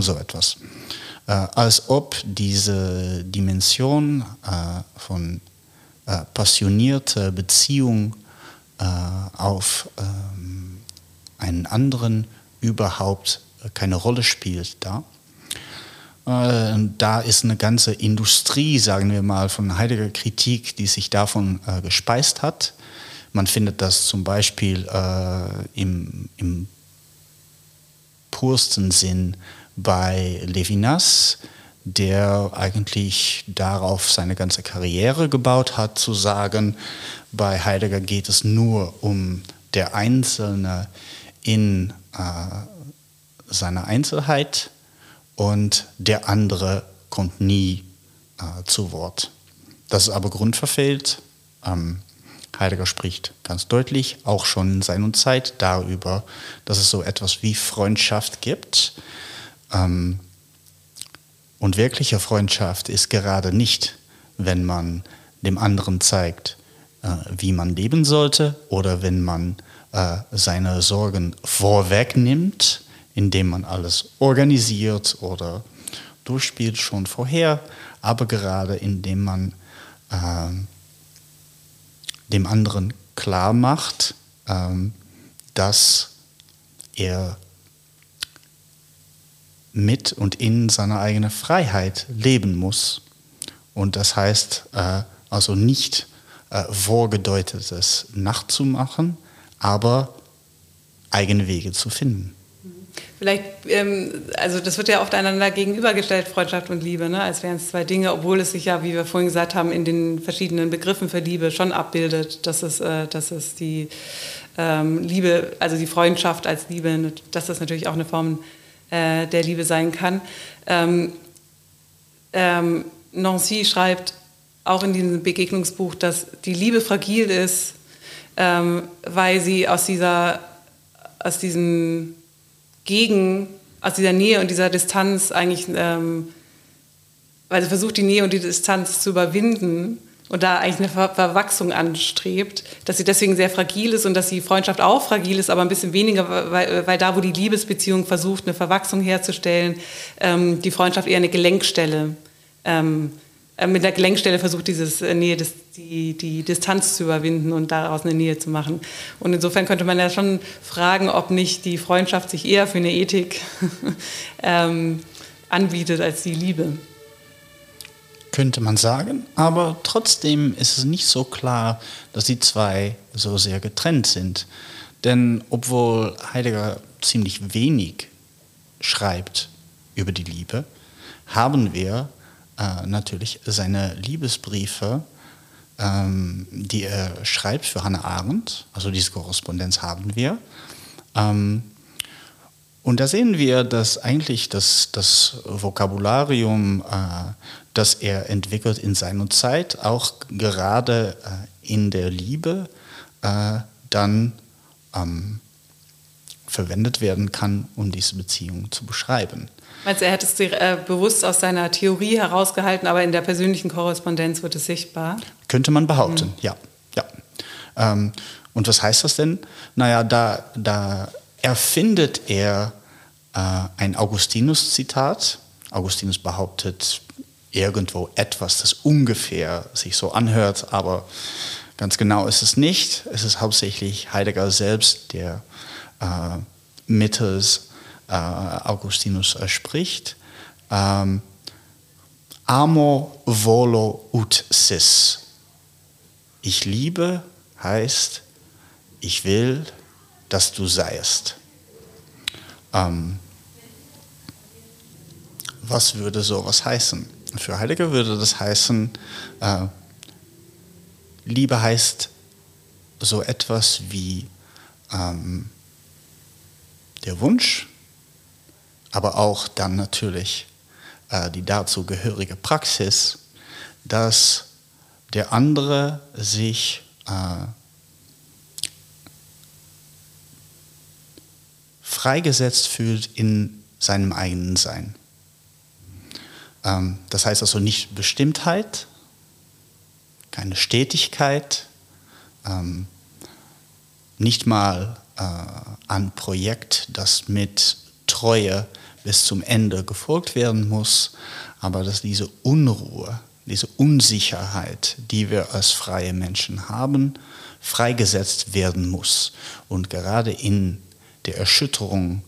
So 0.00 0.16
etwas. 0.16 0.56
Äh, 1.26 1.32
als 1.32 1.88
ob 1.88 2.16
diese 2.24 3.24
Dimension 3.24 4.24
äh, 4.42 4.82
von 4.96 5.40
äh, 6.06 6.24
passionierte 6.34 7.30
Beziehung 7.30 8.16
äh, 8.78 8.84
auf 9.36 9.88
ähm, 9.98 10.80
einen 11.38 11.66
anderen 11.66 12.26
überhaupt 12.60 13.42
keine 13.74 13.96
Rolle 13.96 14.22
spielt 14.22 14.76
da. 14.80 15.04
Äh, 16.30 16.88
da 16.96 17.20
ist 17.20 17.44
eine 17.44 17.56
ganze 17.56 17.92
Industrie, 17.92 18.78
sagen 18.78 19.10
wir 19.10 19.22
mal, 19.22 19.48
von 19.48 19.76
Heidegger 19.76 20.10
Kritik, 20.10 20.76
die 20.76 20.86
sich 20.86 21.10
davon 21.10 21.58
äh, 21.66 21.80
gespeist 21.80 22.42
hat. 22.42 22.74
Man 23.32 23.48
findet 23.48 23.80
das 23.80 24.06
zum 24.06 24.22
Beispiel 24.22 24.86
äh, 24.88 25.80
im, 25.80 26.28
im 26.36 26.68
pursten 28.30 28.92
Sinn 28.92 29.36
bei 29.76 30.40
Levinas, 30.46 31.38
der 31.84 32.50
eigentlich 32.54 33.44
darauf 33.48 34.08
seine 34.10 34.36
ganze 34.36 34.62
Karriere 34.62 35.28
gebaut 35.28 35.76
hat, 35.76 35.98
zu 35.98 36.14
sagen, 36.14 36.76
bei 37.32 37.58
Heidegger 37.58 38.00
geht 38.00 38.28
es 38.28 38.44
nur 38.44 38.94
um 39.02 39.42
der 39.74 39.94
Einzelne 39.94 40.88
in 41.42 41.92
äh, 42.12 42.22
seiner 43.48 43.86
Einzelheit 43.86 44.70
und 45.40 45.86
der 45.96 46.28
andere 46.28 46.82
kommt 47.08 47.40
nie 47.40 47.82
äh, 48.38 48.62
zu 48.66 48.92
Wort. 48.92 49.30
Das 49.88 50.02
ist 50.02 50.10
aber 50.10 50.28
grundverfehlt. 50.28 51.22
Ähm, 51.64 52.00
Heidegger 52.58 52.84
spricht 52.84 53.32
ganz 53.42 53.66
deutlich, 53.66 54.18
auch 54.24 54.44
schon 54.44 54.70
in 54.70 54.82
seiner 54.82 55.14
Zeit, 55.14 55.54
darüber, 55.56 56.24
dass 56.66 56.76
es 56.76 56.90
so 56.90 57.02
etwas 57.02 57.42
wie 57.42 57.54
Freundschaft 57.54 58.42
gibt. 58.42 58.92
Ähm, 59.72 60.20
und 61.58 61.78
wirkliche 61.78 62.20
Freundschaft 62.20 62.90
ist 62.90 63.08
gerade 63.08 63.50
nicht, 63.56 63.96
wenn 64.36 64.62
man 64.62 65.04
dem 65.40 65.56
anderen 65.56 66.02
zeigt, 66.02 66.58
äh, 67.00 67.16
wie 67.34 67.52
man 67.52 67.74
leben 67.74 68.04
sollte 68.04 68.56
oder 68.68 69.00
wenn 69.00 69.22
man 69.22 69.56
äh, 69.92 70.18
seine 70.32 70.82
Sorgen 70.82 71.34
vorwegnimmt, 71.42 72.82
indem 73.20 73.48
man 73.48 73.66
alles 73.66 74.12
organisiert 74.18 75.18
oder 75.20 75.62
durchspielt 76.24 76.78
schon 76.78 77.04
vorher, 77.04 77.60
aber 78.00 78.24
gerade 78.24 78.76
indem 78.76 79.24
man 79.24 79.52
äh, 80.08 80.48
dem 82.28 82.46
anderen 82.46 82.94
klar 83.16 83.52
macht, 83.52 84.14
äh, 84.46 84.70
dass 85.52 86.12
er 86.94 87.36
mit 89.74 90.14
und 90.14 90.36
in 90.36 90.70
seiner 90.70 91.00
eigenen 91.00 91.30
Freiheit 91.30 92.06
leben 92.08 92.56
muss. 92.56 93.02
Und 93.74 93.96
das 93.96 94.16
heißt 94.16 94.64
äh, 94.72 95.02
also 95.28 95.54
nicht 95.54 96.06
äh, 96.48 96.64
vorgedeutetes 96.72 98.06
nachzumachen, 98.14 99.18
aber 99.58 100.14
eigene 101.10 101.46
Wege 101.46 101.72
zu 101.72 101.90
finden. 101.90 102.34
Vielleicht, 103.20 103.44
ähm, 103.68 104.12
also 104.38 104.60
das 104.60 104.78
wird 104.78 104.88
ja 104.88 105.02
oft 105.02 105.14
einander 105.14 105.50
gegenübergestellt, 105.50 106.26
Freundschaft 106.26 106.70
und 106.70 106.82
Liebe, 106.82 107.10
ne? 107.10 107.20
als 107.20 107.42
wären 107.42 107.56
es 107.56 107.68
zwei 107.68 107.84
Dinge, 107.84 108.14
obwohl 108.14 108.40
es 108.40 108.52
sich 108.52 108.64
ja, 108.64 108.82
wie 108.82 108.94
wir 108.94 109.04
vorhin 109.04 109.28
gesagt 109.28 109.54
haben, 109.54 109.72
in 109.72 109.84
den 109.84 110.20
verschiedenen 110.20 110.70
Begriffen 110.70 111.10
für 111.10 111.18
Liebe 111.18 111.50
schon 111.50 111.70
abbildet, 111.70 112.46
dass 112.46 112.62
es, 112.62 112.80
äh, 112.80 113.06
dass 113.08 113.30
es 113.30 113.54
die 113.56 113.88
ähm, 114.56 115.02
Liebe, 115.02 115.52
also 115.58 115.76
die 115.76 115.86
Freundschaft 115.86 116.46
als 116.46 116.70
Liebe, 116.70 117.12
dass 117.30 117.44
das 117.44 117.60
natürlich 117.60 117.88
auch 117.88 117.92
eine 117.92 118.06
Form 118.06 118.38
äh, 118.88 119.26
der 119.26 119.42
Liebe 119.42 119.64
sein 119.64 119.92
kann. 119.92 120.22
Ähm, 120.66 121.12
ähm, 122.32 122.86
Nancy 123.12 123.66
schreibt 123.66 124.14
auch 124.64 124.82
in 124.82 124.94
diesem 124.94 125.22
Begegnungsbuch, 125.22 125.94
dass 125.94 126.26
die 126.46 126.54
Liebe 126.54 126.80
fragil 126.80 127.30
ist, 127.30 127.74
ähm, 128.38 128.84
weil 129.02 129.42
sie 129.42 129.68
aus 129.68 129.84
dieser, 129.84 130.40
aus 131.18 131.36
diesem 131.36 132.14
Gegen, 132.84 133.48
aus 133.80 133.94
dieser 133.94 134.12
Nähe 134.12 134.40
und 134.40 134.50
dieser 134.50 134.70
Distanz 134.70 135.32
eigentlich, 135.32 135.66
ähm, 135.74 136.28
sie 137.50 137.66
versucht, 137.66 137.96
die 137.96 138.02
Nähe 138.02 138.24
und 138.24 138.32
die 138.32 138.40
Distanz 138.40 139.00
zu 139.00 139.10
überwinden 139.10 139.98
und 140.28 140.42
da 140.44 140.58
eigentlich 140.58 140.78
eine 140.78 140.88
Ver 140.88 141.08
Verwachsung 141.08 141.72
anstrebt, 141.72 142.62
dass 142.84 142.96
sie 142.96 143.04
deswegen 143.04 143.36
sehr 143.36 143.50
fragil 143.50 143.92
ist 143.92 144.06
und 144.06 144.14
dass 144.14 144.28
die 144.28 144.40
Freundschaft 144.40 144.80
auch 144.80 145.02
fragil 145.02 145.38
ist, 145.38 145.50
aber 145.50 145.62
ein 145.62 145.68
bisschen 145.68 145.92
weniger, 145.92 146.50
weil, 146.50 146.86
weil 146.86 146.98
da, 146.98 147.16
wo 147.16 147.20
die 147.20 147.32
Liebesbeziehung 147.32 148.06
versucht, 148.06 148.44
eine 148.46 148.54
Verwachsung 148.54 149.00
herzustellen, 149.00 149.74
ähm, 150.20 150.62
die 150.62 150.70
Freundschaft 150.70 151.08
eher 151.08 151.16
eine 151.16 151.28
Gelenkstelle. 151.28 152.14
Ähm, 152.64 153.10
äh, 153.12 153.29
mit 153.66 153.82
der 153.82 153.92
Gelenkstelle 153.92 154.38
versucht 154.38 154.68
dieses 154.68 155.02
äh, 155.02 155.14
Nähe, 155.14 155.36
das, 155.36 155.52
die, 155.76 156.16
die 156.16 156.42
Distanz 156.42 156.96
zu 156.96 157.04
überwinden 157.04 157.52
und 157.52 157.70
daraus 157.70 158.02
eine 158.02 158.14
Nähe 158.14 158.38
zu 158.38 158.50
machen. 158.50 158.80
Und 159.18 159.32
insofern 159.32 159.66
könnte 159.66 159.84
man 159.84 159.98
ja 159.98 160.10
schon 160.10 160.40
fragen, 160.62 161.08
ob 161.08 161.30
nicht 161.30 161.64
die 161.64 161.78
Freundschaft 161.78 162.30
sich 162.30 162.46
eher 162.46 162.66
für 162.66 162.78
eine 162.78 162.92
Ethik 162.92 163.40
ähm, 164.42 165.00
anbietet 165.48 166.00
als 166.00 166.22
die 166.22 166.34
Liebe 166.34 166.72
könnte 168.32 168.60
man 168.60 168.76
sagen. 168.76 169.26
Aber 169.34 169.76
trotzdem 169.82 170.54
ist 170.56 170.78
es 170.78 170.84
nicht 170.84 171.06
so 171.06 171.24
klar, 171.24 171.80
dass 172.12 172.24
die 172.24 172.38
zwei 172.38 172.96
so 173.12 173.38
sehr 173.38 173.60
getrennt 173.60 174.06
sind. 174.06 174.46
Denn 175.04 175.42
obwohl 175.50 176.16
Heidegger 176.32 176.80
ziemlich 177.00 177.54
wenig 177.54 178.08
schreibt 178.80 179.48
über 179.94 180.12
die 180.12 180.24
Liebe, 180.24 180.64
haben 181.26 181.72
wir 181.74 182.08
äh, 182.60 182.86
natürlich 182.86 183.40
seine 183.46 183.94
Liebesbriefe, 183.94 185.02
ähm, 185.78 186.46
die 186.50 186.84
er 186.84 187.24
schreibt 187.24 187.64
für 187.64 187.82
Hannah 187.82 188.04
Arendt. 188.04 188.66
Also 188.74 188.90
diese 188.90 189.10
Korrespondenz 189.12 189.80
haben 189.80 190.14
wir. 190.14 190.36
Ähm, 191.14 191.62
und 192.82 193.00
da 193.00 193.08
sehen 193.08 193.38
wir, 193.38 193.64
dass 193.64 193.98
eigentlich 193.98 194.48
das, 194.48 194.90
das 194.92 195.38
Vokabularium, 195.44 196.82
äh, 196.82 197.32
das 197.72 197.94
er 197.94 198.28
entwickelt 198.28 198.78
in 198.78 198.94
seiner 198.94 199.30
Zeit, 199.30 199.78
auch 199.78 200.14
gerade 200.28 201.16
äh, 201.24 201.72
in 201.72 201.90
der 201.90 202.10
Liebe 202.10 202.68
äh, 203.22 203.60
dann 203.90 204.32
ähm, 204.94 205.40
verwendet 206.46 207.00
werden 207.00 207.32
kann, 207.32 207.68
um 207.76 207.90
diese 207.90 208.16
Beziehung 208.16 208.70
zu 208.70 208.84
beschreiben. 208.84 209.48
Meinst 209.84 210.02
du, 210.02 210.04
er 210.06 210.12
hätte 210.12 210.26
es 210.26 210.38
äh, 210.38 210.76
bewusst 210.86 211.24
aus 211.24 211.40
seiner 211.40 211.70
Theorie 211.70 212.18
herausgehalten, 212.18 212.86
aber 212.86 213.02
in 213.02 213.12
der 213.12 213.22
persönlichen 213.22 213.70
Korrespondenz 213.70 214.42
wird 214.42 214.54
es 214.54 214.66
sichtbar? 214.66 215.16
Könnte 215.48 215.70
man 215.70 215.86
behaupten, 215.86 216.26
mhm. 216.26 216.34
ja. 216.40 216.56
ja. 216.96 217.04
Ähm, 217.76 218.12
und 218.52 218.68
was 218.68 218.82
heißt 218.82 219.04
das 219.04 219.16
denn? 219.16 219.38
Naja, 219.76 220.04
da, 220.04 220.44
da 220.54 221.08
erfindet 221.40 222.22
er 222.28 222.72
äh, 223.34 223.40
ein 223.76 223.96
Augustinus-Zitat. 223.96 225.38
Augustinus 225.70 226.18
behauptet 226.18 227.00
irgendwo 227.52 228.10
etwas, 228.14 228.58
das 228.58 228.72
ungefähr 228.72 229.64
sich 229.72 229.96
so 229.96 230.12
anhört, 230.12 230.72
aber 230.72 231.06
ganz 231.76 231.96
genau 231.96 232.26
ist 232.26 232.42
es 232.42 232.56
nicht. 232.56 233.04
Es 233.12 233.24
ist 233.24 233.40
hauptsächlich 233.40 234.12
Heidegger 234.12 234.50
selbst, 234.50 235.12
der 235.12 235.42
äh, 236.00 236.38
mittels 236.86 237.69
äh, 238.10 238.14
Augustinus 238.14 239.36
äh, 239.36 239.48
spricht. 239.48 240.16
Ähm, 240.70 241.22
Amor 242.44 243.16
volo 243.26 244.08
ut 244.12 244.44
sis. 244.50 245.20
Ich 246.42 246.64
liebe 246.64 247.22
heißt, 247.62 248.22
ich 249.00 249.24
will, 249.24 249.64
dass 250.28 250.52
du 250.52 250.66
seiest. 250.66 251.36
Ähm, 252.72 253.18
was 255.62 255.94
würde 255.94 256.22
sowas 256.22 256.64
heißen? 256.64 257.08
Für 257.36 257.58
Heidegger 257.58 257.92
würde 257.92 258.18
das 258.18 258.40
heißen, 258.40 258.90
äh, 259.40 259.66
Liebe 261.24 261.62
heißt 261.62 262.08
so 262.98 263.22
etwas 263.22 263.82
wie 263.90 264.26
ähm, 264.92 265.50
der 267.04 267.20
Wunsch, 267.20 267.68
aber 268.92 269.16
auch 269.18 269.48
dann 269.48 269.76
natürlich 269.76 270.46
äh, 271.08 271.30
die 271.30 271.42
dazu 271.42 271.84
gehörige 271.84 272.36
Praxis, 272.36 273.18
dass 273.84 274.46
der 275.12 275.32
andere 275.32 276.00
sich 276.14 276.82
äh, 277.06 277.46
freigesetzt 281.82 282.68
fühlt 282.68 283.06
in 283.14 283.62
seinem 283.78 284.12
eigenen 284.12 284.56
Sein. 284.56 284.94
Ähm, 286.64 286.98
das 287.10 287.26
heißt 287.26 287.42
also 287.42 287.58
nicht 287.58 287.94
Bestimmtheit, 287.94 288.86
keine 290.30 290.54
Stetigkeit, 290.54 291.66
ähm, 292.46 292.86
nicht 294.18 294.46
mal 294.46 294.96
äh, 295.16 295.22
ein 295.88 296.12
Projekt, 296.12 296.88
das 296.92 297.28
mit 297.28 297.76
Treue 298.06 298.66
bis 299.04 299.24
zum 299.24 299.42
Ende 299.42 299.84
gefolgt 299.84 300.34
werden 300.34 300.68
muss, 300.68 301.12
aber 301.60 301.84
dass 301.84 302.02
diese 302.02 302.28
Unruhe, 302.42 303.20
diese 303.46 303.66
Unsicherheit, 303.76 304.96
die 305.10 305.30
wir 305.30 305.54
als 305.54 305.70
freie 305.70 306.12
Menschen 306.12 306.68
haben, 306.68 307.14
freigesetzt 307.60 308.54
werden 308.54 308.88
muss. 308.88 309.32
Und 309.68 309.90
gerade 309.90 310.30
in 310.30 310.82
der 311.26 311.38
Erschütterung, 311.38 312.22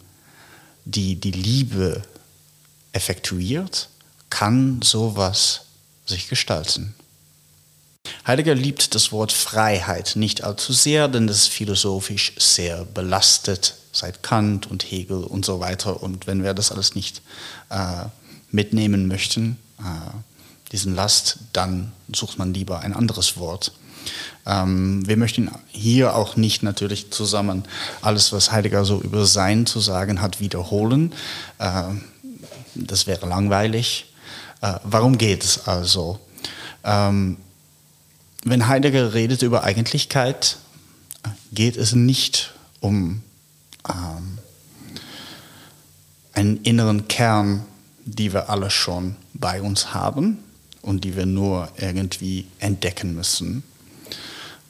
die 0.85 1.16
die 1.16 1.31
Liebe 1.31 2.03
effektuiert, 2.93 3.89
kann 4.31 4.81
sowas 4.82 5.62
sich 6.07 6.28
gestalten. 6.28 6.94
Heidegger 8.27 8.55
liebt 8.55 8.94
das 8.94 9.12
Wort 9.12 9.32
Freiheit 9.32 10.16
nicht 10.16 10.43
allzu 10.44 10.73
sehr, 10.73 11.09
denn 11.09 11.27
das 11.27 11.39
ist 11.39 11.49
philosophisch 11.49 12.32
sehr 12.39 12.85
belastet, 12.85 13.77
seit 13.93 14.23
Kant 14.23 14.70
und 14.70 14.82
Hegel 14.82 15.23
und 15.23 15.44
so 15.44 15.60
weiter. 15.60 16.02
Und 16.02 16.27
wenn 16.27 16.43
wir 16.43 16.55
das 16.55 16.73
alles 16.73 16.94
nicht 16.94 17.23
äh, 17.70 18.06
mitnehmen 18.51 19.06
möchten, 19.06 19.59
äh, 19.78 19.82
diesen 20.73 20.94
Last, 20.94 21.39
dann 21.52 21.93
sucht 22.12 22.39
man 22.39 22.55
lieber 22.55 22.81
ein 22.81 22.94
anderes 22.94 23.36
Wort. 23.36 23.73
Ähm, 24.47 25.06
wir 25.06 25.16
möchten 25.16 25.51
hier 25.69 26.16
auch 26.16 26.36
nicht 26.36 26.62
natürlich 26.62 27.12
zusammen 27.12 27.64
alles, 28.01 28.32
was 28.32 28.51
Heidegger 28.51 28.85
so 28.85 29.01
über 29.01 29.27
Sein 29.27 29.66
zu 29.66 29.81
sagen 29.81 30.20
hat, 30.20 30.40
wiederholen. 30.40 31.14
Äh, 31.59 31.82
das 32.74 33.06
wäre 33.06 33.27
langweilig. 33.27 34.12
Äh, 34.62 34.74
warum 34.85 35.19
geht 35.19 35.44
es 35.44 35.69
also? 35.69 36.19
Ähm, 36.85 37.36
wenn 38.44 38.66
Heidegger 38.66 39.14
redet 39.14 39.43
über 39.43 39.62
Eigentlichkeit, 39.62 40.56
geht 41.52 41.77
es 41.77 41.93
nicht 41.93 42.55
um 42.81 43.23
ähm, 43.89 44.39
einen 46.33 46.63
inneren 46.63 47.09
Kern, 47.09 47.65
die 48.05 48.33
wir 48.33 48.49
alle 48.51 48.71
schon 48.71 49.17
bei 49.35 49.63
uns 49.63 49.95
haben 49.95 50.39
und 50.83 51.05
die 51.05 51.17
wir 51.17 51.27
nur 51.27 51.71
irgendwie 51.77 52.47
entdecken 52.59 53.15
müssen. 53.15 53.63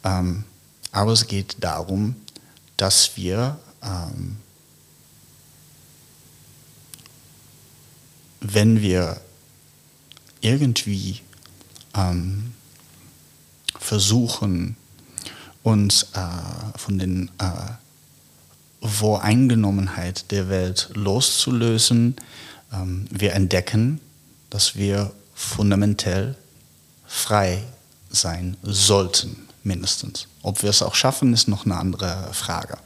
Ähm, 0.03 0.43
aber 0.91 1.11
es 1.13 1.27
geht 1.27 1.57
darum, 1.59 2.15
dass 2.77 3.15
wir 3.17 3.57
ähm, 3.81 4.37
wenn 8.43 8.81
wir 8.81 9.21
irgendwie 10.41 11.21
ähm, 11.95 12.53
versuchen, 13.79 14.75
uns 15.63 16.03
äh, 16.13 16.77
von 16.77 16.99
den 16.99 17.31
äh, 17.39 17.71
Voreingenommenheit 18.83 20.31
der 20.31 20.49
Welt 20.49 20.89
loszulösen, 20.93 22.15
ähm, 22.71 23.07
wir 23.09 23.33
entdecken, 23.33 23.99
dass 24.49 24.75
wir 24.75 25.11
fundamentell 25.33 26.35
frei 27.07 27.63
sein 28.09 28.57
sollten 28.61 29.47
mindestens. 29.63 30.27
Ob 30.41 30.61
wir 30.61 30.69
es 30.69 30.81
auch 30.81 30.95
schaffen, 30.95 31.33
ist 31.33 31.47
noch 31.47 31.65
eine 31.65 31.77
andere 31.77 32.29
Frage. 32.33 32.77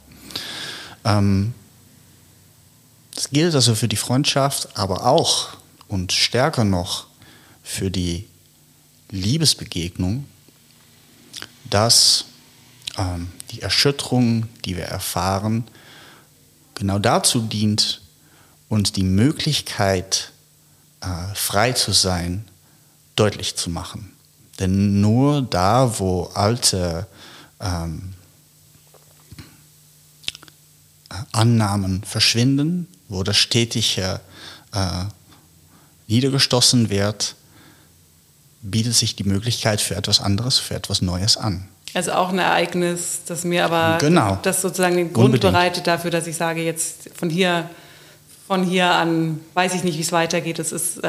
Ähm, 1.04 1.54
das 3.14 3.30
gilt 3.30 3.54
also 3.54 3.74
für 3.74 3.88
die 3.88 3.96
Freundschaft, 3.96 4.76
aber 4.76 5.06
auch 5.06 5.56
und 5.88 6.12
stärker 6.12 6.64
noch 6.64 7.06
für 7.62 7.90
die 7.90 8.28
Liebesbegegnung, 9.10 10.26
dass 11.68 12.26
ähm, 12.96 13.30
die 13.50 13.62
Erschütterung, 13.62 14.48
die 14.64 14.76
wir 14.76 14.84
erfahren, 14.84 15.64
genau 16.78 16.98
dazu 16.98 17.40
dient, 17.40 18.00
uns 18.68 18.92
die 18.92 19.02
Möglichkeit, 19.02 20.32
äh, 21.00 21.34
frei 21.34 21.72
zu 21.72 21.92
sein, 21.92 22.44
deutlich 23.16 23.56
zu 23.56 23.70
machen. 23.70 24.12
Denn 24.58 25.00
nur 25.00 25.42
da, 25.42 25.98
wo 25.98 26.24
alte 26.34 27.06
ähm, 27.60 28.14
Annahmen 31.32 32.02
verschwinden, 32.04 32.86
wo 33.08 33.22
das 33.22 33.36
stetige 33.36 34.20
äh, 34.72 35.04
niedergestoßen 36.06 36.90
wird, 36.90 37.34
bietet 38.62 38.94
sich 38.94 39.16
die 39.16 39.24
Möglichkeit 39.24 39.80
für 39.80 39.94
etwas 39.94 40.20
anderes, 40.20 40.58
für 40.58 40.74
etwas 40.74 41.00
Neues 41.00 41.36
an. 41.36 41.68
Also 41.94 42.12
auch 42.12 42.28
ein 42.28 42.38
Ereignis, 42.38 43.20
das 43.26 43.44
mir 43.44 43.64
aber 43.64 43.98
genau. 43.98 44.38
das 44.42 44.60
sozusagen 44.60 44.96
den 44.96 45.12
Grund 45.12 45.26
Unbedingt. 45.26 45.52
bereitet 45.52 45.86
dafür, 45.86 46.10
dass 46.10 46.26
ich 46.26 46.36
sage, 46.36 46.62
jetzt 46.62 47.10
von 47.14 47.30
hier, 47.30 47.68
von 48.46 48.62
hier 48.62 48.90
an 48.90 49.40
weiß 49.54 49.74
ich 49.74 49.84
nicht, 49.84 49.96
wie 49.96 50.02
es 50.02 50.12
weitergeht. 50.12 50.58
Es 50.58 50.72
ist 50.72 50.98
äh, 50.98 51.08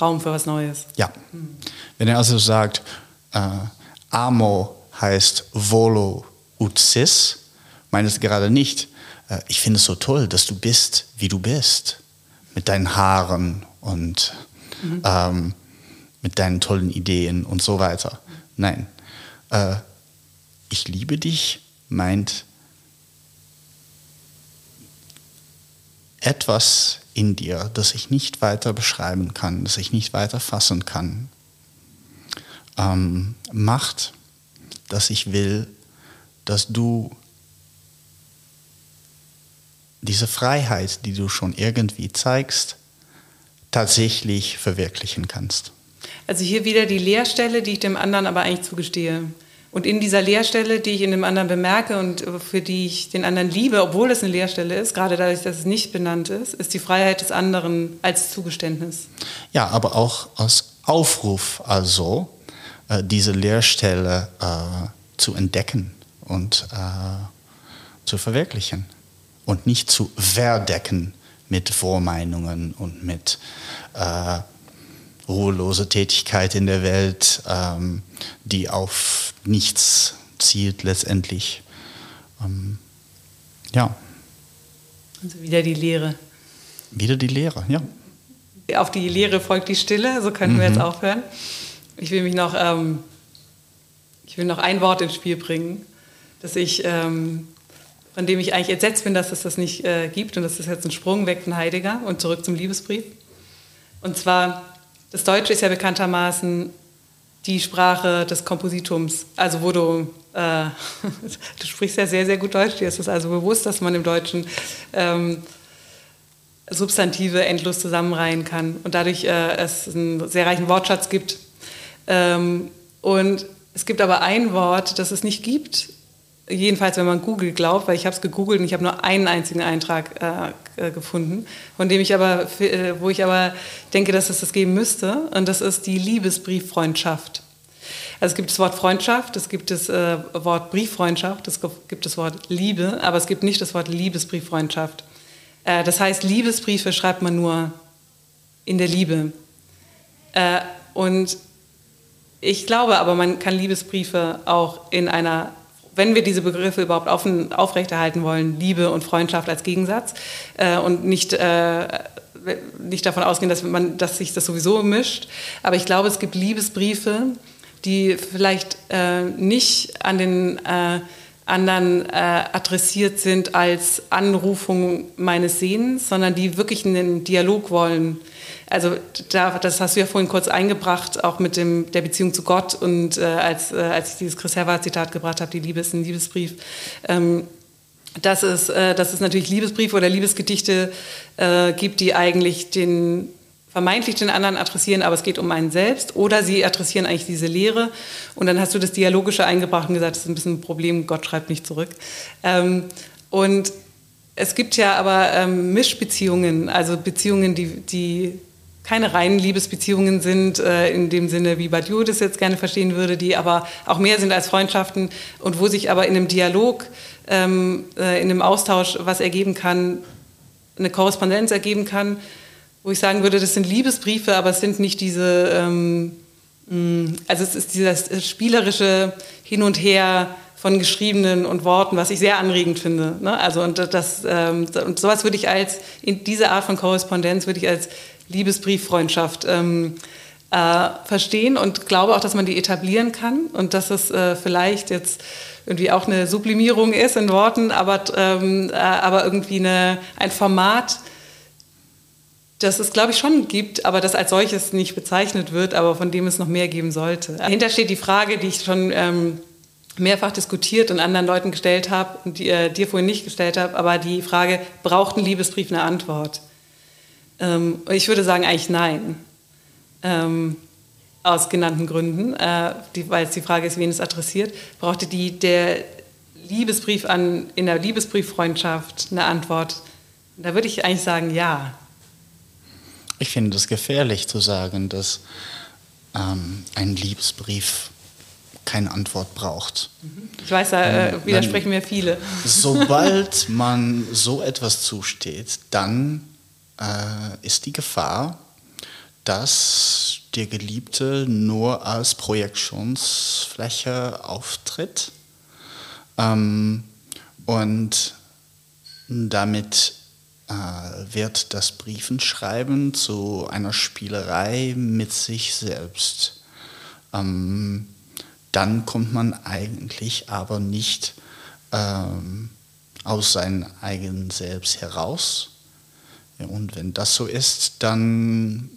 Raum 0.00 0.20
für 0.20 0.32
was 0.32 0.46
Neues. 0.46 0.86
Ja. 0.96 1.10
Wenn 1.96 2.08
er 2.08 2.18
also 2.18 2.38
sagt, 2.38 2.82
äh, 3.32 3.40
Amo 4.10 4.74
heißt 5.00 5.50
Volo 5.52 6.24
ut 6.58 6.78
sis, 6.78 7.38
meint 7.90 8.08
es 8.08 8.18
gerade 8.18 8.50
nicht, 8.50 8.88
äh, 9.28 9.38
ich 9.46 9.60
finde 9.60 9.76
es 9.76 9.84
so 9.84 9.94
toll, 9.94 10.26
dass 10.26 10.46
du 10.46 10.56
bist, 10.56 11.06
wie 11.18 11.28
du 11.28 11.38
bist. 11.38 12.00
Mit 12.54 12.68
deinen 12.68 12.96
Haaren 12.96 13.64
und 13.80 14.34
mhm. 14.82 15.02
ähm, 15.04 15.54
mit 16.22 16.40
deinen 16.40 16.60
tollen 16.60 16.90
Ideen 16.90 17.44
und 17.44 17.62
so 17.62 17.78
weiter. 17.78 18.18
Nein. 18.56 18.88
Äh, 19.50 19.76
ich 20.68 20.88
liebe 20.88 21.18
dich 21.18 21.60
meint 21.88 22.44
etwas 26.20 27.00
in 27.14 27.36
dir, 27.36 27.70
das 27.74 27.94
ich 27.94 28.10
nicht 28.10 28.42
weiter 28.42 28.72
beschreiben 28.72 29.34
kann, 29.34 29.64
das 29.64 29.76
ich 29.76 29.92
nicht 29.92 30.12
weiter 30.12 30.40
fassen 30.40 30.84
kann, 30.84 31.28
ähm, 32.76 33.34
macht, 33.52 34.12
dass 34.88 35.10
ich 35.10 35.32
will, 35.32 35.66
dass 36.44 36.68
du 36.68 37.14
diese 40.00 40.26
Freiheit, 40.26 41.04
die 41.04 41.12
du 41.12 41.28
schon 41.28 41.52
irgendwie 41.54 42.12
zeigst, 42.12 42.76
tatsächlich 43.70 44.58
verwirklichen 44.58 45.28
kannst. 45.28 45.72
Also 46.28 46.44
hier 46.44 46.64
wieder 46.66 46.84
die 46.84 46.98
Leerstelle, 46.98 47.62
die 47.62 47.72
ich 47.72 47.78
dem 47.80 47.96
anderen 47.96 48.26
aber 48.26 48.42
eigentlich 48.42 48.68
zugestehe. 48.68 49.22
Und 49.70 49.86
in 49.86 49.98
dieser 49.98 50.20
Leerstelle, 50.20 50.80
die 50.80 50.90
ich 50.90 51.00
in 51.00 51.10
dem 51.10 51.24
anderen 51.24 51.48
bemerke 51.48 51.98
und 51.98 52.24
für 52.46 52.60
die 52.60 52.86
ich 52.86 53.10
den 53.10 53.24
anderen 53.24 53.50
liebe, 53.50 53.82
obwohl 53.82 54.10
es 54.10 54.22
eine 54.22 54.32
Leerstelle 54.32 54.78
ist, 54.78 54.94
gerade 54.94 55.16
dadurch, 55.16 55.42
dass 55.42 55.58
es 55.58 55.64
nicht 55.64 55.90
benannt 55.90 56.28
ist, 56.28 56.54
ist 56.54 56.74
die 56.74 56.78
Freiheit 56.78 57.22
des 57.22 57.32
anderen 57.32 57.98
als 58.02 58.30
Zugeständnis. 58.30 59.08
Ja, 59.52 59.68
aber 59.68 59.96
auch 59.96 60.28
als 60.36 60.74
Aufruf, 60.84 61.62
also 61.66 62.28
äh, 62.88 63.02
diese 63.02 63.32
Leerstelle 63.32 64.28
äh, 64.40 64.88
zu 65.16 65.34
entdecken 65.34 65.92
und 66.20 66.68
äh, 66.72 66.76
zu 68.04 68.18
verwirklichen 68.18 68.84
und 69.46 69.66
nicht 69.66 69.90
zu 69.90 70.10
verdecken 70.16 71.14
mit 71.48 71.70
Vormeinungen 71.70 72.74
und 72.78 73.02
mit 73.02 73.38
äh, 73.94 74.40
ruhelose 75.28 75.88
Tätigkeit 75.88 76.54
in 76.54 76.66
der 76.66 76.82
Welt, 76.82 77.42
ähm, 77.48 78.02
die 78.44 78.70
auf 78.70 79.34
nichts 79.44 80.14
zielt 80.38 80.82
letztendlich. 80.82 81.62
Ähm, 82.42 82.78
ja. 83.74 83.94
Also 85.22 85.40
wieder 85.42 85.62
die 85.62 85.74
Lehre. 85.74 86.14
Wieder 86.90 87.16
die 87.16 87.26
Lehre, 87.26 87.64
ja. 87.68 87.82
Auf 88.78 88.90
die 88.90 89.08
Lehre 89.08 89.40
folgt 89.40 89.68
die 89.68 89.76
Stille, 89.76 90.22
so 90.22 90.30
können 90.30 90.54
mhm. 90.54 90.60
wir 90.60 90.68
jetzt 90.68 90.80
aufhören. 90.80 91.22
Ich 91.96 92.10
will 92.10 92.22
mich 92.22 92.34
noch, 92.34 92.54
ähm, 92.56 93.00
ich 94.26 94.38
will 94.38 94.44
noch 94.44 94.58
ein 94.58 94.80
Wort 94.80 95.00
ins 95.00 95.14
Spiel 95.14 95.36
bringen, 95.36 95.84
das 96.40 96.54
ich, 96.54 96.82
ähm, 96.84 97.48
von 98.14 98.26
dem 98.26 98.38
ich 98.38 98.54
eigentlich 98.54 98.70
entsetzt 98.70 99.04
bin, 99.04 99.14
dass 99.14 99.32
es 99.32 99.42
das 99.42 99.58
nicht 99.58 99.84
äh, 99.84 100.08
gibt. 100.08 100.36
Und 100.36 100.42
das 100.42 100.60
ist 100.60 100.66
jetzt 100.66 100.84
ein 100.84 100.90
Sprung 100.90 101.26
weg 101.26 101.42
von 101.42 101.56
Heidegger 101.56 102.00
und 102.04 102.20
zurück 102.20 102.44
zum 102.44 102.54
Liebesbrief. 102.54 103.04
Und 104.00 104.16
zwar, 104.16 104.67
das 105.10 105.24
Deutsche 105.24 105.52
ist 105.52 105.62
ja 105.62 105.68
bekanntermaßen 105.68 106.70
die 107.46 107.60
Sprache 107.60 108.26
des 108.26 108.44
Kompositums. 108.44 109.26
Also 109.36 109.62
wo 109.62 109.72
du, 109.72 110.14
äh, 110.34 110.64
du 111.60 111.66
sprichst 111.66 111.96
ja 111.96 112.06
sehr, 112.06 112.26
sehr 112.26 112.36
gut 112.36 112.54
Deutsch, 112.54 112.76
dir 112.76 112.88
ist 112.88 112.98
es 112.98 113.08
also 113.08 113.30
bewusst, 113.30 113.64
dass 113.66 113.80
man 113.80 113.94
im 113.94 114.02
Deutschen 114.02 114.46
ähm, 114.92 115.42
Substantive 116.70 117.44
endlos 117.44 117.80
zusammenreihen 117.80 118.44
kann 118.44 118.76
und 118.84 118.94
dadurch 118.94 119.24
äh, 119.24 119.56
es 119.56 119.88
einen 119.88 120.28
sehr 120.28 120.44
reichen 120.44 120.68
Wortschatz 120.68 121.08
gibt. 121.08 121.38
Ähm, 122.06 122.70
und 123.00 123.46
es 123.74 123.86
gibt 123.86 124.00
aber 124.00 124.20
ein 124.20 124.52
Wort, 124.52 124.98
das 124.98 125.10
es 125.10 125.24
nicht 125.24 125.42
gibt, 125.42 125.88
jedenfalls 126.50 126.96
wenn 126.96 127.06
man 127.06 127.22
Google 127.22 127.52
glaubt, 127.52 127.88
weil 127.88 127.96
ich 127.96 128.06
habe 128.06 128.14
es 128.14 128.20
gegoogelt 128.20 128.60
und 128.60 128.66
ich 128.66 128.72
habe 128.72 128.82
nur 128.82 129.04
einen 129.04 129.28
einzigen 129.28 129.60
Eintrag 129.60 130.22
äh, 130.22 130.86
äh, 130.88 130.90
gefunden, 130.90 131.46
von 131.76 131.88
dem 131.88 132.00
ich 132.00 132.14
aber, 132.14 132.48
äh, 132.60 133.00
wo 133.00 133.10
ich 133.10 133.22
aber 133.22 133.54
denke, 133.92 134.12
dass 134.12 134.30
es 134.30 134.40
das 134.40 134.52
geben 134.52 134.74
müsste, 134.74 135.28
und 135.34 135.48
das 135.48 135.60
ist 135.60 135.86
die 135.86 135.98
Liebesbrieffreundschaft. 135.98 137.42
Also 138.20 138.32
es 138.32 138.36
gibt 138.36 138.50
das 138.50 138.58
Wort 138.58 138.74
Freundschaft, 138.74 139.36
es 139.36 139.48
gibt 139.48 139.70
das 139.70 139.88
äh, 139.88 140.18
Wort 140.32 140.70
Brieffreundschaft, 140.70 141.46
es 141.46 141.60
gibt 141.88 142.04
das 142.04 142.16
Wort 142.16 142.48
Liebe, 142.48 142.98
aber 143.02 143.16
es 143.16 143.26
gibt 143.26 143.42
nicht 143.42 143.60
das 143.60 143.74
Wort 143.74 143.88
Liebesbrieffreundschaft. 143.88 145.04
Äh, 145.64 145.84
das 145.84 146.00
heißt, 146.00 146.24
Liebesbriefe 146.24 146.92
schreibt 146.92 147.22
man 147.22 147.36
nur 147.36 147.70
in 148.64 148.78
der 148.78 148.88
Liebe. 148.88 149.32
Äh, 150.32 150.60
und 150.94 151.36
ich 152.40 152.66
glaube 152.66 152.98
aber, 152.98 153.14
man 153.14 153.38
kann 153.38 153.54
Liebesbriefe 153.54 154.40
auch 154.44 154.90
in 154.90 155.08
einer, 155.08 155.52
wenn 155.98 156.14
wir 156.14 156.22
diese 156.22 156.42
Begriffe 156.42 156.82
überhaupt 156.82 157.08
offen, 157.08 157.52
aufrechterhalten 157.52 158.22
wollen, 158.22 158.58
Liebe 158.60 158.90
und 158.90 159.02
Freundschaft 159.02 159.48
als 159.48 159.64
Gegensatz 159.64 160.14
äh, 160.56 160.78
und 160.78 161.04
nicht, 161.04 161.32
äh, 161.32 161.88
nicht 162.78 163.04
davon 163.04 163.24
ausgehen, 163.24 163.48
dass, 163.48 163.64
man, 163.64 163.98
dass 163.98 164.16
sich 164.16 164.32
das 164.32 164.46
sowieso 164.46 164.84
mischt. 164.84 165.28
Aber 165.64 165.74
ich 165.74 165.84
glaube, 165.84 166.06
es 166.06 166.20
gibt 166.20 166.36
Liebesbriefe, 166.36 167.24
die 167.84 168.16
vielleicht 168.16 168.78
äh, 168.90 169.24
nicht 169.24 170.04
an 170.04 170.18
den 170.18 170.58
äh, 170.64 171.00
anderen 171.48 172.08
äh, 172.10 172.44
adressiert 172.52 173.20
sind 173.20 173.54
als 173.54 174.02
Anrufung 174.10 175.06
meines 175.16 175.60
Sehens, 175.60 176.08
sondern 176.08 176.34
die 176.34 176.56
wirklich 176.56 176.84
einen 176.84 177.24
Dialog 177.24 177.70
wollen. 177.70 178.18
Also 178.70 178.96
da, 179.30 179.58
das 179.58 179.80
hast 179.80 179.96
du 179.96 180.00
ja 180.00 180.06
vorhin 180.06 180.28
kurz 180.28 180.46
eingebracht, 180.46 181.24
auch 181.24 181.38
mit 181.38 181.56
dem, 181.56 181.90
der 181.92 182.02
Beziehung 182.02 182.34
zu 182.34 182.42
Gott 182.42 182.74
und 182.74 183.16
äh, 183.16 183.24
als, 183.24 183.72
äh, 183.72 183.76
als 183.76 184.12
ich 184.12 184.18
dieses 184.18 184.36
Chris 184.36 184.56
Herwart-Zitat 184.56 185.10
gebracht 185.10 185.40
habe, 185.40 185.50
die 185.50 185.60
Liebe 185.60 185.80
ist 185.80 185.94
ein 185.94 186.04
Liebesbrief. 186.04 186.54
Ähm, 187.08 187.44
dass 188.20 188.42
es, 188.42 188.68
äh, 188.68 188.94
dass 188.94 189.14
es 189.14 189.20
natürlich 189.20 189.48
Liebesbriefe 189.48 189.96
oder 189.96 190.08
Liebesgedichte 190.08 190.92
äh, 191.36 191.72
gibt, 191.72 192.00
die 192.00 192.14
eigentlich 192.14 192.70
den 192.70 193.28
vermeintlich 193.70 194.16
den 194.16 194.30
anderen 194.30 194.56
adressieren, 194.56 195.02
aber 195.02 195.14
es 195.14 195.22
geht 195.22 195.38
um 195.38 195.50
einen 195.50 195.70
selbst. 195.70 196.16
Oder 196.16 196.42
sie 196.42 196.64
adressieren 196.64 197.06
eigentlich 197.06 197.26
diese 197.26 197.46
Lehre. 197.46 197.90
Und 198.34 198.46
dann 198.46 198.58
hast 198.58 198.74
du 198.74 198.78
das 198.78 198.92
Dialogische 198.92 199.44
eingebracht 199.44 199.88
und 199.88 199.94
gesagt, 199.94 200.16
das 200.16 200.22
ist 200.22 200.28
ein 200.28 200.34
bisschen 200.34 200.54
ein 200.54 200.60
Problem, 200.60 201.06
Gott 201.06 201.26
schreibt 201.26 201.50
nicht 201.50 201.66
zurück. 201.66 201.90
Ähm, 202.42 202.84
und 203.30 203.72
es 204.36 204.54
gibt 204.54 204.76
ja 204.76 204.94
aber 204.94 205.32
ähm, 205.32 205.72
Mischbeziehungen, 205.72 206.68
also 206.68 206.96
Beziehungen, 206.96 207.54
die, 207.54 207.66
die 207.66 208.38
keine 208.84 209.12
reinen 209.12 209.38
Liebesbeziehungen 209.38 210.22
sind, 210.22 210.60
äh, 210.60 210.90
in 210.90 211.10
dem 211.10 211.28
Sinne, 211.28 211.58
wie 211.58 211.68
Badiou 211.68 212.04
das 212.04 212.20
jetzt 212.20 212.38
gerne 212.38 212.56
verstehen 212.56 212.94
würde, 212.96 213.18
die 213.18 213.36
aber 213.36 213.66
auch 213.84 213.98
mehr 213.98 214.18
sind 214.18 214.32
als 214.32 214.48
Freundschaften 214.48 215.10
und 215.40 215.60
wo 215.60 215.66
sich 215.66 215.90
aber 215.90 216.06
in 216.06 216.16
einem 216.16 216.26
Dialog, 216.26 216.86
ähm, 217.26 217.84
äh, 217.98 218.22
in 218.22 218.30
einem 218.30 218.40
Austausch 218.40 218.96
was 219.00 219.20
ergeben 219.20 219.54
kann, 219.54 219.98
eine 220.78 220.88
Korrespondenz 220.88 221.50
ergeben 221.50 221.84
kann, 221.84 222.16
wo 222.88 222.92
ich 222.92 223.00
sagen 223.00 223.22
würde, 223.22 223.38
das 223.38 223.52
sind 223.52 223.66
Liebesbriefe, 223.66 224.34
aber 224.34 224.48
es 224.48 224.62
sind 224.62 224.80
nicht 224.80 225.02
diese, 225.02 225.50
ähm, 225.52 226.12
mm, 226.68 227.16
also 227.26 227.42
es 227.42 227.54
ist 227.54 227.74
dieses 227.74 228.26
spielerische 228.26 229.12
Hin 229.42 229.62
und 229.62 229.76
Her 229.76 230.34
von 230.56 230.78
geschriebenen 230.78 231.44
und 231.44 231.64
Worten, 231.64 231.98
was 231.98 232.08
ich 232.08 232.18
sehr 232.18 232.38
anregend 232.38 232.78
finde. 232.78 233.16
Ne? 233.20 233.38
Also 233.38 233.62
und 233.62 233.76
das 233.92 234.22
ähm, 234.26 234.68
und 234.86 234.98
sowas 234.98 235.22
würde 235.22 235.36
ich 235.36 235.50
als 235.50 235.80
in 236.00 236.24
diese 236.24 236.50
Art 236.50 236.64
von 236.64 236.78
Korrespondenz 236.78 237.46
würde 237.46 237.60
ich 237.60 237.68
als 237.68 237.90
Liebesbrieffreundschaft 238.28 239.44
ähm, 239.46 239.96
äh, 240.50 240.88
verstehen 241.04 241.58
und 241.58 241.88
glaube 241.88 242.16
auch, 242.16 242.20
dass 242.20 242.32
man 242.32 242.46
die 242.46 242.56
etablieren 242.56 243.12
kann 243.12 243.48
und 243.52 243.74
dass 243.74 243.90
es 243.90 244.10
äh, 244.10 244.34
vielleicht 244.34 244.88
jetzt 244.88 245.22
irgendwie 245.66 245.90
auch 245.90 246.06
eine 246.06 246.26
Sublimierung 246.26 246.94
ist 246.94 247.18
in 247.18 247.28
Worten, 247.28 247.70
aber, 247.70 248.04
ähm, 248.16 248.70
äh, 248.70 248.76
aber 248.76 249.24
irgendwie 249.24 249.58
eine, 249.58 249.98
ein 250.16 250.30
Format, 250.30 251.00
das 252.58 252.80
es, 252.80 252.92
glaube 252.92 253.12
ich, 253.12 253.18
schon 253.18 253.46
gibt, 253.46 253.84
aber 253.84 254.00
das 254.00 254.14
als 254.14 254.30
solches 254.30 254.72
nicht 254.72 254.94
bezeichnet 254.94 255.52
wird, 255.52 255.74
aber 255.74 255.94
von 255.94 256.10
dem 256.10 256.26
es 256.26 256.38
noch 256.38 256.48
mehr 256.48 256.68
geben 256.68 256.90
sollte. 256.90 257.34
Dahinter 257.34 257.70
steht 257.70 257.90
die 257.90 257.96
Frage, 257.96 258.38
die 258.38 258.48
ich 258.48 258.64
schon 258.64 258.90
ähm, 258.92 259.38
mehrfach 259.96 260.32
diskutiert 260.32 260.90
und 260.90 260.98
anderen 260.98 261.26
Leuten 261.26 261.50
gestellt 261.50 261.90
habe 261.90 262.18
und 262.24 262.38
die, 262.38 262.48
äh, 262.48 262.70
dir 262.70 262.88
vorhin 262.88 263.06
nicht 263.06 263.24
gestellt 263.24 263.56
habe, 263.56 263.76
aber 263.76 263.98
die 263.98 264.22
Frage, 264.22 264.60
braucht 264.82 265.16
ein 265.16 265.24
Liebesbrief 265.24 265.70
eine 265.70 265.82
Antwort? 265.82 266.40
Ähm, 267.38 267.82
ich 267.90 268.08
würde 268.08 268.24
sagen, 268.24 268.44
eigentlich 268.44 268.70
nein. 268.70 269.16
Ähm, 270.02 270.56
aus 271.22 271.48
genannten 271.48 271.86
Gründen, 271.86 272.34
äh, 272.34 272.74
die, 272.94 273.08
weil 273.08 273.24
es 273.26 273.32
die 273.32 273.42
Frage 273.42 273.66
ist, 273.66 273.76
wen 273.76 273.90
es 273.90 274.00
adressiert, 274.00 274.52
brauchte 274.80 275.06
die, 275.06 275.38
der 275.38 275.84
Liebesbrief 276.48 277.04
an, 277.04 277.50
in 277.54 277.66
der 277.66 277.78
Liebesbrieffreundschaft 277.78 279.08
eine 279.10 279.24
Antwort. 279.24 279.82
Da 280.36 280.54
würde 280.54 280.66
ich 280.66 280.84
eigentlich 280.84 281.02
sagen, 281.02 281.34
ja. 281.34 281.74
Ich 283.18 283.30
finde 283.30 283.56
es 283.56 283.66
gefährlich 283.66 284.28
zu 284.28 284.40
sagen, 284.40 284.88
dass 284.88 285.20
ähm, 286.14 286.64
ein 286.74 286.96
Liebesbrief 286.96 287.90
keine 288.64 288.90
Antwort 288.90 289.34
braucht. 289.34 289.90
Ich 290.44 290.50
weiß, 290.50 290.70
da 290.70 291.08
äh, 291.08 291.26
widersprechen 291.26 291.68
mir 291.70 291.80
viele. 291.80 292.18
Sobald 292.44 293.48
man 293.50 294.06
so 294.12 294.42
etwas 294.42 294.82
zusteht, 294.82 295.60
dann 295.70 296.28
äh, 296.78 297.46
ist 297.46 297.66
die 297.66 297.72
Gefahr, 297.72 298.38
dass 299.24 300.18
der 300.34 300.46
Geliebte 300.46 301.24
nur 301.28 301.86
als 301.86 302.14
Projektionsfläche 302.14 304.24
auftritt 304.24 305.12
ähm, 306.18 306.84
und 307.46 308.14
damit 309.08 309.94
wird 310.48 311.52
das 311.52 311.72
Briefenschreiben 311.72 312.94
zu 312.94 313.46
einer 313.48 313.72
Spielerei 313.72 314.74
mit 314.76 315.12
sich 315.12 315.54
selbst. 315.54 316.40
Ähm, 317.12 317.88
dann 318.52 318.86
kommt 318.86 319.12
man 319.12 319.34
eigentlich 319.44 320.30
aber 320.30 320.58
nicht 320.58 321.14
ähm, 321.72 322.50
aus 323.04 323.32
seinem 323.32 323.66
eigenen 323.80 324.30
Selbst 324.30 324.80
heraus. 324.80 325.50
Und 326.38 326.76
wenn 326.76 326.94
das 326.94 327.14
so 327.14 327.26
ist, 327.26 327.82
dann 327.82 328.70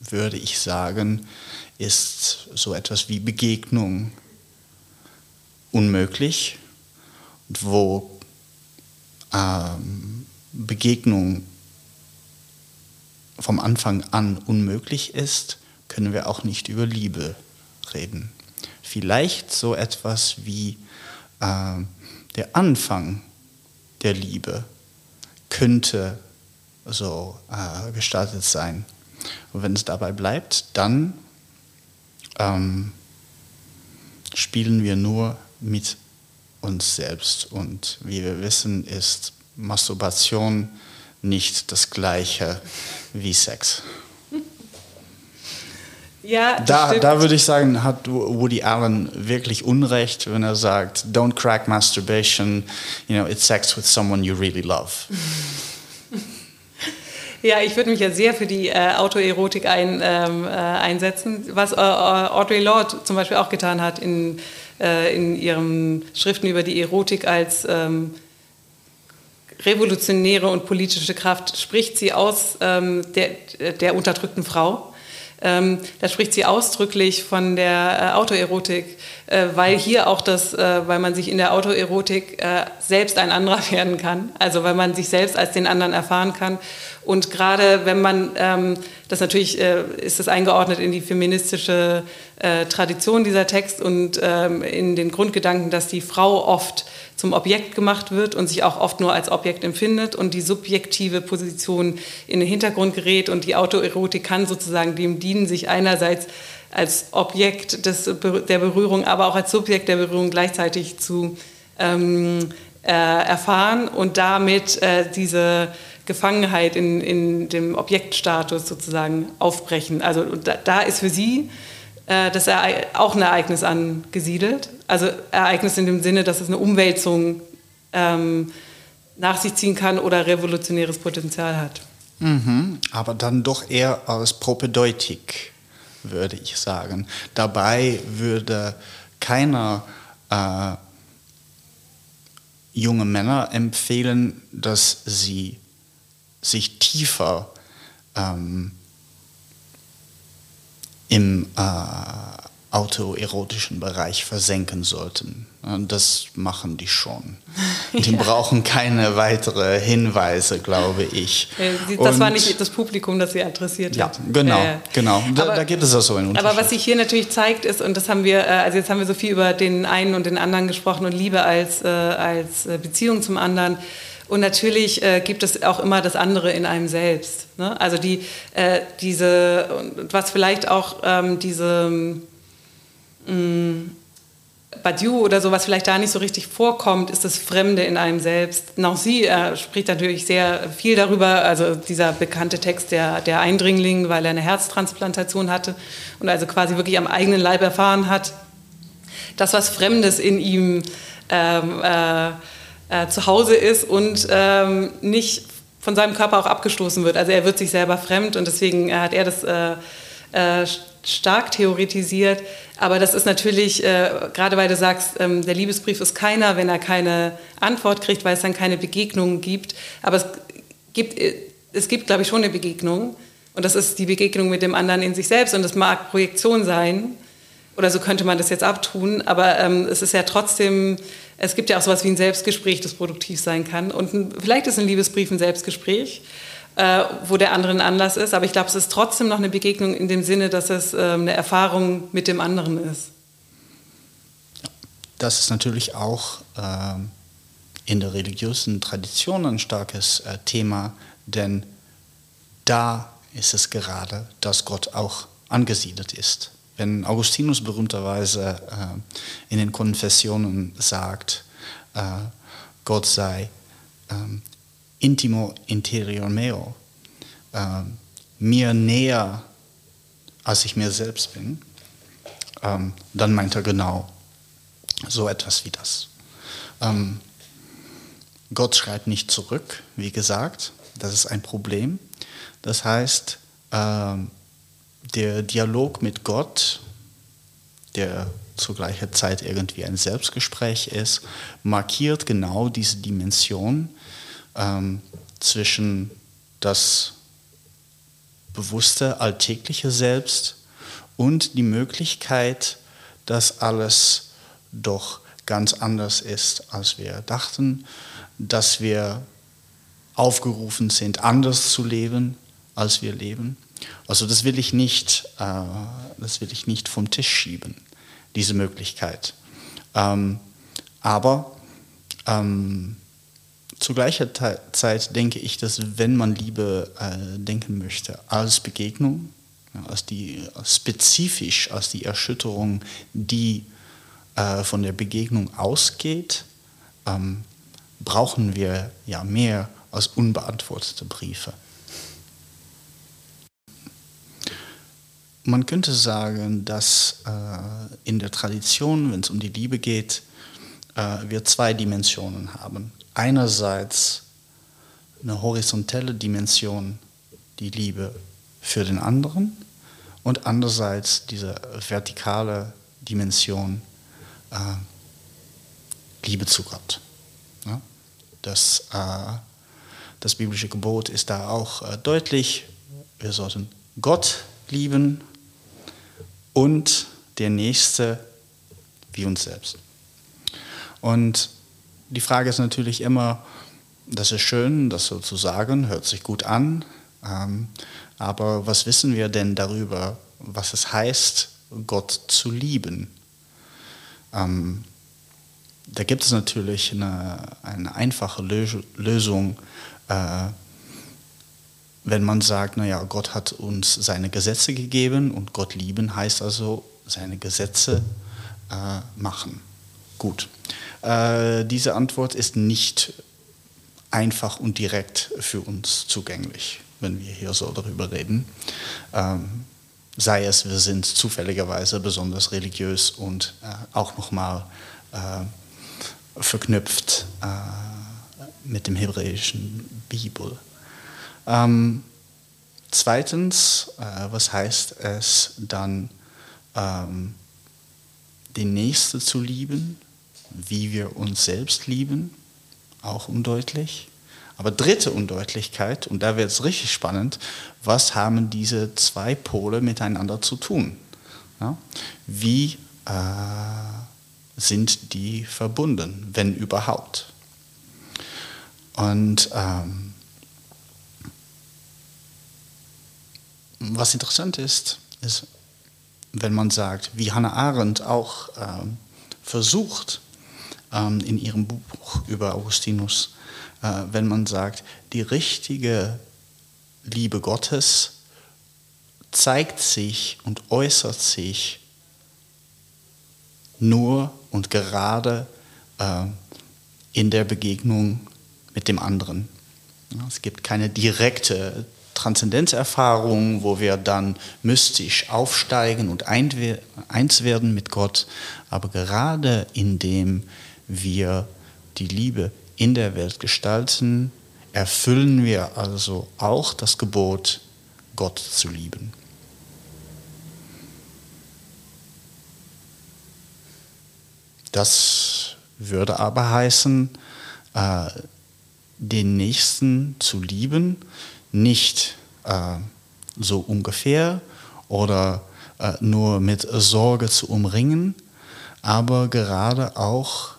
würde 0.00 0.36
ich 0.36 0.58
sagen, 0.58 1.26
ist 1.78 2.48
so 2.54 2.74
etwas 2.74 3.08
wie 3.08 3.20
Begegnung 3.20 4.12
unmöglich, 5.72 6.58
wo 7.48 8.18
ähm, 9.32 10.13
Begegnung 10.54 11.44
vom 13.40 13.58
Anfang 13.58 14.04
an 14.12 14.38
unmöglich 14.38 15.14
ist, 15.14 15.58
können 15.88 16.12
wir 16.12 16.28
auch 16.28 16.44
nicht 16.44 16.68
über 16.68 16.86
Liebe 16.86 17.34
reden. 17.92 18.30
Vielleicht 18.82 19.52
so 19.52 19.74
etwas 19.74 20.44
wie 20.44 20.78
äh, 21.40 21.76
der 22.36 22.54
Anfang 22.54 23.22
der 24.02 24.14
Liebe 24.14 24.64
könnte 25.50 26.18
so 26.84 27.38
äh, 27.50 27.90
gestaltet 27.92 28.44
sein. 28.44 28.84
Und 29.52 29.62
wenn 29.62 29.74
es 29.74 29.84
dabei 29.84 30.12
bleibt, 30.12 30.66
dann 30.74 31.14
ähm, 32.38 32.92
spielen 34.34 34.84
wir 34.84 34.94
nur 34.94 35.36
mit 35.60 35.96
uns 36.60 36.96
selbst. 36.96 37.50
Und 37.50 37.98
wie 38.02 38.22
wir 38.22 38.40
wissen, 38.40 38.84
ist 38.84 39.32
Masturbation 39.56 40.68
nicht 41.22 41.72
das 41.72 41.90
gleiche 41.90 42.60
wie 43.12 43.32
Sex. 43.32 43.82
Ja, 46.22 46.58
da, 46.60 46.94
da 46.94 47.20
würde 47.20 47.34
ich 47.34 47.44
sagen, 47.44 47.82
hat 47.84 48.08
Woody 48.08 48.62
Allen 48.62 49.10
wirklich 49.12 49.62
Unrecht, 49.64 50.32
wenn 50.32 50.42
er 50.42 50.56
sagt, 50.56 51.04
don't 51.12 51.34
crack 51.34 51.68
masturbation, 51.68 52.64
you 53.08 53.16
know, 53.16 53.26
it's 53.26 53.46
sex 53.46 53.76
with 53.76 53.84
someone 53.84 54.22
you 54.24 54.34
really 54.34 54.62
love. 54.62 54.90
Ja, 57.42 57.60
ich 57.60 57.76
würde 57.76 57.90
mich 57.90 58.00
ja 58.00 58.10
sehr 58.10 58.32
für 58.32 58.46
die 58.46 58.68
äh, 58.68 58.94
Autoerotik 58.96 59.66
ein, 59.66 60.00
ähm, 60.02 60.44
äh, 60.46 60.48
einsetzen, 60.48 61.44
was 61.50 61.72
äh, 61.72 61.76
Audre 61.76 62.58
Lorde 62.58 63.04
zum 63.04 63.16
Beispiel 63.16 63.36
auch 63.36 63.50
getan 63.50 63.82
hat 63.82 63.98
in, 63.98 64.38
äh, 64.80 65.14
in 65.14 65.38
ihren 65.38 66.06
Schriften 66.14 66.46
über 66.46 66.62
die 66.62 66.80
Erotik 66.80 67.26
als 67.26 67.66
ähm, 67.68 68.14
revolutionäre 69.64 70.48
und 70.48 70.66
politische 70.66 71.14
Kraft, 71.14 71.58
spricht 71.58 71.98
sie 71.98 72.12
aus 72.12 72.58
ähm, 72.60 73.02
der, 73.14 73.30
der 73.80 73.94
unterdrückten 73.94 74.44
Frau 74.44 74.94
ähm, 75.44 75.78
da 76.00 76.08
spricht 76.08 76.32
sie 76.32 76.46
ausdrücklich 76.46 77.22
von 77.22 77.54
der 77.54 77.98
äh, 78.00 78.16
Autoerotik, 78.16 78.96
äh, 79.26 79.48
weil 79.54 79.76
hier 79.76 80.06
auch 80.06 80.22
das, 80.22 80.54
äh, 80.54 80.88
weil 80.88 80.98
man 81.00 81.14
sich 81.14 81.28
in 81.28 81.36
der 81.36 81.52
Autoerotik 81.52 82.42
äh, 82.42 82.64
selbst 82.78 83.18
ein 83.18 83.30
anderer 83.30 83.60
werden 83.70 83.98
kann, 83.98 84.32
also 84.38 84.64
weil 84.64 84.74
man 84.74 84.94
sich 84.94 85.08
selbst 85.08 85.36
als 85.36 85.52
den 85.52 85.66
anderen 85.66 85.92
erfahren 85.92 86.32
kann. 86.32 86.58
Und 87.04 87.30
gerade 87.30 87.84
wenn 87.84 88.00
man, 88.00 88.30
ähm, 88.36 88.78
das 89.08 89.20
natürlich 89.20 89.60
äh, 89.60 89.82
ist 89.98 90.18
das 90.18 90.28
eingeordnet 90.28 90.78
in 90.78 90.92
die 90.92 91.02
feministische 91.02 92.04
äh, 92.38 92.64
Tradition 92.64 93.22
dieser 93.22 93.46
Text 93.46 93.82
und 93.82 94.18
ähm, 94.22 94.62
in 94.62 94.96
den 94.96 95.10
Grundgedanken, 95.10 95.68
dass 95.68 95.88
die 95.88 96.00
Frau 96.00 96.46
oft 96.46 96.86
zum 97.24 97.32
Objekt 97.32 97.74
gemacht 97.74 98.12
wird 98.12 98.34
und 98.34 98.48
sich 98.48 98.64
auch 98.64 98.78
oft 98.78 99.00
nur 99.00 99.14
als 99.14 99.32
Objekt 99.32 99.64
empfindet 99.64 100.14
und 100.14 100.34
die 100.34 100.42
subjektive 100.42 101.22
Position 101.22 101.98
in 102.26 102.38
den 102.38 102.46
Hintergrund 102.46 102.94
gerät 102.94 103.30
und 103.30 103.46
die 103.46 103.56
Autoerotik 103.56 104.22
kann 104.22 104.46
sozusagen 104.46 104.94
dem 104.94 105.20
dienen, 105.20 105.46
sich 105.46 105.70
einerseits 105.70 106.26
als 106.70 107.06
Objekt 107.12 107.86
des, 107.86 108.04
der 108.04 108.58
Berührung, 108.58 109.06
aber 109.06 109.28
auch 109.28 109.36
als 109.36 109.50
Subjekt 109.50 109.88
der 109.88 109.96
Berührung 109.96 110.28
gleichzeitig 110.28 110.98
zu 110.98 111.38
ähm, 111.78 112.50
äh, 112.82 112.90
erfahren 112.90 113.88
und 113.88 114.18
damit 114.18 114.82
äh, 114.82 115.06
diese 115.10 115.68
Gefangenheit 116.04 116.76
in, 116.76 117.00
in 117.00 117.48
dem 117.48 117.74
Objektstatus 117.74 118.68
sozusagen 118.68 119.30
aufbrechen. 119.38 120.02
Also 120.02 120.24
da, 120.36 120.58
da 120.62 120.80
ist 120.80 120.98
für 120.98 121.08
sie 121.08 121.48
das 122.06 122.46
Erei 122.46 122.86
auch 122.94 123.16
ein 123.16 123.22
Ereignis 123.22 123.62
angesiedelt. 123.62 124.68
Also 124.86 125.08
Ereignis 125.30 125.78
in 125.78 125.86
dem 125.86 126.02
Sinne, 126.02 126.24
dass 126.24 126.40
es 126.40 126.48
eine 126.48 126.58
Umwälzung 126.58 127.40
ähm, 127.92 128.52
nach 129.16 129.40
sich 129.40 129.54
ziehen 129.54 129.74
kann 129.74 129.98
oder 129.98 130.26
revolutionäres 130.26 130.98
Potenzial 130.98 131.56
hat. 131.56 131.80
Mhm, 132.18 132.78
aber 132.90 133.14
dann 133.14 133.42
doch 133.42 133.70
eher 133.70 134.08
als 134.08 134.34
propedeutik, 134.34 135.52
würde 136.02 136.36
ich 136.36 136.56
sagen. 136.56 137.06
Dabei 137.34 138.00
würde 138.06 138.74
keiner 139.20 139.84
äh, 140.30 140.72
junge 142.72 143.04
Männer 143.04 143.50
empfehlen, 143.52 144.42
dass 144.52 145.02
sie 145.06 145.58
sich 146.42 146.78
tiefer 146.78 147.50
ähm, 148.14 148.72
im 151.08 151.46
äh, 151.56 151.60
autoerotischen 152.74 153.78
Bereich 153.78 154.24
versenken 154.24 154.82
sollten. 154.82 155.46
Das 155.86 156.26
machen 156.34 156.76
die 156.76 156.88
schon. 156.88 157.36
Die 157.94 158.10
ja. 158.10 158.18
brauchen 158.20 158.64
keine 158.64 159.14
weitere 159.14 159.78
Hinweise, 159.78 160.58
glaube 160.58 161.04
ich. 161.04 161.48
Das 161.96 162.14
Und 162.14 162.20
war 162.20 162.30
nicht 162.30 162.60
das 162.60 162.68
Publikum, 162.68 163.20
das 163.20 163.32
sie 163.32 163.44
adressiert 163.44 163.94
ja, 163.94 164.06
hat. 164.06 164.18
Genau, 164.32 164.60
äh, 164.60 164.78
genau. 164.92 165.22
Da, 165.34 165.44
aber, 165.44 165.54
da, 165.54 165.64
gibt 165.64 165.84
es 165.84 165.94
auch 165.94 166.00
so 166.00 166.16
einen 166.16 166.28
Unterschied. 166.28 166.50
Aber 166.50 166.60
was 166.60 166.70
sich 166.70 166.82
hier 166.82 166.96
natürlich 166.96 167.30
zeigt, 167.30 167.64
ist, 167.64 167.80
und 167.80 167.96
das 167.96 168.08
haben 168.08 168.24
wir, 168.24 168.40
äh, 168.40 168.50
also 168.50 168.76
jetzt 168.76 168.90
haben 168.90 168.98
wir 168.98 169.06
so 169.06 169.14
viel 169.14 169.30
über 169.30 169.52
den 169.52 169.86
einen 169.86 170.16
und 170.16 170.26
den 170.26 170.36
anderen 170.36 170.66
gesprochen 170.66 171.06
und 171.06 171.12
Liebe 171.12 171.42
als, 171.42 171.82
äh, 171.82 171.86
als 171.86 172.66
äh, 172.66 172.78
Beziehung 172.82 173.22
zum 173.22 173.36
anderen. 173.36 173.78
Und 174.28 174.40
natürlich 174.40 175.02
äh, 175.02 175.20
gibt 175.20 175.42
es 175.42 175.62
auch 175.62 175.80
immer 175.80 176.00
das 176.00 176.16
andere 176.16 176.50
in 176.52 176.64
einem 176.64 176.88
selbst. 176.88 177.46
Ne? 177.58 177.78
Also 177.80 177.98
die, 177.98 178.24
äh, 178.54 178.80
diese, 179.00 179.68
was 180.10 180.30
vielleicht 180.30 180.68
auch 180.68 180.96
ähm, 181.02 181.38
diese 181.38 181.90
mh, 183.26 183.32
mm, 183.32 183.96
Badiou 184.82 185.20
oder 185.20 185.40
so, 185.40 185.50
was 185.50 185.64
vielleicht 185.64 185.86
da 185.86 185.98
nicht 185.98 186.10
so 186.10 186.18
richtig 186.18 186.46
vorkommt, 186.46 187.10
ist 187.10 187.24
das 187.24 187.38
Fremde 187.38 187.82
in 187.82 187.96
einem 187.96 188.20
selbst. 188.20 188.76
Nancy 188.76 189.24
äh, 189.24 189.56
spricht 189.56 189.88
natürlich 189.88 190.26
sehr 190.26 190.68
viel 190.70 190.96
darüber, 190.96 191.42
also 191.42 191.74
dieser 191.74 192.12
bekannte 192.12 192.58
Text 192.58 192.92
der, 192.92 193.20
der 193.20 193.40
Eindringling, 193.40 194.08
weil 194.08 194.24
er 194.24 194.30
eine 194.30 194.40
Herztransplantation 194.40 195.50
hatte 195.50 195.74
und 196.20 196.28
also 196.28 196.46
quasi 196.46 196.76
wirklich 196.76 196.98
am 196.98 197.06
eigenen 197.06 197.40
Leib 197.40 197.62
erfahren 197.62 198.08
hat, 198.08 198.32
dass 199.36 199.52
was 199.52 199.68
Fremdes 199.68 200.18
in 200.18 200.38
ihm 200.38 200.82
ähm, 201.30 201.82
äh, 201.82 202.30
äh, 202.94 203.08
zu 203.08 203.26
Hause 203.26 203.54
ist 203.56 203.84
und 203.84 204.26
ähm, 204.30 204.90
nicht 205.00 205.46
von 205.80 205.96
seinem 205.96 206.14
Körper 206.14 206.38
auch 206.38 206.46
abgestoßen 206.46 207.04
wird. 207.04 207.16
Also 207.16 207.32
er 207.32 207.44
wird 207.44 207.58
sich 207.58 207.70
selber 207.70 207.98
fremd 207.98 208.36
und 208.36 208.46
deswegen 208.46 208.88
äh, 208.88 208.94
hat 208.94 209.12
er 209.12 209.24
das 209.24 209.42
äh, 209.44 209.72
äh, 210.32 210.66
stark 211.02 211.50
theoretisiert. 211.50 212.42
Aber 212.78 212.98
das 212.98 213.14
ist 213.14 213.26
natürlich, 213.26 213.84
äh, 213.84 214.10
gerade 214.32 214.56
weil 214.56 214.68
du 214.68 214.76
sagst, 214.76 215.16
ähm, 215.18 215.44
der 215.44 215.54
Liebesbrief 215.54 216.00
ist 216.00 216.14
keiner, 216.14 216.56
wenn 216.56 216.68
er 216.68 216.78
keine 216.78 217.32
Antwort 217.60 218.00
kriegt, 218.00 218.24
weil 218.24 218.34
es 218.34 218.42
dann 218.42 218.54
keine 218.54 218.76
Begegnung 218.76 219.40
gibt. 219.40 219.74
Aber 220.02 220.16
es 220.16 220.26
gibt, 220.92 221.18
äh, 221.18 221.34
es 221.72 221.88
gibt, 221.88 222.06
glaube 222.06 222.22
ich, 222.22 222.28
schon 222.28 222.42
eine 222.42 222.52
Begegnung. 222.52 223.16
Und 223.54 223.64
das 223.64 223.74
ist 223.74 223.98
die 223.98 224.06
Begegnung 224.06 224.48
mit 224.48 224.62
dem 224.62 224.74
anderen 224.74 225.02
in 225.02 225.14
sich 225.14 225.28
selbst. 225.28 225.54
Und 225.54 225.62
das 225.62 225.74
mag 225.74 226.10
Projektion 226.10 226.64
sein. 226.64 227.16
Oder 227.76 227.90
so 227.90 227.98
könnte 227.98 228.24
man 228.24 228.38
das 228.38 228.50
jetzt 228.50 228.62
abtun. 228.62 229.22
Aber 229.22 229.58
ähm, 229.58 229.86
es 229.86 230.02
ist 230.02 230.12
ja 230.12 230.22
trotzdem 230.22 230.96
es 231.36 231.54
gibt 231.56 231.70
ja 231.70 231.78
auch 231.78 231.82
sowas 231.82 232.04
wie 232.04 232.08
ein 232.08 232.16
Selbstgespräch, 232.16 232.80
das 232.80 232.94
produktiv 232.94 233.40
sein 233.40 233.64
kann. 233.64 233.90
Und 233.90 234.12
ein, 234.14 234.32
vielleicht 234.40 234.66
ist 234.66 234.78
ein 234.78 234.86
Liebesbrief 234.86 235.30
ein 235.30 235.38
Selbstgespräch, 235.38 236.22
äh, 236.76 237.04
wo 237.26 237.36
der 237.36 237.52
andere 237.52 237.72
ein 237.72 237.80
Anlass 237.80 238.16
ist. 238.16 238.34
Aber 238.34 238.44
ich 238.44 238.52
glaube, 238.52 238.68
es 238.68 238.74
ist 238.74 238.92
trotzdem 238.92 239.28
noch 239.28 239.38
eine 239.38 239.48
Begegnung 239.48 239.94
in 239.94 240.08
dem 240.08 240.22
Sinne, 240.22 240.48
dass 240.48 240.70
es 240.70 240.94
äh, 240.94 240.98
eine 240.98 241.32
Erfahrung 241.32 242.08
mit 242.12 242.28
dem 242.28 242.40
anderen 242.40 242.90
ist. 242.90 243.10
Das 245.18 245.40
ist 245.40 245.50
natürlich 245.50 245.94
auch 245.94 246.40
äh, 246.56 246.94
in 247.86 248.00
der 248.00 248.14
religiösen 248.14 248.80
Tradition 248.80 249.46
ein 249.46 249.58
starkes 249.58 250.20
äh, 250.20 250.38
Thema, 250.44 250.92
denn 251.26 251.64
da 252.64 253.12
ist 253.34 253.54
es 253.54 253.70
gerade, 253.70 254.28
dass 254.40 254.64
Gott 254.64 254.94
auch 254.94 255.26
angesiedelt 255.48 256.12
ist 256.12 256.53
wenn 256.76 257.04
Augustinus 257.04 257.62
berühmterweise 257.62 258.60
äh, 258.70 259.52
in 259.52 259.58
den 259.58 259.72
Konfessionen 259.72 260.74
sagt, 260.78 261.44
äh, 261.94 262.00
Gott 262.84 263.06
sei 263.06 263.48
ähm, 264.10 264.42
intimo 264.98 265.54
interior 265.66 266.28
meo, 266.28 266.74
äh, 267.52 267.82
mir 268.38 268.74
näher, 268.74 269.42
als 270.42 270.64
ich 270.64 270.76
mir 270.76 270.90
selbst 270.90 271.34
bin, 271.34 271.60
ähm, 272.62 272.92
dann 273.12 273.34
meint 273.34 273.54
er 273.54 273.62
genau 273.62 274.10
so 275.08 275.28
etwas 275.28 275.64
wie 275.64 275.70
das. 275.70 276.08
Ähm, 276.80 277.20
Gott 278.52 278.76
schreibt 278.76 279.06
nicht 279.06 279.30
zurück, 279.30 279.82
wie 279.96 280.12
gesagt, 280.12 280.72
das 280.98 281.12
ist 281.12 281.26
ein 281.26 281.42
Problem. 281.42 281.98
Das 282.62 282.84
heißt, 282.84 283.38
der 285.14 285.42
Dialog 285.42 286.02
mit 286.02 286.24
Gott, 286.24 286.80
der 287.94 288.30
zu 288.56 288.74
gleicher 288.74 289.12
Zeit 289.12 289.42
irgendwie 289.42 289.84
ein 289.84 289.96
Selbstgespräch 289.96 290.88
ist, 290.88 291.22
markiert 291.62 292.26
genau 292.26 292.68
diese 292.68 292.98
Dimension 292.98 293.88
ähm, 294.54 295.00
zwischen 295.40 296.10
das 296.60 297.14
bewusste 298.52 299.20
alltägliche 299.20 299.90
Selbst 299.90 300.56
und 301.16 301.54
die 301.54 301.62
Möglichkeit, 301.62 302.78
dass 303.26 303.60
alles 303.60 304.30
doch 304.72 305.20
ganz 305.46 305.74
anders 305.74 306.20
ist, 306.20 306.72
als 306.72 306.98
wir 306.98 307.22
dachten, 307.22 307.84
dass 308.38 308.80
wir 308.80 309.22
aufgerufen 310.14 310.90
sind, 310.90 311.22
anders 311.22 311.70
zu 311.70 311.84
leben, 311.84 312.36
als 312.74 313.02
wir 313.02 313.12
leben. 313.12 313.56
Also 314.06 314.26
das 314.26 314.44
will 314.44 314.58
ich 314.58 314.72
nicht, 314.72 315.24
äh, 315.38 315.62
das 316.18 316.40
will 316.40 316.48
ich 316.52 316.66
nicht 316.66 316.88
vom 316.88 317.10
Tisch 317.10 317.28
schieben, 317.28 317.74
diese 318.34 318.54
Möglichkeit. 318.54 319.34
Ähm, 319.94 320.40
aber 321.00 321.52
ähm, 322.26 322.96
zu 323.78 323.94
gleicher 323.94 324.28
Zeit 324.72 325.14
denke 325.14 325.38
ich, 325.38 325.58
dass 325.58 325.98
wenn 325.98 326.16
man 326.16 326.34
Liebe 326.34 326.90
äh, 326.98 327.38
denken 327.38 327.78
möchte 327.78 328.18
als 328.28 328.60
Begegnung, 328.60 329.30
ja, 329.74 329.84
als 329.86 330.06
die 330.06 330.42
spezifisch 330.64 331.70
als 331.70 331.90
die 331.90 332.04
Erschütterung, 332.04 332.80
die 333.12 333.64
äh, 334.36 334.64
von 334.64 334.82
der 334.82 334.92
Begegnung 334.92 335.52
ausgeht, 335.58 336.44
ähm, 337.06 337.42
brauchen 338.00 338.54
wir 338.54 338.90
ja 339.06 339.24
mehr 339.24 339.68
als 339.90 340.08
unbeantwortete 340.08 341.04
Briefe. 341.04 341.52
Man 345.46 345.66
könnte 345.66 345.92
sagen, 345.92 346.64
dass 346.64 347.22
äh, 347.26 347.94
in 348.04 348.18
der 348.18 348.30
Tradition, 348.30 349.12
wenn 349.12 349.20
es 349.20 349.28
um 349.28 349.40
die 349.40 349.48
Liebe 349.48 349.78
geht, 349.78 350.22
äh, 350.94 351.18
wir 351.28 351.44
zwei 351.44 351.74
Dimensionen 351.74 352.54
haben. 352.54 352.92
Einerseits 353.12 354.22
eine 355.22 355.42
horizontelle 355.42 356.14
Dimension, 356.14 356.98
die 357.58 357.68
Liebe 357.68 358.14
für 358.62 358.84
den 358.84 358.98
anderen, 358.98 359.56
und 360.22 360.46
andererseits 360.46 361.26
diese 361.26 361.54
vertikale 361.88 362.72
Dimension, 363.02 363.82
äh, 364.50 364.56
Liebe 366.26 366.46
zu 366.46 366.62
Gott. 366.62 367.00
Ja? 367.66 367.82
Das, 368.40 368.86
äh, 368.94 369.36
das 370.20 370.34
biblische 370.34 370.68
Gebot 370.68 371.10
ist 371.10 371.28
da 371.28 371.48
auch 371.50 371.82
äh, 371.82 371.98
deutlich. 371.98 372.64
Wir 373.18 373.32
sollten 373.32 373.68
Gott 374.00 374.44
lieben 374.70 375.20
und 376.54 377.06
der 377.36 377.50
Nächste 377.50 378.18
wie 379.12 379.26
uns 379.26 379.44
selbst. 379.44 379.76
Und 381.00 381.50
die 382.08 382.20
Frage 382.20 382.48
ist 382.48 382.58
natürlich 382.58 383.02
immer, 383.02 383.44
das 384.06 384.32
ist 384.32 384.40
schön, 384.40 384.88
das 384.90 385.06
so 385.06 385.18
zu 385.18 385.36
sagen, 385.36 385.88
hört 385.88 386.04
sich 386.04 386.22
gut 386.22 386.44
an, 386.44 386.84
ähm, 387.24 387.68
aber 388.18 388.66
was 388.66 388.86
wissen 388.86 389.14
wir 389.14 389.28
denn 389.28 389.54
darüber, 389.54 390.18
was 390.38 390.72
es 390.72 390.92
heißt, 390.92 391.50
Gott 391.86 392.20
zu 392.28 392.50
lieben? 392.50 393.10
Ähm, 394.32 394.84
da 395.86 396.04
gibt 396.04 396.24
es 396.24 396.32
natürlich 396.32 396.92
eine, 396.92 397.38
eine 397.62 397.94
einfache 397.94 398.42
Lösung, 398.42 399.56
äh, 400.08 400.46
wenn 402.04 402.22
man 402.22 402.40
sagt, 402.40 402.76
naja, 402.76 403.02
Gott 403.04 403.34
hat 403.34 403.52
uns 403.52 403.94
seine 403.94 404.28
Gesetze 404.28 404.74
gegeben 404.74 405.30
und 405.30 405.52
Gott 405.52 405.74
lieben 405.74 406.14
heißt 406.14 406.42
also 406.42 406.84
seine 407.06 407.38
Gesetze 407.38 408.02
äh, 408.70 409.00
machen. 409.16 409.60
Gut. 410.18 410.48
Äh, 411.02 411.64
diese 411.64 411.94
Antwort 411.94 412.34
ist 412.34 412.56
nicht 412.56 413.14
einfach 414.10 414.60
und 414.60 414.78
direkt 414.78 415.32
für 415.40 415.60
uns 415.60 416.06
zugänglich, 416.06 416.80
wenn 417.00 417.18
wir 417.20 417.32
hier 417.32 417.52
so 417.52 417.70
darüber 417.72 418.10
reden. 418.12 418.44
Ähm, 419.12 419.64
sei 420.16 420.44
es, 420.44 420.68
wir 420.68 420.78
sind 420.78 421.04
zufälligerweise 421.04 422.00
besonders 422.00 422.52
religiös 422.52 423.10
und 423.10 423.54
äh, 423.62 423.66
auch 423.92 424.16
nochmal 424.16 424.66
äh, 425.12 426.40
verknüpft 426.40 427.26
äh, 427.42 427.46
mit 428.64 428.86
dem 428.86 428.96
hebräischen 428.96 430.02
Bibel. 430.08 430.58
Ähm, 431.46 432.02
zweitens, 432.90 433.92
äh, 433.98 434.32
was 434.32 434.52
heißt 434.52 435.00
es 435.00 435.54
dann, 435.58 436.10
ähm, 436.74 437.34
den 438.56 438.74
Nächsten 438.74 439.20
zu 439.20 439.40
lieben, 439.40 439.98
wie 440.50 440.92
wir 440.92 441.16
uns 441.16 441.44
selbst 441.44 441.86
lieben, 441.86 442.34
auch 443.02 443.28
undeutlich. 443.28 444.08
Aber 444.56 444.70
dritte 444.70 445.10
Undeutlichkeit, 445.10 446.06
und 446.06 446.22
da 446.22 446.36
wird 446.36 446.50
es 446.50 446.62
richtig 446.62 446.92
spannend, 446.92 447.40
was 447.82 448.14
haben 448.14 448.50
diese 448.50 448.94
zwei 448.94 449.34
Pole 449.34 449.80
miteinander 449.80 450.40
zu 450.40 450.56
tun? 450.56 450.96
Ja? 451.60 451.76
Wie 452.26 452.78
äh, 453.04 453.10
sind 454.56 455.12
die 455.12 455.44
verbunden, 455.44 456.30
wenn 456.32 456.54
überhaupt? 456.54 457.32
Und 458.94 459.50
ähm, 459.52 460.13
was 463.78 464.14
interessant 464.14 464.58
ist, 464.58 464.98
ist, 465.20 465.46
wenn 466.32 466.52
man 466.52 466.70
sagt, 466.70 467.10
wie 467.14 467.32
Hannah 467.32 467.52
Arendt 467.52 468.02
auch 468.02 468.48
ähm, 468.58 468.96
versucht, 469.42 470.20
ähm, 470.92 471.20
in 471.20 471.38
ihrem 471.38 471.66
Buch 471.66 472.22
über 472.26 472.54
Augustinus, 472.54 473.34
äh, 473.82 474.02
wenn 474.10 474.26
man 474.26 474.46
sagt, 474.46 474.84
die 475.12 475.22
richtige 475.22 476.18
Liebe 477.04 477.40
Gottes 477.40 478.12
zeigt 479.30 479.80
sich 479.80 480.38
und 480.44 480.62
äußert 480.70 481.20
sich 481.20 481.80
nur 483.80 484.32
und 484.50 484.70
gerade 484.70 485.46
äh, 485.98 486.26
in 487.12 487.30
der 487.30 487.44
Begegnung 487.44 488.26
mit 488.74 488.88
dem 488.88 488.98
anderen. 488.98 489.48
Es 490.28 490.42
gibt 490.42 490.62
keine 490.62 490.88
direkte 490.88 491.84
Transzendenzerfahrung, 492.24 493.62
wo 493.62 493.80
wir 493.80 493.98
dann 493.98 494.36
mystisch 494.62 495.28
aufsteigen 495.28 496.08
und 496.08 496.26
eins 496.26 497.44
werden 497.44 497.74
mit 497.74 497.90
Gott, 497.90 498.26
aber 498.70 498.88
gerade 498.88 499.66
indem 499.74 500.42
wir 500.88 501.46
die 501.98 502.08
Liebe 502.08 502.50
in 502.76 502.94
der 502.94 503.14
Welt 503.14 503.40
gestalten, 503.40 504.32
erfüllen 504.72 505.44
wir 505.44 505.76
also 505.76 506.26
auch 506.38 506.72
das 506.72 506.96
Gebot, 506.96 507.60
Gott 508.16 508.38
zu 508.38 508.68
lieben. 508.68 509.12
Das 514.72 515.56
würde 515.78 516.18
aber 516.18 516.50
heißen, 516.50 517.10
äh, 517.74 518.06
den 518.98 519.36
Nächsten 519.36 520.16
zu 520.20 520.40
lieben, 520.40 520.96
nicht 521.54 522.16
äh, 522.44 522.76
so 523.38 523.60
ungefähr 523.60 524.40
oder 524.88 525.42
äh, 525.78 525.92
nur 526.00 526.40
mit 526.40 526.66
Sorge 526.70 527.28
zu 527.28 527.48
umringen, 527.48 528.14
aber 528.82 529.28
gerade 529.28 529.96
auch 529.96 530.54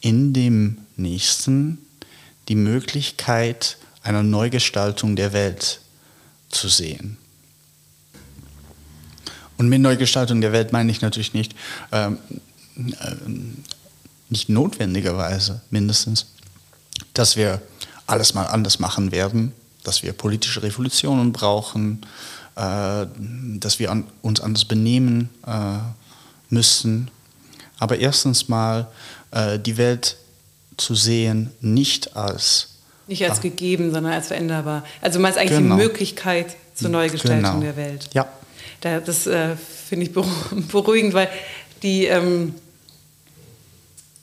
in 0.00 0.32
dem 0.32 0.78
Nächsten 0.96 1.78
die 2.48 2.56
Möglichkeit 2.56 3.78
einer 4.02 4.22
Neugestaltung 4.22 5.16
der 5.16 5.32
Welt 5.32 5.80
zu 6.50 6.68
sehen. 6.68 7.16
Und 9.56 9.68
mit 9.68 9.80
Neugestaltung 9.80 10.40
der 10.40 10.52
Welt 10.52 10.72
meine 10.72 10.90
ich 10.90 11.00
natürlich 11.00 11.34
nicht, 11.34 11.54
ähm, 11.92 12.18
äh, 12.76 13.14
nicht 14.30 14.48
notwendigerweise 14.48 15.60
mindestens, 15.70 16.26
dass 17.14 17.36
wir 17.36 17.60
alles 18.06 18.34
mal 18.34 18.46
anders 18.46 18.78
machen 18.78 19.12
werden, 19.12 19.52
dass 19.88 20.02
wir 20.02 20.12
politische 20.12 20.62
Revolutionen 20.62 21.32
brauchen, 21.32 22.02
äh, 22.56 23.06
dass 23.58 23.78
wir 23.78 23.90
an, 23.90 24.04
uns 24.20 24.40
anders 24.40 24.66
benehmen 24.66 25.30
äh, 25.46 25.78
müssen. 26.50 27.10
Aber 27.78 27.98
erstens 27.98 28.48
mal 28.48 28.88
äh, 29.30 29.58
die 29.58 29.78
Welt 29.78 30.18
zu 30.76 30.94
sehen, 30.94 31.50
nicht 31.60 32.16
als 32.16 32.74
nicht 33.06 33.28
als 33.28 33.40
gegeben, 33.40 33.90
sondern 33.90 34.12
als 34.12 34.26
veränderbar. 34.26 34.84
Also 35.00 35.18
man 35.18 35.30
ist 35.30 35.38
eigentlich 35.38 35.58
genau. 35.58 35.76
die 35.76 35.82
Möglichkeit 35.82 36.56
zur 36.74 36.90
Neugestaltung 36.90 37.42
genau. 37.42 37.60
der 37.60 37.76
Welt. 37.76 38.10
Ja. 38.12 38.28
Da, 38.82 39.00
das 39.00 39.26
äh, 39.26 39.56
finde 39.56 40.04
ich 40.04 40.12
beruhigend, 40.68 41.14
weil 41.14 41.30
die, 41.82 42.04
ähm, 42.04 42.54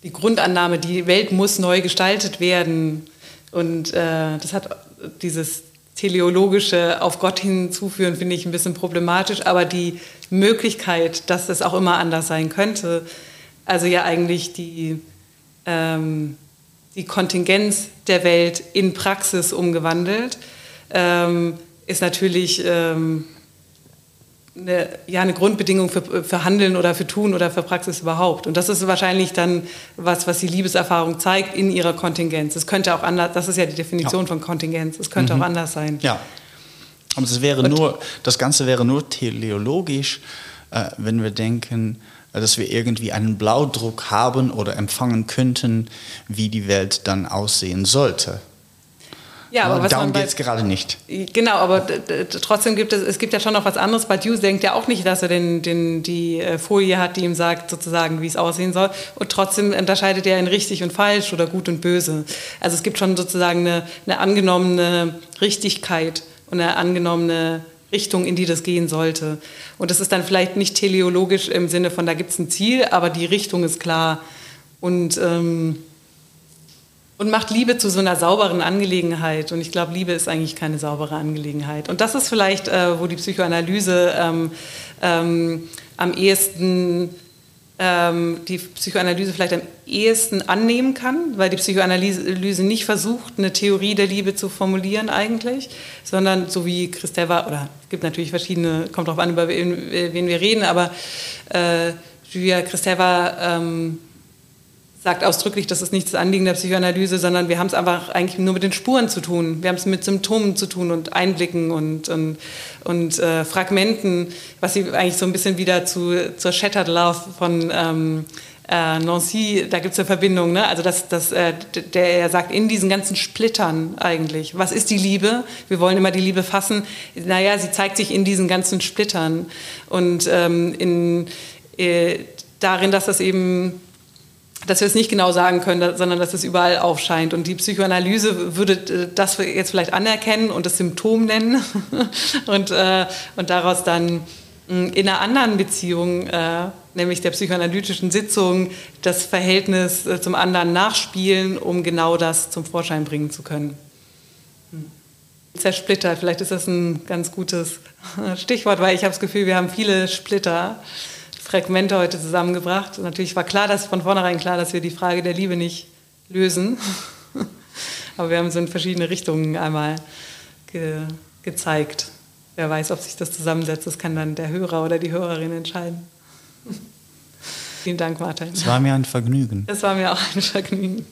die 0.04 0.14
Grundannahme, 0.14 0.78
die 0.78 1.08
Welt 1.08 1.32
muss 1.32 1.58
neu 1.58 1.82
gestaltet 1.82 2.40
werden. 2.40 3.08
Und 3.52 3.92
äh, 3.96 4.38
das 4.38 4.54
hat 4.54 4.70
dieses 5.22 5.64
teleologische 5.96 7.02
auf 7.02 7.20
Gott 7.20 7.40
hinzuführen, 7.40 8.16
finde 8.16 8.36
ich 8.36 8.46
ein 8.46 8.52
bisschen 8.52 8.74
problematisch. 8.74 9.46
Aber 9.46 9.66
die 9.66 10.00
Möglichkeit, 10.30 11.30
dass 11.30 11.50
es 11.50 11.62
auch 11.62 11.74
immer 11.74 11.98
anders 11.98 12.28
sein 12.28 12.50
könnte, 12.50 13.06
also 13.66 13.86
ja 13.86 14.04
eigentlich 14.04 14.54
die, 14.54 15.00
ähm, 15.66 16.38
die 16.96 17.06
Kontingenz 17.06 17.88
der 18.08 18.24
Welt 18.24 18.64
in 18.74 18.94
Praxis 18.94 19.54
umgewandelt, 19.54 20.38
ähm, 20.92 21.56
ist 21.88 22.02
natürlich 22.02 22.64
ähm, 22.66 23.26
eine, 24.58 24.90
ja, 25.08 25.22
eine 25.22 25.34
Grundbedingung 25.34 25.90
für, 25.90 26.24
für 26.24 26.44
Handeln 26.46 26.76
oder 26.76 26.96
für 26.96 27.06
Tun 27.06 27.34
oder 27.34 27.52
für 27.52 27.62
Praxis 27.62 28.00
überhaupt. 28.00 28.48
Und 28.48 28.56
das 28.56 28.70
ist 28.70 28.86
wahrscheinlich 28.88 29.34
dann 29.34 29.64
was, 29.98 30.28
was 30.28 30.40
die 30.40 30.48
Liebeserfahrung 30.48 31.20
zeigt 31.20 31.56
in 31.56 31.72
ihrer 31.72 31.94
Kontingenz. 31.94 32.56
Es 32.56 32.66
könnte 32.66 32.96
auch 32.96 33.04
anders, 33.04 33.34
das 33.34 33.48
ist 33.48 33.58
ja 33.58 33.66
die 33.66 33.76
Definition 33.76 34.22
ja. 34.22 34.28
von 34.28 34.42
Kontingenz, 34.42 34.98
es 35.00 35.10
könnte 35.10 35.34
mhm. 35.36 35.42
auch 35.42 35.46
anders 35.46 35.74
sein. 35.74 36.00
Ja. 36.02 36.20
Aber 37.16 37.26
es 37.26 37.42
wäre 37.42 37.68
nur, 37.68 38.00
das 38.24 38.38
Ganze 38.38 38.66
wäre 38.66 38.86
nur 38.86 39.10
teleologisch, 39.10 40.22
äh, 40.72 40.86
wenn 40.98 41.22
wir 41.22 41.32
denken, 41.32 41.98
äh, 42.34 42.40
dass 42.40 42.58
wir 42.58 42.72
irgendwie 42.72 43.12
einen 43.12 43.38
Blaudruck 43.38 44.10
haben 44.12 44.52
oder 44.52 44.78
empfangen 44.78 45.28
könnten, 45.28 45.90
wie 46.28 46.50
die 46.50 46.68
Welt 46.68 47.08
dann 47.08 47.26
aussehen 47.26 47.86
sollte. 47.86 48.42
Ja, 49.56 49.68
aber 49.68 49.88
darum 49.88 50.12
geht 50.12 50.28
es 50.28 50.36
gerade 50.36 50.64
nicht. 50.64 50.98
Genau, 51.08 51.54
aber 51.54 51.88
trotzdem 52.42 52.76
gibt 52.76 52.92
es, 52.92 53.02
es 53.02 53.20
gibt 53.20 53.32
ja 53.32 53.40
schon 53.40 53.54
noch 53.54 53.64
was 53.64 53.78
anderes. 53.78 54.06
Badiou 54.06 54.36
denkt 54.36 54.66
ja 54.66 54.74
auch 54.74 54.90
nicht, 54.90 55.06
dass 55.06 55.22
er 55.22 55.30
den, 55.30 55.62
den, 55.62 56.04
die 56.04 56.42
äh, 56.42 56.58
Folie 56.58 56.98
hat, 56.98 57.16
die 57.16 57.22
ihm 57.24 57.36
sagt, 57.36 57.70
sozusagen, 57.70 58.22
wie 58.22 58.28
es 58.28 58.36
aussehen 58.36 58.74
soll. 58.74 58.90
Und 59.16 59.30
trotzdem 59.30 59.72
unterscheidet 59.72 60.28
er 60.28 60.40
in 60.40 60.48
richtig 60.48 60.84
und 60.84 60.92
falsch 60.92 61.32
oder 61.32 61.48
gut 61.48 61.70
und 61.70 61.80
böse. 61.80 62.26
Also 62.60 62.76
es 62.76 62.84
gibt 62.84 62.98
schon 62.98 63.16
sozusagen 63.16 63.62
eine, 63.62 63.84
eine 64.06 64.20
angenommene 64.20 65.16
Richtigkeit 65.40 66.24
und 66.52 66.60
eine 66.60 66.76
angenommene 66.76 67.64
Richtung, 67.94 68.26
in 68.26 68.36
die 68.36 68.46
das 68.46 68.62
gehen 68.62 68.90
sollte. 68.90 69.38
Und 69.78 69.90
das 69.90 70.02
ist 70.02 70.12
dann 70.12 70.26
vielleicht 70.26 70.58
nicht 70.58 70.76
teleologisch 70.76 71.48
im 71.48 71.70
Sinne 71.70 71.92
von, 71.92 72.06
da 72.06 72.14
gibt 72.14 72.32
es 72.32 72.40
ein 72.40 72.50
Ziel, 72.50 72.84
aber 72.92 73.10
die 73.10 73.24
Richtung 73.26 73.64
ist 73.64 73.80
klar. 73.80 74.20
Und, 74.82 75.18
ähm, 75.18 75.78
und 77.18 77.30
macht 77.30 77.50
Liebe 77.50 77.78
zu 77.78 77.90
so 77.90 78.00
einer 78.00 78.16
sauberen 78.16 78.62
Angelegenheit. 78.62 79.52
Und 79.52 79.62
ich 79.62 79.72
glaube, 79.72 79.94
Liebe 79.94 80.12
ist 80.12 80.28
eigentlich 80.28 80.56
keine 80.56 80.80
saubere 80.80 81.16
Angelegenheit. 81.16 81.90
Und 81.90 82.02
das 82.02 82.16
ist 82.16 82.28
vielleicht, 82.28 82.68
äh, 82.68 83.00
wo 83.00 83.08
die 83.08 83.16
Psychoanalyse 83.16 84.14
ähm, 84.18 84.52
ähm, 85.02 85.70
am 85.98 86.14
ehesten 86.14 87.10
ähm, 87.78 88.40
die 88.48 88.58
Psychoanalyse 88.58 89.34
vielleicht 89.34 89.54
am 89.54 89.62
ehesten 89.86 90.42
annehmen 90.44 90.94
kann, 90.94 91.38
weil 91.38 91.50
die 91.50 91.58
Psychoanalyse 91.58 92.64
nicht 92.64 92.86
versucht, 92.86 93.34
eine 93.38 93.52
Theorie 93.52 93.96
der 93.96 94.08
Liebe 94.08 94.34
zu 94.34 94.48
formulieren 94.48 95.10
eigentlich, 95.10 95.70
sondern 96.04 96.50
so 96.50 96.66
wie 96.66 96.90
Christeva, 96.90 97.48
oder 97.48 97.70
es 97.84 97.90
gibt 97.90 98.04
natürlich 98.04 98.30
verschiedene, 98.30 98.88
kommt 98.92 99.08
darauf 99.08 99.20
an, 99.20 99.32
über 99.32 99.48
wen, 99.50 99.92
wen 99.92 100.28
wir 100.28 100.40
reden, 100.40 100.64
aber 100.64 100.92
äh, 101.50 101.92
Julia 102.32 102.62
Christeva 102.62 103.58
ähm, 103.58 104.00
sagt 105.06 105.24
ausdrücklich, 105.24 105.68
das 105.68 105.84
ist 105.84 105.94
nicht 105.94 106.08
das 106.08 106.16
Anliegen 106.16 106.46
der 106.46 106.54
Psychoanalyse, 106.54 107.20
sondern 107.20 107.48
wir 107.48 107.60
haben 107.60 107.68
es 107.68 107.76
einfach 107.76 108.10
eigentlich 108.10 108.40
nur 108.40 108.56
mit 108.56 108.64
den 108.64 108.72
Spuren 108.72 109.08
zu 109.08 109.22
tun. 109.22 109.62
Wir 109.62 109.70
haben 109.70 109.76
es 109.76 109.86
mit 109.86 110.04
Symptomen 110.04 110.56
zu 110.56 110.66
tun 110.66 110.90
und 110.90 111.14
Einblicken 111.14 111.70
und, 111.70 112.10
und, 112.10 112.38
und 112.84 113.20
äh, 113.20 113.46
Fragmenten, 113.46 114.30
was 114.62 114.74
sie 114.74 114.90
eigentlich 114.92 115.16
so 115.16 115.28
ein 115.28 115.32
bisschen 115.32 115.60
wieder 115.60 115.86
zu, 115.86 116.36
zur 116.36 116.52
Shattered 116.52 116.88
Love 116.88 117.20
von 117.38 117.72
ähm, 117.72 118.26
äh, 118.68 118.98
Nancy, 118.98 119.68
da 119.70 119.78
gibt 119.78 119.94
es 119.94 120.00
eine 120.00 120.08
Verbindung, 120.08 120.54
ne? 120.54 120.68
also 120.68 120.82
dass, 120.82 121.08
dass 121.08 121.32
äh, 121.32 121.54
der 121.94 122.22
er 122.22 122.30
sagt, 122.32 122.52
in 122.52 122.68
diesen 122.68 122.90
ganzen 122.90 123.16
Splittern 123.16 123.94
eigentlich, 124.00 124.58
was 124.58 124.72
ist 124.72 124.90
die 124.90 124.98
Liebe? 124.98 125.44
Wir 125.68 125.80
wollen 125.80 125.98
immer 125.98 126.10
die 126.10 126.20
Liebe 126.20 126.42
fassen. 126.42 126.82
Naja, 127.14 127.60
sie 127.60 127.70
zeigt 127.70 127.98
sich 127.98 128.12
in 128.12 128.26
diesen 128.26 128.48
ganzen 128.48 128.82
Splittern 128.82 129.46
und 129.88 130.28
ähm, 130.32 130.74
in, 130.80 131.28
äh, 131.78 132.22
darin, 132.60 132.90
dass 132.90 133.06
das 133.06 133.20
eben 133.20 133.82
dass 134.68 134.82
wir 134.82 134.88
es 134.88 134.96
nicht 134.96 135.10
genau 135.10 135.32
sagen 135.32 135.62
können, 135.62 135.98
sondern 135.98 136.20
dass 136.20 136.34
es 136.34 136.44
überall 136.44 136.80
aufscheint. 136.80 137.34
Und 137.34 137.48
die 137.48 137.56
Psychoanalyse 137.56 138.56
würde 138.56 138.74
äh, 138.74 139.08
das 139.14 139.38
jetzt 139.38 139.72
vielleicht 139.72 139.94
anerkennen 139.94 140.52
und 140.52 140.66
das 140.66 140.78
Symptom 140.78 141.26
nennen 141.26 141.64
und, 142.48 142.72
äh, 142.72 143.06
und 143.36 143.50
daraus 143.50 143.84
dann 143.84 144.22
mm, 144.68 144.88
in 144.94 145.08
einer 145.08 145.22
anderen 145.22 145.58
Beziehung, 145.58 146.28
äh, 146.28 146.70
nämlich 146.94 147.22
der 147.22 147.32
psychoanalytischen 147.32 148.12
Sitzung, 148.12 148.72
das 149.02 149.24
Verhältnis 149.26 150.06
äh, 150.06 150.22
zum 150.22 150.36
anderen 150.36 150.74
nachspielen, 150.74 151.58
um 151.58 151.84
genau 151.84 152.18
das 152.18 152.50
zum 152.50 152.66
Vorschein 152.66 153.06
bringen 153.06 153.32
zu 153.32 153.44
können. 153.44 153.78
Hm. 154.72 154.92
Zersplitter, 155.56 156.18
vielleicht 156.18 156.42
ist 156.42 156.52
das 156.52 156.68
ein 156.68 157.06
ganz 157.06 157.32
gutes 157.32 157.80
Stichwort, 158.36 158.80
weil 158.80 158.96
ich 158.96 159.04
habe 159.04 159.12
das 159.12 159.20
Gefühl, 159.20 159.46
wir 159.46 159.56
haben 159.56 159.70
viele 159.70 160.08
Splitter. 160.08 160.80
Fragmente 161.56 161.98
heute 161.98 162.20
zusammengebracht. 162.20 162.98
natürlich 162.98 163.34
war 163.38 163.46
klar, 163.46 163.70
dass 163.70 163.86
von 163.86 164.02
vornherein 164.02 164.38
klar, 164.38 164.58
dass 164.58 164.74
wir 164.74 164.82
die 164.82 164.90
Frage 164.90 165.24
der 165.24 165.34
Liebe 165.34 165.56
nicht 165.56 165.88
lösen. 166.28 166.78
Aber 168.18 168.30
wir 168.30 168.40
haben 168.40 168.52
so 168.52 168.60
in 168.60 168.68
verschiedene 168.68 169.10
Richtungen 169.10 169.56
einmal 169.56 169.96
ge 170.70 171.04
gezeigt. 171.44 172.08
Wer 172.58 172.70
weiß, 172.70 172.92
ob 172.92 173.00
sich 173.00 173.16
das 173.16 173.32
zusammensetzt, 173.32 173.88
das 173.88 173.98
kann 173.98 174.18
dann 174.18 174.36
der 174.36 174.50
Hörer 174.50 174.84
oder 174.84 175.00
die 175.00 175.12
Hörerin 175.12 175.54
entscheiden. 175.54 176.06
Vielen 177.84 177.96
Dank, 177.96 178.20
Martin. 178.20 178.50
Es 178.52 178.66
war 178.66 178.82
mir 178.82 178.94
ein 178.94 179.06
Vergnügen. 179.06 179.64
Es 179.68 179.82
war 179.82 179.96
mir 179.96 180.12
auch 180.12 180.36
ein 180.36 180.42
Vergnügen. 180.42 181.06